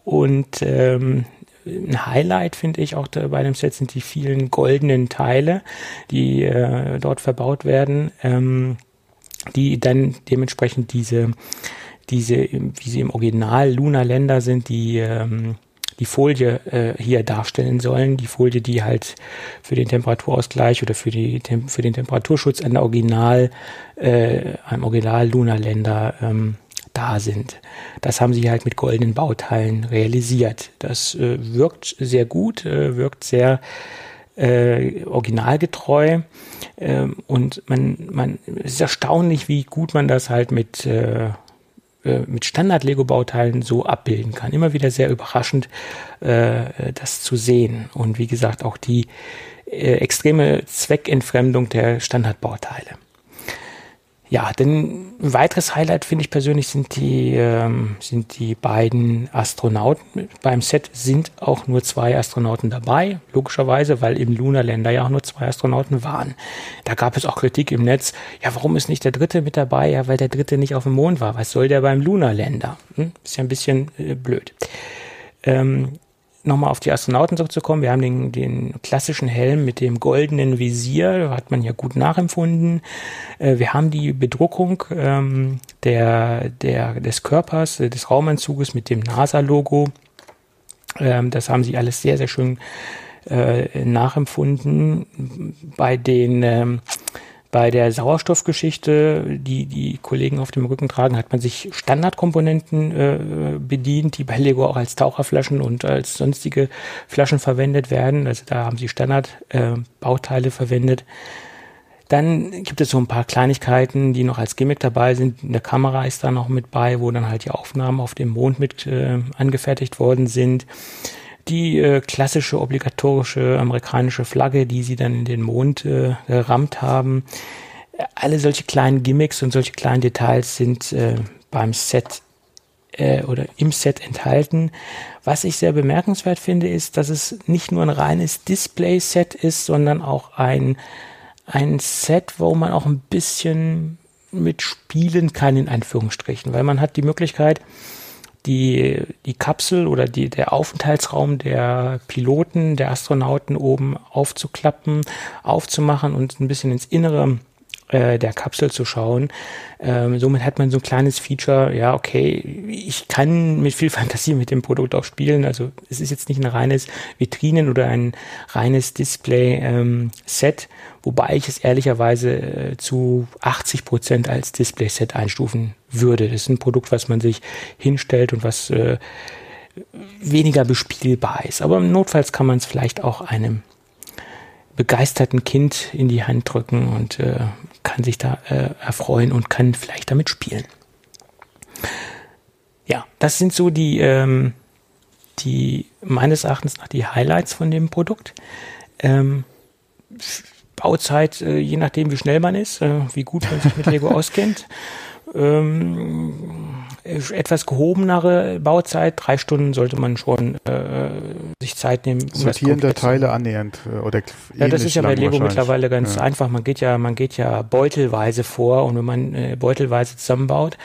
Und 0.04 0.62
ähm, 0.62 1.24
ein 1.66 2.06
Highlight 2.06 2.54
finde 2.56 2.80
ich 2.80 2.94
auch 2.94 3.08
bei 3.08 3.42
dem 3.42 3.54
Set 3.54 3.74
sind 3.74 3.94
die 3.94 4.00
vielen 4.00 4.50
goldenen 4.50 5.08
Teile, 5.08 5.62
die 6.10 6.44
äh, 6.44 6.98
dort 7.00 7.20
verbaut 7.20 7.64
werden, 7.64 8.12
ähm, 8.22 8.76
die 9.56 9.80
dann 9.80 10.14
dementsprechend 10.30 10.92
diese, 10.92 11.32
diese, 12.10 12.36
wie 12.36 12.90
sie 12.90 13.00
im 13.00 13.10
Original 13.10 13.72
Lunar 13.72 14.04
Länder 14.04 14.40
sind, 14.40 14.68
die 14.68 14.98
ähm, 14.98 15.56
die 15.98 16.04
Folie 16.04 16.60
äh, 16.66 17.02
hier 17.02 17.22
darstellen 17.22 17.80
sollen. 17.80 18.16
Die 18.16 18.26
Folie, 18.26 18.60
die 18.60 18.82
halt 18.82 19.14
für 19.62 19.74
den 19.74 19.88
Temperaturausgleich 19.88 20.82
oder 20.82 20.94
für, 20.94 21.10
die, 21.10 21.40
für 21.66 21.82
den 21.82 21.94
Temperaturschutz 21.94 22.60
an 22.60 22.72
der 22.72 22.82
Original, 22.82 23.50
äh, 23.96 24.54
einem 24.66 24.84
Original 24.84 25.28
Lunar 25.28 25.58
Länder 25.58 26.14
ähm, 26.20 26.56
da 26.92 27.20
sind. 27.20 27.60
Das 28.00 28.20
haben 28.20 28.34
sie 28.34 28.50
halt 28.50 28.64
mit 28.64 28.76
goldenen 28.76 29.14
Bauteilen 29.14 29.84
realisiert. 29.84 30.70
Das 30.78 31.14
äh, 31.14 31.38
wirkt 31.40 31.96
sehr 31.98 32.24
gut, 32.24 32.64
äh, 32.64 32.96
wirkt 32.96 33.24
sehr 33.24 33.60
äh, 34.36 35.04
originalgetreu 35.04 36.20
ähm, 36.78 37.16
und 37.26 37.62
man, 37.68 37.96
man 38.10 38.38
es 38.62 38.74
ist 38.74 38.80
erstaunlich, 38.80 39.48
wie 39.48 39.64
gut 39.64 39.94
man 39.94 40.08
das 40.08 40.28
halt 40.28 40.52
mit 40.52 40.86
äh, 42.06 42.20
mit 42.26 42.44
Standard-Lego-Bauteilen 42.44 43.62
so 43.62 43.84
abbilden 43.84 44.32
kann. 44.32 44.52
Immer 44.52 44.72
wieder 44.72 44.90
sehr 44.90 45.10
überraschend, 45.10 45.68
äh, 46.20 46.92
das 46.94 47.22
zu 47.22 47.36
sehen. 47.36 47.90
Und 47.94 48.18
wie 48.18 48.26
gesagt, 48.26 48.64
auch 48.64 48.76
die 48.76 49.06
äh, 49.66 49.94
extreme 49.94 50.64
Zweckentfremdung 50.66 51.68
der 51.68 52.00
Standardbauteile. 52.00 52.96
Ja, 54.28 54.50
denn 54.52 55.12
ein 55.20 55.32
weiteres 55.32 55.76
Highlight 55.76 56.04
finde 56.04 56.22
ich 56.22 56.30
persönlich 56.30 56.66
sind 56.66 56.96
die, 56.96 57.34
ähm, 57.34 57.96
sind 58.00 58.38
die 58.38 58.56
beiden 58.56 59.28
Astronauten. 59.32 60.28
Beim 60.42 60.62
Set 60.62 60.90
sind 60.92 61.30
auch 61.36 61.68
nur 61.68 61.82
zwei 61.84 62.18
Astronauten 62.18 62.68
dabei, 62.68 63.20
logischerweise, 63.32 64.00
weil 64.00 64.18
im 64.18 64.34
Lunar 64.34 64.64
Lander 64.64 64.90
ja 64.90 65.04
auch 65.04 65.10
nur 65.10 65.22
zwei 65.22 65.46
Astronauten 65.46 66.02
waren. 66.02 66.34
Da 66.84 66.94
gab 66.94 67.16
es 67.16 67.24
auch 67.24 67.36
Kritik 67.36 67.70
im 67.70 67.84
Netz. 67.84 68.14
Ja, 68.42 68.52
warum 68.54 68.74
ist 68.74 68.88
nicht 68.88 69.04
der 69.04 69.12
dritte 69.12 69.42
mit 69.42 69.56
dabei? 69.56 69.90
Ja, 69.90 70.08
weil 70.08 70.16
der 70.16 70.28
dritte 70.28 70.58
nicht 70.58 70.74
auf 70.74 70.82
dem 70.82 70.92
Mond 70.92 71.20
war. 71.20 71.36
Was 71.36 71.52
soll 71.52 71.68
der 71.68 71.80
beim 71.80 72.00
Lunar 72.00 72.34
Lander? 72.34 72.78
Hm? 72.96 73.12
Ist 73.22 73.36
ja 73.36 73.44
ein 73.44 73.48
bisschen 73.48 73.92
äh, 73.96 74.16
blöd. 74.16 74.52
Ähm, 75.44 76.00
nochmal 76.46 76.70
auf 76.70 76.80
die 76.80 76.92
Astronauten 76.92 77.36
zurückzukommen, 77.36 77.82
wir 77.82 77.90
haben 77.90 78.02
den, 78.02 78.32
den 78.32 78.74
klassischen 78.82 79.28
Helm 79.28 79.64
mit 79.64 79.80
dem 79.80 80.00
goldenen 80.00 80.58
Visier, 80.58 81.30
hat 81.30 81.50
man 81.50 81.62
ja 81.62 81.72
gut 81.72 81.96
nachempfunden. 81.96 82.82
Äh, 83.38 83.58
wir 83.58 83.74
haben 83.74 83.90
die 83.90 84.12
Bedruckung 84.12 84.84
ähm, 84.94 85.60
der, 85.84 86.48
der, 86.48 87.00
des 87.00 87.22
Körpers, 87.22 87.80
äh, 87.80 87.90
des 87.90 88.10
Raumanzuges 88.10 88.74
mit 88.74 88.90
dem 88.90 89.00
NASA-Logo. 89.00 89.88
Ähm, 90.98 91.30
das 91.30 91.48
haben 91.48 91.64
sie 91.64 91.76
alles 91.76 92.02
sehr, 92.02 92.18
sehr 92.18 92.28
schön 92.28 92.58
äh, 93.28 93.84
nachempfunden. 93.84 95.54
Bei 95.76 95.96
den 95.96 96.42
ähm, 96.42 96.80
bei 97.56 97.70
der 97.70 97.90
Sauerstoffgeschichte, 97.90 99.38
die 99.38 99.64
die 99.64 99.98
Kollegen 100.02 100.40
auf 100.40 100.50
dem 100.50 100.66
Rücken 100.66 100.90
tragen, 100.90 101.16
hat 101.16 101.32
man 101.32 101.40
sich 101.40 101.70
Standardkomponenten 101.72 102.90
äh, 102.90 103.58
bedient, 103.58 104.18
die 104.18 104.24
bei 104.24 104.36
Lego 104.36 104.66
auch 104.66 104.76
als 104.76 104.94
Taucherflaschen 104.94 105.62
und 105.62 105.82
als 105.86 106.18
sonstige 106.18 106.68
Flaschen 107.08 107.38
verwendet 107.38 107.90
werden. 107.90 108.26
Also 108.26 108.42
da 108.44 108.66
haben 108.66 108.76
sie 108.76 108.90
Standardbauteile 108.90 110.48
äh, 110.48 110.50
verwendet. 110.50 111.06
Dann 112.08 112.62
gibt 112.62 112.82
es 112.82 112.90
so 112.90 112.98
ein 112.98 113.06
paar 113.06 113.24
Kleinigkeiten, 113.24 114.12
die 114.12 114.22
noch 114.22 114.36
als 114.36 114.56
Gimmick 114.56 114.80
dabei 114.80 115.14
sind. 115.14 115.42
Eine 115.42 115.60
Kamera 115.60 116.04
ist 116.04 116.24
da 116.24 116.30
noch 116.30 116.48
mit 116.48 116.70
bei, 116.70 117.00
wo 117.00 117.10
dann 117.10 117.30
halt 117.30 117.46
die 117.46 117.52
Aufnahmen 117.52 118.00
auf 118.00 118.14
dem 118.14 118.28
Mond 118.28 118.58
mit 118.58 118.86
äh, 118.86 119.20
angefertigt 119.38 119.98
worden 119.98 120.26
sind 120.26 120.66
die 121.48 121.78
äh, 121.78 122.00
klassische 122.00 122.60
obligatorische 122.60 123.58
amerikanische 123.58 124.24
Flagge, 124.24 124.66
die 124.66 124.82
sie 124.82 124.96
dann 124.96 125.14
in 125.14 125.24
den 125.24 125.42
Mond 125.42 125.84
äh, 125.84 126.16
gerammt 126.26 126.82
haben. 126.82 127.24
Alle 128.14 128.38
solche 128.38 128.64
kleinen 128.64 129.02
Gimmicks 129.02 129.42
und 129.42 129.52
solche 129.52 129.72
kleinen 129.72 130.00
Details 130.00 130.56
sind 130.56 130.92
äh, 130.92 131.16
beim 131.50 131.72
Set 131.72 132.22
äh, 132.92 133.22
oder 133.22 133.46
im 133.56 133.72
Set 133.72 134.04
enthalten. 134.04 134.70
Was 135.24 135.44
ich 135.44 135.56
sehr 135.56 135.72
bemerkenswert 135.72 136.38
finde, 136.38 136.68
ist, 136.68 136.96
dass 136.96 137.08
es 137.08 137.38
nicht 137.46 137.72
nur 137.72 137.82
ein 137.82 137.90
reines 137.90 138.44
Display-Set 138.44 139.34
ist, 139.34 139.66
sondern 139.66 140.02
auch 140.02 140.36
ein, 140.36 140.76
ein 141.46 141.78
Set, 141.78 142.34
wo 142.38 142.54
man 142.54 142.72
auch 142.72 142.86
ein 142.86 142.98
bisschen 142.98 143.98
mitspielen 144.32 145.32
kann, 145.32 145.56
in 145.56 145.68
Anführungsstrichen, 145.68 146.52
weil 146.52 146.62
man 146.62 146.80
hat 146.80 146.96
die 146.96 147.02
Möglichkeit, 147.02 147.60
die, 148.46 149.02
die 149.24 149.34
Kapsel 149.34 149.86
oder 149.86 150.06
die, 150.06 150.30
der 150.30 150.52
Aufenthaltsraum 150.52 151.38
der 151.38 152.00
Piloten, 152.08 152.76
der 152.76 152.90
Astronauten 152.90 153.56
oben 153.56 153.96
aufzuklappen, 154.10 155.02
aufzumachen 155.42 156.14
und 156.14 156.40
ein 156.40 156.48
bisschen 156.48 156.72
ins 156.72 156.86
Innere 156.86 157.38
äh, 157.88 158.18
der 158.18 158.32
Kapsel 158.32 158.70
zu 158.70 158.84
schauen. 158.84 159.28
Ähm, 159.78 160.18
somit 160.18 160.42
hat 160.42 160.58
man 160.58 160.70
so 160.70 160.78
ein 160.78 160.82
kleines 160.82 161.18
Feature, 161.18 161.72
ja, 161.74 161.94
okay, 161.94 162.66
ich 162.68 163.08
kann 163.08 163.60
mit 163.60 163.74
viel 163.74 163.90
Fantasie 163.98 164.34
mit 164.34 164.50
dem 164.50 164.62
Produkt 164.62 164.94
auch 164.94 165.04
spielen. 165.04 165.44
Also 165.44 165.70
es 165.88 166.00
ist 166.00 166.10
jetzt 166.10 166.28
nicht 166.28 166.40
ein 166.40 166.50
reines 166.50 166.88
Vitrinen- 167.18 167.68
oder 167.68 167.86
ein 167.86 168.12
reines 168.48 168.94
Display-Set, 168.94 170.68
ähm, 170.68 170.74
wobei 171.02 171.36
ich 171.36 171.48
es 171.48 171.58
ehrlicherweise 171.58 172.32
äh, 172.36 172.76
zu 172.76 173.28
80 173.40 173.84
Prozent 173.84 174.28
als 174.28 174.52
Display-Set 174.52 175.14
einstufen 175.14 175.74
würde. 176.00 176.28
Das 176.28 176.42
ist 176.42 176.48
ein 176.48 176.58
Produkt, 176.58 176.92
was 176.92 177.08
man 177.08 177.20
sich 177.20 177.40
hinstellt 177.78 178.32
und 178.32 178.44
was 178.44 178.70
äh, 178.70 178.98
weniger 180.20 180.64
bespielbar 180.64 181.44
ist. 181.44 181.62
Aber 181.62 181.80
notfalls 181.80 182.32
kann 182.32 182.46
man 182.46 182.58
es 182.58 182.66
vielleicht 182.66 183.04
auch 183.04 183.20
einem 183.20 183.62
begeisterten 184.76 185.44
Kind 185.44 185.90
in 185.92 186.08
die 186.08 186.24
Hand 186.24 186.52
drücken 186.52 186.88
und 186.88 187.18
äh, 187.18 187.40
kann 187.82 188.04
sich 188.04 188.18
da 188.18 188.38
äh, 188.48 188.70
erfreuen 188.84 189.32
und 189.32 189.48
kann 189.48 189.74
vielleicht 189.74 190.10
damit 190.10 190.28
spielen. 190.28 190.64
Ja, 192.86 193.06
das 193.18 193.38
sind 193.38 193.52
so 193.52 193.70
die, 193.70 193.98
ähm, 194.00 194.52
die 195.38 195.86
meines 196.02 196.44
Erachtens 196.44 196.76
nach 196.76 196.88
die 196.88 197.06
Highlights 197.06 197.54
von 197.54 197.70
dem 197.70 197.88
Produkt. 197.88 198.34
Ähm, 198.98 199.44
Bauzeit, 200.76 201.40
äh, 201.40 201.58
je 201.58 201.78
nachdem 201.78 202.10
wie 202.10 202.16
schnell 202.16 202.38
man 202.38 202.54
ist, 202.54 202.82
äh, 202.82 203.00
wie 203.14 203.24
gut 203.24 203.50
man 203.50 203.60
sich 203.60 203.76
mit 203.76 203.86
Lego 203.86 204.08
auskennt. 204.14 204.66
Ähm, 205.36 206.32
etwas 207.06 207.66
gehobenere 207.66 208.58
Bauzeit, 208.60 209.14
drei 209.16 209.38
Stunden 209.38 209.74
sollte 209.74 209.96
man 209.96 210.16
schon 210.16 210.56
äh, 210.64 211.10
sich 211.60 211.76
Zeit 211.76 212.06
nehmen. 212.06 212.22
Um 212.22 212.40
Sortieren 212.40 212.80
der 212.80 212.94
Teile 212.94 213.30
annähernd 213.30 213.78
äh, 213.86 214.00
oder 214.00 214.22
Ja, 214.54 214.68
das 214.68 214.82
ist 214.82 214.94
ja 214.94 215.02
bei 215.02 215.14
Lego 215.14 215.38
mittlerweile 215.38 215.88
ganz 215.88 216.16
ja. 216.16 216.22
einfach. 216.22 216.48
Man 216.48 216.64
geht 216.64 216.80
ja, 216.80 216.98
man 216.98 217.14
geht 217.14 217.36
ja 217.36 217.62
beutelweise 217.62 218.44
vor 218.44 218.84
und 218.84 218.96
wenn 218.96 219.04
man 219.04 219.34
äh, 219.34 219.56
beutelweise 219.58 220.16
zusammenbaut 220.16 220.76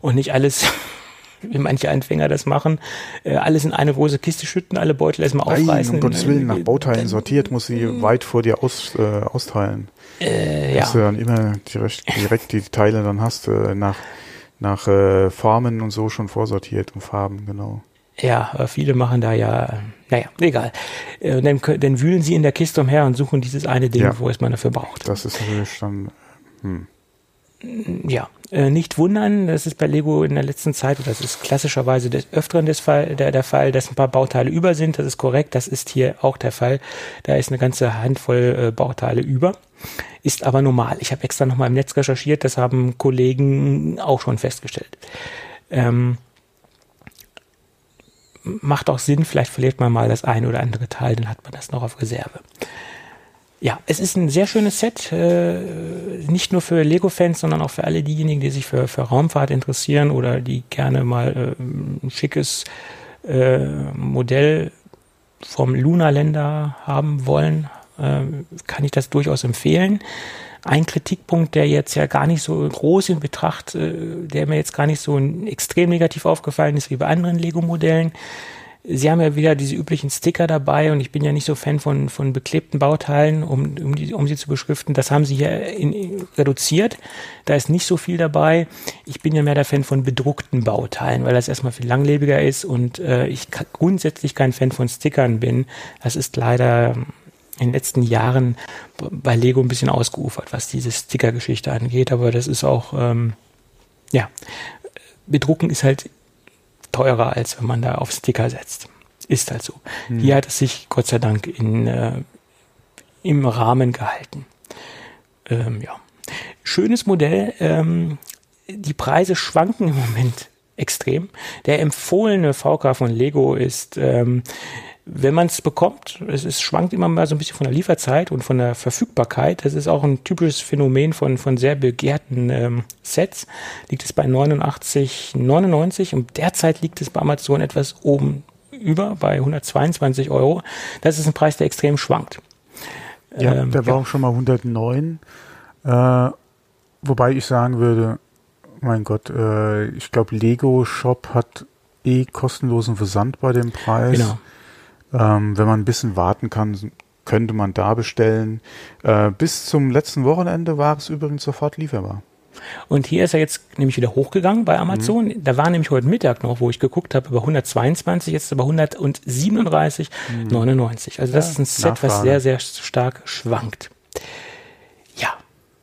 und 0.00 0.14
nicht 0.16 0.32
alles 0.34 0.64
wie 1.42 1.58
manche 1.58 1.90
Anfänger 1.90 2.28
das 2.28 2.46
machen, 2.46 2.78
äh, 3.24 3.36
alles 3.36 3.64
in 3.64 3.72
eine 3.72 3.94
große 3.94 4.18
Kiste 4.18 4.46
schütten, 4.46 4.76
alle 4.76 4.94
Beutel 4.94 5.22
erstmal 5.22 5.46
aufreißen. 5.46 5.94
Nein, 5.94 5.94
um 5.94 6.00
Gottes 6.00 6.26
Willen, 6.26 6.46
nach 6.46 6.58
Bauteilen 6.58 7.08
sortiert, 7.08 7.50
muss 7.50 7.66
sie 7.66 8.02
weit 8.02 8.24
vor 8.24 8.42
dir 8.42 8.62
aus, 8.62 8.94
äh, 8.98 9.02
austeilen. 9.02 9.88
Äh, 10.20 10.74
Dass 10.74 10.92
ja. 10.94 11.00
du 11.00 11.04
dann 11.06 11.18
immer 11.18 11.52
direkt, 11.72 12.04
direkt 12.16 12.52
die 12.52 12.60
Teile 12.60 13.02
dann 13.02 13.20
hast, 13.20 13.48
äh, 13.48 13.74
nach 13.74 13.96
nach 14.60 14.86
äh, 14.86 15.30
Formen 15.30 15.80
und 15.80 15.90
so 15.90 16.08
schon 16.08 16.28
vorsortiert 16.28 16.94
und 16.94 17.00
Farben, 17.00 17.46
genau. 17.46 17.82
Ja, 18.18 18.66
viele 18.66 18.92
machen 18.94 19.22
da 19.22 19.32
ja, 19.32 19.80
naja, 20.10 20.26
egal. 20.38 20.72
Äh, 21.20 21.40
dann, 21.40 21.60
dann 21.78 22.00
wühlen 22.00 22.20
sie 22.20 22.34
in 22.34 22.42
der 22.42 22.52
Kiste 22.52 22.82
umher 22.82 23.06
und 23.06 23.16
suchen 23.16 23.40
dieses 23.40 23.64
eine 23.64 23.88
Ding, 23.88 24.02
ja, 24.02 24.18
wo 24.18 24.28
es 24.28 24.40
man 24.40 24.50
dafür 24.50 24.70
braucht. 24.70 25.08
Das 25.08 25.24
ist 25.24 25.40
natürlich 25.40 25.78
dann, 25.78 26.10
hm. 26.60 26.86
Ja, 28.08 28.28
äh, 28.50 28.70
nicht 28.70 28.98
wundern, 28.98 29.46
das 29.46 29.66
ist 29.66 29.76
bei 29.76 29.86
Lego 29.86 30.24
in 30.24 30.34
der 30.34 30.44
letzten 30.44 30.72
Zeit, 30.74 30.98
oder 30.98 31.08
das 31.08 31.20
ist 31.20 31.42
klassischerweise 31.42 32.10
des 32.10 32.26
Öfteren 32.32 32.66
des 32.66 32.80
Fall, 32.80 33.16
der, 33.16 33.32
der 33.32 33.42
Fall, 33.42 33.72
dass 33.72 33.90
ein 33.90 33.94
paar 33.94 34.08
Bauteile 34.08 34.50
über 34.50 34.74
sind, 34.74 34.98
das 34.98 35.06
ist 35.06 35.18
korrekt, 35.18 35.54
das 35.54 35.68
ist 35.68 35.90
hier 35.90 36.16
auch 36.22 36.36
der 36.36 36.52
Fall. 36.52 36.80
Da 37.22 37.36
ist 37.36 37.50
eine 37.50 37.58
ganze 37.58 38.02
Handvoll 38.02 38.68
äh, 38.68 38.70
Bauteile 38.70 39.20
über 39.20 39.52
ist 40.22 40.44
aber 40.44 40.62
normal. 40.62 40.96
Ich 41.00 41.12
habe 41.12 41.24
extra 41.24 41.46
nochmal 41.46 41.68
im 41.68 41.74
Netz 41.74 41.96
recherchiert, 41.96 42.44
das 42.44 42.56
haben 42.56 42.98
Kollegen 42.98 43.98
auch 44.00 44.20
schon 44.20 44.38
festgestellt. 44.38 44.98
Ähm, 45.70 46.18
macht 48.42 48.90
auch 48.90 48.98
Sinn, 48.98 49.24
vielleicht 49.24 49.52
verliert 49.52 49.80
man 49.80 49.92
mal 49.92 50.08
das 50.08 50.24
eine 50.24 50.48
oder 50.48 50.60
andere 50.60 50.88
Teil, 50.88 51.16
dann 51.16 51.28
hat 51.28 51.42
man 51.42 51.52
das 51.52 51.70
noch 51.70 51.82
auf 51.82 52.00
Reserve. 52.00 52.40
Ja, 53.62 53.78
es 53.86 54.00
ist 54.00 54.16
ein 54.16 54.30
sehr 54.30 54.46
schönes 54.46 54.80
Set, 54.80 55.12
äh, 55.12 55.60
nicht 56.26 56.50
nur 56.50 56.62
für 56.62 56.82
Lego-Fans, 56.82 57.40
sondern 57.40 57.60
auch 57.60 57.70
für 57.70 57.84
alle 57.84 58.02
diejenigen, 58.02 58.40
die 58.40 58.50
sich 58.50 58.64
für, 58.64 58.88
für 58.88 59.02
Raumfahrt 59.02 59.50
interessieren 59.50 60.10
oder 60.10 60.40
die 60.40 60.62
gerne 60.70 61.04
mal 61.04 61.54
äh, 61.58 61.62
ein 61.62 62.10
schickes 62.10 62.64
äh, 63.28 63.58
Modell 63.94 64.72
vom 65.42 65.74
Lunar-Länder 65.74 66.76
haben 66.84 67.26
wollen, 67.26 67.68
kann 68.66 68.84
ich 68.84 68.90
das 68.90 69.10
durchaus 69.10 69.44
empfehlen. 69.44 70.00
Ein 70.62 70.84
Kritikpunkt, 70.84 71.54
der 71.54 71.66
jetzt 71.68 71.94
ja 71.94 72.06
gar 72.06 72.26
nicht 72.26 72.42
so 72.42 72.68
groß 72.68 73.10
in 73.10 73.20
Betracht, 73.20 73.74
äh, 73.74 74.26
der 74.26 74.46
mir 74.46 74.56
jetzt 74.56 74.74
gar 74.74 74.86
nicht 74.86 75.00
so 75.00 75.18
extrem 75.18 75.90
negativ 75.90 76.26
aufgefallen 76.26 76.76
ist 76.76 76.90
wie 76.90 76.96
bei 76.96 77.06
anderen 77.06 77.38
Lego-Modellen. 77.38 78.12
Sie 78.82 79.10
haben 79.10 79.20
ja 79.20 79.36
wieder 79.36 79.54
diese 79.54 79.74
üblichen 79.74 80.08
Sticker 80.08 80.46
dabei 80.46 80.90
und 80.90 81.00
ich 81.00 81.12
bin 81.12 81.22
ja 81.22 81.32
nicht 81.32 81.44
so 81.44 81.54
Fan 81.54 81.80
von, 81.80 82.08
von 82.08 82.32
beklebten 82.32 82.78
Bauteilen, 82.78 83.42
um, 83.42 83.76
um, 83.78 83.94
die, 83.94 84.14
um 84.14 84.26
sie 84.26 84.36
zu 84.36 84.48
beschriften. 84.48 84.94
Das 84.94 85.10
haben 85.10 85.26
sie 85.26 85.34
hier 85.34 85.66
in, 85.66 86.26
reduziert. 86.38 86.96
Da 87.44 87.54
ist 87.54 87.68
nicht 87.68 87.84
so 87.84 87.98
viel 87.98 88.16
dabei. 88.16 88.66
Ich 89.04 89.20
bin 89.20 89.34
ja 89.34 89.42
mehr 89.42 89.54
der 89.54 89.66
Fan 89.66 89.84
von 89.84 90.02
bedruckten 90.02 90.64
Bauteilen, 90.64 91.24
weil 91.24 91.34
das 91.34 91.48
erstmal 91.48 91.72
viel 91.72 91.86
langlebiger 91.86 92.40
ist 92.40 92.64
und 92.64 92.98
äh, 92.98 93.26
ich 93.26 93.48
grundsätzlich 93.50 94.34
kein 94.34 94.52
Fan 94.52 94.72
von 94.72 94.88
Stickern 94.88 95.40
bin. 95.40 95.66
Das 96.02 96.16
ist 96.16 96.36
leider 96.36 96.96
in 97.60 97.68
den 97.68 97.74
letzten 97.74 98.02
Jahren 98.02 98.56
bei 98.98 99.36
Lego 99.36 99.60
ein 99.60 99.68
bisschen 99.68 99.90
ausgeufert, 99.90 100.52
was 100.52 100.68
diese 100.68 100.90
Sticker-Geschichte 100.90 101.70
angeht, 101.70 102.10
aber 102.10 102.30
das 102.30 102.46
ist 102.46 102.64
auch, 102.64 102.94
ähm, 102.96 103.34
ja, 104.12 104.30
bedrucken 105.26 105.68
ist 105.70 105.84
halt 105.84 106.08
teurer, 106.90 107.36
als 107.36 107.58
wenn 107.58 107.66
man 107.66 107.82
da 107.82 107.96
auf 107.96 108.10
Sticker 108.10 108.48
setzt. 108.48 108.88
Ist 109.28 109.50
halt 109.50 109.62
so. 109.62 109.74
Hm. 110.08 110.18
Hier 110.18 110.36
hat 110.36 110.46
es 110.46 110.58
sich 110.58 110.86
Gott 110.88 111.06
sei 111.06 111.18
Dank 111.18 111.46
in, 111.46 111.86
äh, 111.86 112.14
im 113.22 113.46
Rahmen 113.46 113.92
gehalten. 113.92 114.46
Ähm, 115.48 115.82
ja. 115.82 116.00
Schönes 116.64 117.06
Modell. 117.06 117.52
Ähm, 117.60 118.18
die 118.68 118.94
Preise 118.94 119.36
schwanken 119.36 119.88
im 119.88 119.96
Moment 119.96 120.48
extrem. 120.76 121.28
Der 121.66 121.80
empfohlene 121.80 122.54
VK 122.54 122.96
von 122.96 123.10
Lego 123.10 123.54
ist 123.54 123.98
ähm, 123.98 124.42
wenn 125.12 125.34
man 125.34 125.46
es 125.48 125.60
bekommt, 125.60 126.22
es, 126.28 126.44
es 126.44 126.60
schwankt 126.60 126.92
immer 126.92 127.08
mal 127.08 127.26
so 127.26 127.34
ein 127.34 127.38
bisschen 127.38 127.56
von 127.56 127.64
der 127.64 127.74
Lieferzeit 127.74 128.30
und 128.30 128.44
von 128.44 128.58
der 128.58 128.74
Verfügbarkeit. 128.76 129.64
Das 129.64 129.74
ist 129.74 129.88
auch 129.88 130.04
ein 130.04 130.22
typisches 130.22 130.60
Phänomen 130.60 131.12
von, 131.12 131.36
von 131.36 131.56
sehr 131.56 131.74
begehrten 131.74 132.48
ähm, 132.50 132.84
Sets. 133.02 133.46
Liegt 133.88 134.04
es 134.04 134.12
bei 134.12 134.24
89,99 134.26 136.14
und 136.14 136.36
derzeit 136.36 136.80
liegt 136.80 137.00
es 137.00 137.10
bei 137.10 137.20
Amazon 137.20 137.60
etwas 137.60 137.96
oben 138.02 138.44
über 138.70 139.16
bei 139.18 139.34
122 139.34 140.30
Euro. 140.30 140.62
Das 141.00 141.18
ist 141.18 141.26
ein 141.26 141.32
Preis, 141.32 141.56
der 141.56 141.66
extrem 141.66 141.96
schwankt. 141.96 142.40
Ja, 143.36 143.54
ähm, 143.54 143.72
der 143.72 143.86
war 143.86 143.94
ja. 143.94 144.00
auch 144.00 144.06
schon 144.06 144.20
mal 144.20 144.30
109. 144.30 145.18
Äh, 145.84 146.30
wobei 147.02 147.32
ich 147.32 147.44
sagen 147.46 147.78
würde, 147.78 148.20
mein 148.80 149.02
Gott, 149.02 149.28
äh, 149.28 149.88
ich 149.88 150.12
glaube, 150.12 150.36
Lego 150.36 150.84
Shop 150.84 151.30
hat 151.34 151.66
eh 152.04 152.24
kostenlosen 152.26 152.94
Versand 152.94 153.40
bei 153.40 153.52
dem 153.52 153.72
Preis. 153.72 154.18
Genau 154.18 154.38
Ähm, 155.12 155.56
wenn 155.58 155.66
man 155.66 155.80
ein 155.80 155.84
bisschen 155.84 156.16
warten 156.16 156.50
kann, 156.50 156.92
könnte 157.24 157.54
man 157.54 157.74
da 157.74 157.94
bestellen. 157.94 158.60
Äh, 159.02 159.30
bis 159.30 159.66
zum 159.66 159.90
letzten 159.90 160.24
Wochenende 160.24 160.78
war 160.78 160.96
es 160.96 161.08
übrigens 161.08 161.42
sofort 161.42 161.76
lieferbar. 161.76 162.22
Und 162.88 163.06
hier 163.06 163.24
ist 163.24 163.34
er 163.34 163.40
jetzt 163.40 163.78
nämlich 163.78 163.96
wieder 163.96 164.14
hochgegangen 164.14 164.64
bei 164.64 164.78
Amazon. 164.78 165.26
Mhm. 165.26 165.44
Da 165.44 165.56
war 165.56 165.70
nämlich 165.70 165.90
heute 165.90 166.06
Mittag 166.06 166.42
noch, 166.42 166.60
wo 166.60 166.70
ich 166.70 166.78
geguckt 166.78 167.14
habe, 167.14 167.28
über 167.28 167.40
122, 167.40 168.32
jetzt 168.32 168.50
über 168.52 168.64
137,99. 168.64 170.08
Mhm. 170.32 170.56
Also 170.56 171.32
das 171.32 171.46
ja, 171.46 171.50
ist 171.52 171.58
ein 171.58 171.64
Set, 171.64 171.84
Nachfrage. 171.90 172.12
was 172.12 172.22
sehr, 172.22 172.40
sehr 172.40 172.58
stark 172.58 173.22
schwankt. 173.24 173.90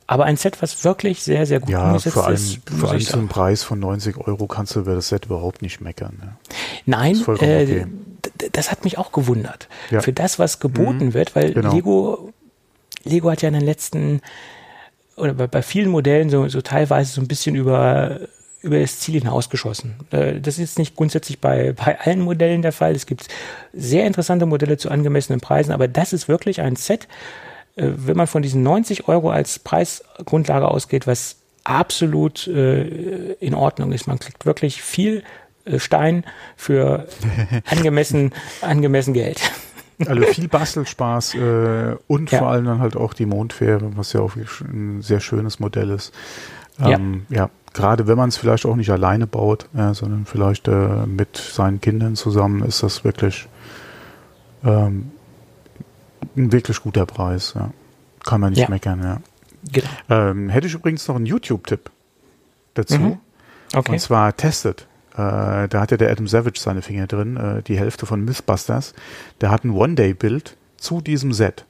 Aber 0.07 0.23
ein 0.23 0.37
Set, 0.37 0.61
was 0.61 0.85
wirklich 0.85 1.21
sehr, 1.21 1.45
sehr 1.45 1.59
gut 1.59 1.69
ja, 1.69 1.87
umgesetzt 1.87 2.13
vor 2.13 2.25
allem, 2.25 2.35
ist. 2.35 2.59
Vor 2.69 2.89
allem 2.91 3.01
zum 3.01 3.27
Preis 3.27 3.63
von 3.63 3.79
90 3.79 4.17
Euro 4.17 4.47
kannst 4.47 4.75
du 4.75 4.79
über 4.79 4.95
das 4.95 5.09
Set 5.09 5.25
überhaupt 5.25 5.61
nicht 5.61 5.81
meckern. 5.81 6.17
Ja. 6.21 6.37
Nein, 6.85 7.15
äh, 7.15 7.27
okay. 7.27 7.85
das 8.53 8.71
hat 8.71 8.85
mich 8.85 8.97
auch 8.97 9.11
gewundert. 9.11 9.67
Ja. 9.91 9.99
Für 9.99 10.13
das, 10.13 10.39
was 10.39 10.59
geboten 10.59 11.07
mhm, 11.07 11.13
wird, 11.13 11.35
weil 11.35 11.53
genau. 11.53 11.73
Lego, 11.73 12.33
Lego 13.03 13.29
hat 13.29 13.41
ja 13.41 13.49
in 13.49 13.55
den 13.55 13.65
letzten 13.65 14.21
oder 15.17 15.33
bei, 15.33 15.47
bei 15.47 15.61
vielen 15.61 15.89
Modellen 15.89 16.29
so, 16.29 16.47
so 16.47 16.61
teilweise 16.61 17.11
so 17.11 17.21
ein 17.21 17.27
bisschen 17.27 17.55
über 17.55 18.21
über 18.61 18.79
das 18.79 18.99
Ziel 18.99 19.19
hinausgeschossen. 19.19 19.95
Äh, 20.11 20.39
das 20.39 20.57
ist 20.57 20.79
nicht 20.79 20.95
grundsätzlich 20.95 21.39
bei, 21.39 21.73
bei 21.73 21.99
allen 21.99 22.21
Modellen 22.21 22.61
der 22.61 22.71
Fall. 22.71 22.95
Es 22.95 23.05
gibt 23.05 23.27
sehr 23.73 24.05
interessante 24.05 24.45
Modelle 24.45 24.77
zu 24.77 24.89
angemessenen 24.89 25.41
Preisen, 25.41 25.71
aber 25.71 25.87
das 25.87 26.13
ist 26.13 26.27
wirklich 26.27 26.61
ein 26.61 26.75
Set, 26.75 27.07
wenn 27.77 28.17
man 28.17 28.27
von 28.27 28.41
diesen 28.41 28.63
90 28.63 29.07
Euro 29.07 29.29
als 29.29 29.59
Preisgrundlage 29.59 30.67
ausgeht, 30.67 31.07
was 31.07 31.37
absolut 31.63 32.47
äh, 32.47 33.33
in 33.33 33.53
Ordnung 33.53 33.91
ist. 33.91 34.07
Man 34.07 34.19
kriegt 34.19 34.45
wirklich 34.45 34.81
viel 34.81 35.23
Stein 35.77 36.23
für 36.55 37.07
angemessen, 37.69 38.31
angemessen 38.61 39.13
Geld. 39.13 39.41
Also 40.05 40.21
viel 40.23 40.47
Bastelspaß 40.47 41.35
äh, 41.35 41.95
und 42.07 42.31
ja. 42.31 42.39
vor 42.39 42.49
allem 42.49 42.65
dann 42.65 42.79
halt 42.79 42.95
auch 42.95 43.13
die 43.13 43.25
Mondfähre, 43.25 43.97
was 43.97 44.13
ja 44.13 44.21
auch 44.21 44.35
ein 44.35 45.01
sehr 45.01 45.19
schönes 45.19 45.59
Modell 45.59 45.89
ist. 45.89 46.13
Ähm, 46.79 47.25
ja. 47.29 47.37
ja, 47.37 47.49
gerade 47.73 48.07
wenn 48.07 48.17
man 48.17 48.29
es 48.29 48.37
vielleicht 48.37 48.65
auch 48.65 48.75
nicht 48.75 48.91
alleine 48.91 49.25
baut, 49.25 49.67
ja, 49.73 49.93
sondern 49.95 50.25
vielleicht 50.25 50.67
äh, 50.67 51.05
mit 51.07 51.37
seinen 51.37 51.81
Kindern 51.81 52.15
zusammen, 52.15 52.63
ist 52.63 52.83
das 52.83 53.03
wirklich 53.03 53.47
ähm, 54.63 55.11
ein 56.35 56.51
wirklich 56.51 56.81
guter 56.81 57.05
Preis. 57.05 57.53
Ja. 57.55 57.71
Kann 58.25 58.41
man 58.41 58.51
nicht 58.51 58.61
ja. 58.61 58.69
meckern. 58.69 59.01
Ja. 59.03 59.21
Genau. 59.71 59.87
Ähm, 60.09 60.49
hätte 60.49 60.67
ich 60.67 60.73
übrigens 60.73 61.07
noch 61.07 61.15
einen 61.15 61.25
YouTube-Tipp 61.25 61.89
dazu. 62.73 62.99
Mhm. 62.99 63.17
Okay. 63.73 63.91
Und 63.93 63.99
zwar 63.99 64.35
Tested. 64.35 64.87
Äh, 65.13 65.67
da 65.67 65.81
hat 65.81 65.91
ja 65.91 65.97
der 65.97 66.11
Adam 66.11 66.27
Savage 66.27 66.59
seine 66.59 66.81
Finger 66.81 67.07
drin, 67.07 67.37
äh, 67.37 67.63
die 67.63 67.77
Hälfte 67.77 68.05
von 68.05 68.23
Mythbusters. 68.23 68.93
Der 69.41 69.49
hat 69.49 69.63
ein 69.63 69.71
One-Day-Bild 69.71 70.55
zu 70.77 71.01
diesem 71.01 71.33
Set. 71.33 71.65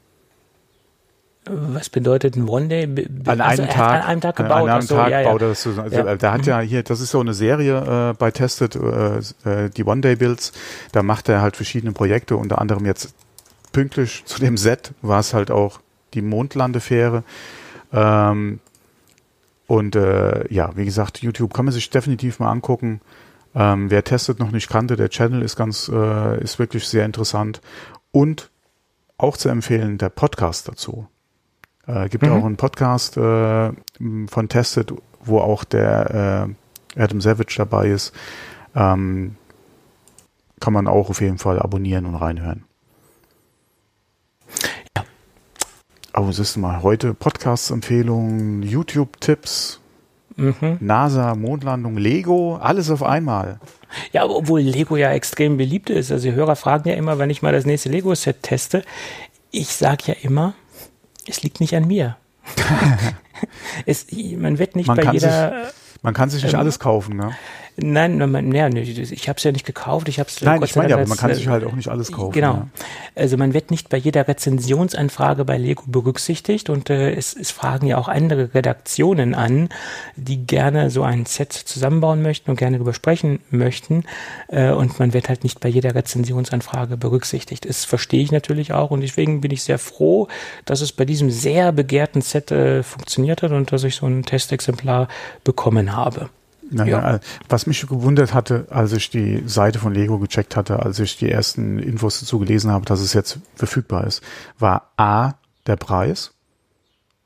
Was 1.50 1.90
bedeutet 1.90 2.36
ein 2.36 2.48
One-Day? 2.48 2.84
An 3.26 3.42
also 3.42 3.64
einem 3.64 3.72
Tag, 3.72 4.04
an 4.04 4.08
einem 4.10 4.22
Tag 4.22 4.36
gebaut. 4.36 4.64
An 4.64 4.70
einem 4.70 4.82
so, 4.82 4.96
Tag 4.96 5.12
ja, 5.12 5.24
baut 5.24 5.42
er 5.42 5.50
das 5.50 5.64
so. 5.64 5.70
Also 5.82 5.96
ja. 5.96 6.16
Der 6.16 6.32
hat 6.34 6.42
mhm. 6.42 6.48
ja 6.48 6.60
hier, 6.60 6.84
das 6.84 7.00
ist 7.00 7.12
so 7.12 7.22
eine 7.22 7.34
Serie 7.34 8.12
äh, 8.12 8.14
bei 8.18 8.32
Tested, 8.32 8.76
äh, 8.76 9.18
äh, 9.50 9.70
die 9.70 9.86
One-Day-Builds. 9.86 10.52
Da 10.92 11.04
macht 11.04 11.30
er 11.30 11.42
halt 11.42 11.56
verschiedene 11.56 11.94
Projekte, 11.94 12.36
unter 12.36 12.60
anderem 12.60 12.86
jetzt 12.86 13.14
pünktlich 13.72 14.26
zu 14.26 14.40
dem 14.40 14.58
Set 14.58 14.94
war 15.02 15.20
es 15.20 15.34
halt 15.34 15.52
auch 15.52 15.82
die 16.14 16.22
Mondlandefähre. 16.22 17.24
Ähm, 17.92 18.60
und 19.68 19.96
äh, 19.96 20.52
ja, 20.52 20.76
wie 20.76 20.86
gesagt, 20.86 21.20
YouTube 21.20 21.54
kann 21.54 21.66
man 21.66 21.74
sich 21.74 21.90
definitiv 21.90 22.40
mal 22.40 22.52
angucken. 22.52 23.02
Ähm, 23.54 23.90
wer 23.90 24.04
testet 24.04 24.40
noch 24.40 24.52
nicht 24.52 24.70
kannte, 24.70 24.96
der 24.96 25.10
Channel 25.10 25.42
ist 25.42 25.56
ganz, 25.56 25.90
äh, 25.94 26.42
ist 26.42 26.60
wirklich 26.60 26.88
sehr 26.88 27.06
interessant. 27.06 27.62
Und 28.12 28.50
auch 29.18 29.36
zu 29.36 29.50
empfehlen, 29.50 29.98
der 29.98 30.10
Podcast 30.10 30.68
dazu. 30.68 31.08
Äh, 31.88 32.10
gibt 32.10 32.24
mhm. 32.24 32.32
auch 32.32 32.46
einen 32.46 32.58
Podcast 32.58 33.18
äh, 33.18 33.72
von 34.28 34.50
Tested, 34.50 34.94
wo 35.22 35.40
auch 35.40 35.64
der 35.64 36.56
äh, 36.96 37.02
Adam 37.02 37.22
Savage 37.22 37.56
dabei 37.58 37.90
ist. 37.90 38.14
Ähm, 38.76 39.36
kann 40.60 40.74
man 40.74 40.88
auch 40.88 41.10
auf 41.10 41.22
jeden 41.22 41.38
Fall 41.38 41.60
abonnieren 41.60 42.06
und 42.06 42.16
reinhören. 42.16 42.67
Aber 46.18 46.30
es 46.30 46.40
ist 46.40 46.58
mal 46.58 46.82
heute 46.82 47.14
Podcast-Empfehlungen, 47.14 48.64
YouTube-Tipps, 48.64 49.80
Mhm. 50.36 50.78
NASA, 50.80 51.36
Mondlandung, 51.36 51.96
Lego, 51.96 52.56
alles 52.56 52.90
auf 52.90 53.04
einmal. 53.04 53.60
Ja, 54.14 54.26
obwohl 54.26 54.62
Lego 54.62 54.98
ja 54.98 55.12
extrem 55.12 55.58
beliebt 55.58 55.92
ist. 55.92 56.12
Also 56.12 56.30
die 56.30 56.34
Hörer 56.34 56.56
fragen 56.56 56.90
ja 56.90 56.96
immer, 56.96 57.20
wenn 57.20 57.30
ich 57.30 57.44
mal 57.44 57.54
das 57.54 57.68
nächste 57.68 57.90
Lego-Set 57.90 58.42
teste. 58.42 58.84
Ich 59.52 59.76
sage 59.76 60.06
ja 60.08 60.16
immer, 60.24 60.56
es 61.28 61.44
liegt 61.44 61.60
nicht 61.60 61.76
an 61.76 61.86
mir. 61.86 62.18
es, 63.86 64.08
man 64.38 64.58
wird 64.58 64.76
nicht 64.76 64.88
man 64.88 64.98
bei 64.98 65.12
jeder. 65.12 65.66
Sich, 65.66 65.74
man 66.02 66.16
kann 66.16 66.32
sich 66.32 66.42
nicht 66.44 66.54
ähm, 66.54 66.60
alles 66.60 66.80
kaufen, 66.80 67.16
ne? 67.16 67.36
Nein, 67.80 68.18
nein, 68.18 68.50
nein 68.50 68.76
ich 68.76 69.30
habe 69.30 69.38
es 69.38 69.44
ja 69.44 69.52
nicht 69.52 69.66
gekauft. 69.66 70.10
Ich 70.10 70.20
hab's 70.20 70.42
Nein, 70.42 70.64
ich 70.64 70.76
meine, 70.76 70.96
aber 70.96 71.06
man 71.06 71.18
kann 71.18 71.36
sich 71.36 71.48
halt 71.48 71.64
auch 71.64 71.74
nicht 71.74 71.90
alles 71.90 72.12
kaufen. 72.12 72.32
Genau. 72.32 72.54
Ja. 72.54 72.68
Also 73.14 73.38
man 73.38 73.54
wird 73.54 73.70
nicht 73.70 73.90
bei 73.90 73.98
jeder 73.98 74.28
Rezensionsanfrage 74.28 75.46
bei 75.46 75.60
Lego 75.60 75.84
berücksichtigt 75.86 76.72
und 76.72 76.90
äh, 76.90 77.14
es, 77.14 77.36
es 77.36 77.52
fragen 77.52 77.86
ja 77.86 78.00
auch 78.00 78.08
andere 78.08 78.56
Redaktionen 78.56 79.36
an, 79.36 79.70
die 80.16 80.48
gerne 80.48 80.90
so 80.90 81.04
ein 81.04 81.28
Set 81.28 81.54
zusammenbauen 81.54 82.24
möchten 82.24 82.50
und 82.50 82.58
gerne 82.58 82.78
darüber 82.78 82.96
sprechen 82.96 83.42
möchten 83.52 84.06
äh, 84.48 84.72
und 84.72 84.98
man 84.98 85.14
wird 85.14 85.30
halt 85.30 85.44
nicht 85.44 85.60
bei 85.60 85.70
jeder 85.70 85.94
Rezensionsanfrage 85.94 86.98
berücksichtigt. 86.98 87.70
Das 87.70 87.86
verstehe 87.86 88.24
ich 88.24 88.32
natürlich 88.32 88.74
auch 88.74 88.90
und 88.90 89.02
deswegen 89.02 89.40
bin 89.40 89.52
ich 89.52 89.62
sehr 89.62 89.78
froh, 89.78 90.28
dass 90.66 90.82
es 90.82 90.92
bei 90.92 91.06
diesem 91.06 91.30
sehr 91.30 91.72
begehrten 91.72 92.22
Set 92.22 92.50
äh, 92.50 92.82
funktioniert 92.82 93.44
hat 93.44 93.52
und 93.52 93.72
dass 93.72 93.84
ich 93.84 93.98
so 93.98 94.08
ein 94.08 94.24
Testexemplar 94.24 95.10
bekommen 95.44 95.96
habe. 95.96 96.32
Naja, 96.70 97.14
ja. 97.14 97.20
Was 97.50 97.68
mich 97.68 97.86
gewundert 97.88 98.34
hatte, 98.34 98.68
als 98.70 98.92
ich 98.94 99.10
die 99.10 99.44
Seite 99.46 99.80
von 99.80 99.94
Lego 99.94 100.20
gecheckt 100.20 100.56
hatte, 100.56 100.80
als 100.80 101.00
ich 101.00 101.18
die 101.18 101.30
ersten 101.30 101.80
Infos 101.80 102.20
dazu 102.20 102.40
gelesen 102.40 102.72
habe, 102.72 102.86
dass 102.86 103.00
es 103.00 103.14
jetzt 103.14 103.40
verfügbar 103.56 104.06
ist, 104.06 104.22
war 104.60 104.92
A, 104.98 105.34
der 105.66 105.76
Preis. 105.76 106.34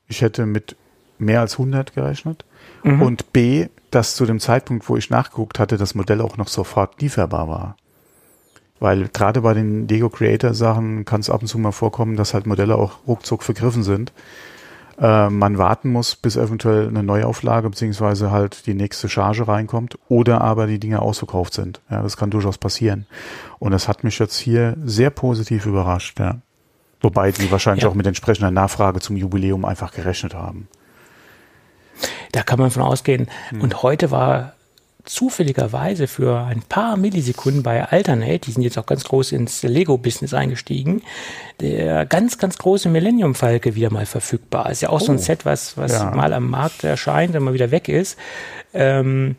Ich 0.08 0.20
hätte 0.22 0.46
mit 0.46 0.76
mehr 1.18 1.40
als 1.40 1.54
100 1.54 1.94
gerechnet. 1.94 2.44
Mhm. 2.82 3.02
Und 3.02 3.32
B, 3.32 3.68
dass 3.90 4.16
zu 4.16 4.26
dem 4.26 4.40
Zeitpunkt, 4.40 4.88
wo 4.88 4.96
ich 4.96 5.10
nachgeguckt 5.10 5.58
hatte, 5.58 5.76
das 5.76 5.94
Modell 5.94 6.20
auch 6.20 6.36
noch 6.36 6.48
sofort 6.48 7.00
lieferbar 7.00 7.48
war. 7.48 7.76
Weil 8.80 9.08
gerade 9.08 9.42
bei 9.42 9.54
den 9.54 9.86
Lego 9.86 10.08
Creator 10.08 10.54
Sachen 10.54 11.04
kann 11.04 11.20
es 11.20 11.30
ab 11.30 11.42
und 11.42 11.46
zu 11.46 11.58
mal 11.58 11.72
vorkommen, 11.72 12.16
dass 12.16 12.34
halt 12.34 12.46
Modelle 12.46 12.76
auch 12.76 13.06
ruckzuck 13.06 13.42
vergriffen 13.42 13.84
sind 13.84 14.12
äh, 15.02 15.28
man 15.28 15.58
warten 15.58 15.90
muss, 15.90 16.14
bis 16.14 16.36
eventuell 16.36 16.86
eine 16.86 17.02
Neuauflage 17.02 17.68
beziehungsweise 17.68 18.30
halt 18.30 18.66
die 18.66 18.74
nächste 18.74 19.08
Charge 19.08 19.48
reinkommt 19.48 19.98
oder 20.08 20.40
aber 20.40 20.68
die 20.68 20.78
Dinge 20.78 21.02
ausverkauft 21.02 21.54
sind. 21.54 21.80
Ja, 21.90 22.02
das 22.02 22.16
kann 22.16 22.30
durchaus 22.30 22.56
passieren. 22.56 23.06
Und 23.58 23.72
das 23.72 23.88
hat 23.88 24.04
mich 24.04 24.20
jetzt 24.20 24.38
hier 24.38 24.76
sehr 24.84 25.10
positiv 25.10 25.66
überrascht. 25.66 26.20
Ja. 26.20 26.36
Wobei 27.00 27.32
die 27.32 27.50
wahrscheinlich 27.50 27.82
ja. 27.82 27.90
auch 27.90 27.94
mit 27.94 28.06
entsprechender 28.06 28.52
Nachfrage 28.52 29.00
zum 29.00 29.16
Jubiläum 29.16 29.64
einfach 29.64 29.92
gerechnet 29.92 30.34
haben. 30.34 30.68
Da 32.30 32.44
kann 32.44 32.60
man 32.60 32.70
von 32.70 32.82
ausgehen. 32.82 33.28
Hm. 33.48 33.60
Und 33.60 33.82
heute 33.82 34.12
war 34.12 34.52
zufälligerweise 35.04 36.06
für 36.06 36.44
ein 36.44 36.62
paar 36.62 36.96
Millisekunden 36.96 37.62
bei 37.62 37.84
Alternate, 37.84 38.40
die 38.40 38.52
sind 38.52 38.62
jetzt 38.62 38.78
auch 38.78 38.86
ganz 38.86 39.04
groß 39.04 39.32
ins 39.32 39.62
Lego-Business 39.62 40.34
eingestiegen, 40.34 41.02
der 41.60 42.06
ganz, 42.06 42.38
ganz 42.38 42.58
große 42.58 42.88
Millennium 42.88 43.34
Falke 43.34 43.74
wieder 43.74 43.92
mal 43.92 44.06
verfügbar. 44.06 44.70
Ist 44.70 44.82
ja 44.82 44.90
auch 44.90 45.00
oh, 45.00 45.04
so 45.04 45.12
ein 45.12 45.18
oh. 45.18 45.22
Set, 45.22 45.44
was, 45.44 45.76
was 45.76 45.92
ja. 45.92 46.10
mal 46.10 46.32
am 46.32 46.48
Markt 46.48 46.84
erscheint 46.84 47.34
und 47.34 47.42
mal 47.42 47.54
wieder 47.54 47.70
weg 47.70 47.88
ist. 47.88 48.16
Ähm, 48.74 49.36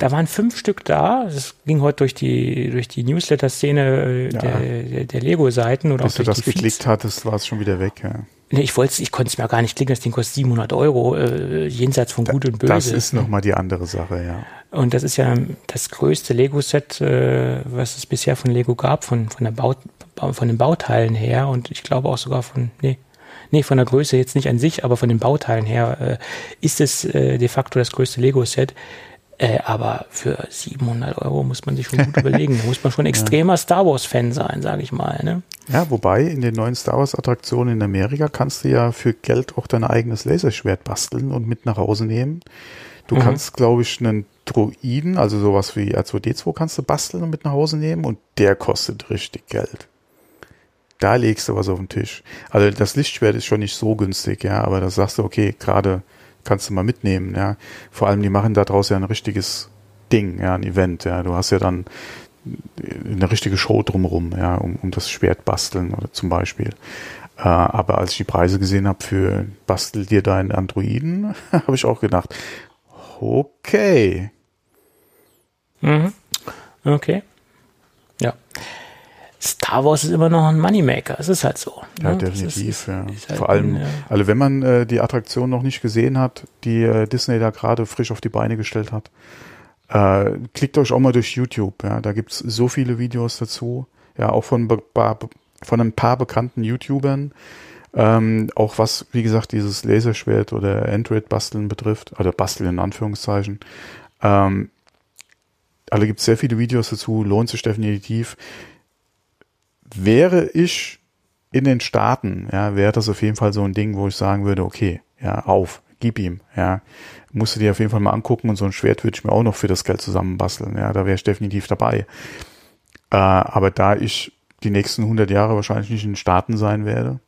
da 0.00 0.10
waren 0.10 0.26
fünf 0.26 0.58
Stück 0.58 0.84
da. 0.84 1.24
Das 1.24 1.54
ging 1.66 1.82
heute 1.82 1.98
durch 1.98 2.14
die, 2.14 2.70
durch 2.70 2.88
die 2.88 3.04
Newsletter-Szene 3.04 3.80
äh, 3.80 4.24
ja. 4.24 4.40
der, 4.40 4.82
der, 4.82 5.04
der 5.04 5.20
Lego-Seiten. 5.20 5.96
Bis 5.96 6.14
du 6.14 6.22
das 6.22 6.42
geklickt 6.42 6.86
hattest, 6.86 7.26
war 7.26 7.34
es 7.34 7.46
schon 7.46 7.60
wieder 7.60 7.78
weg. 7.78 8.00
Ja. 8.02 8.20
Nee, 8.50 8.62
ich 8.62 8.76
wollte 8.76 9.00
ich 9.00 9.12
konnte 9.12 9.28
es 9.28 9.38
mir 9.38 9.46
gar 9.46 9.62
nicht 9.62 9.76
klicken, 9.76 9.94
das 9.94 10.00
Ding 10.00 10.10
kostet 10.10 10.34
700 10.36 10.72
Euro, 10.72 11.16
äh, 11.16 11.66
jenseits 11.66 12.12
von 12.12 12.24
Gut 12.24 12.46
und 12.46 12.58
Böse. 12.58 12.72
Das 12.72 12.86
ist 12.86 13.12
nochmal 13.12 13.42
die 13.42 13.54
andere 13.54 13.86
Sache, 13.86 14.24
ja. 14.24 14.44
Und 14.76 14.94
das 14.94 15.02
ist 15.02 15.16
ja 15.18 15.34
das 15.66 15.90
größte 15.90 16.32
Lego-Set, 16.32 17.00
äh, 17.00 17.60
was 17.64 17.96
es 17.96 18.06
bisher 18.06 18.36
von 18.36 18.50
Lego 18.50 18.74
gab, 18.74 19.04
von, 19.04 19.28
von, 19.28 19.44
der 19.44 19.52
Bau, 19.52 19.74
von 20.32 20.48
den 20.48 20.58
Bauteilen 20.58 21.14
her 21.14 21.46
und 21.46 21.70
ich 21.70 21.82
glaube 21.82 22.08
auch 22.08 22.18
sogar 22.18 22.42
von, 22.42 22.70
nee, 22.80 22.98
nee, 23.50 23.62
von 23.62 23.76
der 23.76 23.86
Größe 23.86 24.16
jetzt 24.16 24.34
nicht 24.34 24.48
an 24.48 24.58
sich, 24.58 24.84
aber 24.84 24.96
von 24.96 25.08
den 25.08 25.18
Bauteilen 25.18 25.66
her 25.66 25.98
äh, 26.00 26.18
ist 26.60 26.80
es 26.80 27.04
äh, 27.04 27.38
de 27.38 27.48
facto 27.48 27.78
das 27.78 27.92
größte 27.92 28.20
Lego-Set. 28.20 28.74
Äh, 29.40 29.60
aber 29.64 30.04
für 30.10 30.46
700 30.50 31.16
Euro 31.16 31.42
muss 31.42 31.64
man 31.64 31.74
sich 31.74 31.86
schon 31.86 32.04
gut 32.04 32.16
überlegen. 32.18 32.58
Da 32.58 32.66
muss 32.66 32.84
man 32.84 32.92
schon 32.92 33.06
extremer 33.06 33.54
ja. 33.54 33.56
Star 33.56 33.86
Wars-Fan 33.86 34.32
sein, 34.32 34.60
sage 34.60 34.82
ich 34.82 34.92
mal. 34.92 35.18
Ne? 35.22 35.40
Ja, 35.68 35.88
wobei 35.88 36.24
in 36.24 36.42
den 36.42 36.54
neuen 36.54 36.74
Star 36.74 36.98
Wars-Attraktionen 36.98 37.76
in 37.76 37.82
Amerika 37.82 38.28
kannst 38.28 38.64
du 38.64 38.68
ja 38.68 38.92
für 38.92 39.14
Geld 39.14 39.56
auch 39.56 39.66
dein 39.66 39.82
eigenes 39.82 40.26
Laserschwert 40.26 40.84
basteln 40.84 41.32
und 41.32 41.48
mit 41.48 41.64
nach 41.64 41.78
Hause 41.78 42.04
nehmen. 42.04 42.40
Du 43.06 43.14
mhm. 43.14 43.20
kannst, 43.20 43.54
glaube 43.54 43.80
ich, 43.80 43.98
einen 44.00 44.26
Droiden, 44.44 45.16
also 45.16 45.40
sowas 45.40 45.74
wie 45.74 45.96
R2D2 45.96 46.52
kannst 46.52 46.76
du 46.76 46.82
basteln 46.82 47.22
und 47.22 47.30
mit 47.30 47.46
nach 47.46 47.52
Hause 47.52 47.78
nehmen 47.78 48.04
und 48.04 48.18
der 48.36 48.56
kostet 48.56 49.08
richtig 49.08 49.46
Geld. 49.46 49.88
da 50.98 51.14
legst 51.14 51.48
du 51.48 51.56
was 51.56 51.70
auf 51.70 51.78
den 51.78 51.88
Tisch. 51.88 52.22
Also 52.50 52.70
das 52.70 52.94
Lichtschwert 52.94 53.36
ist 53.36 53.46
schon 53.46 53.60
nicht 53.60 53.74
so 53.74 53.96
günstig, 53.96 54.44
ja, 54.44 54.62
aber 54.62 54.82
da 54.82 54.90
sagst 54.90 55.16
du, 55.16 55.24
okay, 55.24 55.54
gerade 55.58 56.02
kannst 56.50 56.68
du 56.68 56.74
mal 56.74 56.82
mitnehmen, 56.82 57.36
ja. 57.36 57.56
Vor 57.92 58.08
allem, 58.08 58.22
die 58.22 58.28
machen 58.28 58.54
da 58.54 58.64
draus 58.64 58.88
ja 58.88 58.96
ein 58.96 59.04
richtiges 59.04 59.70
Ding, 60.10 60.40
ja, 60.40 60.56
ein 60.56 60.64
Event, 60.64 61.04
ja. 61.04 61.22
Du 61.22 61.34
hast 61.34 61.50
ja 61.50 61.60
dann 61.60 61.84
eine 63.04 63.30
richtige 63.30 63.56
Show 63.56 63.84
drumherum, 63.84 64.32
ja, 64.36 64.56
um, 64.56 64.74
um 64.82 64.90
das 64.90 65.08
Schwert 65.08 65.44
basteln 65.44 65.94
oder 65.94 66.12
zum 66.12 66.28
Beispiel. 66.28 66.70
Äh, 67.38 67.42
aber 67.42 67.98
als 67.98 68.10
ich 68.10 68.16
die 68.16 68.24
Preise 68.24 68.58
gesehen 68.58 68.88
habe 68.88 69.04
für 69.04 69.46
bastel 69.68 70.06
dir 70.06 70.22
deinen 70.22 70.50
Androiden, 70.50 71.36
habe 71.52 71.76
ich 71.76 71.84
auch 71.84 72.00
gedacht, 72.00 72.34
okay. 73.20 74.32
Mhm. 75.80 76.12
Okay. 76.82 77.22
Ja. 79.40 79.48
Star 79.48 79.84
Wars 79.84 80.04
ist 80.04 80.10
immer 80.10 80.28
noch 80.28 80.46
ein 80.46 80.60
Moneymaker. 80.60 81.18
Es 81.18 81.28
ist 81.28 81.44
halt 81.44 81.58
so. 81.58 81.82
Ja, 82.02 82.12
ne? 82.12 82.18
definitiv. 82.18 82.68
Ist, 82.68 82.86
ja. 82.86 83.04
ist 83.04 83.28
halt 83.28 83.38
Vor 83.38 83.48
allem, 83.48 83.76
ein, 83.76 83.82
äh, 83.82 83.86
also 84.08 84.26
wenn 84.26 84.38
man 84.38 84.62
äh, 84.62 84.86
die 84.86 85.00
Attraktion 85.00 85.50
noch 85.50 85.62
nicht 85.62 85.80
gesehen 85.80 86.18
hat, 86.18 86.46
die 86.64 86.82
äh, 86.82 87.06
Disney 87.06 87.38
da 87.38 87.50
gerade 87.50 87.86
frisch 87.86 88.10
auf 88.10 88.20
die 88.20 88.28
Beine 88.28 88.56
gestellt 88.56 88.92
hat, 88.92 89.10
äh, 89.88 90.38
klickt 90.54 90.78
euch 90.78 90.92
auch 90.92 90.98
mal 91.00 91.12
durch 91.12 91.36
YouTube. 91.36 91.82
Ja, 91.82 92.00
da 92.00 92.12
gibt's 92.12 92.38
so 92.38 92.68
viele 92.68 92.98
Videos 92.98 93.38
dazu. 93.38 93.86
Ja, 94.18 94.30
auch 94.30 94.44
von, 94.44 94.68
von 94.68 95.80
ein 95.80 95.92
paar 95.92 96.16
bekannten 96.16 96.62
YouTubern. 96.62 97.32
Ähm, 97.92 98.50
auch 98.54 98.78
was, 98.78 99.06
wie 99.12 99.22
gesagt, 99.22 99.52
dieses 99.52 99.84
Laserschwert 99.84 100.52
oder 100.52 100.88
Android-Basteln 100.88 101.66
betrifft, 101.66 102.18
oder 102.20 102.30
Basteln 102.30 102.70
in 102.70 102.78
Anführungszeichen. 102.78 103.58
Ähm, 104.22 104.70
also 105.90 106.06
gibt's 106.06 106.24
sehr 106.24 106.36
viele 106.36 106.58
Videos 106.58 106.90
dazu, 106.90 107.24
lohnt 107.24 107.48
sich 107.48 107.62
definitiv. 107.62 108.36
Wäre 109.94 110.48
ich 110.50 110.98
in 111.52 111.64
den 111.64 111.80
Staaten, 111.80 112.48
ja, 112.52 112.76
wäre 112.76 112.92
das 112.92 113.08
auf 113.08 113.22
jeden 113.22 113.36
Fall 113.36 113.52
so 113.52 113.64
ein 113.64 113.72
Ding, 113.72 113.96
wo 113.96 114.08
ich 114.08 114.16
sagen 114.16 114.44
würde, 114.44 114.64
okay, 114.64 115.00
ja, 115.20 115.44
auf, 115.46 115.82
gib 115.98 116.18
ihm, 116.18 116.40
ja. 116.56 116.80
Musst 117.32 117.56
du 117.56 117.60
dir 117.60 117.72
auf 117.72 117.78
jeden 117.78 117.90
Fall 117.90 118.00
mal 118.00 118.10
angucken 118.10 118.50
und 118.50 118.56
so 118.56 118.64
ein 118.64 118.72
Schwert 118.72 119.04
würde 119.04 119.16
ich 119.16 119.24
mir 119.24 119.32
auch 119.32 119.42
noch 119.42 119.54
für 119.54 119.68
das 119.68 119.84
Geld 119.84 120.00
zusammenbasteln, 120.00 120.76
ja, 120.76 120.92
da 120.92 121.04
wäre 121.06 121.14
ich 121.14 121.24
definitiv 121.24 121.66
dabei. 121.66 122.06
Äh, 123.10 123.16
aber 123.16 123.70
da 123.70 123.96
ich 123.96 124.32
die 124.62 124.70
nächsten 124.70 125.02
100 125.02 125.30
Jahre 125.30 125.54
wahrscheinlich 125.56 125.90
nicht 125.90 126.04
in 126.04 126.10
den 126.10 126.16
Staaten 126.16 126.56
sein 126.56 126.84
werde, 126.84 127.18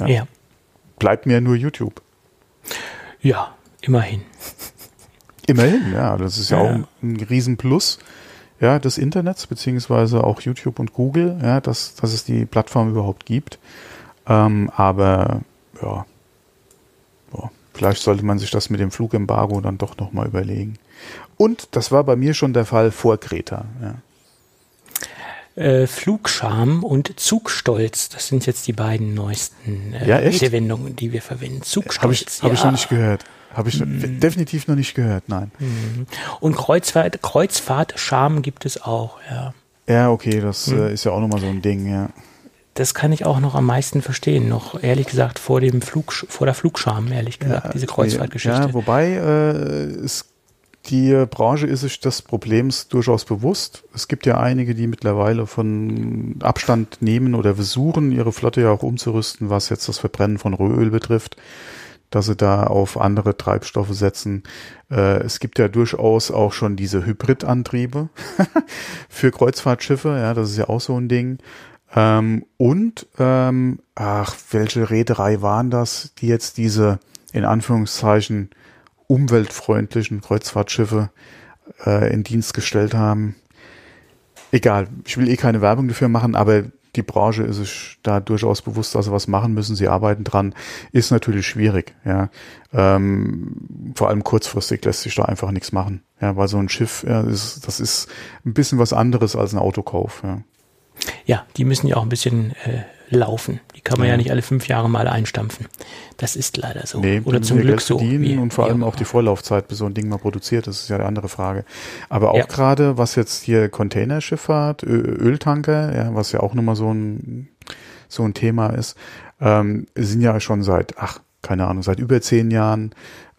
ja. 0.00 0.06
ja. 0.06 0.26
bleibt 0.98 1.26
mir 1.26 1.40
nur 1.40 1.56
YouTube. 1.56 2.02
ja, 3.20 3.54
immerhin. 3.80 4.22
Immerhin, 5.46 5.92
ja, 5.94 6.18
das 6.18 6.36
ist 6.36 6.50
ja, 6.50 6.62
Ja. 6.62 6.70
auch 6.70 6.88
ein 7.02 7.16
Riesenplus 7.16 7.98
ja, 8.60 8.78
des 8.78 8.98
Internets, 8.98 9.46
beziehungsweise 9.46 10.24
auch 10.24 10.40
YouTube 10.40 10.78
und 10.78 10.92
Google, 10.92 11.38
ja, 11.42 11.60
dass, 11.60 11.94
dass 11.94 12.12
es 12.12 12.24
die 12.24 12.44
Plattform 12.44 12.90
überhaupt 12.90 13.26
gibt. 13.26 13.58
Ähm, 14.26 14.70
aber 14.74 15.42
ja, 15.80 16.04
ja, 17.34 17.50
vielleicht 17.72 18.02
sollte 18.02 18.24
man 18.24 18.38
sich 18.38 18.50
das 18.50 18.70
mit 18.70 18.80
dem 18.80 18.90
Flugembargo 18.90 19.60
dann 19.60 19.78
doch 19.78 19.96
nochmal 19.96 20.26
überlegen. 20.26 20.74
Und 21.36 21.68
das 21.72 21.92
war 21.92 22.02
bei 22.04 22.16
mir 22.16 22.34
schon 22.34 22.52
der 22.52 22.64
Fall 22.64 22.90
vor 22.90 23.18
Kreta. 23.18 23.64
Ja. 23.80 23.94
Äh, 25.62 25.86
Flugscham 25.86 26.84
und 26.84 27.18
Zugstolz, 27.18 28.08
das 28.08 28.28
sind 28.28 28.46
jetzt 28.46 28.66
die 28.66 28.72
beiden 28.72 29.14
neuesten 29.14 29.92
äh, 29.92 30.08
Ja? 30.08 30.16
Redewendungen, 30.16 30.94
die 30.94 31.12
wir 31.12 31.22
verwenden. 31.22 31.62
Zugstolz. 31.62 32.02
Habe 32.02 32.12
ich, 32.12 32.26
hab 32.42 32.52
ich 32.52 32.64
noch 32.64 32.72
nicht 32.72 32.88
gehört. 32.88 33.24
Habe 33.54 33.68
ich 33.70 33.80
Hm. 33.80 34.20
definitiv 34.20 34.68
noch 34.68 34.76
nicht 34.76 34.94
gehört, 34.94 35.28
nein. 35.28 35.50
Und 36.40 36.56
Kreuzfahrt, 36.56 37.22
Kreuzfahrtscham 37.22 38.42
gibt 38.42 38.64
es 38.66 38.82
auch, 38.82 39.18
ja. 39.30 39.54
Ja, 39.88 40.10
okay, 40.10 40.40
das 40.40 40.66
Hm. 40.66 40.78
äh, 40.78 40.92
ist 40.92 41.04
ja 41.04 41.12
auch 41.12 41.20
nochmal 41.20 41.40
so 41.40 41.46
ein 41.46 41.62
Ding, 41.62 41.90
ja. 41.90 42.10
Das 42.74 42.94
kann 42.94 43.10
ich 43.10 43.24
auch 43.26 43.40
noch 43.40 43.54
am 43.56 43.66
meisten 43.66 44.02
verstehen, 44.02 44.48
noch 44.48 44.80
ehrlich 44.82 45.06
gesagt 45.08 45.40
vor 45.40 45.60
dem 45.60 45.82
Flug, 45.82 46.12
vor 46.12 46.46
der 46.46 46.54
Flugscham, 46.54 47.10
ehrlich 47.10 47.40
gesagt, 47.40 47.74
diese 47.74 47.86
Kreuzfahrtgeschichte. 47.86 48.56
Ja, 48.68 48.72
wobei 48.74 49.14
äh, 49.14 49.84
es, 50.04 50.26
die 50.86 51.24
Branche 51.28 51.66
ist 51.66 51.80
sich 51.80 51.98
des 51.98 52.22
Problems 52.22 52.86
durchaus 52.86 53.24
bewusst. 53.24 53.82
Es 53.94 54.06
gibt 54.06 54.26
ja 54.26 54.38
einige, 54.38 54.76
die 54.76 54.86
mittlerweile 54.86 55.46
von 55.48 56.36
Abstand 56.40 57.02
nehmen 57.02 57.34
oder 57.34 57.56
versuchen, 57.56 58.12
ihre 58.12 58.32
Flotte 58.32 58.60
ja 58.60 58.70
auch 58.70 58.84
umzurüsten, 58.84 59.50
was 59.50 59.70
jetzt 59.70 59.88
das 59.88 59.98
Verbrennen 59.98 60.38
von 60.38 60.54
Rohöl 60.54 60.90
betrifft, 60.90 61.36
dass 62.10 62.26
sie 62.26 62.36
da 62.36 62.64
auf 62.64 62.98
andere 62.98 63.36
Treibstoffe 63.36 63.92
setzen. 63.92 64.42
Äh, 64.90 65.22
es 65.22 65.40
gibt 65.40 65.58
ja 65.58 65.68
durchaus 65.68 66.30
auch 66.30 66.52
schon 66.52 66.76
diese 66.76 67.04
Hybridantriebe 67.04 68.08
für 69.08 69.30
Kreuzfahrtschiffe, 69.30 70.08
ja, 70.08 70.34
das 70.34 70.50
ist 70.50 70.58
ja 70.58 70.68
auch 70.68 70.80
so 70.80 70.98
ein 70.98 71.08
Ding. 71.08 71.38
Ähm, 71.94 72.44
und, 72.56 73.06
ähm, 73.18 73.80
ach, 73.94 74.36
welche 74.50 74.90
Reederei 74.90 75.40
waren 75.42 75.70
das, 75.70 76.12
die 76.18 76.28
jetzt 76.28 76.58
diese, 76.58 76.98
in 77.32 77.44
Anführungszeichen, 77.44 78.50
umweltfreundlichen 79.06 80.20
Kreuzfahrtschiffe 80.20 81.10
äh, 81.86 82.12
in 82.12 82.24
Dienst 82.24 82.54
gestellt 82.54 82.94
haben? 82.94 83.36
Egal, 84.50 84.88
ich 85.06 85.16
will 85.16 85.28
eh 85.28 85.36
keine 85.36 85.60
Werbung 85.60 85.88
dafür 85.88 86.08
machen, 86.08 86.34
aber 86.34 86.64
die 86.98 87.02
Branche 87.02 87.44
ist 87.44 87.56
sich 87.56 87.98
da 88.02 88.20
durchaus 88.20 88.60
bewusst, 88.60 88.94
dass 88.94 89.06
sie 89.06 89.12
was 89.12 89.28
machen 89.28 89.54
müssen. 89.54 89.76
Sie 89.76 89.88
arbeiten 89.88 90.24
dran. 90.24 90.54
Ist 90.92 91.10
natürlich 91.10 91.46
schwierig, 91.46 91.94
ja. 92.04 92.28
Ähm, 92.72 93.92
vor 93.94 94.08
allem 94.08 94.24
kurzfristig 94.24 94.84
lässt 94.84 95.02
sich 95.02 95.14
da 95.14 95.22
einfach 95.24 95.52
nichts 95.52 95.72
machen. 95.72 96.02
Ja, 96.20 96.36
weil 96.36 96.48
so 96.48 96.58
ein 96.58 96.68
Schiff, 96.68 97.04
ja, 97.08 97.20
ist, 97.20 97.66
das 97.66 97.80
ist 97.80 98.08
ein 98.44 98.52
bisschen 98.52 98.78
was 98.78 98.92
anderes 98.92 99.36
als 99.36 99.54
ein 99.54 99.58
Autokauf, 99.58 100.22
ja. 100.24 100.42
Ja, 101.24 101.46
die 101.56 101.64
müssen 101.64 101.86
ja 101.86 101.96
auch 101.96 102.02
ein 102.02 102.08
bisschen 102.08 102.50
äh, 102.64 102.82
laufen. 103.08 103.60
Kann 103.88 103.98
man 103.98 104.06
ja. 104.08 104.12
Ja. 104.14 104.16
nicht 104.18 104.30
alle 104.30 104.42
fünf 104.42 104.68
Jahre 104.68 104.88
mal 104.90 105.08
einstampfen. 105.08 105.66
Das 106.16 106.36
ist 106.36 106.56
leider 106.56 106.86
so. 106.86 107.00
Nee, 107.00 107.22
Oder 107.24 107.42
zum 107.42 107.56
Glück 107.58 107.76
Geld 107.78 107.80
so. 107.80 108.00
wie- 108.00 108.36
und 108.36 108.52
vor 108.52 108.66
allem 108.66 108.82
auch 108.84 108.96
die 108.96 109.04
Vorlaufzeit, 109.04 109.68
bis 109.68 109.78
so 109.78 109.86
ein 109.86 109.94
Ding 109.94 110.08
mal 110.08 110.18
produziert 110.18 110.66
ist, 110.66 110.82
ist 110.82 110.88
ja 110.88 110.96
eine 110.96 111.06
andere 111.06 111.28
Frage. 111.28 111.64
Aber 112.08 112.32
auch 112.32 112.36
Ja. 112.38 112.44
gerade, 112.46 112.98
was 112.98 113.14
jetzt 113.14 113.42
hier 113.42 113.68
Containerschifffahrt, 113.68 114.82
Ö 114.82 114.98
Öltanker, 115.00 115.94
ja, 115.96 116.14
was 116.14 116.32
ja 116.32 116.40
auch 116.40 116.54
nochmal 116.54 116.76
so 116.76 116.92
ein, 116.92 117.48
so 118.08 118.24
ein 118.24 118.34
Thema 118.34 118.68
ist, 118.70 118.96
ähm, 119.40 119.86
sind 119.94 120.20
ja 120.22 120.40
schon 120.40 120.62
seit, 120.62 120.94
ach, 120.98 121.20
keine 121.42 121.66
Ahnung, 121.66 121.82
seit 121.82 121.98
über 122.00 122.20
zehn 122.20 122.50
Jahren 122.50 122.92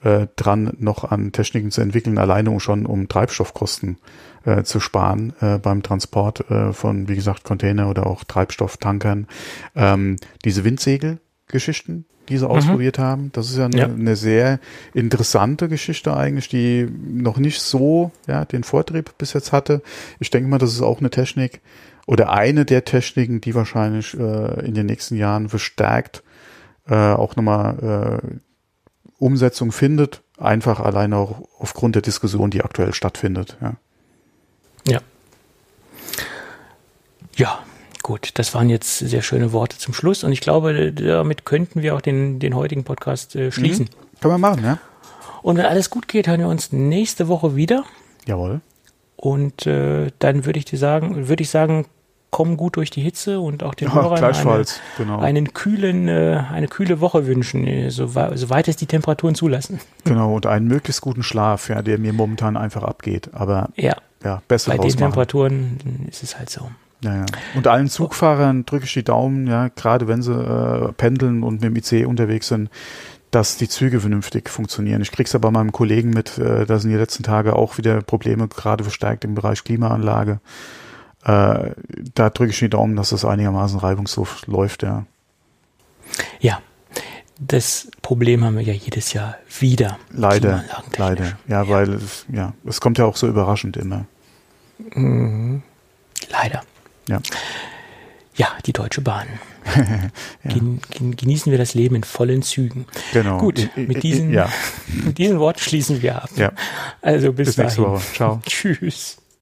äh, 0.04 0.28
dran, 0.36 0.74
noch 0.80 1.04
an 1.04 1.32
Techniken 1.32 1.72
zu 1.72 1.82
entwickeln, 1.82 2.18
alleine 2.18 2.52
um 2.52 2.60
schon 2.60 2.86
um 2.86 3.08
Treibstoffkosten 3.08 3.98
äh, 4.46 4.64
zu 4.64 4.80
sparen 4.80 5.34
äh, 5.42 5.58
beim 5.58 5.84
Transport 5.84 6.50
äh, 6.50 6.72
von, 6.74 7.08
wie 7.10 7.16
gesagt, 7.16 7.44
Container 7.44 7.90
oder 7.90 8.08
auch 8.08 8.24
Treibstofftankern. 8.24 9.28
Ähm, 9.76 10.16
diese 10.46 10.64
Windsegelgeschichten, 10.64 12.06
die 12.30 12.38
sie 12.38 12.48
ausprobiert 12.48 13.00
haben, 13.00 13.32
das 13.34 13.50
ist 13.50 13.58
ja 13.58 13.66
eine, 13.66 13.78
Ja. 13.78 13.86
eine 13.86 14.16
sehr 14.16 14.60
interessante 14.94 15.68
Geschichte 15.68 16.16
eigentlich, 16.16 16.48
die 16.48 16.88
noch 16.90 17.38
nicht 17.38 17.60
so 17.60 18.12
ja, 18.28 18.46
den 18.46 18.64
Vortrieb 18.64 19.18
bis 19.18 19.34
jetzt 19.34 19.52
hatte. 19.52 19.82
Ich 20.20 20.30
denke 20.30 20.48
mal, 20.50 20.60
das 20.60 20.72
ist 20.74 20.82
auch 20.82 21.00
eine 21.00 21.10
Technik 21.10 21.62
oder 22.06 22.32
eine 22.32 22.66
der 22.66 22.86
Techniken, 22.86 23.42
die 23.42 23.56
wahrscheinlich 23.56 24.18
äh, 24.18 24.66
in 24.66 24.74
den 24.76 24.86
nächsten 24.86 25.16
Jahren 25.16 25.50
verstärkt 25.50 26.24
äh, 26.88 26.96
auch 26.96 27.36
nochmal 27.36 28.22
äh, 28.24 28.40
Umsetzung 29.20 29.72
findet, 29.72 30.22
einfach 30.38 30.80
alleine 30.80 31.18
auch 31.18 31.42
aufgrund 31.60 31.96
der 31.96 32.02
Diskussion, 32.02 32.50
die 32.50 32.64
aktuell 32.64 32.94
stattfindet. 32.94 33.58
Ja. 33.62 33.74
Ja. 34.88 35.02
Ja, 37.36 37.60
gut. 38.02 38.32
Das 38.36 38.54
waren 38.54 38.70
jetzt 38.70 39.00
sehr 39.00 39.22
schöne 39.22 39.52
Worte 39.52 39.78
zum 39.78 39.94
Schluss 39.94 40.24
und 40.24 40.32
ich 40.32 40.42
glaube, 40.42 40.92
damit 40.92 41.46
könnten 41.46 41.82
wir 41.82 41.96
auch 41.96 42.02
den, 42.02 42.40
den 42.40 42.56
heutigen 42.56 42.84
Podcast 42.84 43.36
äh, 43.36 43.52
schließen. 43.52 43.86
Mhm. 43.86 44.20
Kann 44.22 44.32
man 44.32 44.42
machen, 44.42 44.64
ja? 44.64 44.78
Und 45.42 45.58
wenn 45.58 45.66
alles 45.66 45.90
gut 45.90 46.08
geht, 46.08 46.28
hören 46.28 46.42
wir 46.42 46.48
uns 46.48 46.72
nächste 46.72 47.28
Woche 47.28 47.56
wieder. 47.56 47.86
Jawohl. 48.26 48.62
Und 49.16 49.66
äh, 49.66 50.12
dann 50.20 50.46
würde 50.46 50.60
ich 50.60 50.66
dir 50.66 50.78
sagen, 50.78 51.28
würde 51.28 51.44
ich 51.44 51.50
sagen, 51.50 51.86
komm 52.40 52.56
gut 52.56 52.78
durch 52.78 52.90
die 52.90 53.02
Hitze 53.02 53.42
und 53.42 53.64
auch 53.64 53.74
den 53.74 53.90
Ja, 53.90 53.96
Hörern 53.96 54.12
eine, 54.12 54.20
gleichfalls, 54.20 54.80
genau. 54.98 55.20
einen 55.20 55.52
kühlen, 55.52 56.08
äh, 56.08 56.42
eine 56.50 56.70
kühle 56.70 57.02
Woche 57.02 57.28
wünschen, 57.28 57.68
äh, 57.68 57.90
so, 57.92 58.08
soweit 58.08 58.70
es 58.70 58.78
die 58.78 58.86
Temperaturen 58.86 59.36
zulassen. 59.36 59.82
Genau, 60.06 60.34
und 60.34 60.46
einen 60.46 60.66
möglichst 60.66 61.02
guten 61.02 61.22
Schlaf, 61.22 61.68
ja, 61.68 61.82
der 61.82 61.98
mir 61.98 62.14
momentan 62.14 62.56
einfach 62.56 62.84
abgeht. 62.84 63.32
Aber 63.34 63.72
Ja, 63.76 63.98
ja, 64.24 64.42
besser 64.48 64.72
bei 64.72 64.78
den 64.78 64.84
rausmachen. 64.84 65.00
Temperaturen 65.00 66.08
ist 66.10 66.24
es 66.24 66.40
halt 66.40 66.50
so. 66.50 66.72
Ja, 67.04 67.18
ja. 67.18 67.26
Und 67.56 67.68
allen 67.68 67.90
Zugfahrern 67.90 68.66
drücke 68.66 68.86
ich 68.86 68.94
die 68.94 69.04
Daumen, 69.04 69.46
ja, 69.46 69.68
gerade 69.68 70.08
wenn 70.08 70.22
sie 70.22 70.32
äh, 70.32 70.94
pendeln 70.94 71.44
und 71.44 71.62
mit 71.62 71.64
dem 71.64 71.76
IC 71.76 72.08
unterwegs 72.08 72.48
sind, 72.48 72.70
dass 73.32 73.58
die 73.58 73.68
Züge 73.68 74.00
vernünftig 74.00 74.50
funktionieren. 74.50 75.02
Ich 75.02 75.12
krieg's 75.12 75.34
ja 75.34 75.40
bei 75.40 75.52
meinem 75.52 75.74
Kollegen 75.74 76.12
mit, 76.12 76.38
äh, 76.38 76.66
da 76.66 76.80
sind 76.80 76.90
die 76.92 76.98
letzten 76.98 77.24
Tage 77.24 77.58
auch 77.58 77.78
wieder 77.78 78.02
Probleme 78.02 78.48
gerade 78.48 78.86
verstärkt 78.86 79.26
im 79.26 79.36
Bereich 79.36 79.66
Klimaanlage. 79.66 80.40
Äh, 81.24 81.72
da 82.16 82.30
drücke 82.30 82.52
ich 82.52 82.60
die 82.60 82.70
Daumen, 82.70 82.96
dass 82.96 83.10
das 83.10 83.26
einigermaßen 83.26 83.80
reibungslos 83.80 84.48
läuft, 84.48 84.84
ja. 84.84 85.06
Ja, 86.40 86.62
das 87.40 87.90
Problem 88.02 88.44
haben 88.44 88.58
wir 88.58 88.64
ja 88.64 88.74
jedes 88.74 89.14
Jahr 89.14 89.38
wieder. 89.60 89.98
Leider, 90.12 90.64
leider. 90.98 91.38
Ja, 91.48 91.68
weil 91.70 91.94
es, 91.94 92.26
ja, 92.32 92.54
es 92.66 92.82
kommt 92.82 92.98
ja 92.98 93.06
auch 93.06 93.16
so 93.16 93.28
überraschend 93.28 93.78
immer. 93.78 94.06
Mhm. 94.94 95.62
Leider. 96.30 96.62
Ja. 97.08 97.22
Ja, 98.36 98.48
die 98.66 98.74
Deutsche 98.74 99.02
Bahn. 99.02 99.28
ja. 99.76 100.52
Gen, 100.54 100.80
gen, 100.90 101.16
genießen 101.16 101.52
wir 101.52 101.60
das 101.60 101.74
Leben 101.74 101.96
in 101.96 102.04
vollen 102.04 102.42
Zügen. 102.42 102.86
Genau. 103.14 103.38
Gut, 103.38 103.70
mit 103.76 104.04
diesen, 104.04 104.32
ja. 104.32 104.50
mit 105.06 105.18
diesen 105.18 105.40
Worten 105.40 105.60
schließen 105.60 106.02
wir 106.02 106.24
ab. 106.24 106.30
Ja. 106.36 106.52
Also 107.02 107.34
bis, 107.34 107.48
bis 107.50 107.58
nächste 107.58 107.82
dahin. 107.82 107.94
Woche. 107.96 108.14
Ciao. 108.14 108.42
Tschüss. 108.46 109.18